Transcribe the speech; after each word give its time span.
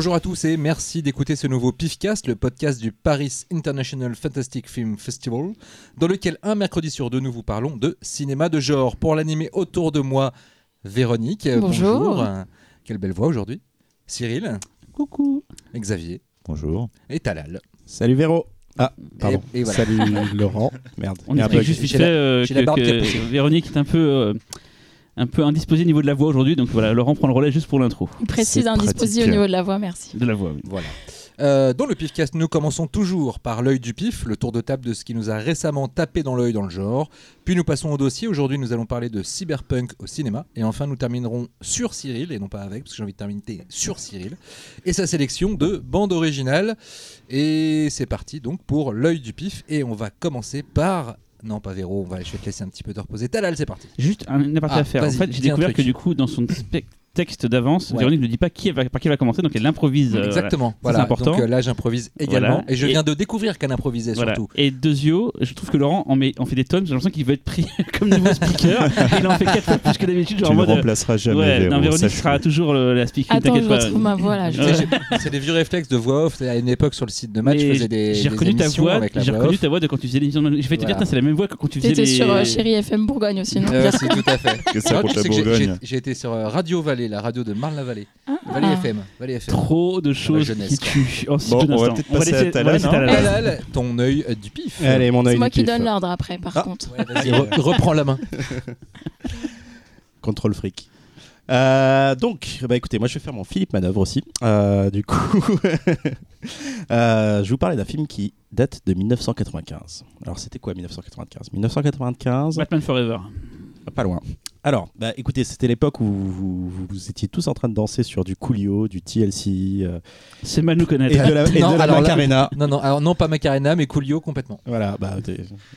Bonjour 0.00 0.14
à 0.14 0.20
tous 0.20 0.46
et 0.46 0.56
merci 0.56 1.02
d'écouter 1.02 1.36
ce 1.36 1.46
nouveau 1.46 1.72
PIFcast, 1.72 2.26
le 2.26 2.34
podcast 2.34 2.80
du 2.80 2.90
Paris 2.90 3.44
International 3.52 4.14
Fantastic 4.14 4.66
Film 4.66 4.96
Festival, 4.96 5.52
dans 5.98 6.06
lequel 6.06 6.38
un 6.42 6.54
mercredi 6.54 6.90
sur 6.90 7.10
deux 7.10 7.20
nous 7.20 7.30
vous 7.30 7.42
parlons 7.42 7.76
de 7.76 7.98
cinéma 8.00 8.48
de 8.48 8.60
genre. 8.60 8.96
Pour 8.96 9.14
l'animer 9.14 9.50
autour 9.52 9.92
de 9.92 10.00
moi, 10.00 10.32
Véronique. 10.84 11.44
euh, 11.46 11.60
Bonjour. 11.60 12.24
Quelle 12.82 12.96
belle 12.96 13.12
voix 13.12 13.26
aujourd'hui. 13.26 13.60
Cyril. 14.06 14.58
Coucou. 14.94 15.44
Xavier. 15.76 16.22
Bonjour. 16.46 16.88
Et 17.10 17.20
Talal. 17.20 17.60
Salut 17.84 18.14
Véro. 18.14 18.46
Ah, 18.78 18.94
pardon. 19.18 19.42
Et- 19.52 19.58
et 19.60 19.64
voilà. 19.64 19.76
Salut 19.84 19.98
Laurent. 20.32 20.72
Merde. 20.96 21.18
On 21.28 21.34
bug. 21.34 21.60
juste 21.60 21.86
fait 21.86 21.98
la- 21.98 22.06
euh, 22.06 22.46
que, 22.46 22.54
la 22.54 22.62
barbe 22.62 22.80
qui 22.80 22.88
a 22.90 23.00
que. 23.00 23.28
Véronique 23.30 23.66
est 23.66 23.76
un 23.76 23.84
peu, 23.84 23.98
euh, 23.98 24.32
un 25.20 25.26
peu 25.26 25.44
indisposée 25.44 25.82
au 25.82 25.86
niveau 25.86 26.00
de 26.00 26.06
la 26.06 26.14
voix 26.14 26.28
aujourd'hui, 26.28 26.56
donc 26.56 26.70
voilà, 26.70 26.94
Laurent 26.94 27.14
prend 27.14 27.28
le 27.28 27.34
relais 27.34 27.52
juste 27.52 27.66
pour 27.66 27.78
l'intro. 27.78 28.08
Précise 28.26 28.66
indisposé 28.66 29.24
au 29.24 29.26
niveau 29.26 29.46
de 29.46 29.52
la 29.52 29.62
voix, 29.62 29.78
merci. 29.78 30.16
De 30.16 30.24
la 30.24 30.32
voix, 30.32 30.52
oui. 30.54 30.62
Voilà. 30.64 30.86
Euh, 31.40 31.74
dans 31.74 31.84
le 31.84 31.94
PIFcast, 31.94 32.34
nous 32.34 32.48
commençons 32.48 32.86
toujours 32.86 33.38
par 33.38 33.60
l'œil 33.62 33.80
du 33.80 33.92
pif, 33.92 34.24
le 34.24 34.36
tour 34.36 34.50
de 34.50 34.62
table 34.62 34.84
de 34.84 34.94
ce 34.94 35.04
qui 35.04 35.14
nous 35.14 35.30
a 35.30 35.36
récemment 35.36 35.88
tapé 35.88 36.22
dans 36.22 36.34
l'œil 36.34 36.54
dans 36.54 36.62
le 36.62 36.70
genre. 36.70 37.10
Puis 37.44 37.54
nous 37.54 37.64
passons 37.64 37.90
au 37.90 37.98
dossier. 37.98 38.28
Aujourd'hui, 38.28 38.58
nous 38.58 38.72
allons 38.72 38.86
parler 38.86 39.10
de 39.10 39.22
cyberpunk 39.22 39.92
au 39.98 40.06
cinéma. 40.06 40.46
Et 40.56 40.64
enfin, 40.64 40.86
nous 40.86 40.96
terminerons 40.96 41.48
sur 41.60 41.94
Cyril, 41.94 42.32
et 42.32 42.38
non 42.38 42.48
pas 42.48 42.60
avec, 42.60 42.84
parce 42.84 42.92
que 42.92 42.96
j'ai 42.96 43.02
envie 43.02 43.12
de 43.12 43.18
terminer 43.18 43.42
sur 43.68 43.98
Cyril, 43.98 44.36
et 44.84 44.92
sa 44.92 45.06
sélection 45.06 45.52
de 45.52 45.78
bandes 45.78 46.12
originales. 46.12 46.76
Et 47.28 47.88
c'est 47.90 48.06
parti 48.06 48.40
donc 48.40 48.62
pour 48.64 48.92
l'œil 48.92 49.20
du 49.20 49.32
pif. 49.32 49.64
Et 49.68 49.84
on 49.84 49.94
va 49.94 50.08
commencer 50.10 50.62
par. 50.62 51.16
Non, 51.42 51.60
pas 51.60 51.72
Véro, 51.72 52.00
on 52.02 52.04
va, 52.04 52.20
je 52.22 52.32
vais 52.32 52.38
te 52.38 52.46
laisser 52.46 52.62
un 52.64 52.68
petit 52.68 52.82
peu 52.82 52.92
te 52.92 53.00
reposer. 53.00 53.28
Talal, 53.28 53.56
c'est 53.56 53.66
parti. 53.66 53.88
Juste 53.98 54.24
un 54.28 54.42
une 54.42 54.56
aparté 54.56 54.76
Ah, 54.76 54.80
à 54.80 54.84
faire. 54.84 55.04
En 55.04 55.10
fait, 55.10 55.32
j'ai 55.32 55.40
découvert 55.40 55.72
que 55.72 55.82
du 55.82 55.94
coup, 55.94 56.14
dans 56.14 56.26
son 56.26 56.42
spec- 56.46 56.86
texte 57.14 57.46
d'avance, 57.46 57.90
Ouais. 57.90 57.98
Véronique 57.98 58.20
ne 58.20 58.26
dit 58.28 58.36
pas 58.38 58.50
qui 58.50 58.68
elle 58.68 58.74
va, 58.74 58.84
par 58.84 59.00
qui 59.00 59.08
elle 59.08 59.12
va 59.12 59.16
commencer, 59.16 59.42
donc 59.42 59.52
elle 59.54 59.66
improvise. 59.66 60.14
euh, 60.14 60.24
Exactement. 60.24 60.70
c'est 60.76 60.82
Voilà. 60.82 61.02
important. 61.02 61.32
Donc 61.32 61.40
euh, 61.40 61.46
là, 61.46 61.60
j'improvise 61.60 62.10
également. 62.18 62.48
Voilà. 62.58 62.64
Et 62.70 62.76
je 62.76 62.86
Et- 62.86 62.90
viens 62.90 63.02
de 63.02 63.14
découvrir 63.14 63.58
qu'elle 63.58 63.72
improvisait 63.72 64.12
Voilà. 64.14 64.34
surtout. 64.34 64.48
Et 64.56 64.70
Dezio, 64.70 65.32
je 65.40 65.52
trouve 65.54 65.70
que 65.70 65.76
Laurent 65.76 66.04
en, 66.06 66.14
met, 66.16 66.32
en 66.38 66.46
fait 66.46 66.54
des 66.56 66.64
tonnes. 66.64 66.86
J'ai 66.86 66.92
l'impression 66.92 67.10
qu'il 67.10 67.24
veut 67.24 67.34
être 67.34 67.42
pris 67.44 67.66
comme 67.98 68.08
nouveau 68.10 68.32
speaker. 68.32 68.88
il 69.20 69.26
en 69.26 69.36
fait 69.38 69.44
4 69.44 69.62
fois 69.62 69.78
plus 69.78 69.98
que 69.98 70.06
d'habitude. 70.06 70.36
Tu 70.42 70.50
ne 70.50 70.54
mode. 70.56 70.70
euh, 70.70 70.74
remplaceras 70.74 71.16
jamais 71.16 71.38
ouais, 71.40 71.58
Véro. 71.60 71.74
non, 71.74 71.80
Véronique 71.80 72.10
sera 72.10 72.38
toujours 72.38 72.72
le- 72.74 72.94
la 72.94 73.06
speaker. 73.06 73.36
Attends, 73.36 73.56
je 73.56 73.60
pas. 73.66 73.78
retrouve 73.78 74.00
ma 74.00 74.14
voix 74.14 74.36
là. 74.36 74.50
C'est 75.18 75.30
des 75.30 75.38
vieux 75.40 75.52
réflexes 75.52 75.88
de 75.88 75.96
voix 75.96 76.26
off. 76.26 76.40
À 76.42 76.56
une 76.56 76.68
époque, 76.68 76.94
sur 76.94 77.06
le 77.06 77.10
site 77.10 77.32
de 77.32 77.40
match, 77.40 77.58
je 77.58 77.72
faisais 77.72 77.88
des. 77.88 78.14
J'ai 78.14 78.28
reconnu 78.28 78.54
ta 78.54 78.68
voix. 78.68 79.00
J'ai 79.16 79.30
reconnu 79.32 79.58
ta 79.58 79.68
voix 79.68 79.80
de 79.80 79.86
quand 79.86 79.98
tu 79.98 80.06
faisais 80.06 80.20
l'émission. 80.20 80.42
Je 80.44 80.68
vais 80.68 80.76
te 80.76 80.84
dire, 80.86 80.96
c'est 81.04 81.16
la 81.16 81.22
même 81.22 81.34
voix 81.34 81.48
que 81.48 81.54
quand 81.56 81.66
tu 81.68 81.80
faisais 81.80 81.88
T'étais 81.92 82.02
les. 82.02 82.16
sur 82.16 82.30
euh, 82.30 82.44
Chéri 82.44 82.74
FM 82.74 83.06
Bourgogne 83.06 83.40
aussi, 83.40 83.58
non 83.58 83.68
Merci, 83.72 84.06
tout 84.08 84.22
à 84.26 84.38
fait. 84.38 84.60
J'ai- 85.82 85.96
été 86.00 86.14
sur 86.14 86.30
Radio 86.32 86.80
Vallée, 86.82 86.99
la 87.08 87.20
radio 87.20 87.44
de 87.44 87.52
Marne-la-Vallée. 87.52 88.06
Ah. 88.26 88.32
Vallée 88.52 88.68
FM. 88.68 89.02
Vallée 89.18 89.34
FM. 89.34 89.52
Trop 89.54 90.00
de 90.00 90.12
choses 90.12 90.44
jeunesse, 90.44 90.78
qui 90.78 90.90
tuent. 90.90 91.26
Oh, 91.28 91.36
Bon, 91.50 91.66
on 91.68 91.76
va 91.76 91.90
peut-être 91.92 92.08
passer 92.08 92.34
à. 92.34 92.50
Talal, 92.50 93.60
ton 93.72 93.98
œil 93.98 94.24
du 94.42 94.50
pif. 94.50 94.82
Allez, 94.84 95.10
mon 95.10 95.24
œil 95.26 95.34
C'est 95.34 95.38
moi 95.38 95.48
du 95.48 95.52
qui 95.54 95.60
pif. 95.60 95.66
donne 95.68 95.84
l'ordre 95.84 96.08
après, 96.08 96.38
par 96.38 96.56
Ah. 96.56 96.62
contre. 96.62 96.90
Ouais, 96.96 97.04
vas-y, 97.04 97.30
re- 97.30 97.60
reprends 97.60 97.92
la 97.92 98.04
main. 98.04 98.18
Contrôle 100.20 100.54
fric. 100.54 100.88
Euh, 101.50 102.14
donc, 102.14 102.60
bah 102.68 102.76
écoutez, 102.76 102.98
moi 103.00 103.08
je 103.08 103.14
vais 103.14 103.20
faire 103.20 103.32
mon 103.32 103.42
Philippe 103.42 103.72
Manœuvre 103.72 104.00
aussi. 104.00 104.22
Euh, 104.44 104.88
du 104.90 105.02
coup, 105.02 105.16
euh, 106.92 107.42
je 107.42 107.50
vous 107.50 107.58
parlais 107.58 107.74
d'un 107.76 107.84
film 107.84 108.06
qui 108.06 108.32
date 108.52 108.80
de 108.86 108.94
1995. 108.94 110.04
Alors, 110.24 110.38
c'était 110.38 110.58
quoi 110.60 110.74
1995 110.74 111.52
1995, 111.52 112.56
Batman 112.56 112.80
Forever. 112.80 113.18
pas 113.94 114.02
loin. 114.04 114.20
Alors, 114.62 114.90
bah 114.98 115.12
écoutez, 115.16 115.42
c'était 115.44 115.66
l'époque 115.68 116.00
où 116.00 116.04
vous, 116.04 116.68
vous- 116.68 116.86
vous 116.88 117.08
étiez 117.10 117.28
tous 117.28 117.46
en 117.48 117.54
train 117.54 117.68
de 117.68 117.72
danser 117.74 118.02
sur 118.02 118.24
du 118.24 118.36
Coolio, 118.36 118.88
du 118.88 119.00
TLC 119.00 119.80
euh, 119.82 120.00
C'est 120.42 120.60
mal 120.60 120.76
nous 120.76 120.84
connaître. 120.84 121.14
et 121.14 121.28
de 121.28 121.32
la, 121.32 121.48
et 121.48 121.60
Non, 121.60 121.72
de 121.72 121.78
la 121.78 121.84
alors 121.84 121.96
là- 121.96 122.00
Macarena. 122.02 122.50
Non, 122.56 122.68
non, 122.68 122.78
alors 122.78 123.00
non, 123.00 123.14
pas 123.14 123.26
Macarena, 123.26 123.74
mais 123.74 123.86
Coolio 123.86 124.20
complètement. 124.20 124.60
Voilà, 124.66 124.96
bah 125.00 125.16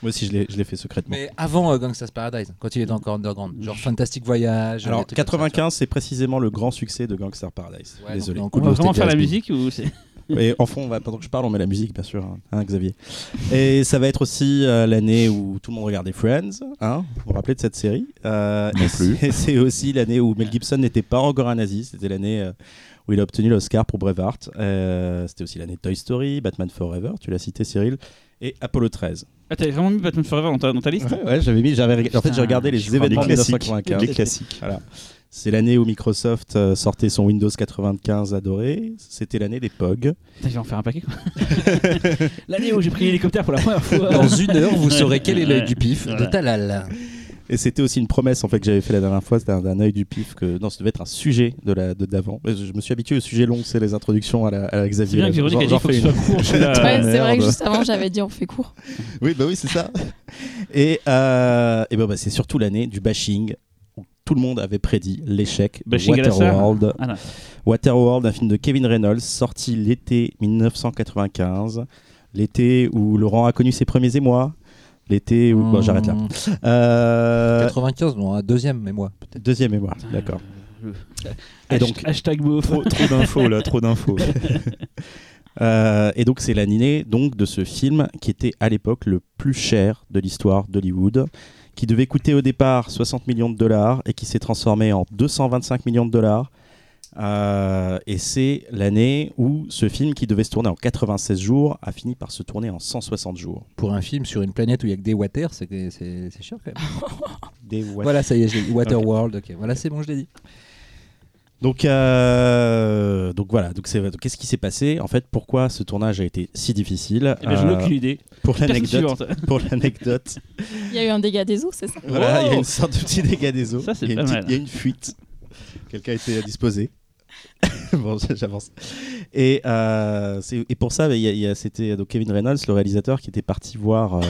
moi 0.01 0.09
aussi 0.09 0.25
je 0.25 0.31
l'ai 0.33 0.45
je 0.49 0.57
l'ai 0.57 0.65
fait 0.65 0.75
secrètement. 0.75 1.15
Mais 1.15 1.29
avant 1.37 1.71
euh, 1.71 1.77
Gangsta's 1.77 2.11
Paradise, 2.11 2.53
quand 2.59 2.75
il 2.75 2.81
était 2.81 2.91
encore 2.91 3.15
underground. 3.15 3.53
Genre 3.63 3.77
Fantastic 3.77 4.25
Voyage. 4.25 4.85
Alors, 4.85 4.99
des 4.99 5.05
trucs 5.05 5.17
comme 5.17 5.25
ça, 5.27 5.31
95, 5.31 5.73
c'est 5.73 5.87
précisément 5.87 6.39
le 6.39 6.49
grand 6.49 6.71
succès 6.71 7.07
de 7.07 7.15
Gangster 7.15 7.51
Paradise. 7.53 7.99
Ouais, 8.05 8.15
Désolé. 8.15 8.39
donc, 8.41 8.47
On 8.47 8.59
Coolio, 8.59 8.71
va 8.71 8.75
vraiment 8.75 8.93
faire 8.93 9.05
la 9.07 9.15
musique 9.15 9.49
ou 9.49 9.69
c'est 9.71 9.85
Et 10.37 10.55
en 10.59 10.65
fond, 10.65 10.83
on 10.83 10.87
va, 10.87 10.99
pendant 10.99 11.17
que 11.17 11.23
je 11.23 11.29
parle, 11.29 11.45
on 11.45 11.49
met 11.49 11.59
la 11.59 11.65
musique, 11.65 11.93
bien 11.93 12.03
sûr, 12.03 12.23
hein, 12.23 12.37
hein, 12.51 12.63
Xavier. 12.63 12.93
Et 13.51 13.83
ça 13.83 13.99
va 13.99 14.07
être 14.07 14.21
aussi 14.21 14.65
euh, 14.65 14.85
l'année 14.87 15.29
où 15.29 15.59
tout 15.61 15.71
le 15.71 15.75
monde 15.75 15.85
regardait 15.85 16.11
Friends. 16.11 16.49
Hein, 16.81 17.05
vous 17.15 17.21
vous 17.27 17.33
rappelez 17.33 17.55
de 17.55 17.59
cette 17.61 17.75
série 17.75 18.05
Euh, 18.25 18.71
Non 18.75 18.83
et 18.85 18.87
plus. 18.87 19.17
c'est- 19.17 19.31
C'est 19.43 19.57
aussi 19.57 19.93
l'année 19.93 20.19
où 20.19 20.33
Mel 20.37 20.51
Gibson 20.51 20.77
n'était 20.77 21.01
pas 21.01 21.19
encore 21.19 21.49
un 21.49 21.55
nazi. 21.55 21.83
C'était 21.85 22.07
l'année 22.09 22.41
euh, 22.41 22.51
où 23.07 23.13
il 23.13 23.19
a 23.19 23.23
obtenu 23.23 23.49
l'Oscar 23.49 23.85
pour 23.85 23.99
Braveheart. 23.99 24.49
Euh, 24.57 25.27
C'était 25.27 25.43
aussi 25.43 25.59
l'année 25.59 25.75
de 25.75 25.79
Toy 25.79 25.95
Story, 25.95 26.39
Batman 26.41 26.69
Forever, 26.69 27.11
tu 27.19 27.29
l'as 27.31 27.39
cité, 27.39 27.63
Cyril, 27.63 27.97
et 28.41 28.55
Apollo 28.61 28.89
13. 28.89 29.25
Ah, 29.49 29.55
t'avais 29.57 29.71
vraiment 29.71 29.89
mis 29.91 29.99
Batman 29.99 30.23
Forever 30.23 30.47
dans 30.49 30.57
ta, 30.57 30.71
dans 30.73 30.81
ta 30.81 30.89
liste? 30.89 31.11
Ouais, 31.11 31.21
ouais, 31.23 31.41
j'avais 31.41 31.61
mis, 31.61 31.75
j'avais, 31.75 32.15
en 32.15 32.21
fait, 32.21 32.33
j'ai 32.33 32.41
regardé 32.41 32.71
les 32.71 32.95
événements 32.95 33.21
de 33.23 33.27
Les 33.27 33.35
classiques. 33.35 33.53
1995. 33.61 34.01
Les 34.01 34.07
classiques. 34.13 34.55
Voilà. 34.59 34.79
C'est 35.35 35.49
l'année 35.49 35.79
où 35.79 35.83
Microsoft 35.83 36.55
euh, 36.55 36.75
sortait 36.75 37.09
son 37.09 37.23
Windows 37.25 37.49
95 37.49 38.35
adoré. 38.35 38.93
C'était 38.99 39.39
l'année 39.39 39.59
des 39.59 39.69
POG. 39.69 39.97
Putain, 39.99 40.13
je 40.43 40.47
vais 40.49 40.57
en 40.59 40.63
faire 40.63 40.77
un 40.77 40.83
paquet 40.83 41.01
quoi. 41.01 41.15
L'année 42.47 42.71
où 42.71 42.81
j'ai 42.81 42.91
pris 42.91 43.05
l'hélicoptère 43.05 43.43
pour 43.43 43.53
la 43.53 43.59
première 43.59 43.83
fois. 43.83 44.11
Dans 44.11 44.27
une 44.27 44.51
heure, 44.51 44.75
vous 44.75 44.91
saurez 44.91 45.21
quel 45.21 45.39
est 45.39 45.45
l'œil 45.47 45.61
Ouais. 45.61 45.65
du 45.65 45.75
pif 45.75 46.05
de. 46.05 46.25
Talal. 46.25 46.85
Et 47.49 47.57
c'était 47.57 47.81
aussi 47.81 47.99
une 47.99 48.07
promesse 48.07 48.43
en 48.43 48.47
fait 48.47 48.59
que 48.59 48.65
j'avais 48.67 48.79
fait 48.79 48.93
la 48.93 49.01
dernière 49.01 49.23
fois, 49.23 49.37
c'était 49.39 49.51
un, 49.51 49.61
d'un 49.61 49.79
œil 49.79 49.91
du 49.91 50.05
pif 50.05 50.33
que 50.35 50.59
non, 50.59 50.69
ça 50.69 50.77
devait 50.79 50.89
être 50.89 51.01
un 51.01 51.05
sujet 51.05 51.55
de 51.65 51.73
la 51.73 51.93
de 51.95 52.05
d'avant. 52.05 52.39
Mais 52.45 52.55
Je 52.55 52.71
me 52.71 52.79
suis 52.79 52.93
habitué 52.93 53.17
au 53.17 53.19
sujet 53.19 53.47
long, 53.47 53.59
c'est 53.65 53.79
les 53.79 53.95
introductions 53.95 54.45
à 54.45 54.51
la, 54.51 54.65
à 54.67 54.75
la 54.77 54.83
C'est 54.83 54.89
Xavier. 54.91 55.17
bien 55.17 55.29
que 55.31 55.35
Véronique 55.35 55.61
a 55.63 55.65
dit 55.65 55.79
faut 55.79 55.87
que 55.87 55.93
soit 55.93 56.13
court. 56.13 56.35
Ouais, 56.83 57.01
c'est 57.01 57.17
vrai 57.17 57.37
que 57.39 57.43
juste 57.43 57.63
avant, 57.63 57.83
j'avais 57.83 58.09
dit 58.11 58.21
on 58.21 58.29
fait 58.29 58.45
court. 58.45 58.75
Oui, 59.21 59.33
bah 59.37 59.45
oui, 59.47 59.55
c'est 59.55 59.67
ça. 59.67 59.89
et 60.73 61.01
euh, 61.07 61.85
et 61.89 61.97
ben 61.97 62.05
bah, 62.05 62.17
c'est 62.17 62.29
surtout 62.29 62.59
l'année 62.59 62.85
du 62.87 63.01
bashing 63.01 63.55
tout 64.25 64.35
le 64.35 64.41
monde 64.41 64.59
avait 64.59 64.79
prédit 64.79 65.21
l'échec 65.25 65.83
de. 65.85 65.97
Waterworld. 66.09 66.93
Ah. 66.99 67.15
Waterworld, 67.65 68.25
un 68.25 68.31
film 68.31 68.47
de 68.49 68.55
Kevin 68.55 68.85
Reynolds 68.85 69.19
sorti 69.21 69.75
l'été 69.75 70.33
1995, 70.41 71.85
l'été 72.33 72.89
où 72.93 73.17
Laurent 73.17 73.45
a 73.45 73.51
connu 73.51 73.71
ses 73.71 73.85
premiers 73.85 74.15
émois. 74.15 74.53
L'été 75.09 75.53
où. 75.53 75.61
Bon, 75.71 75.81
j'arrête 75.81 76.05
là. 76.07 76.15
Euh, 76.63 77.63
95, 77.65 78.15
non, 78.15 78.33
un 78.33 78.41
deuxième, 78.41 78.79
mais 78.79 78.93
moi, 78.93 79.11
peut-être. 79.19 79.43
Deuxième 79.43 79.73
émoi, 79.73 79.95
d'accord. 80.11 80.39
Et 81.69 81.75
Et 81.75 81.79
donc- 81.79 81.89
donc, 81.95 82.01
hashtag 82.07 82.41
beauf. 82.41 82.65
Trop, 82.65 82.83
trop 82.83 83.07
d'infos 83.07 83.47
là, 83.47 83.61
trop 83.61 83.81
d'infos. 83.81 84.17
Euh, 85.61 86.11
et 86.15 86.25
donc 86.25 86.39
c'est 86.39 86.55
l'année 86.55 87.03
donc 87.03 87.35
de 87.35 87.45
ce 87.45 87.63
film 87.63 88.07
qui 88.21 88.31
était 88.31 88.53
à 88.59 88.69
l'époque 88.69 89.05
le 89.05 89.21
plus 89.37 89.53
cher 89.53 90.03
de 90.09 90.19
l'histoire 90.19 90.67
d'Hollywood, 90.67 91.27
qui 91.75 91.85
devait 91.87 92.07
coûter 92.07 92.33
au 92.33 92.41
départ 92.41 92.89
60 92.91 93.27
millions 93.27 93.49
de 93.49 93.57
dollars 93.57 94.01
et 94.05 94.13
qui 94.13 94.25
s'est 94.25 94.39
transformé 94.39 94.93
en 94.93 95.05
225 95.11 95.85
millions 95.85 96.05
de 96.05 96.11
dollars. 96.11 96.51
Euh, 97.19 97.99
et 98.07 98.17
c'est 98.17 98.63
l'année 98.71 99.33
où 99.37 99.65
ce 99.69 99.87
film 99.87 100.15
qui 100.15 100.25
devait 100.25 100.43
se 100.43 100.49
tourner 100.49 100.69
en 100.69 100.73
96 100.75 101.39
jours 101.39 101.77
a 101.83 101.91
fini 101.91 102.15
par 102.15 102.31
se 102.31 102.41
tourner 102.41 102.71
en 102.71 102.79
160 102.79 103.37
jours. 103.37 103.63
Pour 103.75 103.93
un 103.93 104.01
film 104.01 104.25
sur 104.25 104.41
une 104.41 104.51
planète 104.53 104.83
où 104.83 104.87
il 104.87 104.89
n'y 104.89 104.93
a 104.93 104.97
que 104.97 105.03
des 105.03 105.13
water, 105.13 105.53
c'est 105.53 105.67
cher 106.41 106.57
quand 106.65 106.71
même. 106.75 106.83
Des 107.63 107.83
wa- 107.83 108.03
Voilà, 108.03 108.23
ça 108.23 108.35
y 108.35 108.43
est. 108.43 108.69
Waterworld, 108.71 109.35
ok. 109.35 109.53
Voilà, 109.57 109.75
c'est 109.75 109.89
bon, 109.89 110.01
je 110.01 110.07
l'ai 110.07 110.15
dit. 110.17 110.27
Donc, 111.63 111.85
euh, 111.85 113.31
donc 113.33 113.47
voilà. 113.49 113.71
Donc 113.71 113.87
c'est 113.87 114.01
donc 114.01 114.19
qu'est-ce 114.19 114.35
qui 114.37 114.47
s'est 114.47 114.57
passé? 114.57 114.99
En 114.99 115.07
fait 115.07 115.25
Pourquoi 115.31 115.69
ce 115.69 115.81
tournage 115.83 116.19
a 116.19 116.25
été 116.25 116.49
si 116.53 116.73
difficile? 116.73 117.35
Eh 117.41 117.45
ben, 117.45 117.55
j'en 117.55 117.69
ai 117.69 117.73
Euh, 117.73 117.79
aucune 117.83 117.95
idée. 117.95 118.19
Pour 118.43 118.57
l'anecdote, 118.59 119.23
pour 119.47 119.59
l'anecdote, 119.71 120.35
Il 120.91 120.95
y 120.95 120.99
a 120.99 121.05
eu 121.05 121.09
un 121.09 121.19
dégât 121.19 121.45
des 121.45 121.63
eaux, 121.63 121.71
c'est 121.73 121.87
ça? 121.87 122.01
Voilà, 122.05 122.43
il 122.43 122.47
y 122.47 122.49
a 122.51 122.55
une 122.55 122.63
sorte 122.65 122.93
de 122.93 122.99
petit 122.99 123.21
dégât 123.23 123.53
des 123.53 123.73
eaux. 123.75 123.79
Ça, 123.79 123.95
c'est 123.95 124.05
il, 124.05 124.09
y 124.11 124.13
a 124.13 124.15
pas 124.17 124.21
une 124.23 124.27
mal. 124.29 124.39
petite- 124.45 124.49
il 124.49 124.51
y 124.51 124.55
a 124.55 124.61
une 124.61 124.67
fuite. 124.67 125.15
Quelqu'un 125.89 126.11
a 126.11 126.15
été 126.15 126.41
disposé. 126.43 126.91
bon, 127.93 128.17
j'avance. 128.35 128.69
Et, 129.33 129.61
euh, 129.65 130.41
c'est- 130.41 130.65
et 130.67 130.75
pour 130.75 130.91
ça, 130.91 131.07
il 131.15 131.21
y 131.21 131.27
a- 131.27 131.31
il 131.31 131.37
y 131.39 131.47
a- 131.47 131.55
c'était 131.55 131.95
donc 131.95 132.09
Kevin 132.09 132.31
Reynolds, 132.31 132.57
le 132.67 132.73
réalisateur, 132.73 133.21
qui 133.21 133.29
était 133.29 133.41
parti 133.41 133.77
voir 133.77 134.15
euh, 134.15 134.21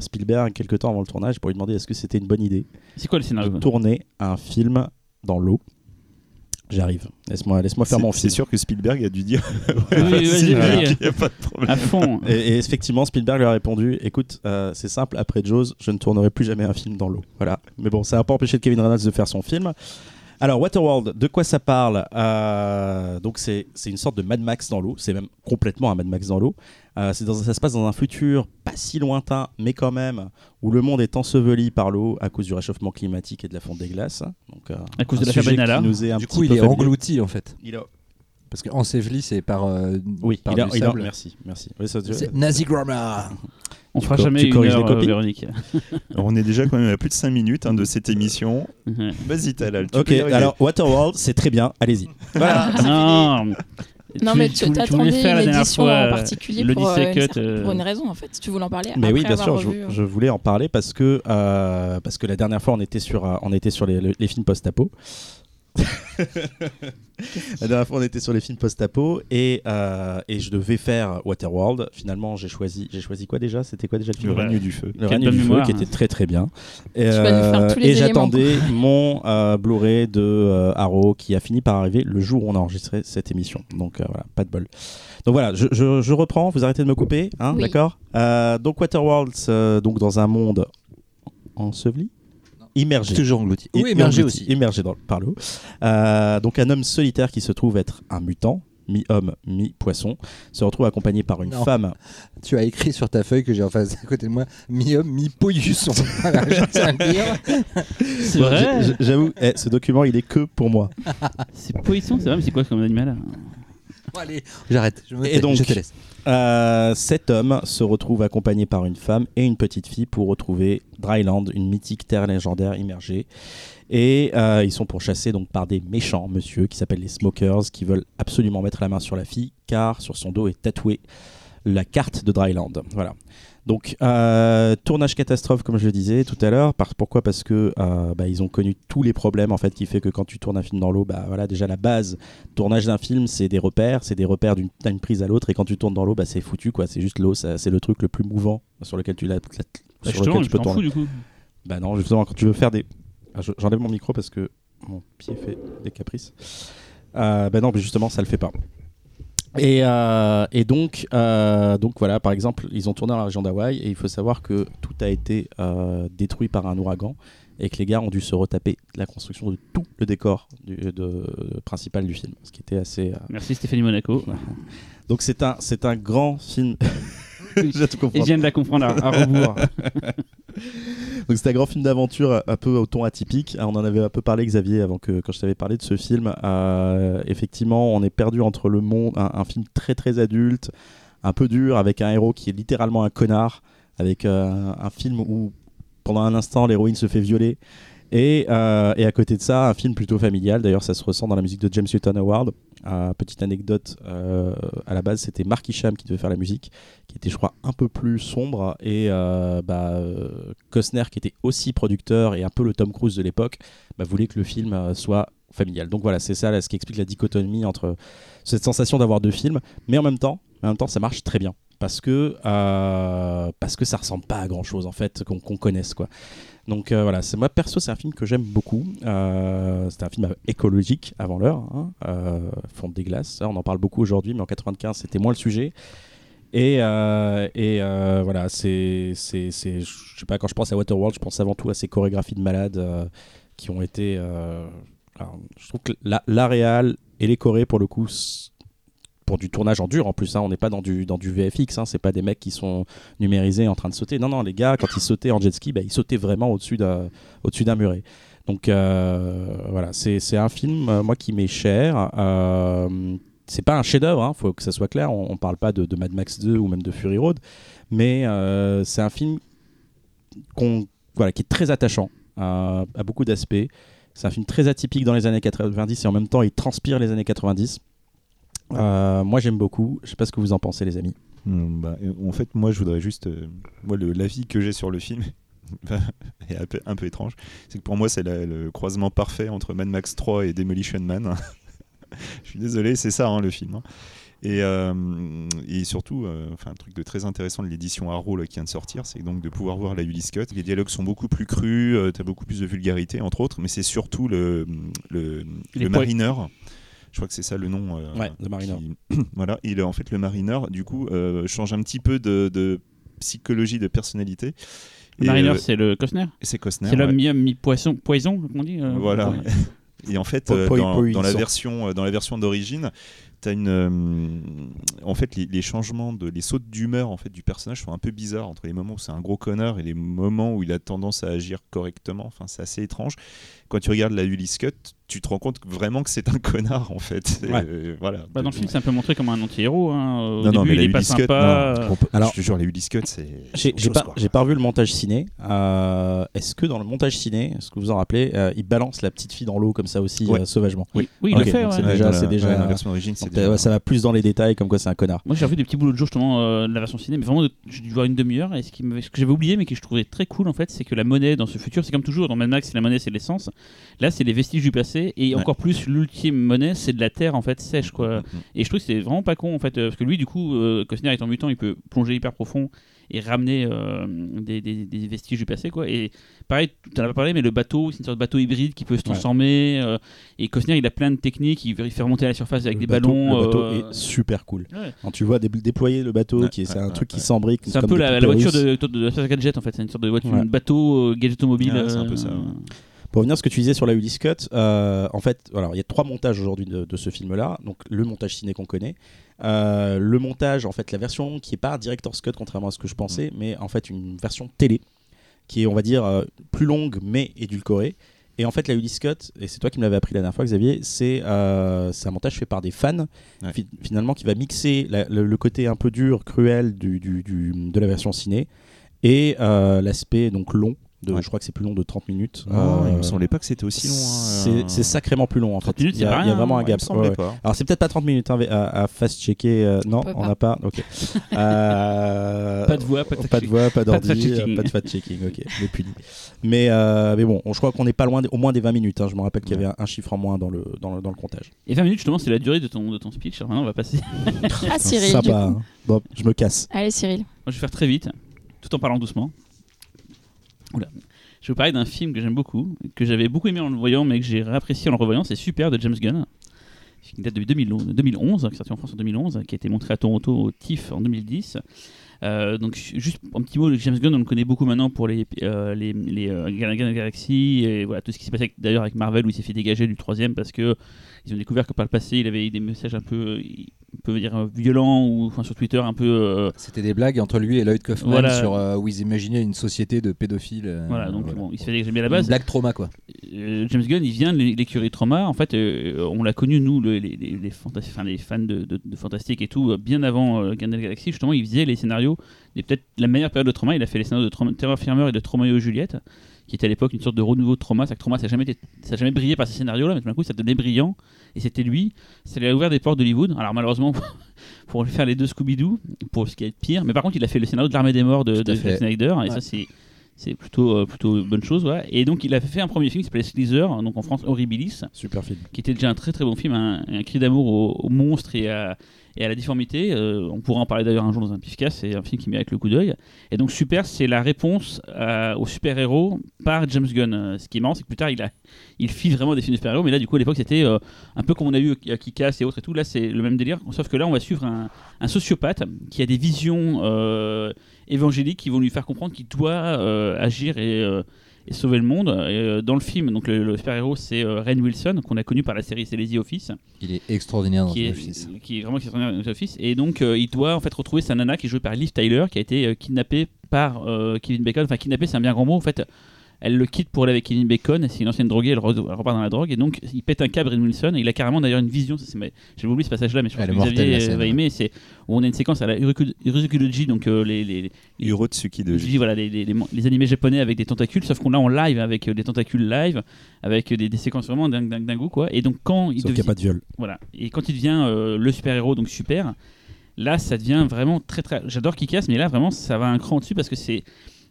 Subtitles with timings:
[0.00, 2.66] Spielberg quelques temps avant le tournage pour lui demander est-ce que c'était une bonne idée
[2.96, 4.88] C'est quoi le de scénario tourner un film
[5.24, 5.60] dans l'eau.
[6.72, 7.06] J'arrive.
[7.28, 8.30] Laisse-moi laisse faire C'est- mon C'est film.
[8.30, 9.42] sûr que Spielberg a dû dire.
[9.92, 11.70] Oui, mec, y a pas de problème.
[11.70, 12.20] À fond.
[12.26, 15.98] Et, et effectivement, Spielberg lui a répondu Écoute, euh, c'est simple, après Jaws, je ne
[15.98, 17.22] tournerai plus jamais un film dans l'eau.
[17.38, 17.60] Voilà.
[17.78, 19.72] Mais bon, ça n'a pas empêché Kevin Reynolds de faire son film.
[20.40, 22.04] Alors, Waterworld, de quoi ça parle?
[22.14, 24.94] Euh, Donc, c'est c'est une sorte de Mad Max dans l'eau.
[24.98, 26.54] C'est même complètement un Mad Max dans l'eau.
[26.98, 30.28] Euh, c'est dans- ça se passe dans un futur pas si lointain, mais quand même,
[30.60, 33.60] où le monde est enseveli par l'eau à cause du réchauffement climatique et de la
[33.60, 34.22] fonte des glaces.
[34.52, 35.80] Donc, euh, À cause de la sujet famine à qui la.
[35.80, 36.74] nous est un Du petit coup, il est familier.
[36.74, 37.56] englouti en fait.
[37.62, 37.78] Il est-
[38.50, 39.64] Parce que Ansevli, c'est par.
[39.64, 41.70] euh, Oui, par il a, du il a- merci, merci.
[41.80, 42.00] Oui, ça,
[42.34, 43.32] Nazi Grammar.
[43.94, 45.44] On Tu fera jamais une les heure, euh, Véronique.
[46.10, 48.66] Alors, on est déjà quand même à plus de 5 minutes hein, de cette émission.
[49.26, 49.86] Vas-y, Talal.
[49.94, 52.08] Ok, alors Waterworld, c'est très bien, allez-y.
[52.34, 52.72] Voilà.
[52.84, 53.54] non,
[54.22, 56.62] Non, mais tu tu voulais t'attendais faire la une dernière édition fois en euh, particulier
[56.64, 58.30] le pour, euh, Disney une, Cut, cer- euh, pour une raison, en fait.
[58.40, 61.22] Tu voulais en parler Mais après oui, bien sûr, je, voulais en parler parce que,
[61.28, 64.44] euh, parce que la dernière fois, on était sur, on était sur les- les films
[64.44, 64.90] post-apo.
[67.60, 71.20] la dernière fois, on était sur les films post-apo et, euh, et je devais faire
[71.24, 71.88] Waterworld.
[71.92, 73.62] Finalement, j'ai choisi, j'ai choisi quoi déjà?
[73.64, 74.34] C'était quoi déjà le film?
[74.34, 74.92] Le règne du feu.
[74.98, 76.48] Le règne du feu qui était très très bien.
[76.94, 82.02] Et, euh, et j'attendais mon euh, Blu-ray de euh, Arrow qui a fini par arriver
[82.04, 83.62] le jour où on a enregistré cette émission.
[83.76, 84.66] Donc euh, voilà, pas de bol.
[85.24, 87.62] Donc voilà, je, je- je reprends, vous arrêtez de me couper, hein, Oui.
[87.62, 87.98] d'accord?
[88.16, 90.66] Euh, Donc Waterworld, euh, donc dans un monde
[91.56, 92.10] enseveli?
[92.74, 93.14] Immergé.
[93.14, 93.68] Toujours englouti.
[93.74, 94.44] Oui, englouti, aussi.
[94.44, 95.34] Immergé dans, par l'eau.
[95.82, 100.16] Euh, donc un homme solitaire qui se trouve être un mutant, mi-homme, mi-poisson,
[100.52, 101.64] se retrouve accompagné par une Non.
[101.64, 101.92] femme.
[102.42, 105.10] Tu as écrit sur ta feuille que j'ai en face à côté de moi mi-homme,
[106.98, 107.24] dire.
[108.20, 110.90] C'est vrai J'avoue, eh, ce document, il est que pour moi.
[111.52, 113.16] C'est poisson, c'est vrai, mais c'est quoi comme animal?
[114.12, 115.02] Bon, allez, j'arrête.
[115.10, 115.92] Je, me Et tais, donc- je te laisse.
[116.28, 120.82] Euh, cet homme se retrouve accompagné par une femme et une petite fille pour retrouver
[121.00, 123.26] Dryland, une mythique terre légendaire immergée.
[123.90, 127.84] Et euh, ils sont pourchassés donc par des méchants monsieur qui s'appellent les Smokers qui
[127.84, 131.00] veulent absolument mettre la main sur la fille car sur son dos est tatouée
[131.64, 132.72] la carte de Dryland.
[132.92, 133.14] Voilà.
[133.64, 136.74] Donc euh, tournage catastrophe comme je le disais tout à l'heure.
[136.74, 137.22] Par- pourquoi?
[137.22, 140.08] Parce que euh, bah, ils ont connu tous les problèmes en fait qui fait que
[140.08, 142.18] quand tu tournes un film dans l'eau, bah voilà déjà la base
[142.56, 144.70] tournage d'un film c'est des repères, c'est des repères d'une
[145.00, 146.88] prise à l'autre et quand tu tournes dans l'eau bah c'est foutu quoi.
[146.88, 150.10] C'est juste l'eau, c'est le truc le plus mouvant sur lequel tu la, la- Bah,
[150.10, 150.74] sur lequel tu peux tourner.
[150.74, 151.06] fous du coup.
[151.64, 152.84] Bah non, justement, quand tu veux faire des.
[153.34, 154.50] Ah, je- J'enlève mon micro parce que
[154.88, 156.32] mon pied fait des caprices.
[157.14, 158.50] Euh, bah non, mais justement, ça le fait pas.
[159.58, 163.42] Et, euh, et donc, euh, donc voilà, par exemple, ils ont tourné dans la région
[163.42, 167.16] d'Hawaï et il faut savoir que tout a été euh, détruit par un ouragan
[167.60, 170.76] et que les gars ont dû se retaper la construction de tout le décor du,
[170.76, 173.12] de, principal du film, ce qui était assez.
[173.12, 174.24] euh, Merci Stéphanie Monaco.
[175.08, 176.76] Donc c'est un, c'est un grand film.
[177.56, 178.18] J'ai tout compris.
[178.18, 179.54] Et je viens de la comprendre à, à rebours.
[181.28, 183.56] Donc c'est un grand film d'aventure un peu au ton atypique.
[183.58, 185.82] Ah, On en avait un peu parlé Xavier avant que quand je t'avais parlé de
[185.82, 186.34] ce film.
[186.44, 190.70] Euh, effectivement, on est perdu entre le monde, un, un film très très adulte,
[191.22, 193.62] un peu dur avec un héros qui est littéralement un connard,
[193.98, 195.52] avec euh, un film où
[196.04, 197.58] pendant un instant l'héroïne se fait violer.
[198.12, 200.60] Et, euh, et à côté de ça, un film plutôt familial.
[200.60, 202.52] D'ailleurs, ça se ressent dans la musique de James Newton Howard.
[202.84, 204.54] Euh, petite anecdote, euh,
[204.86, 206.70] à la base, c'était Mark Isham qui devait faire la musique,
[207.08, 208.76] qui était, je crois, un peu plus sombre.
[208.80, 210.02] Et euh, bah,
[210.68, 213.56] Costner, qui était aussi producteur et un peu le Tom Cruise de l'époque,
[213.96, 215.88] bah, voulait que le film soit familial.
[215.88, 217.96] Donc voilà, c'est ça ce qui explique la dichotomie entre
[218.44, 221.38] cette sensation d'avoir deux films, mais en même temps, en même temps, ça marche très
[221.38, 225.40] bien parce que euh, parce que ça ressemble pas à grand chose en fait qu'on
[225.40, 226.08] qu'on connaisse quoi.
[226.68, 228.84] Donc euh, voilà, c'est moi perso, c'est un film que j'aime beaucoup.
[229.04, 233.40] Euh, c'est un film écologique avant l'heure, hein, euh, fonte des glaces.
[233.42, 235.72] On en parle beaucoup aujourd'hui, mais en 95, c'était moins le sujet.
[236.52, 241.40] Et, euh, voilà, c'est, c'est, je sais pas, quand je pense à Waterworld, je pense
[241.40, 243.10] avant tout à ces chorégraphies de malades
[243.56, 244.16] qui ont été.
[244.16, 246.48] je trouve que la, la
[247.20, 248.06] et les chorés, pour le coup,
[249.36, 251.78] du tournage en dur en plus, hein, on n'est pas dans du, dans du VFX,
[251.78, 252.84] hein, c'est pas des mecs qui sont
[253.20, 254.18] numérisés en train de sauter.
[254.18, 256.76] Non, non, les gars, quand ils sautaient en jet ski, bah, ils sautaient vraiment au-dessus
[256.76, 257.08] d'un,
[257.60, 258.02] d'un muret.
[258.46, 262.10] Donc euh, voilà, c'est, un film, euh, moi, qui m'est cher.
[262.16, 265.12] Euh, c'est pas un chef-d'œuvre, il faut que ça soit clair.
[265.12, 267.38] On, on parle pas de, Mad Max 2 ou même de Fury Road,
[267.90, 269.38] mais euh, c'est un film
[271.14, 273.66] voilà, qui est très attachant à beaucoup d'aspects.
[274.14, 276.98] C'est un film très atypique dans les années 90 et en même temps il transpire
[276.98, 277.80] les années 90.
[278.72, 280.00] Euh, moi j'aime beaucoup.
[280.02, 281.14] Je sais pas ce que vous en pensez les amis.
[281.44, 283.26] Hmm, bah, en fait, moi, je voudrais juste.
[283.26, 283.48] euh,
[283.82, 285.24] moi, le- l'avis que j'ai sur le film
[286.48, 287.34] est un peu, un peu étrange.
[287.68, 291.34] C'est que pour moi, c'est le croisement parfait entre Mad Max 3 et Demolition Man.
[292.44, 293.74] je suis désolé, c'est ça hein, le film.
[293.74, 293.82] hein.
[294.44, 298.44] Et, euh, et surtout, euh, enfin, un truc de très intéressant de l'édition Arrow là,
[298.46, 300.46] qui vient de sortir, c'est donc de pouvoir voir la Ulysse Cut.
[300.54, 303.68] Les dialogues sont beaucoup plus crus, tu as beaucoup plus de vulgarité, entre autres, mais
[303.68, 304.66] c'est surtout le,
[305.10, 306.48] le, le marineur.
[307.12, 307.98] Je crois que c'est ça le nom.
[307.98, 308.78] euh, Ouais, le marineur.
[308.78, 308.96] qui-
[309.34, 312.50] voilà, il est en fait le marineur, du coup, euh, change un petit peu de,
[312.52, 312.80] de
[313.20, 314.54] psychologie, de personnalité.
[315.18, 316.24] Le Et, marineur, euh, c'est le Costner.
[316.40, 316.88] c'est Costner.
[316.88, 317.16] C'est l'homme ouais.
[317.16, 318.80] mi-homme, mi-poisson, poison, comme on dit.
[318.80, 319.32] euh, Voilà.
[320.10, 322.90] Et en fait, euh, dans, la version, euh, dans la version d'origine,
[323.40, 324.40] t'as une, euh,
[325.04, 327.98] en fait, les, les changements de, les sautes d'humeur en fait du personnage sont un
[327.98, 330.72] peu bizarres entre les moments où c'est un gros connard et les moments où il
[330.72, 332.26] a tendance à agir correctement.
[332.26, 333.14] Enfin, c'est assez étrange.
[333.72, 334.68] Quand tu regardes la Ulysse Cut,
[335.08, 337.40] tu te rends compte vraiment que c'est un connard en fait.
[337.42, 337.64] Ouais.
[337.66, 338.20] euh, voilà.
[338.32, 339.90] Bah, dans le film, c'est un peu montré comme un anti-héros.
[339.90, 340.20] hein.
[340.20, 341.74] Au Non, non, mais la il est pas Ulysse Cut, sympa.
[341.88, 343.28] non, Alors- je te jure, la Ulysse Cut, c'est.
[343.54, 345.26] J'ai pas, pas revu le montage ciné.
[345.42, 349.02] Euh, Est-ce que dans le montage ciné, est-ce que vous en rappelez, euh, il balance
[349.02, 350.40] la petite fille dans l'eau comme ça aussi Ouais.
[350.42, 350.86] euh, sauvagement?
[350.94, 351.64] Oui, oui, il le fait.
[351.64, 351.72] ouais.
[351.72, 354.12] c'est déjà- c'est déjà- ouais, la version d'origine, c'est Donc, déjà- ça va plus dans
[354.12, 355.20] les détails, comme quoi c'est un connard.
[355.26, 357.46] Moi j'ai revu des petits boulots de jour justement de la version ciné, mais vraiment
[357.68, 358.54] j'ai dû voir une demi-heure.
[358.54, 360.70] Et ce, qui ce que j'avais oublié, mais que je trouvais très cool en fait,
[360.70, 362.98] c'est que la monnaie dans ce futur, c'est comme toujours dans Mad Max, la monnaie
[362.98, 363.50] c'est l'essence.
[364.00, 365.40] Là c'est les vestiges du passé, et Ouais.
[365.40, 368.20] encore plus l'ultime monnaie, c'est de la terre en fait sèche quoi.
[368.20, 368.40] Mm, mm.
[368.56, 370.26] Et je trouve que c'est vraiment pas con en fait, euh, parce que lui du
[370.26, 372.70] coup, euh, Costner étant mutant, il peut plonger hyper profond
[373.14, 374.06] et ramener euh,
[374.40, 375.86] des, des- des vestiges du passé quoi.
[375.88, 376.10] Et
[376.48, 378.72] pareil, tu en as pas parlé, mais le bateau, c'est une sorte de bateau hybride
[378.74, 379.80] qui peut se transformer.
[379.84, 379.98] euh,
[380.38, 382.80] et Costner il a plein de techniques, il, fait remonter à la surface avec Le
[382.80, 383.40] des bateau- ballons.
[383.40, 384.66] Le bateau est super cool.
[384.72, 384.94] ouais.
[385.02, 387.60] Quand tu vois dé- déployer le bateau, qui est, c'est un truc qui s'embrique.
[387.66, 390.08] C'est un peu la, la voiture de, de, Gadget en fait, c'est une sorte de
[390.08, 391.84] voiture, un bateau gadget automobile.
[391.88, 392.30] C'est un peu ça.
[393.12, 395.74] Pour revenir à ce que tu disais sur la Ulysse Cut, euh, en fait, alors
[395.74, 397.58] il y a trois montages aujourd'hui de, de ce film-là.
[397.64, 398.94] Donc le montage ciné qu'on connaît,
[399.44, 402.78] Euh, le montage, en fait, la version qui est pas director's cut contrairement à ce
[402.78, 403.36] que je pensais, Mm.
[403.38, 404.80] mais en fait une version télé
[405.48, 407.96] qui est, on va dire, euh, plus longue mais édulcorée.
[408.38, 409.08] Et en fait, la Ulysse Cut,
[409.40, 412.12] et c'est toi qui me l'avais appris la dernière fois, Xavier, c'est euh, c'est un
[412.12, 413.06] montage fait par des fans,
[413.42, 413.52] Ouais.
[413.52, 417.22] fi- finalement, qui va mixer la- le, le côté un peu dur, cruel du, du-
[417.22, 418.46] du- de la version ciné
[419.02, 420.76] et euh, l'aspect donc long.
[421.02, 421.20] De, Ouais.
[421.22, 422.44] Je crois que c'est plus long de 30 minutes.
[422.48, 422.56] Oh, il
[422.94, 423.94] Euh, me semblait pas que c'était aussi long.
[423.94, 425.82] hein, c'est euh, sacrément plus long en 30 fait.
[425.82, 426.80] minutes, il, y a, il y vraiment un il gap.
[426.80, 427.16] me semblait ouais, ouais.
[427.16, 427.34] pas.
[427.42, 429.64] Alors c'est peut-être pas 30 minutes hein, à, à fast checker.
[429.64, 430.58] euh, non, On n'a pas.
[430.62, 430.82] Ok.
[431.32, 434.88] Euh, Pas de voix, pas de pas de voix, pas d'ordi, euh, pas de fact
[434.88, 435.26] checking.
[435.26, 435.90] Ok, l'ai puni.
[436.42, 439.00] Mais euh, mais bon, je crois qu'on n'est pas loin, au moins des 20 minutes.
[439.00, 439.08] hein.
[439.10, 441.02] Je me rappelle qu'il y avait un, un chiffre en moins dans le dans le,
[441.02, 441.50] dans le comptage.
[441.66, 443.40] Et 20 minutes, justement, c'est la durée de ton, de ton speech.
[443.40, 443.98] Alors maintenant, on va passer.
[444.24, 445.34] Moi, Ah, Cyril, Ça du coup.
[445.34, 445.60] hein.
[445.86, 446.68] Bon, je me casse.
[446.70, 447.24] Allez, Cyril.
[447.46, 448.08] je vais faire très vite,
[448.60, 449.30] tout en parlant doucement.
[450.74, 453.76] Je vais vous parler d'un film que j'aime beaucoup, que j'avais beaucoup aimé en le
[453.76, 455.24] voyant, mais que j'ai réapprécié en le revoyant.
[455.24, 456.26] C'est Super de James Gunn.
[457.02, 459.68] qui date de 2011, 2011, qui est sorti en France en 2011, qui a été
[459.68, 461.58] montré à Toronto au TIFF en 2010.
[462.22, 465.26] Euh, donc juste un petit mot, James Gunn, on le connaît beaucoup maintenant pour les
[465.42, 469.30] euh, les, euh, Galaxy et voilà tout ce qui s'est passé d'ailleurs avec Marvel où
[469.30, 470.76] il s'est fait dégager du troisième parce que
[471.26, 473.40] ils ont découvert que par le passé il avait eu des messages un peu,
[473.94, 477.18] on peut dire euh, violents ou enfin sur Twitter un peu euh, C'était des blagues
[477.20, 478.30] entre lui et Lloyd Kaufman Voilà.
[478.30, 480.64] sur euh, où ils imaginaient une société de pédophiles.
[480.66, 481.38] euh, voilà donc voilà.
[481.38, 482.90] bon il se fait dégager mais à la Une base blague trauma quoi.
[483.34, 485.26] euh, James Gunn, il vient de l'é- l'écurie Trauma.
[485.28, 488.38] En fait, euh, on l'a connu, nous, le- les, les, les, fantas- enfin, les fans
[488.38, 491.12] de, de, de Fantastique et tout, euh, bien avant euh, the Galaxy.
[491.12, 492.16] Justement, il faisait les scénarios,
[492.56, 493.74] des peut-être la meilleure période de Trauma.
[493.76, 495.96] Il a fait les scénarios de Trauma- Terror Firmer et de Trauma et Juliette,
[496.52, 497.86] qui était à l'époque une sorte de renouveau de Trauma.
[497.86, 500.02] C'est que Trauma, ça n'a jamais, été- ça a jamais brillé par ces scénarios-là, mais
[500.02, 500.94] tout d'un coup, ça devenait brillant.
[501.34, 501.94] Et c'était lui.
[502.26, 503.34] Ça lui a ouvert des portes d'Hollywood.
[503.38, 503.92] Alors, malheureusement,
[504.66, 505.78] pour faire les deux Scooby-Doo,
[506.12, 506.84] pour ce qui est pire.
[506.84, 509.06] Mais par contre, il a fait le scénario de l'Armée des Morts de, de Snyder.
[509.06, 509.30] Et Ouais.
[509.30, 509.66] ça, c'est
[510.14, 511.66] c'est plutôt, euh, plutôt bonne chose.
[511.90, 514.82] Et donc, il a fait un premier film qui s'appelait Slither, donc en France Horribilis,
[514.92, 515.38] Super film.
[515.52, 518.36] qui était déjà un très très bon film, un, un cri d'amour aux, aux monstres
[518.36, 518.76] et à,
[519.16, 519.92] et à la difformité.
[519.92, 522.30] Euh, on pourra en parler d'ailleurs un jour dans un pifcast, c'est un film qui
[522.30, 522.94] met avec le coup d'œil.
[523.30, 527.14] Et donc, Super, c'est la réponse à- aux super-héros par James Gunn.
[527.14, 528.30] Euh, Ce qui est marrant, c'est que plus tard, il, a,
[529.16, 530.78] vraiment des films de super-héros, mais là, du coup, à l'époque, c'était euh,
[531.16, 532.72] un peu comme on a eu à Kikas et autres et tout.
[532.74, 534.68] Là, c'est le même délire, sauf que là, on va suivre un,
[535.08, 537.52] sociopathe qui a des visions euh,
[537.88, 541.02] évangéliques qui vont lui faire comprendre qu'il doit euh, agir et, euh,
[541.46, 542.08] et sauver le monde.
[542.08, 545.24] Et, euh, dans le film, donc le, le super-héros, c'est euh, Rainn Wilson, qu'on a
[545.24, 548.28] connu par la série C'est Office Il est extraordinaire dans qui The est, Office.
[548.42, 549.56] qui est vraiment extraordinaire dans The Office.
[549.58, 551.92] Et donc, euh, il doit en fait retrouver sa nana qui est jouée par Liv
[551.92, 553.84] Tyler, qui a été kidnappée par
[554.22, 554.64] Kevin Bacon.
[554.64, 555.54] Enfin, kidnappée, c'est un bien grand mot.
[555.54, 555.82] En fait,
[556.44, 557.86] elle le quitte pour aller avec Kevin Bacon.
[557.88, 559.50] C'est une ancienne droguée, elle, re- elle repart dans la drogue.
[559.52, 560.92] Et donc, il pète un câble, Rainn Wilson.
[560.96, 561.96] Et il a carrément d'ailleurs une vision.
[562.56, 564.50] J'ai oublié ce passage-là, mais je pense Elle que Xavier scène, va aimer.
[564.50, 564.70] C'est
[565.08, 565.76] où on a une séquence à la
[566.24, 570.06] Urukudoji, donc euh, les, les, les- Urotsuki de je dis voilà les, les, les- animés
[570.06, 573.02] japonais avec des tentacules, sauf qu'on l'a en live avec euh, des tentacules live,
[573.42, 575.28] avec des, des séquences vraiment dingue dingue dingue quoi.
[575.32, 576.60] Et donc quand il Sauf devient a pas de viol.
[576.78, 576.98] voilà.
[577.14, 579.34] Et quand il devient euh, le super-héros, donc super,
[579.96, 581.42] là, ça devient vraiment très très.
[581.46, 583.84] J'adore Kick-Ass, mais là, vraiment, ça va un cran dessus parce que c'est.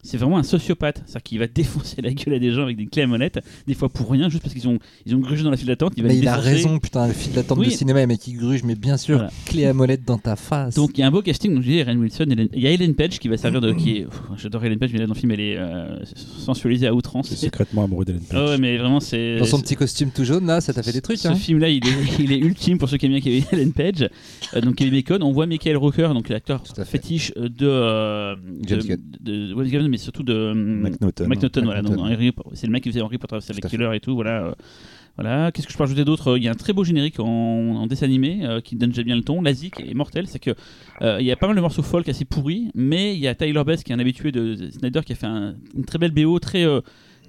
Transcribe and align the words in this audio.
C'est 0.03 0.17
vraiment 0.17 0.37
un 0.37 0.43
sociopathe, 0.43 0.97
c'est-à-dire 1.05 1.23
qu'il 1.23 1.39
va 1.39 1.47
défoncer 1.53 2.01
la 2.01 2.11
gueule 2.13 2.35
à 2.35 2.39
des 2.39 2.51
gens 2.51 2.63
avec 2.63 2.77
des 2.77 2.85
clés 2.87 3.03
à 3.03 3.07
molette, 3.07 3.39
des 3.67 3.73
fois 3.73 3.89
pour 3.89 4.09
rien, 4.11 4.29
juste 4.29 4.41
parce 4.43 4.53
qu'ils 4.53 4.67
ont, 4.67 4.79
ils 5.05 5.15
ont 5.15 5.19
grugé 5.19 5.43
dans 5.43 5.51
la 5.51 5.57
file 5.57 5.67
d'attente. 5.67 5.93
Il 5.97 6.03
va 6.03 6.09
Mais 6.09 6.15
les 6.15 6.21
il 6.21 6.27
a 6.27 6.35
raison, 6.35 6.79
putain, 6.79 7.07
le 7.07 7.13
fil 7.13 7.33
d'attente 7.33 7.57
Oui. 7.59 7.67
de 7.67 7.71
cinéma, 7.71 8.05
mais 8.05 8.17
qui 8.17 8.33
gruge, 8.33 8.63
mais 8.63 8.75
bien 8.75 8.97
sûr, 8.97 9.17
Voilà. 9.17 9.31
clé 9.45 9.65
à 9.65 9.73
molette 9.73 10.03
dans 10.05 10.17
ta 10.17 10.35
face. 10.35 10.75
Donc 10.75 10.91
il 10.97 11.01
y 11.01 11.03
a 11.03 11.07
un 11.07 11.11
beau 11.11 11.21
casting, 11.21 11.53
donc 11.53 11.63
je 11.63 11.69
dis 11.69 11.83
Ren 11.83 11.97
Wilson, 11.97 12.25
Ellen- 12.29 12.49
il 12.53 12.61
y 12.61 12.67
a 12.67 12.71
Ellen 12.71 12.95
Page 12.95 13.19
qui 13.19 13.27
va 13.27 13.37
servir 13.37 13.61
de. 13.61 13.73
qui 13.73 13.97
est, 13.97 14.01
pff, 14.05 14.19
J'adore 14.37 14.65
Ellen 14.65 14.79
Page, 14.79 14.91
mais 14.93 14.99
là 14.99 15.07
dans 15.07 15.13
le 15.13 15.19
film 15.19 15.31
elle 15.31 15.39
est 15.39 15.57
euh, 15.57 15.99
sensualisée 16.15 16.87
à 16.87 16.93
outrance. 16.93 17.29
C'est 17.29 17.35
secrètement 17.35 17.83
amoureux 17.83 18.05
d'Ellen 18.05 18.21
Page. 18.21 18.39
Ah 18.39 18.45
ouais, 18.51 18.57
mais 18.57 18.77
vraiment 18.77 18.99
c'est. 18.99 19.37
dans 19.37 19.45
son 19.45 19.59
petit 19.61 19.75
costume 19.75 20.09
tout 20.11 20.23
jaune, 20.23 20.45
là, 20.45 20.61
ça 20.61 20.73
t'a 20.73 20.83
fait 20.83 20.93
des 20.93 21.01
trucs, 21.01 21.17
Ce 21.17 21.27
hein 21.27 21.35
film-là, 21.35 21.69
il 21.69 21.85
est, 21.85 22.19
il 22.19 22.31
est 22.31 22.39
ultime 22.39 22.77
pour 22.77 22.89
ceux 22.89 22.97
qui 22.97 23.05
aiment 23.05 23.13
bien 23.13 23.21
Kevin 23.21 23.43
Ellen 23.51 23.73
Page. 23.73 24.09
Euh, 24.55 24.61
donc 24.61 24.75
Kevin 24.75 24.93
Bacon, 24.93 25.21
on 25.23 25.31
voit 25.31 25.45
Michael 25.45 25.77
Rooker, 25.77 26.09
donc 26.13 26.29
l'acteur 26.29 26.63
fétiche 26.85 27.33
de, 27.35 27.67
euh, 27.67 28.35
James 28.67 28.81
de, 29.19 29.53
mais 29.91 29.97
surtout 29.97 30.23
de 30.23 30.53
McNaughton. 30.55 31.27
McNaughton, 31.27 31.63
voilà. 31.65 31.81
McNaughton. 31.83 32.03
Henry- 32.05 32.31
c'est 32.53 32.65
le 32.67 32.73
mec 32.73 32.81
qui 32.83 32.89
faisait 32.89 33.01
Henry 33.01 33.17
Potter, 33.19 33.37
c'est 33.41 33.53
Tout 33.53 33.59
à 33.59 33.69
fait. 33.69 33.77
Killer 33.77 33.89
et 33.95 33.99
tout, 33.99 34.15
voilà. 34.15 34.45
euh, 34.45 34.51
voilà. 35.17 35.51
Qu'est-ce 35.51 35.67
que 35.67 35.73
je 35.73 35.77
peux 35.77 35.83
rajouter 35.83 36.05
d'autre? 36.05 36.37
Il 36.37 36.43
y 36.43 36.47
a 36.47 36.51
un 36.51 36.55
très 36.55 36.73
beau 36.73 36.83
générique 36.83 37.19
en, 37.19 37.25
en 37.25 37.85
dessin 37.87 38.05
animé 38.05 38.39
euh, 38.43 38.61
qui 38.61 38.75
donne 38.75 38.89
déjà 38.89 39.03
bien 39.03 39.15
le 39.15 39.21
ton. 39.23 39.41
La 39.41 39.53
zik 39.53 39.79
est 39.79 39.93
mortel, 39.93 40.25
c'est 40.27 40.39
que 40.39 40.51
euh, 41.01 41.17
il 41.19 41.25
y 41.25 41.31
a 41.31 41.35
pas 41.35 41.47
mal 41.47 41.55
de 41.55 41.61
morceaux 41.61 41.83
folk 41.83 42.07
assez 42.09 42.25
pourris, 42.25 42.71
mais 42.73 43.13
il 43.13 43.19
y 43.19 43.27
a 43.27 43.35
Tyler 43.35 43.63
Bass 43.65 43.83
qui 43.83 43.91
est 43.91 43.95
un 43.95 43.99
habitué 43.99 44.31
de 44.31 44.55
Snyder 44.71 45.01
qui 45.05 45.11
a 45.11 45.15
fait 45.15 45.27
un- 45.27 45.55
une 45.75 45.85
très 45.85 45.99
belle 45.99 46.11
BO, 46.11 46.39
très 46.39 46.65
euh, 46.65 46.79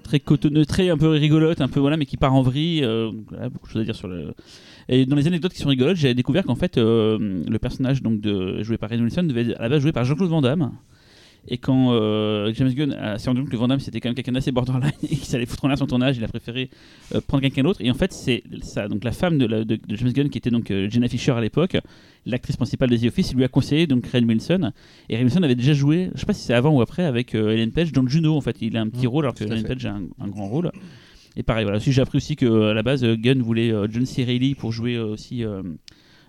très 0.03 0.19
cotonneux, 0.19 0.65
très 0.65 0.89
un 0.89 0.97
peu 0.97 1.07
rigolote, 1.09 1.61
un 1.61 1.67
peu 1.69 1.79
voilà, 1.79 1.97
mais 1.97 2.05
qui 2.05 2.17
part 2.17 2.33
en 2.33 2.41
vrille. 2.41 2.83
euh, 2.83 3.11
voilà, 3.29 3.49
beaucoup 3.49 3.67
de 3.67 3.71
choses 3.73 3.81
à 3.81 3.85
dire 3.85 3.95
sur 3.95 4.07
le. 4.07 4.33
Et 4.89 5.05
dans 5.05 5.15
les 5.15 5.27
anecdotes 5.27 5.53
qui 5.53 5.59
sont 5.59 5.69
rigolotes, 5.69 5.95
j'ai 5.95 6.13
découvert 6.13 6.43
qu'en 6.43 6.55
fait, 6.55 6.77
euh, 6.77 7.41
le 7.47 7.59
personnage 7.59 8.01
donc 8.01 8.19
de 8.19 8.61
joué 8.63 8.77
par 8.77 8.89
Ray 8.89 8.99
Wilson 9.01 9.23
devait 9.23 9.55
à 9.55 9.61
la 9.63 9.69
base 9.69 9.81
joué 9.81 9.93
par 9.93 10.03
Jean-Claude 10.03 10.29
Van 10.29 10.41
Damme. 10.41 10.71
Et 11.49 11.57
quand 11.57 11.91
euh, 11.91 12.53
James 12.53 12.71
Gunn 12.73 12.93
a- 12.93 13.17
s'est 13.19 13.29
rendu 13.29 13.41
compte 13.41 13.49
que 13.49 13.57
Van 13.57 13.67
Damme 13.67 13.79
c'était 13.81 13.99
quand 13.99 14.07
même 14.09 14.15
quelqu'un 14.15 14.31
d'assez 14.31 14.51
borderline 14.53 14.91
et 15.03 15.07
qu'il 15.07 15.17
s'allait 15.25 15.45
foutre 15.45 15.65
en 15.65 15.67
l'air 15.67 15.77
son 15.77 15.87
tournage, 15.87 16.15
il 16.17 16.23
a 16.23 16.27
préféré 16.29 16.69
euh, 17.13 17.19
prendre 17.19 17.41
quelqu'un 17.41 17.63
d'autre. 17.63 17.81
Et 17.81 17.91
en 17.91 17.93
fait, 17.95 18.13
c'est 18.13 18.43
ça, 18.61 18.87
donc 18.87 19.03
la 19.03 19.11
femme 19.11 19.37
de, 19.37 19.45
la- 19.45 19.65
de- 19.65 19.75
de 19.75 19.95
James 19.95 20.11
Gunn 20.13 20.29
qui 20.29 20.37
était 20.37 20.49
donc 20.51 20.71
euh, 20.71 20.89
Jenna 20.89 21.07
Fisher 21.09 21.31
à 21.33 21.41
l'époque, 21.41 21.75
l'actrice 22.25 22.55
principale 22.55 22.89
de 22.91 22.97
The 22.97 23.05
Office, 23.07 23.31
il 23.31 23.37
lui 23.37 23.43
a 23.43 23.49
conseillé 23.49 23.87
donc 23.87 24.07
Wilson. 24.13 24.71
Et 25.09 25.15
Ray 25.15 25.23
Wilson 25.25 25.43
avait 25.43 25.55
déjà 25.55 25.73
joué, 25.73 26.09
je 26.15 26.19
sais 26.21 26.25
pas 26.25 26.33
si 26.33 26.43
c'est 26.45 26.53
avant 26.53 26.71
ou 26.77 26.81
après, 26.81 27.03
avec 27.03 27.35
euh, 27.35 27.49
Ellen 27.51 27.71
Page 27.71 27.91
dans 27.91 28.07
Juno. 28.07 28.37
En 28.37 28.41
fait, 28.41 28.55
il 28.61 28.77
a 28.77 28.81
un 28.81 28.87
petit 28.87 29.05
Mmh, 29.05 29.09
rôle 29.09 29.25
alors 29.25 29.35
que 29.35 29.43
Ellen 29.43 29.59
fait. 29.59 29.67
Page 29.75 29.85
a 29.85 29.91
un, 29.95 30.03
un 30.21 30.27
grand 30.29 30.47
rôle. 30.47 30.71
Et 31.35 31.43
pareil, 31.43 31.63
voilà. 31.65 31.79
J'ai 31.79 31.99
appris 32.01 32.17
aussi 32.17 32.35
que 32.37 32.69
à 32.69 32.73
la 32.73 32.83
base, 32.83 33.03
euh, 33.03 33.15
Gunn 33.17 33.41
voulait 33.41 33.71
euh, 33.71 33.87
John 33.91 34.05
C. 34.05 34.23
Reilly 34.23 34.55
pour 34.55 34.71
jouer 34.71 34.95
euh, 34.95 35.07
aussi 35.07 35.43
euh, 35.43 35.61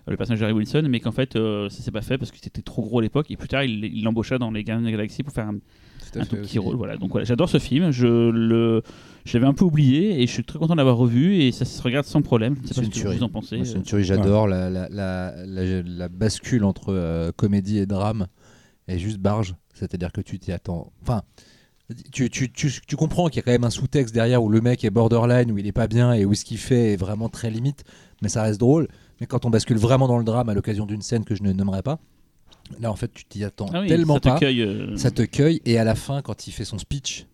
le 0.07 0.17
personnage 0.17 0.39
de 0.39 0.45
Harry 0.45 0.53
Wilson, 0.53 0.85
mais 0.89 0.99
qu'en 0.99 1.11
fait, 1.11 1.35
euh, 1.35 1.67
ça 1.69 1.81
s'est 1.81 1.91
pas 1.91 2.01
fait 2.01 2.17
parce 2.17 2.31
que 2.31 2.37
c'était 2.41 2.61
trop 2.61 2.83
gros 2.83 2.99
à 2.99 3.01
l'époque. 3.01 3.31
Et 3.31 3.37
plus 3.37 3.47
tard, 3.47 3.63
il 3.63 4.03
l'embaucha 4.03 4.37
dans 4.37 4.51
les 4.51 4.63
Gardiens 4.63 4.81
de 4.81 4.85
la 4.85 4.91
Galaxie 4.91 5.23
pour 5.23 5.33
faire 5.33 5.47
un, 5.47 5.53
Tout 5.55 6.19
un 6.19 6.25
tout 6.25 6.35
petit 6.35 6.59
rôle. 6.59 6.75
Voilà. 6.75 6.97
Donc 6.97 7.11
voilà, 7.11 7.25
j'adore 7.25 7.49
ce 7.49 7.57
film. 7.57 7.89
Je 7.91 8.05
le, 8.29 8.83
je 9.25 9.33
l'avais 9.37 9.47
un 9.47 9.53
peu 9.53 9.65
oublié 9.65 10.21
et 10.21 10.27
je 10.27 10.31
suis 10.31 10.43
très 10.43 10.59
content 10.59 10.73
de 10.73 10.77
l'avoir 10.77 10.97
revu 10.97 11.37
et 11.37 11.51
ça 11.51 11.65
se 11.65 11.81
regarde 11.81 12.05
sans 12.05 12.21
problème. 12.21 12.55
Je 12.61 12.67
sais 12.67 12.81
pas 12.81 12.83
ce 12.83 12.89
que 13.01 13.07
vous 13.17 13.23
en 13.23 13.29
pensez. 13.29 13.59
C'est 13.65 13.75
une 13.77 13.83
tuerie, 13.83 14.03
j'adore 14.03 14.47
la, 14.47 14.69
la, 14.69 14.87
la, 14.89 15.33
la- 15.45 15.81
la 15.81 16.07
bascule 16.09 16.63
entre 16.65 16.93
euh, 16.93 17.31
comédie 17.35 17.79
et 17.79 17.85
drame 17.87 18.27
est 18.87 18.99
juste 18.99 19.17
barge. 19.17 19.55
C'est-à-dire 19.73 20.11
que 20.11 20.21
tu 20.21 20.37
t'y 20.37 20.51
attends. 20.51 20.93
Enfin, 21.01 21.23
tu, 22.11 22.29
tu, 22.29 22.51
tu, 22.51 22.71
tu 22.87 22.95
comprends 22.95 23.27
qu'il 23.27 23.37
y 23.37 23.39
a 23.39 23.43
quand 23.43 23.51
même 23.51 23.63
un 23.63 23.69
sous-texte 23.69 24.13
derrière 24.13 24.43
où 24.43 24.49
le 24.49 24.61
mec 24.61 24.83
est 24.85 24.89
borderline, 24.89 25.51
où 25.51 25.57
il 25.57 25.67
est 25.67 25.71
pas 25.71 25.87
bien 25.87 26.13
et 26.13 26.25
où 26.25 26.33
ce 26.33 26.45
qu'il 26.45 26.57
fait 26.57 26.93
est 26.93 26.95
vraiment 26.95 27.27
très 27.29 27.49
limite, 27.49 27.83
mais 28.21 28.29
ça 28.29 28.43
reste 28.43 28.59
drôle. 28.59 28.87
Mais 29.19 29.27
quand 29.27 29.45
on 29.45 29.49
bascule 29.49 29.77
vraiment 29.77 30.07
dans 30.07 30.17
le 30.17 30.23
drame 30.23 30.49
à 30.49 30.53
l'occasion 30.53 30.85
d'une 30.85 31.01
scène 31.01 31.23
que 31.25 31.35
je 31.35 31.43
ne 31.43 31.53
nommerai 31.53 31.81
pas, 31.81 31.99
là 32.79 32.91
en 32.91 32.95
fait 32.95 33.13
tu 33.13 33.25
t'y 33.25 33.43
attends 33.43 33.67
Ah 33.73 33.81
oui, 33.81 33.87
tellement 33.87 34.15
ça 34.15 34.19
te 34.19 34.29
pas. 34.29 34.39
cueille, 34.39 34.61
euh, 34.61 34.97
Ça 34.97 35.11
te 35.11 35.21
cueille 35.21 35.61
et 35.65 35.77
à 35.77 35.83
la 35.83 35.95
fin, 35.95 36.21
quand 36.21 36.47
il 36.47 36.51
fait 36.51 36.65
son 36.65 36.77
speech 36.77 37.25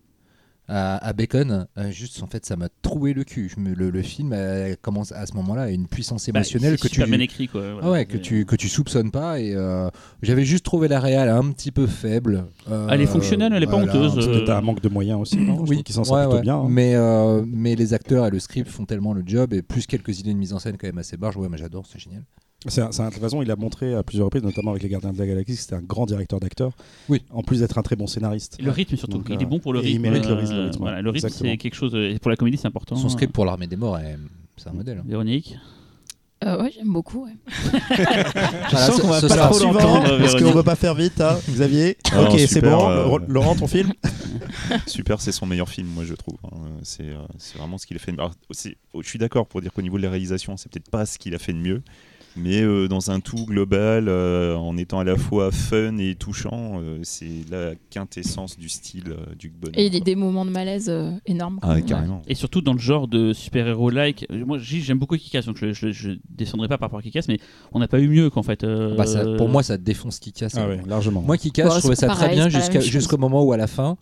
à, 0.72 0.98
à 1.06 1.14
Bacon, 1.14 1.68
euh, 1.78 1.92
juste 1.92 2.24
en 2.24 2.28
fait, 2.28 2.46
ça 2.46 2.56
m'a 2.56 2.70
troué 2.82 3.14
le 3.14 3.24
cul. 3.24 3.52
Je 3.54 3.60
me- 3.60 3.74
le, 3.76 3.90
le 3.90 4.02
film 4.02 4.32
euh, 4.34 4.74
commence 4.82 5.12
à 5.12 5.26
ce 5.26 5.34
moment-là 5.34 5.64
à 5.64 5.70
une 5.70 5.86
puissance 5.88 6.26
bah, 6.30 6.40
émotionnelle 6.40 6.80
que 6.80 6.88
tu 6.88 7.04
bien 7.04 7.20
écrit 7.20 7.48
quoi. 7.48 7.74
voilà. 7.74 7.88
ah 7.88 7.92
ouais, 7.92 8.06
que 8.06 8.18
tu 8.18 8.46
que 8.46 8.56
tu 8.56 8.70
soupçonnes 8.70 9.12
pas 9.12 9.40
et 9.40 9.54
euh, 9.56 9.90
j'avais 10.22 10.46
juste 10.46 10.64
trouvé 10.66 10.88
la 10.88 11.00
réal 11.00 11.28
un 11.30 11.52
petit 11.52 11.72
peu 11.72 11.88
faible. 11.88 12.46
Euh, 12.70 12.88
Elle 12.90 13.02
est 13.02 13.06
fonctionnelle, 13.06 13.52
elle 13.54 13.64
est 13.64 13.66
pas 13.66 13.78
voilà, 13.84 13.94
honteuse, 13.96 14.26
peut-être 14.28 14.50
un 14.50 14.62
manque 14.62 14.82
de 14.82 14.90
moyens 14.90 15.20
aussi. 15.20 15.38
non 15.38 15.64
oui, 15.68 15.84
qu'ils 15.84 15.96
s'en 15.96 16.04
sortent 16.04 16.20
ouais, 16.20 16.24
plutôt 16.26 16.36
ouais. 16.38 16.42
bien. 16.44 16.56
hein. 16.56 16.68
Mais 16.70 16.96
euh, 16.96 17.44
mais 17.46 17.76
les 17.76 17.94
acteurs 17.94 18.26
et 18.26 18.30
le 18.32 18.40
script 18.40 18.70
font 18.70 18.86
tellement 18.86 19.14
le 19.14 19.24
job 19.26 19.54
et 19.54 19.62
plus 19.62 19.86
quelques 19.88 20.20
idées 20.20 20.34
de 20.34 20.38
mise 20.40 20.54
en 20.54 20.60
scène 20.60 20.78
quand 20.80 20.88
même 20.88 20.98
assez 20.98 21.18
barges. 21.18 21.36
Ouais, 21.38 21.50
mais 21.50 21.58
j'adore, 21.58 21.86
c'est 21.86 22.00
génial. 22.00 22.24
C'est 22.68 22.82
un- 22.82 22.90
de 22.90 23.14
toute 23.14 23.22
façon, 23.24 23.42
il 23.42 23.50
a 23.50 23.56
montré 23.56 23.96
à 23.96 24.04
plusieurs 24.04 24.26
reprises, 24.26 24.44
notamment 24.44 24.70
avec 24.72 24.84
les 24.84 24.90
Gardiens 24.90 25.12
de 25.14 25.18
la 25.18 25.26
Galaxie, 25.26 25.56
que 25.56 25.62
c'était 25.62 25.76
un 25.76 25.82
grand 25.82 26.06
directeur 26.06 26.40
d'acteurs. 26.40 26.74
Oui. 27.10 27.24
En 27.32 27.42
plus 27.42 27.62
d'être 27.62 27.78
un 27.80 27.82
très 27.82 27.96
bon 27.96 28.06
scénariste. 28.06 28.58
Et 28.60 28.64
Le 28.64 28.70
rythme 28.72 28.96
surtout, 28.98 29.18
Donc, 29.18 29.28
il 29.30 29.36
euh, 29.36 29.40
est 29.40 29.46
bon 29.46 29.60
pour 29.60 29.74
le 29.74 29.80
et 29.80 29.84
rythme. 29.88 29.96
il 29.96 30.02
mérite 30.12 30.26
le 30.28 30.34
euh, 30.34 30.36
rythme, 30.40 30.54
le 30.56 30.64
rythme, 30.66 30.78
voilà, 30.80 31.02
le 31.02 31.10
rythme 31.10 31.30
c'est 31.30 31.58
quelque 31.58 31.74
chose. 31.76 31.96
Et 31.96 32.20
pour 32.20 32.30
la 32.30 32.38
comédie, 32.38 32.58
c'est 32.58 32.68
important. 32.68 32.96
Son 32.96 33.10
script 33.10 33.34
pour 33.34 33.46
l'armée 33.46 33.66
des 33.68 33.78
morts, 33.78 33.98
est- 33.98 34.18
c'est 34.58 34.70
un 34.70 34.74
modèle. 34.74 35.00
hein. 35.00 35.04
Véronique? 35.08 35.56
Euh, 36.44 36.62
ouais, 36.64 36.72
j'aime 36.76 36.92
beaucoup. 36.92 37.26
ouais. 37.26 37.34
Je 37.48 38.72
Voilà, 38.72 38.88
sens 38.88 39.00
qu'on 39.02 39.08
va 39.10 39.22
ce 39.22 39.28
pas 39.28 39.36
trop 39.38 39.54
suivant. 39.60 39.74
l'entendre, 39.74 40.18
parce 40.20 40.36
qu'on 40.42 40.52
veut 40.52 40.64
pas 40.64 40.76
faire 40.76 40.96
vite, 40.96 41.22
hein, 41.22 41.38
Xavier. 41.50 41.98
Ah, 42.12 42.24
ok, 42.24 42.32
c'est 42.40 42.48
super, 42.48 42.78
bon. 42.78 42.90
euh, 42.90 43.18
Laurent, 43.28 43.56
ton 43.56 43.68
film? 43.68 43.92
Super, 44.88 45.20
c'est 45.22 45.32
son 45.32 45.46
meilleur 45.46 45.70
film, 45.70 45.88
moi 45.88 46.04
je 46.04 46.14
trouve. 46.14 46.38
hein. 46.46 46.58
C'est 46.84 47.10
euh, 47.10 47.18
vraiment 47.58 47.78
ce 47.78 47.86
qu'il 47.86 47.96
a 47.98 48.00
fait. 48.00 48.12
de- 48.12 48.18
oh, 48.22 49.02
je 49.02 49.08
suis 49.08 49.20
d'accord 49.20 49.46
pour 49.48 49.62
dire 49.62 49.72
qu'au 49.74 49.82
niveau 49.84 49.98
de 49.98 50.04
la 50.04 50.10
réalisation, 50.10 50.58
c'est 50.58 50.72
peut-être 50.72 50.90
pas 50.90 51.06
ce 51.06 51.18
qu'il 51.20 51.36
a 51.36 51.40
fait 51.40 51.54
de 51.54 51.60
mieux, 51.60 51.82
mais 52.36 52.62
euh, 52.62 52.88
dans 52.88 53.12
un 53.12 53.20
tout 53.20 53.46
global, 53.46 54.08
euh, 54.08 54.56
en 54.56 54.78
étant 54.78 55.00
à 55.00 55.04
la 55.04 55.18
fois 55.18 55.52
fun 55.52 55.98
et 55.98 56.16
touchant, 56.16 56.80
euh, 56.82 57.00
c'est 57.04 57.46
la 57.50 57.72
quintessence 57.90 58.58
du 58.58 58.70
style 58.70 59.10
euh, 59.10 59.36
du 59.38 59.50
Bonham. 59.50 59.74
Et 59.78 59.88
il 59.88 59.94
y 59.94 59.98
a 59.98 60.00
des 60.00 60.16
moments 60.16 60.46
de 60.46 60.52
malaise 60.52 60.90
euh, 60.90 61.12
énormes. 61.26 61.60
Ah, 61.62 61.74
quoi. 61.74 61.82
carrément. 61.82 62.22
Et 62.28 62.36
surtout 62.36 62.62
dans 62.62 62.74
le 62.74 62.80
genre 62.80 63.08
de 63.08 63.34
super-héros-like. 63.34 64.28
Moi, 64.30 64.58
j'aime 64.60 65.00
beaucoup 65.00 65.18
Kikas, 65.18 65.42
donc 65.42 65.58
je, 65.58 65.74
je, 65.74 65.92
je 65.92 66.12
descendrai 66.30 66.68
pas 66.68 66.78
par 66.78 66.88
rapport 66.88 67.00
à 67.00 67.02
Kikas, 67.02 67.26
mais 67.28 67.40
on 67.74 67.80
n'a 67.80 67.88
pas 67.88 68.00
eu 68.00 68.08
mieux 68.08 68.30
qu'en 68.30 68.44
fait. 68.44 68.64
euh, 68.64 68.96
Bah, 68.96 69.06
ça- 69.06 69.26
pour 69.38 69.50
moi, 69.50 69.64
ça 69.64 69.78
défonce 69.78 70.20
casse. 70.32 70.56
Ah 70.58 70.68
ouais, 70.68 70.82
largement. 70.88 71.22
Moi 71.22 71.38
Bon, 71.38 71.76
je 71.76 71.80
trouvais 71.80 71.96
ça 71.96 72.08
très 72.08 72.30
bien 72.30 72.50
jusqu'au 72.50 73.18
moment 73.18 73.44
où 73.44 73.52
à 73.54 73.58
la 73.58 73.68
fin. 73.68 73.98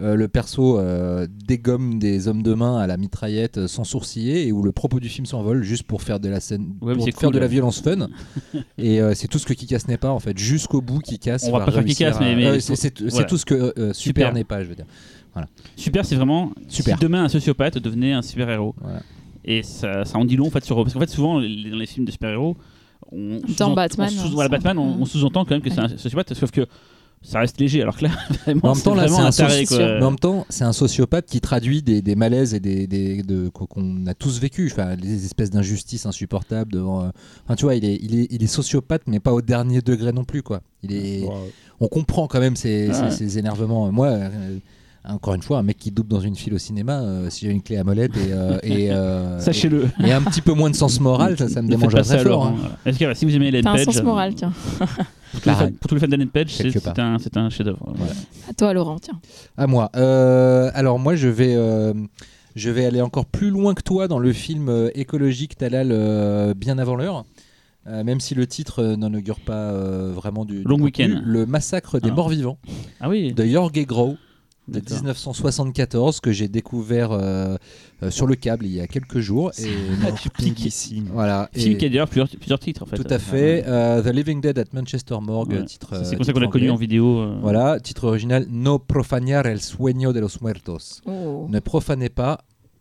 Euh, 0.00 0.14
le 0.14 0.28
perso 0.28 0.78
euh, 0.78 1.26
dégomme 1.46 1.98
des 1.98 2.28
hommes 2.28 2.42
de 2.42 2.54
main 2.54 2.78
à 2.78 2.86
la 2.86 2.96
mitraillette 2.96 3.58
euh, 3.58 3.68
sans 3.68 3.84
sourciller 3.84 4.46
et 4.46 4.52
où 4.52 4.62
le 4.62 4.72
propos 4.72 5.00
du 5.00 5.08
film 5.08 5.26
s'envole 5.26 5.62
juste 5.62 5.84
pour 5.84 6.02
faire 6.02 6.20
de 6.20 6.28
la 6.28 6.40
scène 6.40 6.74
Ouais, 6.80 6.94
pour 6.94 7.04
faire 7.04 7.14
cool. 7.14 7.32
de 7.34 7.38
la 7.38 7.46
violence 7.46 7.80
fun 7.80 8.08
et 8.78 9.00
euh, 9.00 9.12
c'est 9.14 9.28
tout 9.28 9.38
ce 9.38 9.46
que 9.46 9.52
Kikas 9.54 9.82
n'est 9.88 9.96
pas 9.98 10.10
en 10.10 10.18
fait 10.18 10.36
jusqu'au 10.38 10.80
bout 10.80 11.00
Kikas 11.00 11.44
On 11.48 11.52
va 11.58 11.64
pas 11.64 11.72
faire 11.72 11.84
Kick-Ass, 11.84 12.18
mais- 12.20 12.44
euh, 12.46 12.60
c'est 12.60 13.00
voilà. 13.00 13.26
tout 13.26 13.36
ce 13.38 13.44
que 13.44 13.54
euh, 13.54 13.92
Super, 13.92 13.94
Super. 14.28 14.32
n'est 14.34 14.44
pas 14.44 14.62
je 14.62 14.68
veux 14.68 14.74
dire 14.74 14.86
Super, 15.76 16.04
c'est 16.04 16.16
vraiment. 16.16 16.50
Super. 16.66 16.96
Si 16.98 17.02
demain 17.04 17.22
un 17.24 17.28
sociopathe 17.28 17.78
devenait 17.78 18.12
un 18.12 18.22
super-héros. 18.22 18.74
Voilà. 18.80 19.02
Et 19.44 19.62
ça, 19.62 20.04
ça 20.04 20.18
en 20.18 20.24
dit 20.24 20.34
long 20.36 20.48
en 20.48 20.50
fait 20.50 20.64
sur. 20.64 20.76
Parce 20.82 20.94
qu'en 20.94 20.98
fait, 21.00 21.08
souvent, 21.10 21.38
les- 21.38 21.70
dans 21.70 21.76
les 21.76 21.86
films 21.86 22.04
de 22.06 22.10
super-héros, 22.10 22.56
on. 23.12 23.38
Dans 23.56 23.72
Batman, 23.72 24.08
on 24.10 24.16
sous- 24.20 24.26
hein, 24.26 24.30
voilà, 24.32 24.48
ça- 24.50 24.56
Batman, 24.56 24.78
on, 24.78 25.00
on 25.00 25.04
sous-entend 25.04 25.44
quand 25.44 25.52
même 25.52 25.60
que 25.62 25.70
c'est 25.70 25.78
un 25.78 25.88
sociopathe, 25.96 26.34
sauf 26.34 26.50
que 26.50 26.66
ça 27.22 27.40
reste 27.40 27.60
léger. 27.60 27.82
Alors 27.82 27.96
que 27.96 28.04
là, 28.04 28.10
vraiment, 28.44 28.60
en 28.64 28.74
même 28.74 28.82
temps, 28.82 28.94
là, 28.94 29.08
c'est 29.08 29.20
un 29.20 29.26
un 29.26 29.30
taré, 29.30 29.64
soci- 29.64 29.68
quoi. 29.68 29.78
mais 29.98 30.04
en 30.04 30.10
même 30.10 30.18
temps, 30.18 30.46
c'est 30.48 30.64
un 30.64 30.72
sociopathe 30.72 31.26
qui 31.26 31.40
traduit 31.40 31.82
des, 31.82 32.00
des 32.02 32.14
malaises 32.16 32.54
et 32.54 32.60
des, 32.60 32.86
des- 32.86 33.22
de- 33.22 33.48
qu'on- 33.48 34.06
a 34.06 34.14
tous 34.14 34.38
vécu, 34.40 34.68
enfin, 34.72 34.94
les 34.96 35.24
espèces 35.24 35.50
d'injustices 35.50 36.06
insupportables 36.06 36.72
devant. 36.72 37.04
euh, 37.04 37.08
Enfin, 37.44 37.56
tu 37.56 37.64
vois, 37.64 37.74
il 37.74 37.84
est, 37.84 37.98
il 38.02 38.18
est, 38.18 38.26
il 38.30 38.42
est 38.42 38.46
sociopathe, 38.46 39.02
mais 39.06 39.20
pas 39.20 39.32
au 39.32 39.42
dernier 39.42 39.80
degré 39.80 40.12
non 40.12 40.24
plus, 40.24 40.42
quoi. 40.42 40.60
Il 40.82 40.92
est, 40.92 41.22
Ouais. 41.24 41.34
on 41.80 41.88
comprend 41.88 42.26
quand 42.28 42.40
même 42.40 42.56
ses, 42.56 42.88
Ouais. 42.88 42.94
ses- 43.10 43.10
ses 43.16 43.38
énervements. 43.38 43.90
Moi, 43.92 44.06
euh, 44.08 44.58
encore 45.04 45.34
une 45.34 45.42
fois, 45.42 45.58
un 45.58 45.62
mec 45.62 45.78
qui 45.78 45.90
double 45.90 46.08
dans 46.10 46.20
une 46.20 46.36
file 46.36 46.52
au 46.54 46.58
cinéma, 46.58 47.00
euh, 47.00 47.30
si 47.30 47.46
j'ai 47.46 47.50
une 47.52 47.62
clé 47.62 47.78
à 47.78 47.84
molette 47.84 48.16
et, 48.16 48.32
euh, 48.32 48.58
et, 48.62 48.88
euh, 48.92 49.40
Sachez-le. 49.40 49.86
et, 50.04 50.08
et 50.08 50.12
un 50.12 50.20
petit 50.22 50.42
peu 50.42 50.52
moins 50.52 50.70
de 50.70 50.76
sens 50.76 51.00
moral, 51.00 51.36
ça, 51.38 51.48
ça 51.48 51.62
me 51.62 51.70
ça 51.90 52.02
très 52.02 52.24
fort. 52.24 52.46
Hein. 52.46 52.54
voilà. 52.58 52.76
Est-ce 52.84 52.98
que, 52.98 53.04
voilà, 53.04 53.14
si 53.14 53.24
vous 53.24 53.34
aimez 53.34 53.48
Ellen 53.48 53.64
T'as 53.64 53.72
un 53.72 53.84
sens 53.84 54.02
moral, 54.02 54.34
tiens. 54.34 54.52
pour, 55.32 55.40
tous 55.40 55.48
les 55.48 55.54
fans, 55.54 55.70
pour 55.80 55.88
tous 55.88 55.94
les 55.94 56.00
fans 56.00 56.08
d'Ellen 56.08 56.28
Page, 56.28 56.48
c'est 56.50 56.98
un, 56.98 57.18
c'est 57.18 57.36
un 57.36 57.50
chef-d'œuvre. 57.50 57.92
Voilà. 57.94 58.12
À 58.48 58.54
toi, 58.54 58.72
Laurent, 58.72 58.98
tiens. 58.98 59.20
À 59.56 59.66
moi. 59.66 59.90
Euh, 59.96 60.70
alors 60.74 60.98
moi, 60.98 61.16
je 61.16 61.28
vais, 61.28 61.54
euh, 61.56 61.92
je 62.56 62.70
vais 62.70 62.84
aller 62.84 63.00
encore 63.00 63.26
plus 63.26 63.50
loin 63.50 63.74
que 63.74 63.82
toi 63.82 64.08
dans 64.08 64.18
le 64.18 64.32
film 64.32 64.68
euh, 64.68 64.90
écologique 64.94 65.56
Talal 65.56 65.88
euh, 65.92 66.54
bien 66.54 66.78
avant 66.78 66.96
l'heure. 66.96 67.24
Euh, 67.86 68.04
même 68.04 68.20
si 68.20 68.34
le 68.34 68.46
titre 68.46 68.82
euh, 68.82 68.96
n'en 68.96 69.14
augure 69.14 69.40
pas 69.40 69.70
euh, 69.72 70.12
vraiment 70.14 70.44
du, 70.44 70.62
Long. 70.62 70.78
Weekend. 70.78 71.22
Le 71.24 71.46
massacre 71.46 71.98
des 71.98 72.10
Ah. 72.10 72.14
morts-vivants 72.14 72.58
Ah 73.00 73.08
oui. 73.08 73.32
de 73.32 73.46
Jorge 73.46 73.72
Grau 73.86 74.16
de 74.68 74.80
D'accord. 74.80 74.96
1974 74.98 76.20
que 76.20 76.30
j'ai 76.30 76.46
découvert 76.48 77.12
euh, 77.12 77.56
euh, 78.02 78.10
sur 78.10 78.26
le 78.26 78.34
câble 78.34 78.66
il 78.66 78.72
y 78.72 78.80
a 78.80 78.86
quelques 78.86 79.18
jours. 79.20 79.50
Et, 79.58 79.66
Pinguissime. 80.38 81.08
voilà. 81.12 81.48
Film 81.54 81.76
qui 81.78 81.86
a 81.86 81.88
d'ailleurs 81.88 82.08
plusieurs, 82.08 82.28
plusieurs 82.28 82.58
titres 82.58 82.82
en 82.82 82.86
fait. 82.86 82.96
tout 82.96 83.06
à 83.08 83.18
fait. 83.18 83.64
euh, 83.66 84.02
The 84.02 84.14
Living 84.14 84.40
Dead 84.40 84.58
at 84.58 84.64
Manchester 84.72 85.16
Morgue, 85.22 85.52
Ouais. 85.52 85.64
titre. 85.64 86.02
C'est 86.04 86.16
comme 86.16 86.24
ça 86.24 86.32
qu'on 86.32 86.40
l'a 86.40 86.48
connu 86.48 86.70
en 86.70 86.76
vidéo. 86.76 87.18
euh, 87.20 87.38
Voilà, 87.40 87.80
titre 87.80 88.04
original 88.04 88.46
No 88.50 88.78
profanar 88.78 89.46
el 89.46 89.60
sueño 89.60 90.12
de 90.12 90.20
los 90.20 90.40
muertos. 90.42 91.00
Oh. 91.06 91.46
Ne 91.48 91.60
profanez 91.60 92.08
pas 92.10 92.40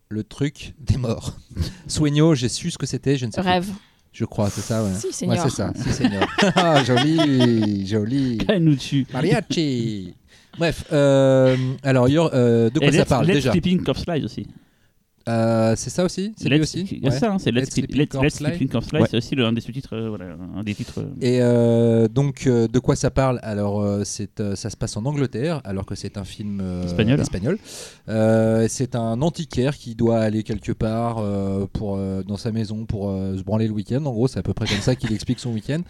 le 0.09 0.23
truc 0.23 0.73
des 0.79 0.97
morts. 0.97 1.33
Sueño, 1.87 2.33
j'ai 2.35 2.49
su 2.49 2.71
ce 2.71 2.77
que 2.77 2.85
c'était, 2.85 3.17
je 3.17 3.25
ne 3.25 3.31
sais 3.31 3.41
plus. 3.41 3.49
Rêve. 3.49 3.69
Je 4.13 4.25
crois, 4.25 4.49
c'est 4.49 4.61
ça, 4.61 4.83
ouais. 4.83 4.89
Si, 4.95 5.07
Ouais, 5.07 5.11
Seigneur. 5.13 5.43
c'est 5.43 5.49
ça, 5.55 5.71
si, 5.75 5.93
Seigneur. 5.93 6.27
Ah, 6.55 6.83
joli, 6.83 7.85
joli. 7.85 8.37
Pas 8.37 8.57
nous 8.57 8.73
dessus. 8.75 9.05
Mariachi. 9.13 10.15
Bref, 10.57 10.85
euh, 10.91 11.55
alors, 11.83 12.07
Yor- 12.09 12.31
euh, 12.33 12.69
de 12.69 12.79
quoi 12.79 12.91
ça 12.91 12.97
Let's- 13.03 13.07
parle 13.07 13.25
Let's 13.27 13.35
déjà 13.35 13.51
Sleeping 13.51 13.83
Corpse 13.83 14.03
Slide 14.03 14.23
aussi. 14.23 14.47
Euh, 15.29 15.73
C'est 15.75 15.89
ça 15.89 16.05
aussi 16.05 16.33
C'est 16.37 16.47
lui 16.47 16.61
aussi 16.61 17.01
Ouais. 17.03 17.11
ça, 17.11 17.33
hein, 17.33 17.37
c'est 17.37 17.51
Let's, 17.51 17.65
Let's 17.65 17.73
Sleep- 17.73 17.91
Sleeping 18.31 18.69
Corpse 18.69 18.93
Ouais. 18.93 19.01
c'est 19.11 19.17
aussi 19.17 19.35
le- 19.35 19.45
un 19.45 19.51
des 19.51 19.59
sous-titres, 19.59 19.93
euh, 19.93 20.07
voilà, 20.07 20.37
un 20.55 20.63
des 20.63 20.73
titres. 20.73 21.03
Et 21.21 21.39
donc, 22.09 22.45
de 22.47 22.79
quoi 22.79 22.95
ça 22.95 23.11
parle 23.11 23.39
Alors, 23.43 23.85
c'est, 24.05 24.41
ça 24.55 24.69
se 24.69 24.77
passe 24.77 24.95
en 24.95 25.05
Angleterre, 25.05 25.59
alors 25.65 25.85
que 25.85 25.95
c'est 25.95 26.17
un 26.17 26.23
film 26.23 26.61
Espagnol. 27.19 27.57
Euh, 28.07 28.67
c'est 28.69 28.95
un 28.95 29.21
antiquaire 29.21 29.75
qui 29.77 29.95
doit 29.95 30.19
aller 30.19 30.43
quelque 30.43 30.71
part 30.71 31.21
pour, 31.73 31.97
dans 32.25 32.37
sa 32.37 32.53
maison 32.53 32.85
pour 32.85 33.09
se 33.11 33.43
branler 33.43 33.67
le 33.67 33.73
week-end. 33.73 34.05
En 34.05 34.13
gros, 34.13 34.29
c'est 34.29 34.39
à 34.39 34.43
peu 34.43 34.53
près 34.53 34.65
comme 34.65 34.77
ça 34.79 34.95
qu'il 34.95 35.11
explique 35.13 35.39
son 35.39 35.51
week-end. 35.51 35.81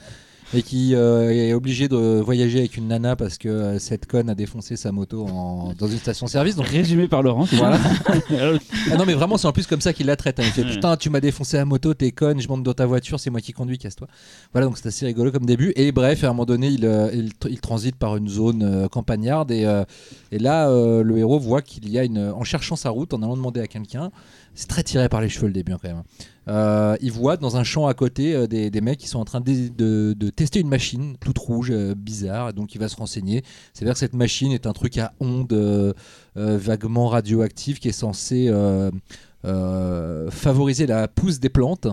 Et 0.54 0.62
qui 0.62 0.96
euh, 0.96 1.30
est 1.32 1.54
obligé 1.54 1.88
de 1.90 2.22
voyager 2.22 2.60
avec 2.60 2.78
une 2.78 2.88
nana 2.88 3.16
parce 3.18 3.38
que 3.38 3.50
euh, 3.50 3.80
cette 3.80 4.06
conne 4.06 4.30
a 4.30 4.36
défoncé 4.36 4.76
sa 4.78 4.92
moto 4.92 5.26
en- 5.28 5.74
dans 5.78 5.88
une 5.88 5.98
station-service. 5.98 6.56
Donc 6.56 6.68
Résumé 6.68 7.08
par 7.08 7.22
Laurent. 7.22 7.46
voilà. 7.54 7.80
Ah 8.92 8.98
non 8.98 9.06
mais 9.06 9.14
vraiment 9.14 9.38
c'est 9.38 9.48
en 9.48 9.52
plus 9.52 9.68
comme 9.68 9.82
ça 9.82 9.92
qu'il 9.94 10.06
la 10.08 10.16
traite. 10.16 10.40
hein. 10.40 10.44
Il 10.46 10.52
fait 10.52 10.64
putain 10.64 10.96
tu 10.98 11.10
m'as 11.10 11.20
défoncé 11.20 11.58
la 11.58 11.66
moto, 11.66 11.94
t'es 11.94 12.12
conne, 12.12 12.40
je 12.40 12.48
monte 12.48 12.64
dans 12.64 12.74
ta 12.74 12.86
voiture, 12.86 13.20
c'est 13.20 13.30
moi 13.30 13.42
qui 13.42 13.52
conduis, 13.52 13.78
casse-toi. 13.78 14.08
Voilà 14.54 14.68
donc 14.68 14.78
c'est 14.78 14.88
assez 14.88 15.06
rigolo 15.06 15.32
comme 15.32 15.46
début. 15.46 15.74
Et 15.76 15.92
bref 15.92 16.24
à 16.24 16.28
un 16.28 16.30
moment 16.30 16.46
donné 16.46 16.68
il, 16.70 16.86
euh, 16.86 17.10
il, 17.14 17.30
tr- 17.30 17.50
il 17.50 17.60
transite 17.60 17.96
par 17.98 18.16
une 18.16 18.30
zone 18.30 18.88
campagnarde 18.90 19.52
et, 19.52 19.68
et 20.32 20.40
là 20.40 20.70
le 20.70 21.18
héros 21.18 21.40
voit 21.40 21.62
qu'il 21.62 21.90
y 21.90 22.00
a 22.00 22.04
une 22.04 22.20
en 22.20 22.44
cherchant 22.44 22.76
sa 22.76 22.90
route 22.90 23.14
en 23.14 23.22
allant 23.22 23.36
demander 23.36 23.60
à 23.60 23.68
quelqu'un. 23.68 24.12
C'est 24.58 24.68
très 24.68 24.82
tiré 24.82 25.08
par 25.08 25.22
les 25.22 25.30
cheveux 25.30 25.46
le 25.46 25.54
début 25.54 25.72
hein, 25.72 25.78
quand 25.80 25.88
même. 25.88 26.04
Euh, 26.48 26.98
il 27.00 27.12
voit 27.12 27.38
dans 27.38 27.58
un 27.58 27.64
champ 27.64 27.86
à 27.86 27.94
côté 27.94 28.34
euh, 28.34 28.48
des, 28.48 28.82
mecs 28.82 28.98
qui 28.98 29.08
sont 29.08 29.20
en 29.20 29.26
train 29.26 29.40
de, 29.40 30.30
tester 30.36 30.60
une 30.60 30.68
machine 30.68 31.16
toute 31.20 31.38
rouge, 31.38 31.70
euh, 31.70 31.94
bizarre, 31.94 32.54
donc 32.54 32.74
il 32.74 32.80
va 32.80 32.90
se 32.90 32.96
renseigner. 32.96 33.44
C'est 33.74 33.86
vrai 33.86 33.94
que 33.94 34.00
cette 34.00 34.16
machine 34.16 34.52
est 34.52 34.66
un 34.66 34.74
truc 34.74 34.98
à 34.98 35.14
ondes 35.20 35.94
vaguement 36.36 37.08
radioactives 37.08 37.78
qui 37.78 37.90
est 37.90 37.92
censé 37.92 38.52
favoriser 39.44 40.88
la 40.88 41.08
pousse 41.08 41.40
des 41.40 41.50
plantes. 41.50 41.88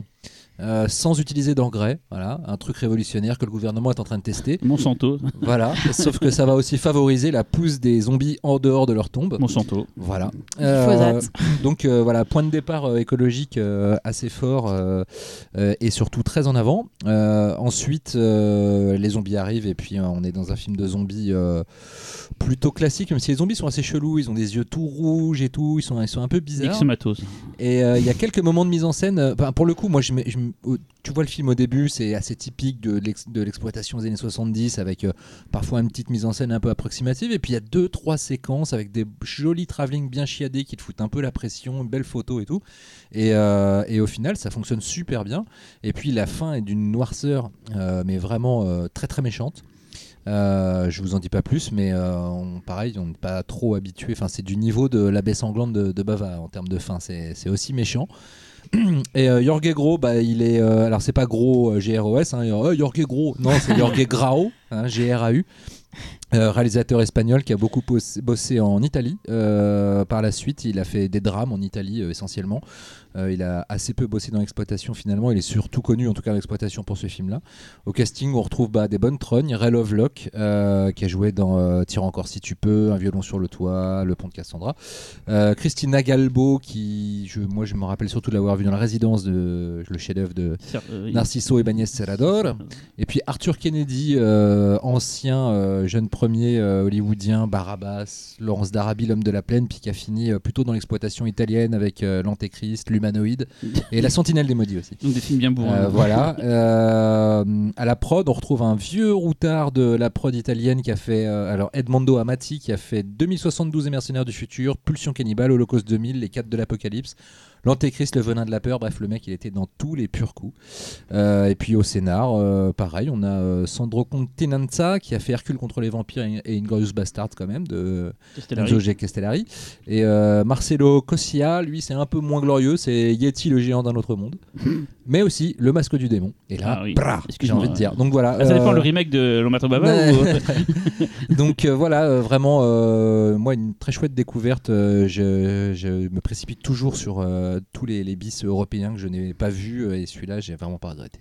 Euh, 0.61 0.87
sans 0.89 1.19
utiliser 1.21 1.55
d'engrais, 1.55 1.99
voilà, 2.11 2.41
un 2.47 2.57
truc 2.57 2.77
révolutionnaire 2.77 3.39
que 3.39 3.45
le 3.45 3.51
gouvernement 3.51 3.91
est 3.91 3.99
en 4.01 4.05
train 4.05 4.19
de 4.19 4.23
tester. 4.23 4.59
Monsanto. 4.63 5.19
Voilà, 5.43 5.75
sauf 5.93 6.19
que 6.19 6.31
ça 6.31 6.47
va 6.47 6.55
aussi 6.55 6.79
favoriser 6.79 7.31
la 7.31 7.43
pousse 7.45 7.81
des 7.81 8.01
zombies 8.03 8.39
en 8.43 8.59
dehors 8.59 8.87
de 8.87 8.93
leur 8.93 9.09
tombe. 9.11 9.37
Monsanto. 9.41 9.87
Voilà. 9.97 10.31
Glyphosate. 10.59 11.31
donc 11.63 11.85
euh, 11.85 12.03
voilà, 12.03 12.25
point 12.25 12.43
de 12.43 12.51
départ 12.51 12.85
euh, 12.87 12.97
écologique 12.99 13.57
euh, 13.59 13.97
assez 14.05 14.29
fort 14.29 14.69
euh, 14.69 15.03
euh, 15.59 15.75
et 15.81 15.91
surtout 15.91 16.23
très 16.23 16.47
en 16.47 16.55
avant. 16.55 16.87
Euh, 17.07 17.57
ensuite, 17.59 18.13
euh, 18.17 18.97
les 18.97 19.11
zombies 19.11 19.37
arrivent 19.37 19.67
et 19.67 19.75
puis 19.75 19.99
euh, 19.99 20.05
on 20.05 20.23
est 20.25 20.33
dans 20.33 20.53
un 20.53 20.57
film 20.57 20.77
de 20.77 20.87
zombies 20.87 21.33
euh, 21.33 21.65
plutôt 22.39 22.71
classique, 22.71 23.11
même 23.11 23.21
si 23.21 23.31
les 23.31 23.37
zombies 23.39 23.57
sont 23.57 23.67
assez 23.67 23.83
chelous, 23.83 24.19
ils 24.19 24.31
ont 24.31 24.35
des 24.35 24.57
yeux 24.57 24.65
tout 24.65 24.87
rouges 24.87 25.43
et 25.43 25.49
tout, 25.49 25.77
ils 25.79 25.83
sont, 25.83 26.01
ils 26.01 26.09
sont 26.09 26.23
un 26.23 26.29
peu 26.29 26.41
bizarres. 26.41 26.73
X-Matos. 26.73 27.21
Et 27.59 27.83
euh, 27.85 27.99
il 27.99 28.05
y 28.05 28.11
a 28.11 28.15
quelques 28.15 28.39
moments 28.41 28.65
de 28.65 28.71
mise 28.71 28.85
en 28.85 28.93
scène. 28.93 29.19
euh, 29.19 29.35
pour 29.35 29.67
le 29.67 29.75
coup, 29.75 29.89
moi, 29.89 30.01
je, 30.01 30.13
me- 30.13 30.23
tu 31.03 31.13
vois 31.13 31.23
le 31.25 31.29
film 31.29 31.49
au 31.49 31.55
début, 31.55 31.89
c'est 31.89 32.15
assez 32.15 32.35
typique 32.37 32.81
de 32.81 32.99
l'ex- 32.99 33.29
de 33.29 33.43
l'exploitation 33.43 33.99
des 33.99 34.07
années 34.07 34.17
70, 34.17 34.79
avec 34.79 35.05
euh, 35.05 35.13
parfois 35.53 35.81
une 35.81 35.89
petite 35.89 36.11
mise 36.11 36.25
en 36.25 36.33
scène 36.33 36.53
un 36.53 36.61
peu 36.61 36.71
approximative. 36.71 37.33
Et 37.33 37.39
puis 37.39 37.53
il 37.53 37.55
y 37.55 37.59
a 37.59 37.61
deux, 37.61 37.89
trois 37.89 38.17
séquences 38.19 38.73
avec 38.73 38.91
des 38.93 39.05
jolis 39.23 39.67
travelling 39.67 40.09
bien 40.11 40.27
chiadés 40.27 40.65
qui 40.65 40.77
te 40.77 40.83
foutent 40.83 41.01
un 41.01 41.09
peu 41.09 41.21
la 41.21 41.31
pression, 41.33 41.83
une 41.83 41.89
belle 41.89 42.05
photo 42.05 42.41
et 42.41 42.45
tout. 42.45 42.61
Et, 43.13 43.35
euh, 43.35 43.83
au 44.03 44.07
final, 44.07 44.37
ça 44.37 44.51
fonctionne 44.51 44.81
super 44.81 45.25
bien. 45.25 45.45
Et 45.83 45.93
puis 45.93 46.11
la 46.11 46.27
fin 46.27 46.55
est 46.55 46.63
d'une 46.63 46.91
noirceur, 46.91 47.51
euh, 47.77 48.03
mais 48.07 48.19
vraiment 48.19 48.89
très 48.95 49.07
très 49.07 49.23
méchante. 49.23 49.63
Euh, 50.27 50.89
je 50.89 51.03
vous 51.03 51.15
en 51.15 51.19
dis 51.19 51.29
pas 51.29 51.43
plus, 51.43 51.71
mais 51.71 51.93
pareil, 52.65 52.95
on 52.99 53.07
n'est 53.07 53.13
pas 53.15 53.43
trop 53.43 53.75
habitué. 53.75 54.13
Enfin, 54.13 54.29
c'est 54.29 54.43
du 54.43 54.57
niveau 54.57 54.89
de 54.89 55.01
la 55.01 55.21
baie 55.23 55.35
sanglante 55.35 55.73
de, 55.73 55.93
de 55.93 56.03
Bava 56.03 56.41
en 56.41 56.49
termes 56.49 56.69
de 56.69 56.79
fin. 56.79 56.99
C'est 57.01 57.49
aussi 57.49 57.73
méchant. 57.73 58.09
Et 59.15 59.29
euh, 59.29 59.43
Jorge 59.43 59.73
Gros, 59.73 59.99
bah, 59.99 60.17
il 60.17 60.43
est. 60.43 60.61
euh, 60.61 60.87
alors, 60.87 61.03
c'est 61.03 61.13
pas 61.13 61.27
gros 61.27 61.73
euh, 61.73 61.81
GROS, 61.81 62.35
hein, 62.35 62.45
euh, 62.45 62.75
Jorge 62.77 63.01
Gros, 63.03 63.35
non, 63.39 63.51
c'est 63.61 63.77
Jorge 63.77 64.07
Grau, 64.07 64.51
hein, 64.71 64.87
GRAU. 64.87 65.43
Euh, 66.35 66.51
réalisateur 66.51 67.01
espagnol 67.01 67.45
qui 67.45 67.53
a 67.53 67.57
beaucoup 67.57 67.83
bossé, 68.23 68.61
en 68.61 68.83
Italie. 68.83 69.19
Euh, 69.29 70.05
par 70.05 70.21
la 70.21 70.33
suite, 70.33 70.65
il 70.65 70.81
a 70.81 70.85
fait 70.85 71.09
des 71.09 71.21
drames 71.21 71.53
en 71.53 71.61
Italie 71.61 72.03
euh, 72.03 72.11
essentiellement. 72.11 72.61
Il 73.17 73.45
a 73.45 73.65
assez 73.69 73.95
peu 73.95 74.09
bossé 74.09 74.33
dans 74.33 74.41
l'exploitation 74.41 74.93
finalement. 74.93 75.31
Il 75.31 75.39
est 75.39 75.41
surtout 75.41 75.83
connu 75.83 76.09
en 76.09 76.15
tout 76.15 76.21
cas 76.21 76.31
dans 76.31 76.35
l'exploitation 76.35 76.83
pour 76.83 76.99
ce 76.99 77.07
film-là. 77.07 77.43
Au 77.87 77.93
casting, 77.93 78.35
on 78.35 78.43
retrouve 78.43 78.73
bah, 78.73 78.89
des 78.89 78.99
bonnes 78.99 79.19
trognes. 79.19 79.55
Ray 79.55 79.71
Lovelock 79.71 80.31
qui 80.33 81.05
a 81.05 81.07
joué 81.07 81.31
dans 81.31 81.85
Tire 81.85 82.03
encore 82.03 82.27
si 82.27 82.41
tu 82.41 82.57
peux, 82.57 82.91
Un 82.91 82.97
violon 82.97 83.23
sur 83.23 83.39
le 83.39 83.47
toit, 83.47 84.03
Le 84.05 84.17
pont 84.17 84.27
de 84.27 84.33
Cassandra. 84.33 84.75
Christina 85.29 86.03
Galbo 86.03 86.59
qui, 86.59 87.29
je, 87.29 87.39
moi 87.39 87.67
je 87.67 87.77
me 87.77 87.85
rappelle 87.85 88.09
surtout 88.09 88.31
de 88.31 88.35
l'avoir 88.35 88.57
vu 88.57 88.65
dans 88.65 88.73
La 88.73 88.79
Résidence 88.79 89.23
de 89.23 89.85
le 89.89 89.99
chef-d'œuvre 89.99 90.35
de 90.35 90.57
Narciso 91.13 91.61
Ibáñez 91.61 91.87
Serrador. 91.87 92.57
Et 92.99 93.07
puis 93.07 93.21
Arthur 93.29 93.59
Kennedy, 93.59 94.19
ancien 94.83 95.87
jeune 95.87 96.09
premier 96.09 96.24
euh, 96.33 96.85
hollywoodien, 96.85 97.47
Barabbas, 97.47 98.37
Laurence 98.39 98.71
d'Arabie, 98.71 99.07
l'homme 99.07 99.23
de 99.23 99.31
la 99.31 99.43
plaine, 99.43 99.69
puis 99.69 99.79
qui 99.81 99.89
a 99.89 99.93
fini 99.93 100.33
euh, 100.33 100.39
plutôt 100.39 100.65
dans 100.65 100.73
l'exploitation 100.73 101.27
italienne 101.27 101.75
avec 101.75 102.03
euh, 102.03 102.23
l'Antéchrist, 102.23 102.91
l'humanoïde 102.91 103.47
et 103.93 104.01
la 104.01 104.11
Sentinelle 104.11 104.47
des 104.47 104.55
maudits 104.55 104.79
aussi. 104.79 104.97
Donc 105.03 105.13
des 105.13 105.21
films 105.21 105.39
bien 105.39 105.51
bourrins. 105.51 105.85
Euh, 105.85 105.89
voilà. 105.89 106.37
Euh, 106.41 107.71
à 107.77 107.85
la 107.85 107.97
prod, 107.97 108.29
on 108.29 108.33
retrouve 108.33 108.63
un 108.63 108.75
vieux 108.75 109.15
routard 109.15 109.73
de 109.73 109.95
la 109.95 110.11
prod 110.11 110.35
italienne 110.35 110.83
qui 110.83 110.91
a 110.91 110.97
fait, 110.97 111.27
alors 111.27 111.71
Edmondo 111.73 112.17
Amati, 112.19 112.59
qui 112.59 112.73
a 112.73 112.77
fait 112.77 113.03
2072 113.03 113.87
et 113.87 113.91
Mercenaires 113.91 114.25
du 114.25 114.33
futur, 114.33 114.77
Pulsion 114.77 115.13
cannibale, 115.13 115.53
Holocauste 115.53 115.89
2000, 115.89 116.21
Les 116.21 116.29
4 116.29 116.49
de 116.49 116.57
l'Apocalypse, 116.57 117.17
L'Antéchrist, 117.65 118.17
Le 118.17 118.23
venin 118.23 118.45
de 118.45 118.51
la 118.51 118.61
peur. 118.61 118.79
Bref, 118.79 119.01
le 119.01 119.09
mec, 119.09 119.27
il 119.27 119.33
était 119.33 119.51
dans 119.51 119.67
tous 119.79 119.95
les 119.95 120.09
purs 120.09 120.35
coups. 120.35 120.55
Euh, 121.13 121.47
et 121.47 121.55
puis 121.55 121.77
au 121.77 121.83
scénar, 121.83 122.35
euh, 122.35 122.73
pareil, 122.73 123.09
on 123.11 123.23
a 123.23 123.29
euh, 123.29 123.67
Sandro 123.67 124.05
Continenza 124.05 124.99
qui 124.99 125.15
a 125.15 125.19
fait 125.19 125.33
Hercule 125.33 125.57
contre 125.57 125.81
les 125.81 125.89
vampires 125.89 126.25
et, 126.25 126.43
et 126.45 126.59
Inglorious 126.59 126.93
Bastard 126.95 127.31
quand 127.37 127.47
même 127.47 127.67
de 127.67 128.13
Castellari. 128.35 128.81
G. 128.81 128.95
Castellari. 128.95 129.47
Et 129.87 130.05
Marcelo 130.45 131.01
Cossia, 131.01 131.63
lui, 131.63 131.81
c'est 131.81 131.95
un 131.95 132.07
peu 132.07 132.19
moins 132.19 132.41
glorieux, 132.41 132.77
c'est 132.77 133.15
Yeti 133.15 133.49
le 133.49 133.59
géant 133.59 133.83
d'un 133.83 133.95
autre 133.95 134.17
monde. 134.17 134.37
Mais 135.07 135.23
aussi 135.23 135.55
le 135.59 135.73
masque 135.73 135.97
du 135.97 136.09
démon. 136.09 136.33
Et 136.49 136.57
là, 136.57 136.79
Ah 136.79 136.83
oui, 136.83 136.95
j'ai 137.41 137.53
envie 137.53 137.69
de 137.69 137.75
dire. 137.75 137.95
Donc 137.95 138.13
voilà. 138.13 138.39
Ah, 138.41 138.45
ça 138.45 138.55
dépend 138.55 138.73
le 138.73 138.81
remake 138.81 139.11
de 139.11 139.41
Lomato 139.41 139.69
Baba 139.69 139.87
Ouais. 139.87 140.13
ou... 141.31 141.35
donc 141.35 141.67
voilà, 141.67 142.21
vraiment, 142.21 142.61
moi, 143.39 143.55
une 143.55 143.75
très 143.75 143.93
chouette 143.93 144.15
découverte. 144.15 144.69
je, 144.69 145.73
je 145.75 145.89
me 145.89 146.21
précipite 146.21 146.63
toujours 146.63 146.97
sur 146.97 147.23
euh, 147.54 147.54
tous 147.73 147.87
les, 147.87 148.05
les 148.05 148.17
bis 148.17 148.45
européens 148.45 148.95
que 148.95 149.01
je 149.01 149.09
n'ai 149.09 149.35
pas 149.35 149.51
vus. 149.51 149.87
euh, 149.87 149.97
et 149.97 150.07
celui-là, 150.07 150.41
j'ai 150.41 150.55
vraiment 150.57 150.79
pas 150.79 150.91
regretté. 150.91 151.21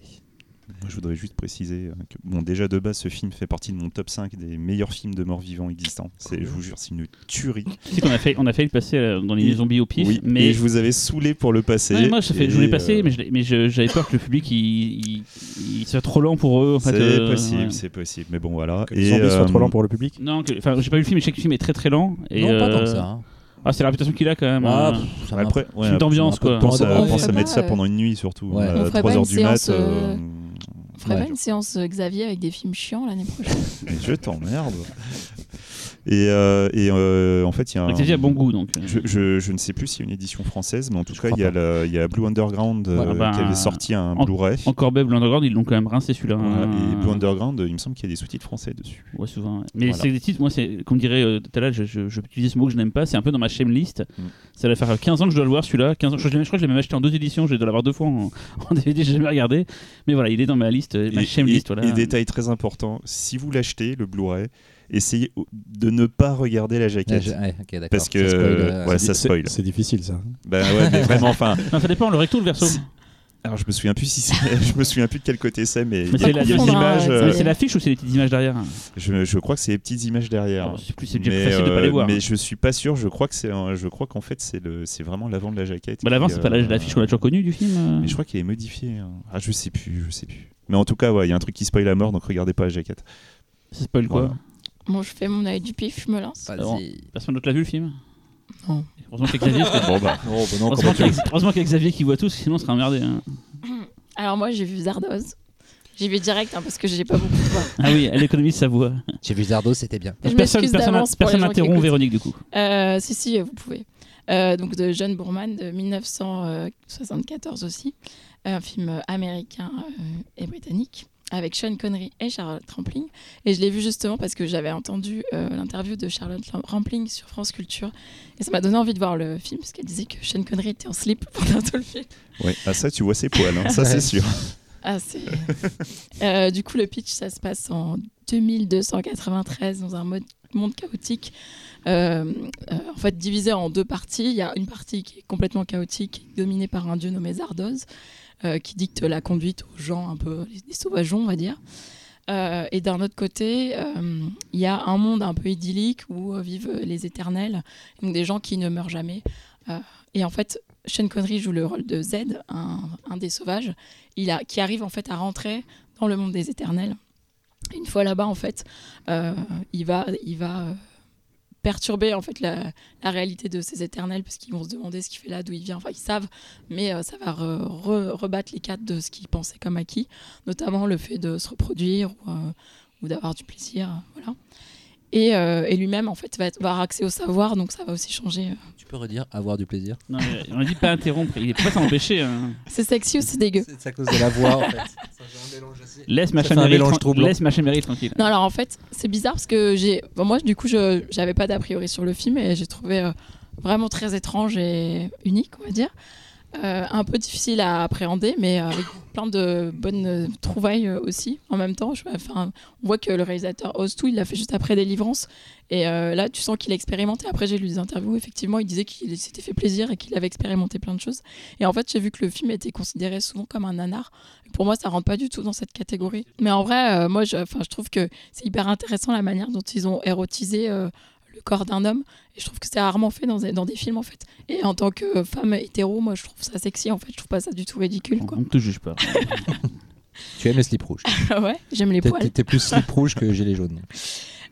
Moi, 0.82 0.90
je 0.90 0.96
voudrais 0.96 1.16
juste 1.16 1.34
préciser 1.34 1.88
euh, 1.88 1.94
que, 2.10 2.16
bon, 2.24 2.42
déjà 2.42 2.70
de 2.70 2.80
base, 2.80 2.98
ce 2.98 3.10
film 3.10 3.34
fait 3.34 3.48
partie 3.48 3.74
de 3.74 3.78
mon 3.78 3.90
top 3.90 4.10
5 4.10 4.34
des 4.38 4.58
meilleurs 4.58 4.94
films 4.94 5.14
de 5.14 5.26
morts 5.26 5.42
vivants 5.42 5.70
existants. 5.70 6.10
C'est, 6.18 6.42
je 6.42 6.48
vous 6.48 6.62
jure, 6.62 6.78
c'est 6.78 6.92
une 6.92 7.06
tuerie. 7.28 7.66
Tu 7.86 7.96
sais 7.96 8.02
qu'on 8.02 8.10
a 8.10 8.18
fait, 8.18 8.36
on 8.38 8.48
a 8.48 8.54
failli 8.54 8.68
le 8.68 8.72
passer 8.72 8.96
euh, 8.98 9.20
dans 9.20 9.36
les 9.36 9.54
zombies 9.56 9.82
au 9.82 9.86
pif, 9.86 10.08
oui, 10.08 10.22
mais 10.24 10.48
et 10.48 10.54
je 10.54 10.60
vous 10.60 10.78
avais 10.78 10.94
saoulé 10.94 11.34
pour 11.34 11.52
le 11.52 11.64
passer. 11.64 11.96
Ouais, 11.96 12.08
moi 12.08 12.22
je, 12.22 12.32
voulais 12.32 12.68
et, 12.68 12.70
passer, 12.70 13.04
euh, 13.04 13.28
mais 13.32 13.44
j'avais 13.44 13.88
peur 13.90 14.08
que 14.08 14.14
le 14.14 14.20
public 14.20 14.50
il, 14.52 15.06
il, 15.06 15.24
il 15.82 15.86
soit 15.86 16.02
trop 16.02 16.22
lent 16.22 16.38
pour 16.38 16.64
eux. 16.64 16.76
En 16.76 16.80
fait, 16.80 16.92
c'est 16.92 17.20
euh, 17.20 17.30
possible, 17.30 17.62
ouais. 17.64 17.72
c'est 17.72 17.90
possible. 17.90 18.28
Mais 18.32 18.40
bon, 18.40 18.54
voilà. 18.54 18.86
Que 18.88 18.96
les 18.96 19.10
zombies 19.10 19.30
soient 19.30 19.42
euh, 19.42 19.46
trop 19.46 19.60
lents 19.60 19.70
pour 19.70 19.84
le 19.84 19.90
public. 19.90 20.18
Non, 20.22 20.44
enfin 20.58 20.80
j'ai 20.80 20.90
pas 20.90 20.96
vu 20.96 21.02
le 21.02 21.08
film, 21.08 21.16
mais 21.16 21.22
chaque 21.22 21.36
film 21.36 21.52
est 21.52 21.58
très 21.58 21.74
très 21.74 21.90
lent. 21.90 22.16
Et, 22.30 22.42
non, 22.42 22.58
pas 22.58 22.70
tant 22.70 22.80
que 22.80 22.84
euh, 22.84 22.94
ça. 22.94 23.04
hein. 23.04 23.22
Ah, 23.66 23.72
c'est 23.72 23.84
la 23.84 23.90
réputation 23.90 24.14
qu'il 24.14 24.28
a 24.28 24.36
quand 24.36 24.46
même. 24.46 24.66
Ah, 24.66 24.90
euh. 24.90 24.92
pff, 24.92 25.30
ça 25.30 25.40
Après, 25.40 25.66
ouais, 25.76 25.88
Film 25.88 25.98
d'ambiance, 25.98 26.40
quoi. 26.40 26.60
Pense 26.60 26.82
à, 26.82 26.86
pense 26.86 27.24
à 27.24 27.32
mettre 27.32 27.50
pas, 27.50 27.56
ça 27.56 27.60
euh, 27.62 27.68
pendant 27.68 27.86
une 27.86 27.96
nuit 27.96 28.16
surtout. 28.16 28.48
Ouais. 28.48 28.68
À 28.68 28.74
On 28.76 28.86
ferait 28.86 29.00
3 29.00 29.02
pas 29.04 29.18
heures 29.18 29.26
du 29.26 29.40
mat. 29.40 29.70
euh, 29.70 29.74
euh, 29.74 30.16
On 30.96 31.00
ferait 31.00 31.16
Ouais. 31.16 31.22
pas 31.24 31.28
une 31.30 31.36
séance 31.36 31.76
euh, 31.78 31.88
Xavier 31.88 32.26
avec 32.26 32.40
des 32.40 32.52
films 32.52 32.74
chiants 32.74 33.06
l'année 33.06 33.26
prochaine 33.26 33.58
mais 33.86 33.94
je 34.02 34.14
t'emmerde. 34.14 34.74
Et, 36.06 36.28
euh, 36.30 36.68
et 36.74 36.90
euh, 36.92 37.46
en 37.46 37.52
fait, 37.54 37.74
il 37.74 37.78
y 37.78 37.80
a 37.80 37.84
un. 37.86 37.88
A 37.90 38.18
bon 38.18 38.32
goût 38.32 38.52
donc. 38.52 38.70
euh. 38.78 38.82
Je, 38.86 39.00
je- 39.06 39.40
je 39.40 39.52
ne 39.54 39.58
sais 39.58 39.72
plus 39.74 39.88
s'il 39.88 40.02
y 40.02 40.04
a 40.04 40.06
une 40.10 40.14
édition 40.14 40.44
française, 40.44 40.90
mais 40.92 40.98
en 41.00 41.04
tout 41.06 41.14
Je 41.16 41.22
cas, 41.22 41.30
il 41.30 41.40
y, 41.40 41.44
a 41.46 41.52
le- 41.52 41.84
il 41.86 41.94
y 41.94 41.98
a 42.00 42.08
Blue 42.10 42.26
Underground 42.26 42.88
euh, 42.88 42.96
Voilà, 42.96 43.14
bah, 43.14 43.32
qui 43.34 43.40
avait 43.40 43.56
sorti 43.56 43.94
un 43.94 44.12
en- 44.18 44.26
Blu-ray. 44.26 44.58
Encore 44.66 44.92
Beb, 44.92 45.10
l'Underground, 45.10 45.46
ils 45.46 45.54
l'ont 45.54 45.64
quand 45.64 45.76
même 45.76 45.88
rincé 45.88 46.14
celui-là. 46.14 46.36
Voilà, 46.36 46.64
hein. 46.66 46.72
Et 46.92 46.96
Blue 47.02 47.12
Underground, 47.12 47.64
il 47.66 47.72
me 47.74 47.78
semble 47.78 47.96
qu'il 47.96 48.06
y 48.06 48.12
a 48.12 48.14
des 48.14 48.18
sous-titres 48.18 48.44
français 48.44 48.74
dessus. 48.74 49.06
Ouais, 49.18 49.28
souvent. 49.28 49.60
ouais. 49.60 49.66
Mais 49.76 49.86
Voilà. 49.88 50.02
c'est 50.04 50.12
des 50.12 50.20
titres, 50.20 50.42
moi, 50.42 50.50
c'est 50.50 50.80
comme 50.86 50.98
dirait 50.98 51.24
euh, 51.24 51.40
tout 51.40 51.52
à 51.56 51.60
l'heure, 51.62 51.72
je, 51.74 51.86
je, 51.86 52.10
je 52.10 52.20
utiliser 52.20 52.50
ce 52.54 52.58
mot 52.58 52.66
que 52.66 52.74
je 52.74 52.78
n'aime 52.78 52.92
pas, 52.92 53.06
c'est 53.06 53.16
un 53.18 53.22
peu 53.22 53.32
dans 53.32 53.40
ma 53.40 53.48
shame 53.48 53.72
list. 53.72 54.04
Mm. 54.18 54.24
Ça 54.56 54.68
va 54.68 54.76
faire 54.76 55.00
15 55.00 55.22
ans 55.22 55.26
que 55.26 55.32
je 55.32 55.36
dois 55.38 55.46
le 55.46 55.50
voir 55.52 55.64
celui-là. 55.64 55.96
15 55.96 56.14
ans, 56.14 56.18
je, 56.18 56.28
je 56.28 56.30
crois 56.30 56.44
que 56.44 56.58
je 56.58 56.62
l'ai 56.64 56.68
même 56.68 56.78
acheté 56.78 56.96
en 56.96 57.02
deux 57.02 57.16
éditions, 57.16 57.48
je 57.48 57.56
dois 57.56 57.66
l'avoir 57.66 57.82
deux 57.84 57.94
fois 57.94 58.08
en, 58.08 58.30
en 58.70 58.74
DVD, 58.76 59.04
j'ai 59.06 59.14
jamais 59.14 59.30
regardé. 59.30 59.66
Mais 60.08 60.16
voilà, 60.16 60.30
il 60.30 60.42
est 60.42 60.46
dans 60.48 60.58
ma 60.58 60.70
liste, 60.70 60.96
euh, 60.96 61.10
ma 61.14 61.22
Et, 61.22 61.26
shame 61.26 61.48
et- 61.48 61.52
list. 61.54 61.68
Voilà. 61.68 61.86
et 61.88 61.94
détail 61.94 62.26
très 62.26 62.50
important, 62.50 63.00
si 63.06 63.38
vous 63.38 63.52
l'achetez, 63.52 63.96
le 63.96 64.06
Blu-ray, 64.06 64.48
essayez 64.90 65.32
de 65.54 65.90
ne 65.90 66.06
pas 66.06 66.34
regarder 66.34 66.80
la 66.80 66.88
jaquette. 66.88 67.26
ouais. 67.28 67.56
Parce 67.90 68.10
que 68.10 68.24
Ça 68.28 68.30
spoil, 68.36 68.46
euh, 68.60 68.86
ouais, 68.88 69.00
C'est- 69.00 69.06
ça 69.08 69.14
spoil. 69.14 69.44
C'est 69.48 69.62
difficile 69.64 70.04
ça. 70.04 70.22
Bah 70.48 70.62
ouais, 70.62 70.90
mais 70.92 71.02
vraiment, 71.02 71.28
enfin. 71.30 71.56
Ça 71.72 71.88
dépend, 71.88 72.10
le 72.10 72.18
recto 72.18 72.38
ou 72.38 72.42
le 72.42 72.46
verso 72.46 72.66
Alors 73.46 73.58
je 73.58 73.66
me 73.68 73.72
souviens 73.74 73.94
plus 73.94 74.06
si 74.10 74.34
je 74.74 74.78
me 74.78 74.84
souviens 74.86 75.08
plus 75.08 75.20
de 75.20 75.24
quel 75.26 75.38
côté 75.38 75.66
c'est, 75.66 75.84
mais, 75.84 76.04
Mais 76.06 76.10
il 76.12 76.16
y 76.16 76.20
c'est 76.20 76.26
a, 76.26 76.32
la- 76.32 77.02
euh, 77.10 77.44
l'affiche 77.44 77.76
ou 77.76 77.80
c'est 77.80 77.90
les 77.90 77.96
petites 77.98 78.14
images 78.14 78.30
derrière? 78.30 78.56
Je, 78.96 79.26
je 79.26 79.40
crois 79.40 79.56
que 79.56 79.62
c'est 79.62 79.74
les 79.74 79.78
petites 79.78 80.06
images 80.06 80.30
derrière. 80.30 80.72
Oh, 80.74 80.78
C'est 80.82 80.96
plus, 80.96 81.14
mais, 81.16 81.20
plus 81.20 81.32
facile 81.44 81.66
de 81.66 81.70
pas 81.70 81.82
les 81.82 81.88
euh, 81.88 81.92
voir. 81.92 82.08
mais 82.08 82.20
je 82.22 82.36
suis 82.36 82.56
pas 82.56 82.72
sûr. 82.72 82.96
Je 82.96 83.08
crois 83.10 83.28
que 83.28 83.36
c'est, 83.36 83.50
je 83.50 83.88
crois 83.90 84.08
qu'en 84.08 84.22
fait 84.22 84.40
c'est 84.40 84.64
le, 84.64 84.86
c'est 84.86 85.04
vraiment 85.04 85.28
l'avant 85.28 85.52
de 85.52 85.58
la 85.58 85.66
jaquette. 85.66 86.00
Bah, 86.04 86.10
l'avant, 86.10 86.30
c'est 86.30 86.40
pas 86.42 86.50
la- 86.50 86.58
euh, 86.58 86.68
l'affiche 86.70 86.94
qu'on 86.96 87.02
a 87.02 87.06
toujours 87.06 87.20
connue 87.20 87.44
du 87.44 87.52
film. 87.52 87.72
euh. 87.76 88.00
Mais 88.02 88.08
je 88.08 88.14
crois 88.14 88.24
qu'il 88.26 88.40
est 88.40 88.44
modifié. 88.44 89.00
hein. 89.00 89.10
Ah, 89.34 89.40
je 89.40 89.52
sais 89.52 89.72
plus, 89.72 90.04
je 90.06 90.12
sais 90.12 90.26
plus. 90.26 90.50
Mais 90.70 90.78
en 90.78 90.86
tout 90.86 90.96
cas, 90.96 91.12
ouais, 91.12 91.28
il 91.28 91.30
y 91.30 91.34
a 91.34 91.36
un 91.36 91.40
truc 91.40 91.54
qui 91.56 91.66
spoil 91.66 91.88
à 91.90 91.96
mort, 91.96 92.14
donc 92.14 92.24
regardez 92.24 92.54
pas 92.54 92.64
la 92.64 92.70
jaquette. 92.70 93.04
Ça 93.74 93.84
spoil 93.84 94.08
quoi? 94.08 94.22
Voilà. 94.22 94.36
Bon, 94.88 95.02
je 95.02 95.10
fais 95.14 95.28
mon 95.28 95.46
œil 95.46 95.62
du 95.62 95.74
pif, 95.74 96.06
je 96.06 96.12
me 96.12 96.20
lance. 96.20 96.46
Vas-y. 96.48 96.98
Personne 97.14 97.36
d'autre 97.36 97.48
l'a 97.48 97.54
vu 97.54 97.60
le 97.60 97.66
film? 97.66 97.92
Non. 98.68 98.84
Heureusement 99.10 99.28
qu'il 99.28 99.42
y 99.42 99.46
a 99.46 99.48
Xavier, 99.48 99.64
parce 99.72 99.80
que- 99.80 99.88
Bon 99.88 100.00
bah, 100.00 100.18
Oh, 100.28 100.30
bah 100.30 100.58
non, 100.60 100.68
heureusement 100.68 100.76
comment 100.76 100.94
qu'il 100.94 101.06
y 101.06 101.10
a- 101.10 101.24
heureusement 101.32 101.52
qu'il 101.52 101.62
y 101.62 101.66
a 101.66 101.68
Xavier 101.68 101.92
qui 101.92 102.04
voit 102.04 102.18
tout, 102.18 102.30
sinon 102.30 102.56
on 102.56 102.58
serait 102.58 102.72
emmerdé. 102.74 103.02
hein. 103.02 103.22
Alors 104.16 104.38
moi, 104.38 104.52
j'ai 104.52 104.66
vu 104.66 104.78
Zardoz. 104.78 105.36
J'y 105.98 106.10
vais 106.10 106.20
direct 106.20 106.56
hein, 106.56 106.62
parce 106.64 106.78
que 106.80 106.88
j'ai 106.88 107.06
pas 107.06 107.18
beaucoup 107.18 107.32
de 107.32 107.38
voix. 107.50 107.62
Ah 107.80 107.92
oui, 107.92 108.10
elle 108.12 108.24
économise 108.24 108.56
sa 108.56 108.68
voix. 108.68 108.94
J'ai 109.22 109.36
vu 109.36 109.44
Zardo, 109.44 109.76
c'était 109.76 110.00
bien. 110.00 110.16
Je 110.24 110.32
personne 110.32 110.62
personne, 110.72 111.42
n'interrompt. 111.42 111.80
Véronique 111.82 112.10
du 112.10 112.20
coup. 112.20 112.34
Euh, 112.56 113.00
si, 113.00 113.14
si, 113.14 113.40
vous 113.40 113.52
pouvez. 113.54 113.86
Euh, 114.30 114.58
donc 114.58 114.76
de 114.76 114.92
John 114.92 115.16
Boorman 115.16 115.56
de 115.56 115.70
1974 115.70 117.64
aussi. 117.64 117.94
Un 118.46 118.60
film 118.60 119.02
américain 119.08 119.72
euh, 119.78 120.02
et 120.38 120.48
britannique 120.48 121.06
avec 121.32 121.56
Sean 121.56 121.76
Connery 121.76 122.12
et 122.20 122.30
Charlotte 122.30 122.70
Rampling. 122.70 123.06
Et 123.46 123.54
je 123.54 123.62
l'ai 123.62 123.70
vu 123.70 123.82
justement 123.82 124.18
parce 124.18 124.36
que 124.36 124.46
j'avais 124.46 124.72
entendu 124.72 125.24
euh, 125.34 125.50
l'interview 125.50 125.96
de 125.96 126.08
Charlotte 126.08 126.44
Rampling 126.66 127.08
sur 127.08 127.28
France 127.28 127.52
Culture. 127.52 127.92
Et 128.40 128.44
ça 128.44 128.52
m'a 128.52 128.62
donné 128.62 128.78
envie 128.78 128.94
de 128.94 129.00
voir 129.00 129.18
le 129.18 129.38
film 129.38 129.60
parce 129.60 129.72
qu'elle 129.72 129.86
disait 129.86 130.06
que 130.06 130.18
Sean 130.22 130.44
Connery 130.44 130.70
était 130.70 130.88
en 130.88 130.94
slip 130.94 131.26
pendant 131.34 131.62
tout 131.62 131.78
le 131.78 131.84
film. 131.84 132.06
Ouais, 132.44 132.56
ah, 132.66 132.74
ça, 132.74 132.92
tu 132.92 133.04
vois 133.04 133.16
ses 133.16 133.30
poils, 133.30 133.58
hein, 133.58 133.70
ça 133.70 133.86
c'est 133.86 134.02
sûr. 134.02 134.24
Ah, 134.84 135.00
c'est... 135.00 135.22
Euh, 136.22 136.52
du 136.52 136.62
coup, 136.62 136.78
le 136.78 136.88
pitch, 136.88 137.10
ça 137.10 137.30
se 137.30 137.40
passe 137.40 137.72
en 137.72 137.98
2293 138.30 139.80
dans 139.80 139.96
un 139.96 140.04
mode- 140.04 140.24
monde 140.56 140.76
chaotique. 140.76 141.34
Euh, 141.88 142.32
euh, 142.72 142.78
en 142.94 142.98
fait, 142.98 143.18
divisé 143.18 143.54
en 143.54 143.70
deux 143.70 143.86
parties. 143.86 144.26
Il 144.26 144.36
y 144.36 144.42
a 144.42 144.54
une 144.56 144.68
partie 144.68 145.04
qui 145.04 145.20
est 145.20 145.26
complètement 145.28 145.66
chaotique, 145.66 146.28
dominée 146.36 146.68
par 146.68 146.90
un 146.90 146.98
dieu 146.98 147.10
nommé 147.10 147.34
Zardoz, 147.34 147.86
qui 148.64 148.76
dicte 148.76 149.02
la 149.02 149.22
conduite 149.22 149.64
aux 149.64 149.78
gens, 149.82 150.10
un 150.10 150.18
peu 150.18 150.46
les, 150.68 150.74
sauvageons, 150.74 151.20
on 151.20 151.26
va 151.26 151.36
dire. 151.36 151.58
Euh, 152.30 152.68
et 152.72 152.82
d'un 152.82 153.02
autre 153.02 153.16
côté, 153.16 153.76
euh, 153.76 154.22
il 154.54 154.60
y 154.60 154.66
a 154.66 154.84
un 154.86 154.98
monde 154.98 155.22
un 155.22 155.34
peu 155.34 155.50
idyllique 155.50 156.02
où 156.10 156.34
euh, 156.34 156.42
vivent 156.42 156.80
les 156.84 157.06
éternels, 157.06 157.64
donc 158.02 158.14
des 158.14 158.24
gens 158.24 158.40
qui 158.40 158.58
ne 158.58 158.70
meurent 158.70 158.90
jamais. 158.90 159.22
Euh, 159.70 159.80
et 160.14 160.24
en 160.24 160.30
fait, 160.30 160.62
Sean 160.86 161.08
Connery 161.08 161.40
joue 161.40 161.52
le 161.52 161.66
rôle 161.66 161.86
de 161.86 162.02
Z, 162.02 162.42
un, 162.50 162.80
un 163.10 163.18
des 163.18 163.30
sauvages, 163.30 163.74
il 164.16 164.32
a, 164.32 164.44
qui 164.44 164.62
arrive 164.62 164.84
en 164.84 164.90
fait 164.90 165.10
à 165.10 165.16
rentrer 165.16 165.66
dans 166.00 166.08
le 166.08 166.16
monde 166.16 166.32
des 166.32 166.50
éternels. 166.50 166.96
Une 167.76 167.86
fois 167.86 168.04
là-bas, 168.04 168.28
en 168.28 168.36
fait, 168.36 168.64
euh, 169.10 169.34
il 169.72 169.86
va, 169.86 170.06
il 170.26 170.38
va 170.38 170.62
euh, 170.62 170.74
perturber 171.64 172.14
en 172.14 172.22
fait 172.22 172.40
la, 172.42 172.72
réalité 173.04 173.50
de 173.50 173.62
ces 173.62 173.82
éternels 173.82 174.24
parce 174.24 174.38
qu'ils 174.38 174.54
vont 174.54 174.64
se 174.64 174.70
demander 174.70 175.02
ce 175.02 175.10
qu'il 175.10 175.20
fait 175.20 175.30
là, 175.30 175.42
d'où 175.42 175.54
il 175.54 175.64
vient. 175.64 175.78
Enfin, 175.78 175.90
ils 175.90 175.96
savent, 175.96 176.28
mais 176.70 176.94
euh, 176.94 177.02
ça 177.02 177.18
va 177.18 177.32
re- 177.32 177.66
re- 177.66 178.12
rebattre 178.12 178.54
les 178.54 178.60
cartes 178.60 178.84
de 178.84 179.00
ce 179.00 179.10
qu'ils 179.10 179.28
pensaient 179.28 179.58
comme 179.60 179.78
acquis, 179.78 180.08
notamment 180.46 180.86
le 180.86 180.98
fait 180.98 181.18
de 181.18 181.38
se 181.38 181.50
reproduire 181.50 182.12
ou, 182.12 182.30
euh, 182.30 182.52
ou 183.02 183.08
d'avoir 183.08 183.34
du 183.34 183.44
plaisir, 183.44 183.90
voilà. 184.14 184.36
Et, 185.16 185.36
euh, 185.36 185.66
et 185.70 185.76
lui-même, 185.78 186.08
en 186.08 186.16
fait, 186.16 186.36
va, 186.40 186.46
avoir 186.60 186.80
accès 186.82 187.06
au 187.06 187.10
savoir, 187.10 187.56
donc 187.56 187.72
ça 187.72 187.84
va 187.86 187.94
aussi 187.94 188.12
changer. 188.12 188.48
euh. 188.50 188.56
Tu 188.78 188.86
peux 188.88 188.98
redire 188.98 189.26
avoir 189.32 189.58
du 189.58 189.68
plaisir 189.68 189.96
Non, 190.10 190.18
mais 190.20 190.42
on 190.52 190.60
a 190.60 190.66
dit 190.66 190.74
pas 190.74 190.90
interrompre. 190.90 191.34
Il 191.38 191.52
est 191.52 191.54
pas 191.54 191.70
s'empêcher. 191.70 192.22
Hein. 192.22 192.52
C'est 192.68 192.84
sexy 192.84 193.20
ou 193.20 193.22
c'est 193.22 193.38
dégueu 193.38 193.64
C'est 193.68 193.90
à 193.90 193.92
cause 193.92 194.08
de 194.08 194.20
la 194.20 194.30
voix 194.30 194.58
en 194.58 194.62
fait. 194.70 194.78
Ça 194.78 195.24
fait 195.24 195.56
un 195.56 195.60
mélange 195.62 195.78
assez. 195.84 196.02
Laisse 196.08 196.34
ma 196.34 196.42
Ça 196.42 196.48
fait 196.50 196.54
un 196.54 196.56
chamérie 196.58 196.74
mélange 196.74 196.90
tran- 196.94 196.98
troublant. 197.00 197.28
laisse 197.28 197.42
ma 197.42 197.52
chamérie 197.52 197.82
tranquille. 197.82 198.12
Non, 198.18 198.26
alors 198.26 198.42
en 198.42 198.50
fait, 198.50 198.80
c'est 198.90 199.08
bizarre 199.08 199.34
parce 199.34 199.46
que 199.46 199.76
j'ai. 199.76 200.02
bon, 200.16 200.26
moi, 200.26 200.40
du 200.40 200.56
coup, 200.56 200.68
je 200.68 201.04
j'avais 201.12 201.36
pas 201.36 201.46
d'a 201.46 201.60
priori 201.60 201.88
sur 201.88 202.04
le 202.06 202.14
film 202.14 202.40
et 202.40 202.56
j'ai 202.56 202.66
trouvé 202.66 203.00
euh, 203.02 203.12
vraiment 203.62 203.90
très 203.90 204.16
étrange 204.16 204.58
et 204.58 205.12
unique, 205.26 205.52
on 205.62 205.66
va 205.66 205.72
dire. 205.72 205.90
Euh, 206.62 206.86
un 206.92 207.04
peu 207.04 207.18
difficile 207.18 207.62
à 207.62 207.84
appréhender, 207.84 208.36
mais 208.38 208.62
euh, 208.62 208.68
avec 208.68 208.86
plein 209.14 209.26
de 209.26 209.72
bonnes 209.74 210.06
euh, 210.06 210.28
trouvailles 210.42 210.88
aussi 210.90 211.40
en 211.50 211.58
même 211.58 211.76
temps. 211.76 211.94
Enfin, 212.14 212.52
on 212.84 212.88
voit 212.88 213.00
que 213.00 213.12
le 213.12 213.24
réalisateur 213.24 213.78
ose 213.80 213.96
tout, 213.96 214.08
il 214.08 214.16
l'a 214.16 214.24
fait 214.24 214.36
juste 214.36 214.54
après 214.54 214.76
Délivrance. 214.76 215.28
Et 215.70 215.86
là, 215.86 216.30
tu 216.30 216.40
sens 216.40 216.56
qu'il 216.60 216.72
a 216.72 216.76
expérimenté. 216.76 217.26
Après, 217.28 217.48
j'ai 217.48 217.58
lu 217.58 217.68
des 217.68 217.80
interviews, 217.80 218.16
effectivement, 218.16 218.60
il 218.60 218.66
disait 218.66 218.86
qu'il 218.86 219.18
s'était 219.18 219.42
fait 219.42 219.56
plaisir 219.56 219.90
et 219.90 219.98
qu'il 219.98 220.16
avait 220.16 220.28
expérimenté 220.28 220.78
plein 220.78 220.94
de 220.94 221.00
choses. 221.00 221.22
Et 221.60 221.66
en 221.66 221.74
fait, 221.74 221.92
j'ai 221.92 222.00
vu 222.00 222.12
que 222.12 222.24
le 222.24 222.30
film 222.30 222.52
était 222.52 222.72
considéré 222.72 223.20
souvent 223.22 223.46
comme 223.46 223.66
un 223.66 223.74
nanar. 223.74 224.12
Pour 224.52 224.66
moi, 224.66 224.76
ça 224.76 224.90
rentre 224.90 225.06
pas 225.06 225.18
du 225.18 225.30
tout 225.30 225.42
dans 225.42 225.54
cette 225.54 225.72
catégorie. 225.72 226.28
Mais 226.40 226.52
en 226.52 226.62
vrai, 226.62 227.10
moi, 227.10 227.24
je, 227.24 227.38
je 227.38 227.70
trouve 227.70 227.90
que 227.90 228.08
c'est 228.32 228.46
hyper 228.46 228.68
intéressant 228.68 229.14
la 229.14 229.24
manière 229.24 229.50
dont 229.50 229.62
ils 229.62 229.88
ont 229.88 230.00
érotisé 230.04 230.70
corps 231.44 231.66
d'un 231.66 231.86
homme. 231.86 232.04
Et 232.36 232.40
je 232.40 232.46
trouve 232.46 232.60
que 232.60 232.68
c'est 232.72 232.80
rarement 232.82 233.10
fait 233.12 233.26
dans 233.28 233.38
des, 233.40 233.52
dans 233.52 233.66
des 233.66 233.76
films, 233.76 233.98
en 233.98 234.04
fait. 234.04 234.20
Et 234.50 234.64
en 234.64 234.74
tant 234.74 234.92
que 234.92 235.24
femme 235.24 235.54
hétéro, 235.54 236.02
moi, 236.02 236.16
je 236.16 236.24
trouve 236.24 236.36
ça 236.42 236.58
sexy, 236.60 236.90
en 236.92 236.98
fait. 236.98 237.08
Je 237.12 237.18
trouve 237.18 237.28
pas 237.28 237.40
ça 237.42 237.52
du 237.52 237.66
tout 237.66 237.80
ridicule, 237.80 238.20
On 238.22 238.26
quoi. 238.26 238.38
ne 238.38 238.44
te 238.46 238.58
juge 238.58 238.80
pas. 238.80 238.96
Tu 240.40 240.48
aimes 240.48 240.58
le 240.58 240.64
slip 240.64 240.84
rouge. 240.84 241.02
ouais, 241.42 241.56
j'aime 241.72 241.92
les 241.92 242.00
poils. 242.02 242.30
T'es 242.30 242.44
plus 242.44 242.60
slip 242.60 242.90
rouge 242.92 243.16
que 243.16 243.32
gilet 243.34 243.56
jaune. 243.56 243.82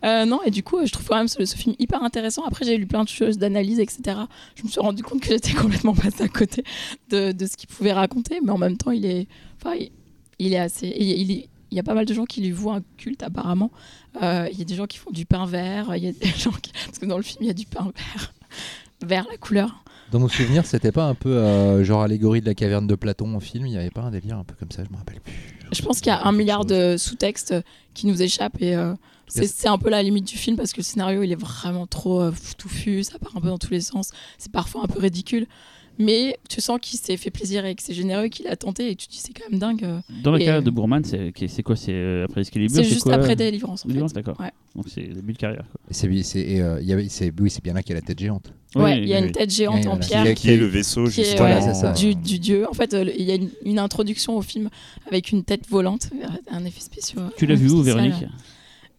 Euh, 0.04 0.26
non, 0.26 0.42
et 0.42 0.50
du 0.50 0.64
coup, 0.64 0.84
je 0.84 0.92
trouve 0.92 1.06
quand 1.06 1.16
même 1.18 1.28
ce, 1.28 1.46
ce 1.46 1.56
film 1.56 1.76
hyper 1.78 2.02
intéressant. 2.02 2.44
Après, 2.44 2.66
j'ai 2.66 2.76
lu 2.76 2.88
plein 2.88 3.04
de 3.04 3.08
choses, 3.08 3.38
d'analyses, 3.38 3.80
etc. 3.80 4.18
Je 4.56 4.64
me 4.64 4.68
suis 4.68 4.80
rendu 4.82 5.04
compte 5.04 5.22
que 5.22 5.28
j'étais 5.28 5.52
complètement 5.54 5.94
passée 5.94 6.24
à 6.24 6.28
côté 6.28 6.64
de, 7.12 7.32
de 7.32 7.46
ce 7.46 7.56
qu'il 7.56 7.70
pouvait 7.70 7.94
raconter, 7.94 8.40
mais 8.44 8.50
en 8.50 8.58
même 8.58 8.78
temps, 8.78 8.90
il 8.90 9.06
est, 9.06 9.28
enfin, 9.64 9.76
il, 9.76 9.92
il 10.40 10.54
est 10.54 10.58
assez. 10.58 10.88
Il, 10.88 11.46
il 11.72 11.78
y 11.78 11.80
a 11.80 11.84
pas 11.84 11.94
mal 11.94 12.06
de 12.06 12.14
gens 12.14 12.26
qui 12.26 12.42
lui 12.42 12.52
vouent 12.52 12.72
un 12.72 12.84
culte, 12.98 13.24
apparemment. 13.24 13.72
Euh, 14.22 14.48
il 14.52 14.60
y 14.60 14.62
a 14.62 14.66
des 14.66 14.76
gens 14.76 14.88
qui 14.88 14.98
font 14.98 15.12
du 15.12 15.26
pain 15.26 15.46
vert. 15.46 15.96
Il 15.96 16.04
y 16.04 16.08
a 16.08 16.12
des 16.12 16.28
gens 16.38 16.52
qui... 16.52 16.72
Parce 16.86 17.00
que 17.00 17.06
dans 17.06 17.18
le 17.18 17.24
film, 17.24 17.40
il 17.42 17.48
y 17.48 17.50
a 17.50 17.54
du 17.54 17.66
pain 17.66 17.92
vert. 17.96 18.34
vert, 19.02 19.26
la 19.32 19.38
couleur. 19.38 19.84
Dans 20.12 20.20
nos 20.20 20.28
souvenirs, 20.28 20.66
c'était 20.66 20.92
pas 20.92 21.06
un 21.06 21.16
peu 21.16 21.30
euh, 21.30 21.84
genre 21.86 22.02
allégorie 22.02 22.42
de 22.42 22.46
la 22.46 22.54
caverne 22.54 22.86
de 22.86 22.96
Platon 22.96 23.34
en 23.34 23.40
film 23.40 23.66
Il 23.66 23.72
y 23.72 23.78
avait 23.78 23.90
pas 23.90 24.02
un 24.02 24.12
délire 24.12 24.38
un 24.38 24.44
peu 24.44 24.56
comme 24.60 24.72
ça, 24.72 24.84
je 24.84 24.92
me 24.92 24.98
rappelle 24.98 25.22
plus. 25.22 25.34
Je 25.72 25.82
pense 25.82 26.02
qu'il 26.02 26.08
y 26.08 26.16
a 26.16 26.26
un 26.26 26.34
milliard 26.34 26.66
de 26.66 26.98
sous-textes 26.98 27.56
qui 27.94 28.08
nous 28.08 28.22
échappent 28.22 28.62
et 28.62 28.76
euh, 28.76 28.94
c'est 29.28 29.70
un 29.70 29.78
peu 29.78 29.90
la 29.90 30.04
limite 30.04 30.28
du 30.28 30.36
film 30.36 30.58
parce 30.58 30.74
que 30.74 30.80
le 30.80 30.84
scénario 30.84 31.24
il 31.24 31.32
est 31.32 31.40
vraiment 31.40 31.88
trop 31.88 32.30
touffu, 32.58 33.06
ça 33.06 33.18
part 33.20 33.38
un 33.38 33.40
peu 33.40 33.48
dans 33.48 33.58
tous 33.58 33.72
les 33.72 33.80
sens, 33.80 34.12
c'est 34.38 34.52
parfois 34.52 34.84
un 34.84 34.88
peu 34.88 35.00
ridicule. 35.00 35.48
Mais 36.02 36.38
tu 36.50 36.62
sens 36.62 36.80
qu'il 36.82 37.00
s'est 37.00 37.18
fait 37.18 37.30
plaisir 37.32 37.66
et 37.66 37.76
que 37.76 37.84
c'est 37.84 37.94
généreux, 37.94 38.28
qu'il 38.28 38.48
a 38.48 38.56
tenté 38.56 38.92
et 38.92 38.96
tu 38.96 39.08
te 39.08 39.12
dis 39.12 39.20
c'est 39.20 39.34
quand 39.34 39.50
même 39.50 39.60
dingue. 39.60 39.84
euh. 39.84 40.00
Dans 40.24 40.32
le 40.32 40.42
Et- 40.42 40.46
cas 40.46 40.62
de 40.62 40.70
Bourman, 40.70 41.04
c'est 41.04 41.32
c'est 41.48 41.64
quoi? 41.64 41.76
C'est 41.76 41.92
euh, 41.94 42.26
après 42.26 42.42
Excalibur 42.42 42.76
C'est 42.76 42.84
juste 42.84 43.04
quoi? 43.04 43.16
après 43.16 43.36
Délivrance 43.36 43.82
en 43.82 43.84
fait. 43.84 43.88
Délivrance, 43.90 44.14
d'accord. 44.14 44.40
Ouais. 44.40 44.52
Donc 44.76 44.86
c'est 44.88 45.02
le 45.02 45.14
début 45.16 45.34
de 45.34 45.38
carrière. 45.38 45.66
c'est, 45.90 46.08
euh, 46.08 47.06
c'est- 47.10 47.34
oui, 47.40 47.50
c'est 47.50 47.64
bien 47.64 47.74
là 47.74 47.84
qu'il 47.84 47.92
y 47.94 47.98
a 47.98 48.02
la 48.02 48.06
tête 48.06 48.20
géante. 48.20 48.54
Ouais, 48.76 48.84
Oui, 48.84 48.92
il 49.04 49.08
y 49.10 49.14
a 49.14 49.20
oui, 49.20 49.26
une 49.26 49.32
tête 49.34 49.50
géante 49.52 49.86
en 49.86 49.98
pierre. 49.98 50.24
Il 50.24 50.28
y 50.28 50.32
a- 50.32 50.34
Qui 50.36 50.50
est 50.52 50.58
le 50.58 50.66
vaisseau, 50.66 51.04
qui 51.06 51.22
est, 51.22 51.40
ouais, 51.42 51.74
ça. 51.74 51.92
du, 51.92 52.16
du 52.16 52.40
dieu. 52.40 52.66
En 52.70 52.74
fait, 52.74 52.94
euh, 52.94 53.04
le- 53.04 53.20
il 53.20 53.26
y 53.26 53.32
a 53.32 53.36
une, 53.36 53.50
une 53.66 53.80
introduction 53.80 54.38
au 54.38 54.42
film 54.42 54.70
avec 55.08 55.32
une 55.32 55.44
tête 55.44 55.68
volante, 55.70 56.10
euh, 56.14 56.28
un 56.50 56.64
effet 56.66 56.80
spécial. 56.82 57.30
Tu 57.38 57.46
l'as 57.46 57.56
vu 57.56 57.70
où, 57.70 57.82
Véronique? 57.82 58.14
euh, 58.24 58.28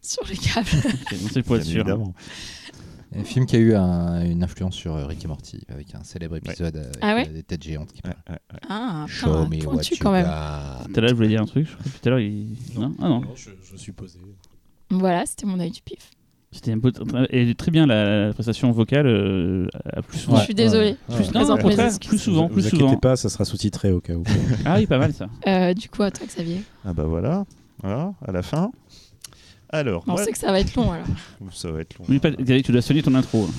Sur 0.01 0.23
les 0.29 0.37
câbles. 0.37 0.67
Ok, 1.11 1.19
donc 1.21 1.29
c'est 1.33 1.41
pour 1.43 1.55
être 1.55 1.63
Bien 1.63 1.71
sûr. 1.71 1.81
évidemment. 1.81 2.13
Un 3.15 3.23
film 3.23 3.45
qui 3.45 3.55
a 3.55 3.59
eu 3.59 3.75
un- 3.75 4.25
une 4.25 4.43
influence 4.43 4.75
sur 4.75 4.95
euh, 4.95 5.05
Rick 5.05 5.23
et 5.23 5.27
Morty, 5.27 5.61
avec 5.69 5.93
un 5.95 6.03
célèbre 6.03 6.35
épisode 6.37 6.75
avec 6.77 6.97
Ah 7.01 7.15
ouais 7.15 7.27
euh, 7.29 7.33
des 7.33 7.43
têtes 7.43 7.63
géantes 7.63 7.91
qui 7.93 8.01
Ouais, 8.05 8.13
ouais, 8.29 8.33
ouais. 8.53 8.59
Ah, 8.69 9.05
Show 9.07 9.27
putain, 9.27 9.49
me 9.49 9.65
what 9.65 9.71
pointu 9.73 9.93
you 9.93 9.99
quand 10.01 10.11
même. 10.11 10.25
got. 10.25 10.85
Tout 10.91 10.93
à 10.97 11.01
l'heure, 11.01 11.09
je 11.09 11.15
voulais 11.15 11.27
dire 11.27 11.41
un 11.41 11.45
truc. 11.45 11.67
Je 11.67 11.73
crois 11.75 11.83
que 11.85 11.89
tout 11.99 12.07
à 12.07 12.09
l'heure, 12.09 12.19
il. 12.19 12.47
Non, 12.77 12.93
ah 13.01 13.09
non. 13.09 13.21
je, 13.35 13.49
je 13.71 13.77
suis 13.77 13.91
posé. 13.91 14.19
Voilà, 14.89 15.25
c'était 15.25 15.45
mon 15.45 15.59
œil 15.59 15.71
du 15.71 15.81
pif. 15.81 16.11
C'était 16.51 16.71
un 16.71 16.79
peu. 16.79 16.91
Et 17.31 17.55
très 17.55 17.71
bien 17.71 17.87
la, 17.87 18.27
la 18.27 18.33
prestation 18.33 18.71
vocale. 18.71 19.07
euh, 19.07 19.67
à 19.91 20.01
plus 20.03 20.19
souvent. 20.19 20.37
Je 20.37 20.43
suis 20.43 20.53
désolée. 20.53 20.95
ouais. 21.09 21.15
Non, 21.33 21.55
mes 21.57 21.79
excuses. 21.79 22.09
plus 22.09 22.17
souvent, 22.19 22.47
vous 22.47 22.53
plus 22.53 22.67
inquiétez 22.67 22.83
souvent. 22.83 22.97
pas, 22.97 23.15
ça 23.15 23.29
sera 23.29 23.43
sous-titré 23.43 23.91
au 23.91 24.01
cas 24.01 24.13
où. 24.13 24.23
Ah 24.65 24.75
oui, 24.77 24.85
pas 24.85 24.99
mal 24.99 25.13
ça. 25.13 25.27
Euh, 25.47 25.73
du 25.73 25.89
coup, 25.89 26.03
à 26.03 26.11
toi, 26.11 26.27
Xavier. 26.27 26.61
Ah 26.85 26.93
bah 26.93 27.05
voilà, 27.05 27.45
voilà, 27.81 28.13
à 28.23 28.31
la 28.31 28.43
fin. 28.43 28.71
Alors, 29.73 30.03
On 30.07 30.11
moi- 30.11 30.23
sait 30.23 30.31
que 30.31 30.37
ça 30.37 30.51
va 30.51 30.59
être 30.59 30.75
long 30.75 30.91
alors. 30.91 31.07
ça 31.51 31.71
va 31.71 31.81
être 31.81 31.97
long. 31.97 32.05
Oui, 32.07 32.19
pas... 32.19 32.31
Tu 32.31 32.71
dois 32.71 32.81
sonner 32.81 33.01
ton 33.01 33.15
intro. 33.15 33.49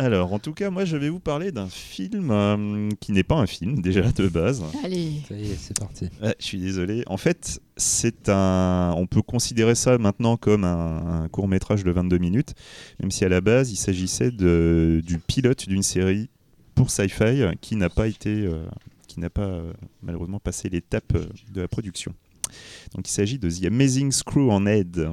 Alors, 0.00 0.32
en 0.32 0.38
tout 0.38 0.52
cas, 0.52 0.70
moi, 0.70 0.84
je 0.84 0.96
vais 0.96 1.08
vous 1.08 1.18
parler 1.18 1.50
d'un 1.50 1.68
film 1.68 2.30
euh, 2.30 2.88
qui 3.00 3.10
n'est 3.10 3.24
pas 3.24 3.34
un 3.34 3.48
film, 3.48 3.82
déjà, 3.82 4.02
de 4.12 4.28
base. 4.28 4.62
Allez. 4.84 5.22
Ça 5.28 5.34
y 5.34 5.50
est, 5.50 5.56
c'est 5.58 5.76
parti. 5.76 6.04
Ouais, 6.22 6.36
je 6.38 6.44
suis 6.44 6.60
désolé. 6.60 7.02
En 7.08 7.16
fait, 7.16 7.60
c'est 7.76 8.28
un. 8.28 8.94
On 8.96 9.08
peut 9.08 9.22
considérer 9.22 9.74
ça 9.74 9.98
maintenant 9.98 10.36
comme 10.36 10.62
un, 10.62 11.22
un 11.24 11.28
court 11.28 11.48
métrage 11.48 11.82
de 11.82 11.90
22 11.90 12.18
minutes, 12.18 12.54
même 13.00 13.10
si 13.10 13.24
à 13.24 13.28
la 13.28 13.40
base, 13.40 13.72
il 13.72 13.76
s'agissait 13.76 14.30
de, 14.30 15.02
du 15.04 15.18
pilote 15.18 15.68
d'une 15.68 15.82
série 15.82 16.30
pour 16.76 16.90
Sci-Fi 16.92 17.42
qui 17.60 17.74
n'a 17.74 17.88
pas 17.88 18.06
été, 18.06 18.46
euh, 18.46 18.64
qui 19.08 19.18
n'a 19.18 19.30
pas 19.30 19.42
euh, 19.46 19.72
malheureusement 20.02 20.38
passé 20.38 20.68
l'étape 20.68 21.12
euh, 21.16 21.24
de 21.52 21.60
la 21.60 21.66
production. 21.66 22.14
Donc, 22.94 23.08
il 23.08 23.12
s'agit 23.12 23.40
de 23.40 23.50
The 23.50 23.64
Amazing 23.64 24.12
Screw 24.12 24.48
on 24.48 24.64
Head. 24.66 25.08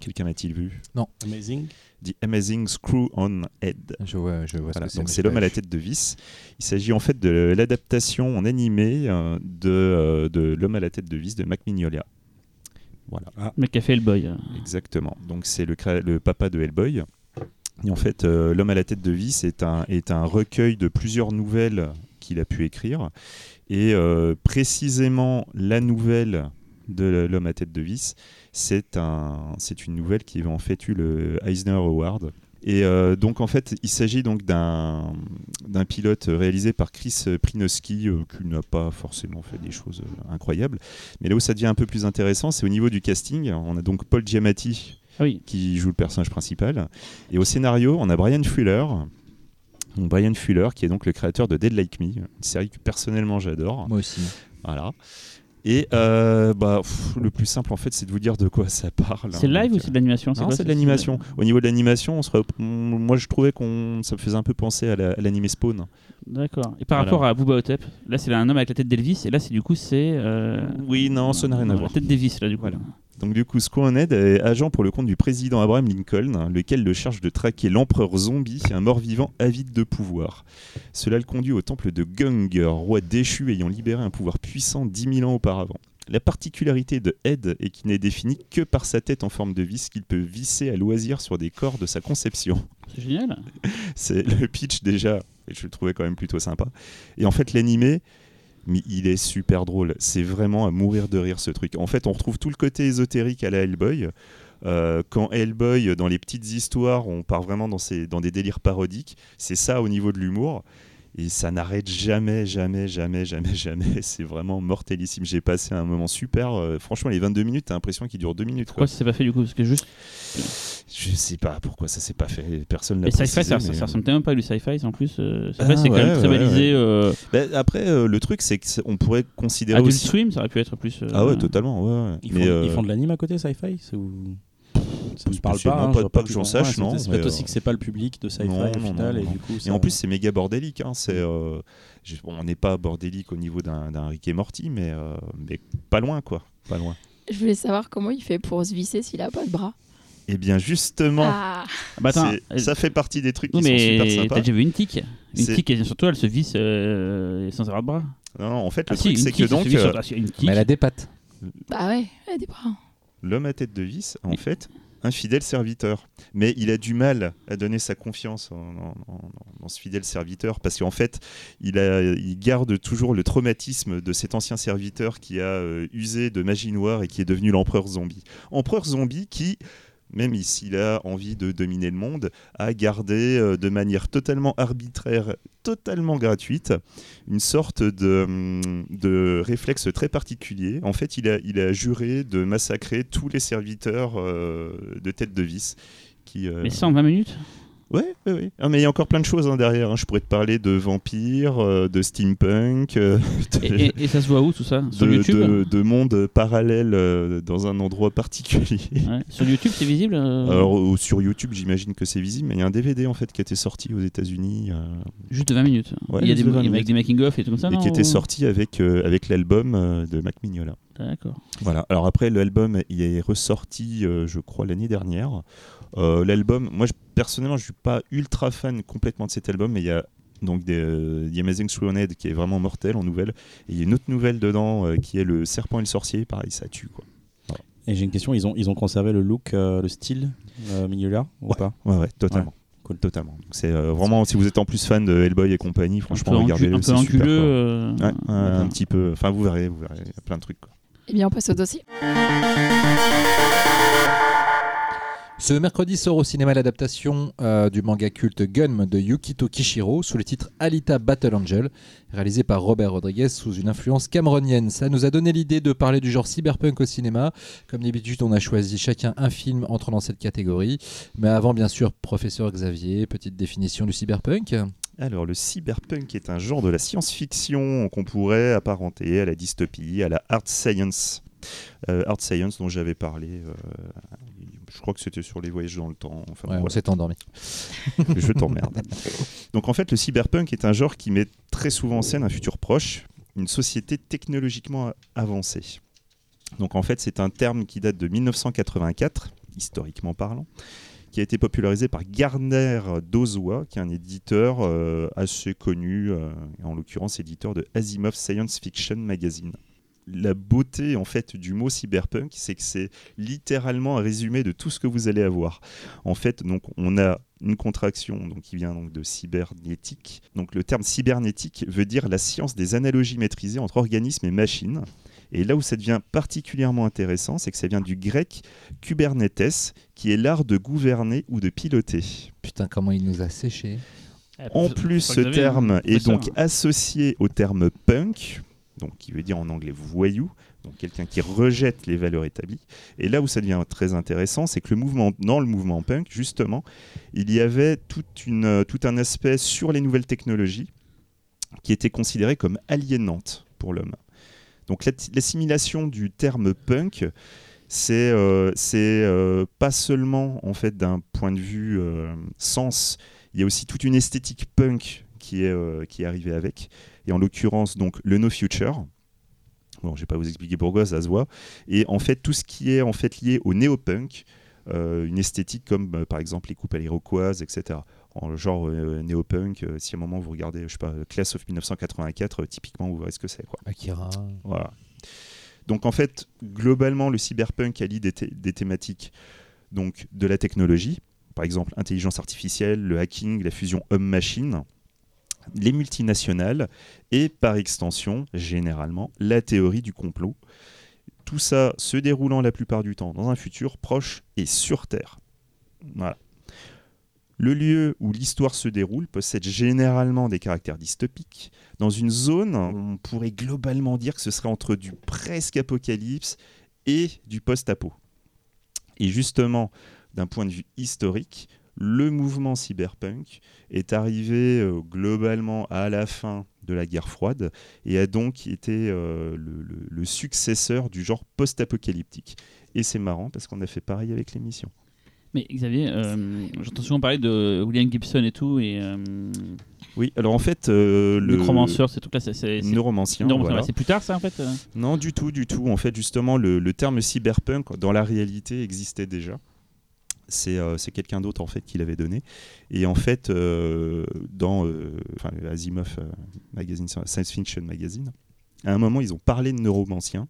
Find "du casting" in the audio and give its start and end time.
42.90-43.50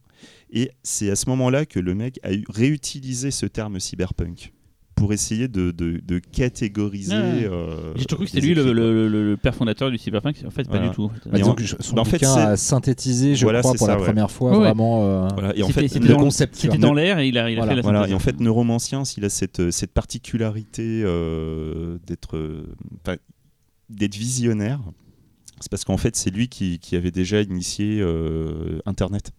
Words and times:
Et 0.50 0.70
c'est 0.82 1.10
à 1.10 1.16
ce 1.16 1.28
moment-là 1.30 1.66
que 1.66 1.80
le 1.80 1.94
mec 1.94 2.20
a 2.22 2.28
réutilisé 2.48 3.30
ce 3.30 3.46
terme 3.46 3.80
cyberpunk 3.80 4.52
pour 4.98 5.12
essayer 5.12 5.48
de, 5.48 5.70
de, 5.70 6.18
catégoriser. 6.18 7.14
Euh, 7.14 7.92
J'ai 7.96 8.04
toujours 8.04 8.18
cru 8.18 8.24
que 8.26 8.30
c'était 8.32 8.46
lui 8.46 8.54
le, 8.54 8.72
le, 9.08 9.36
père 9.36 9.54
fondateur 9.54 9.90
du 9.90 9.98
cyberpunk. 9.98 10.42
En 10.46 10.50
fait, 10.50 10.68
pas 10.68 10.78
du 10.78 10.90
tout. 10.90 11.10
Bah, 11.26 11.38
en, 11.42 11.56
son 11.80 11.94
bah, 11.94 12.02
en 12.02 12.04
fait, 12.04 12.22
a 12.24 12.56
synthétisé, 12.56 13.34
je 13.34 13.46
crois, 13.46 13.74
pour 13.74 13.88
la 13.88 13.96
première 13.96 14.30
fois, 14.30 14.58
vraiment 14.58 15.04
euh, 15.04 15.28
voilà. 15.34 15.56
et 15.56 15.62
en 15.62 15.68
fait, 15.68 15.94
le 15.94 16.14
concept. 16.16 16.56
C'était 16.56 16.78
dans 16.78 16.94
l'air 16.94 17.18
et 17.18 17.28
il 17.28 17.38
a, 17.38 17.50
il 17.50 17.58
a 17.58 17.66
fait 17.66 17.74
la 17.76 17.82
voilà. 17.82 18.08
Et 18.08 18.14
en 18.14 18.18
fait, 18.18 18.40
Neuromancien, 18.40 19.04
s'il 19.04 19.24
a 19.24 19.30
cette, 19.30 19.70
cette 19.70 19.92
particularité 19.92 21.02
euh, 21.04 21.98
d'être 22.06 22.64
d'être 23.88 24.16
visionnaire, 24.16 24.80
c'est 25.60 25.70
parce 25.70 25.84
qu'en 25.84 25.96
fait, 25.96 26.14
c'est 26.14 26.30
lui 26.30 26.48
qui, 26.48 26.78
qui, 26.78 26.96
avait 26.96 27.10
déjà 27.10 27.40
initié 27.40 28.04
Internet 28.84 29.32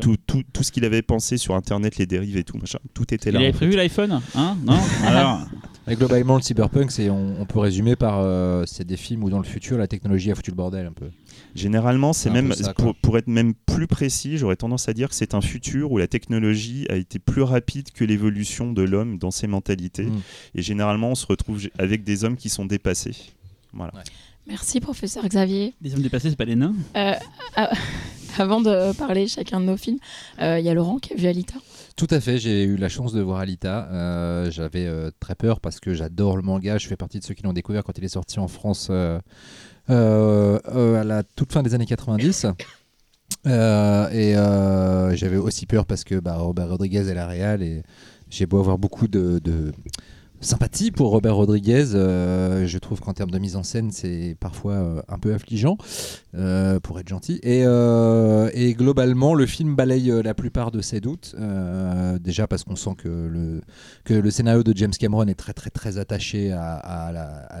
tout, 0.00 0.16
tout, 0.26 0.42
tout, 0.52 0.62
ce 0.62 0.72
qu'il 0.72 0.84
avait 0.84 1.02
pensé 1.02 1.36
sur 1.36 1.54
Internet, 1.54 1.96
les 1.98 2.06
dérives 2.06 2.36
et 2.36 2.44
tout, 2.44 2.56
machin, 2.56 2.78
tout 2.94 3.12
était 3.12 3.30
là. 3.30 3.40
Il 3.40 3.44
avait 3.44 3.52
prévu 3.52 3.76
l'iPhone 3.76 4.20
hein 4.34 4.56
Non 4.64 4.78
Alors 5.04 5.46
Globalement, 5.86 6.36
le 6.36 6.42
cyberpunk, 6.42 6.90
c'est, 6.90 7.10
on, 7.10 7.44
peut 7.44 7.58
résumer 7.58 7.94
par 7.94 8.20
euh, 8.20 8.64
c'est 8.66 8.86
des 8.86 8.96
films 8.96 9.22
où 9.22 9.28
dans 9.28 9.38
le 9.38 9.44
futur, 9.44 9.76
la 9.76 9.86
technologie 9.86 10.30
a 10.30 10.34
foutu 10.34 10.50
le 10.50 10.56
bordel 10.56 10.86
un 10.86 10.92
peu. 10.92 11.10
Généralement, 11.54 12.14
c'est 12.14 12.30
même, 12.30 12.54
pour, 12.78 12.94
pour, 12.94 13.18
être 13.18 13.26
même 13.26 13.52
plus 13.66 13.86
précis, 13.86 14.38
j'aurais 14.38 14.56
tendance 14.56 14.88
à 14.88 14.94
dire 14.94 15.10
que 15.10 15.14
c'est 15.14 15.34
un 15.34 15.42
futur 15.42 15.92
où 15.92 15.98
la 15.98 16.06
technologie 16.06 16.86
a 16.88 16.96
été 16.96 17.18
plus 17.18 17.42
rapide 17.42 17.90
que 17.92 18.02
l'évolution 18.04 18.72
de 18.72 18.82
l'homme 18.82 19.18
dans 19.18 19.30
ses 19.30 19.46
mentalités. 19.46 20.06
Hmm. 20.06 20.20
Et 20.54 20.62
généralement, 20.62 21.10
on 21.10 21.14
se 21.14 21.26
retrouve 21.26 21.60
avec 21.78 22.02
des 22.02 22.24
hommes 22.24 22.36
qui 22.36 22.48
sont 22.48 22.64
dépassés. 22.64 23.16
Voilà. 23.74 23.92
Merci, 24.46 24.80
professeur 24.80 25.26
Xavier. 25.26 25.74
Des 25.80 25.94
hommes 25.94 26.02
dépassés, 26.02 26.28
c'est 26.30 26.36
pas 26.36 26.44
des 26.44 26.54
nains? 26.54 26.74
Euh, 26.96 27.14
ah, 27.56 27.70
avant 28.38 28.60
de 28.60 28.92
parler 28.96 29.26
chacun 29.26 29.60
de 29.60 29.64
nos 29.64 29.76
films, 29.76 29.98
euh, 30.40 30.58
il 30.58 30.64
y 30.64 30.68
a 30.68 30.74
Laurent 30.74 30.98
qui 30.98 31.14
a 31.14 31.16
vu 31.16 31.26
Alita. 31.26 31.54
Tout 31.96 32.08
à 32.10 32.20
fait, 32.20 32.38
j'ai 32.38 32.64
eu 32.64 32.76
la 32.76 32.88
chance 32.88 33.12
de 33.12 33.22
voir 33.22 33.38
Alita. 33.38 33.88
Euh, 33.90 34.50
j'avais 34.50 34.86
euh, 34.86 35.10
très 35.20 35.34
peur 35.34 35.60
parce 35.60 35.80
que 35.80 35.94
j'adore 35.94 36.36
le 36.36 36.42
manga. 36.42 36.76
Je 36.76 36.88
fais 36.88 36.96
partie 36.96 37.20
de 37.20 37.24
ceux 37.24 37.34
qui 37.34 37.42
l'ont 37.42 37.52
découvert 37.52 37.84
quand 37.84 37.96
il 37.96 38.04
est 38.04 38.08
sorti 38.08 38.38
en 38.38 38.48
France 38.48 38.90
à 38.90 39.20
la 39.88 41.22
toute 41.36 41.52
fin 41.52 41.62
des 41.62 41.74
années 41.74 41.86
90. 41.86 42.46
et 43.46 44.34
j'avais 45.14 45.36
aussi 45.36 45.66
peur 45.66 45.86
parce 45.86 46.04
que 46.04 46.16
bah, 46.16 46.36
Robert 46.36 46.68
Rodriguez 46.68 47.08
est 47.08 47.14
la 47.14 47.26
réal 47.26 47.62
et 47.62 47.82
j'ai 48.28 48.46
beau 48.46 48.58
avoir 48.58 48.76
beaucoup 48.78 49.08
de 49.08 49.40
sympathie 50.44 50.90
pour 50.90 51.10
Robert 51.10 51.36
Rodriguez. 51.36 51.94
Euh, 51.94 52.66
je 52.66 52.78
trouve 52.78 53.00
qu'en 53.00 53.12
termes 53.12 53.30
de 53.30 53.38
mise 53.38 53.56
en 53.56 53.62
scène, 53.62 53.90
c'est 53.90 54.36
parfois 54.38 54.74
euh, 54.74 55.02
un 55.08 55.18
peu 55.18 55.34
affligeant, 55.34 55.76
euh, 56.34 56.78
pour 56.80 57.00
être 57.00 57.08
gentil. 57.08 57.40
Et, 57.42 58.74
globalement, 58.74 59.34
le 59.34 59.46
film 59.46 59.74
balaye 59.74 60.22
la 60.22 60.34
plupart 60.34 60.70
de 60.70 60.80
ses 60.80 61.00
doutes. 61.00 61.34
déjà 62.20 62.46
parce 62.46 62.64
qu'on 62.64 62.76
sent 62.76 62.94
que 62.98 63.62
le, 64.08 64.30
scénario 64.30 64.62
de 64.62 64.76
James 64.76 64.92
Cameron 64.98 65.26
est 65.26 65.34
très 65.34 65.52
très 65.52 65.70
très 65.70 65.98
attaché 65.98 66.52
à 66.52 67.10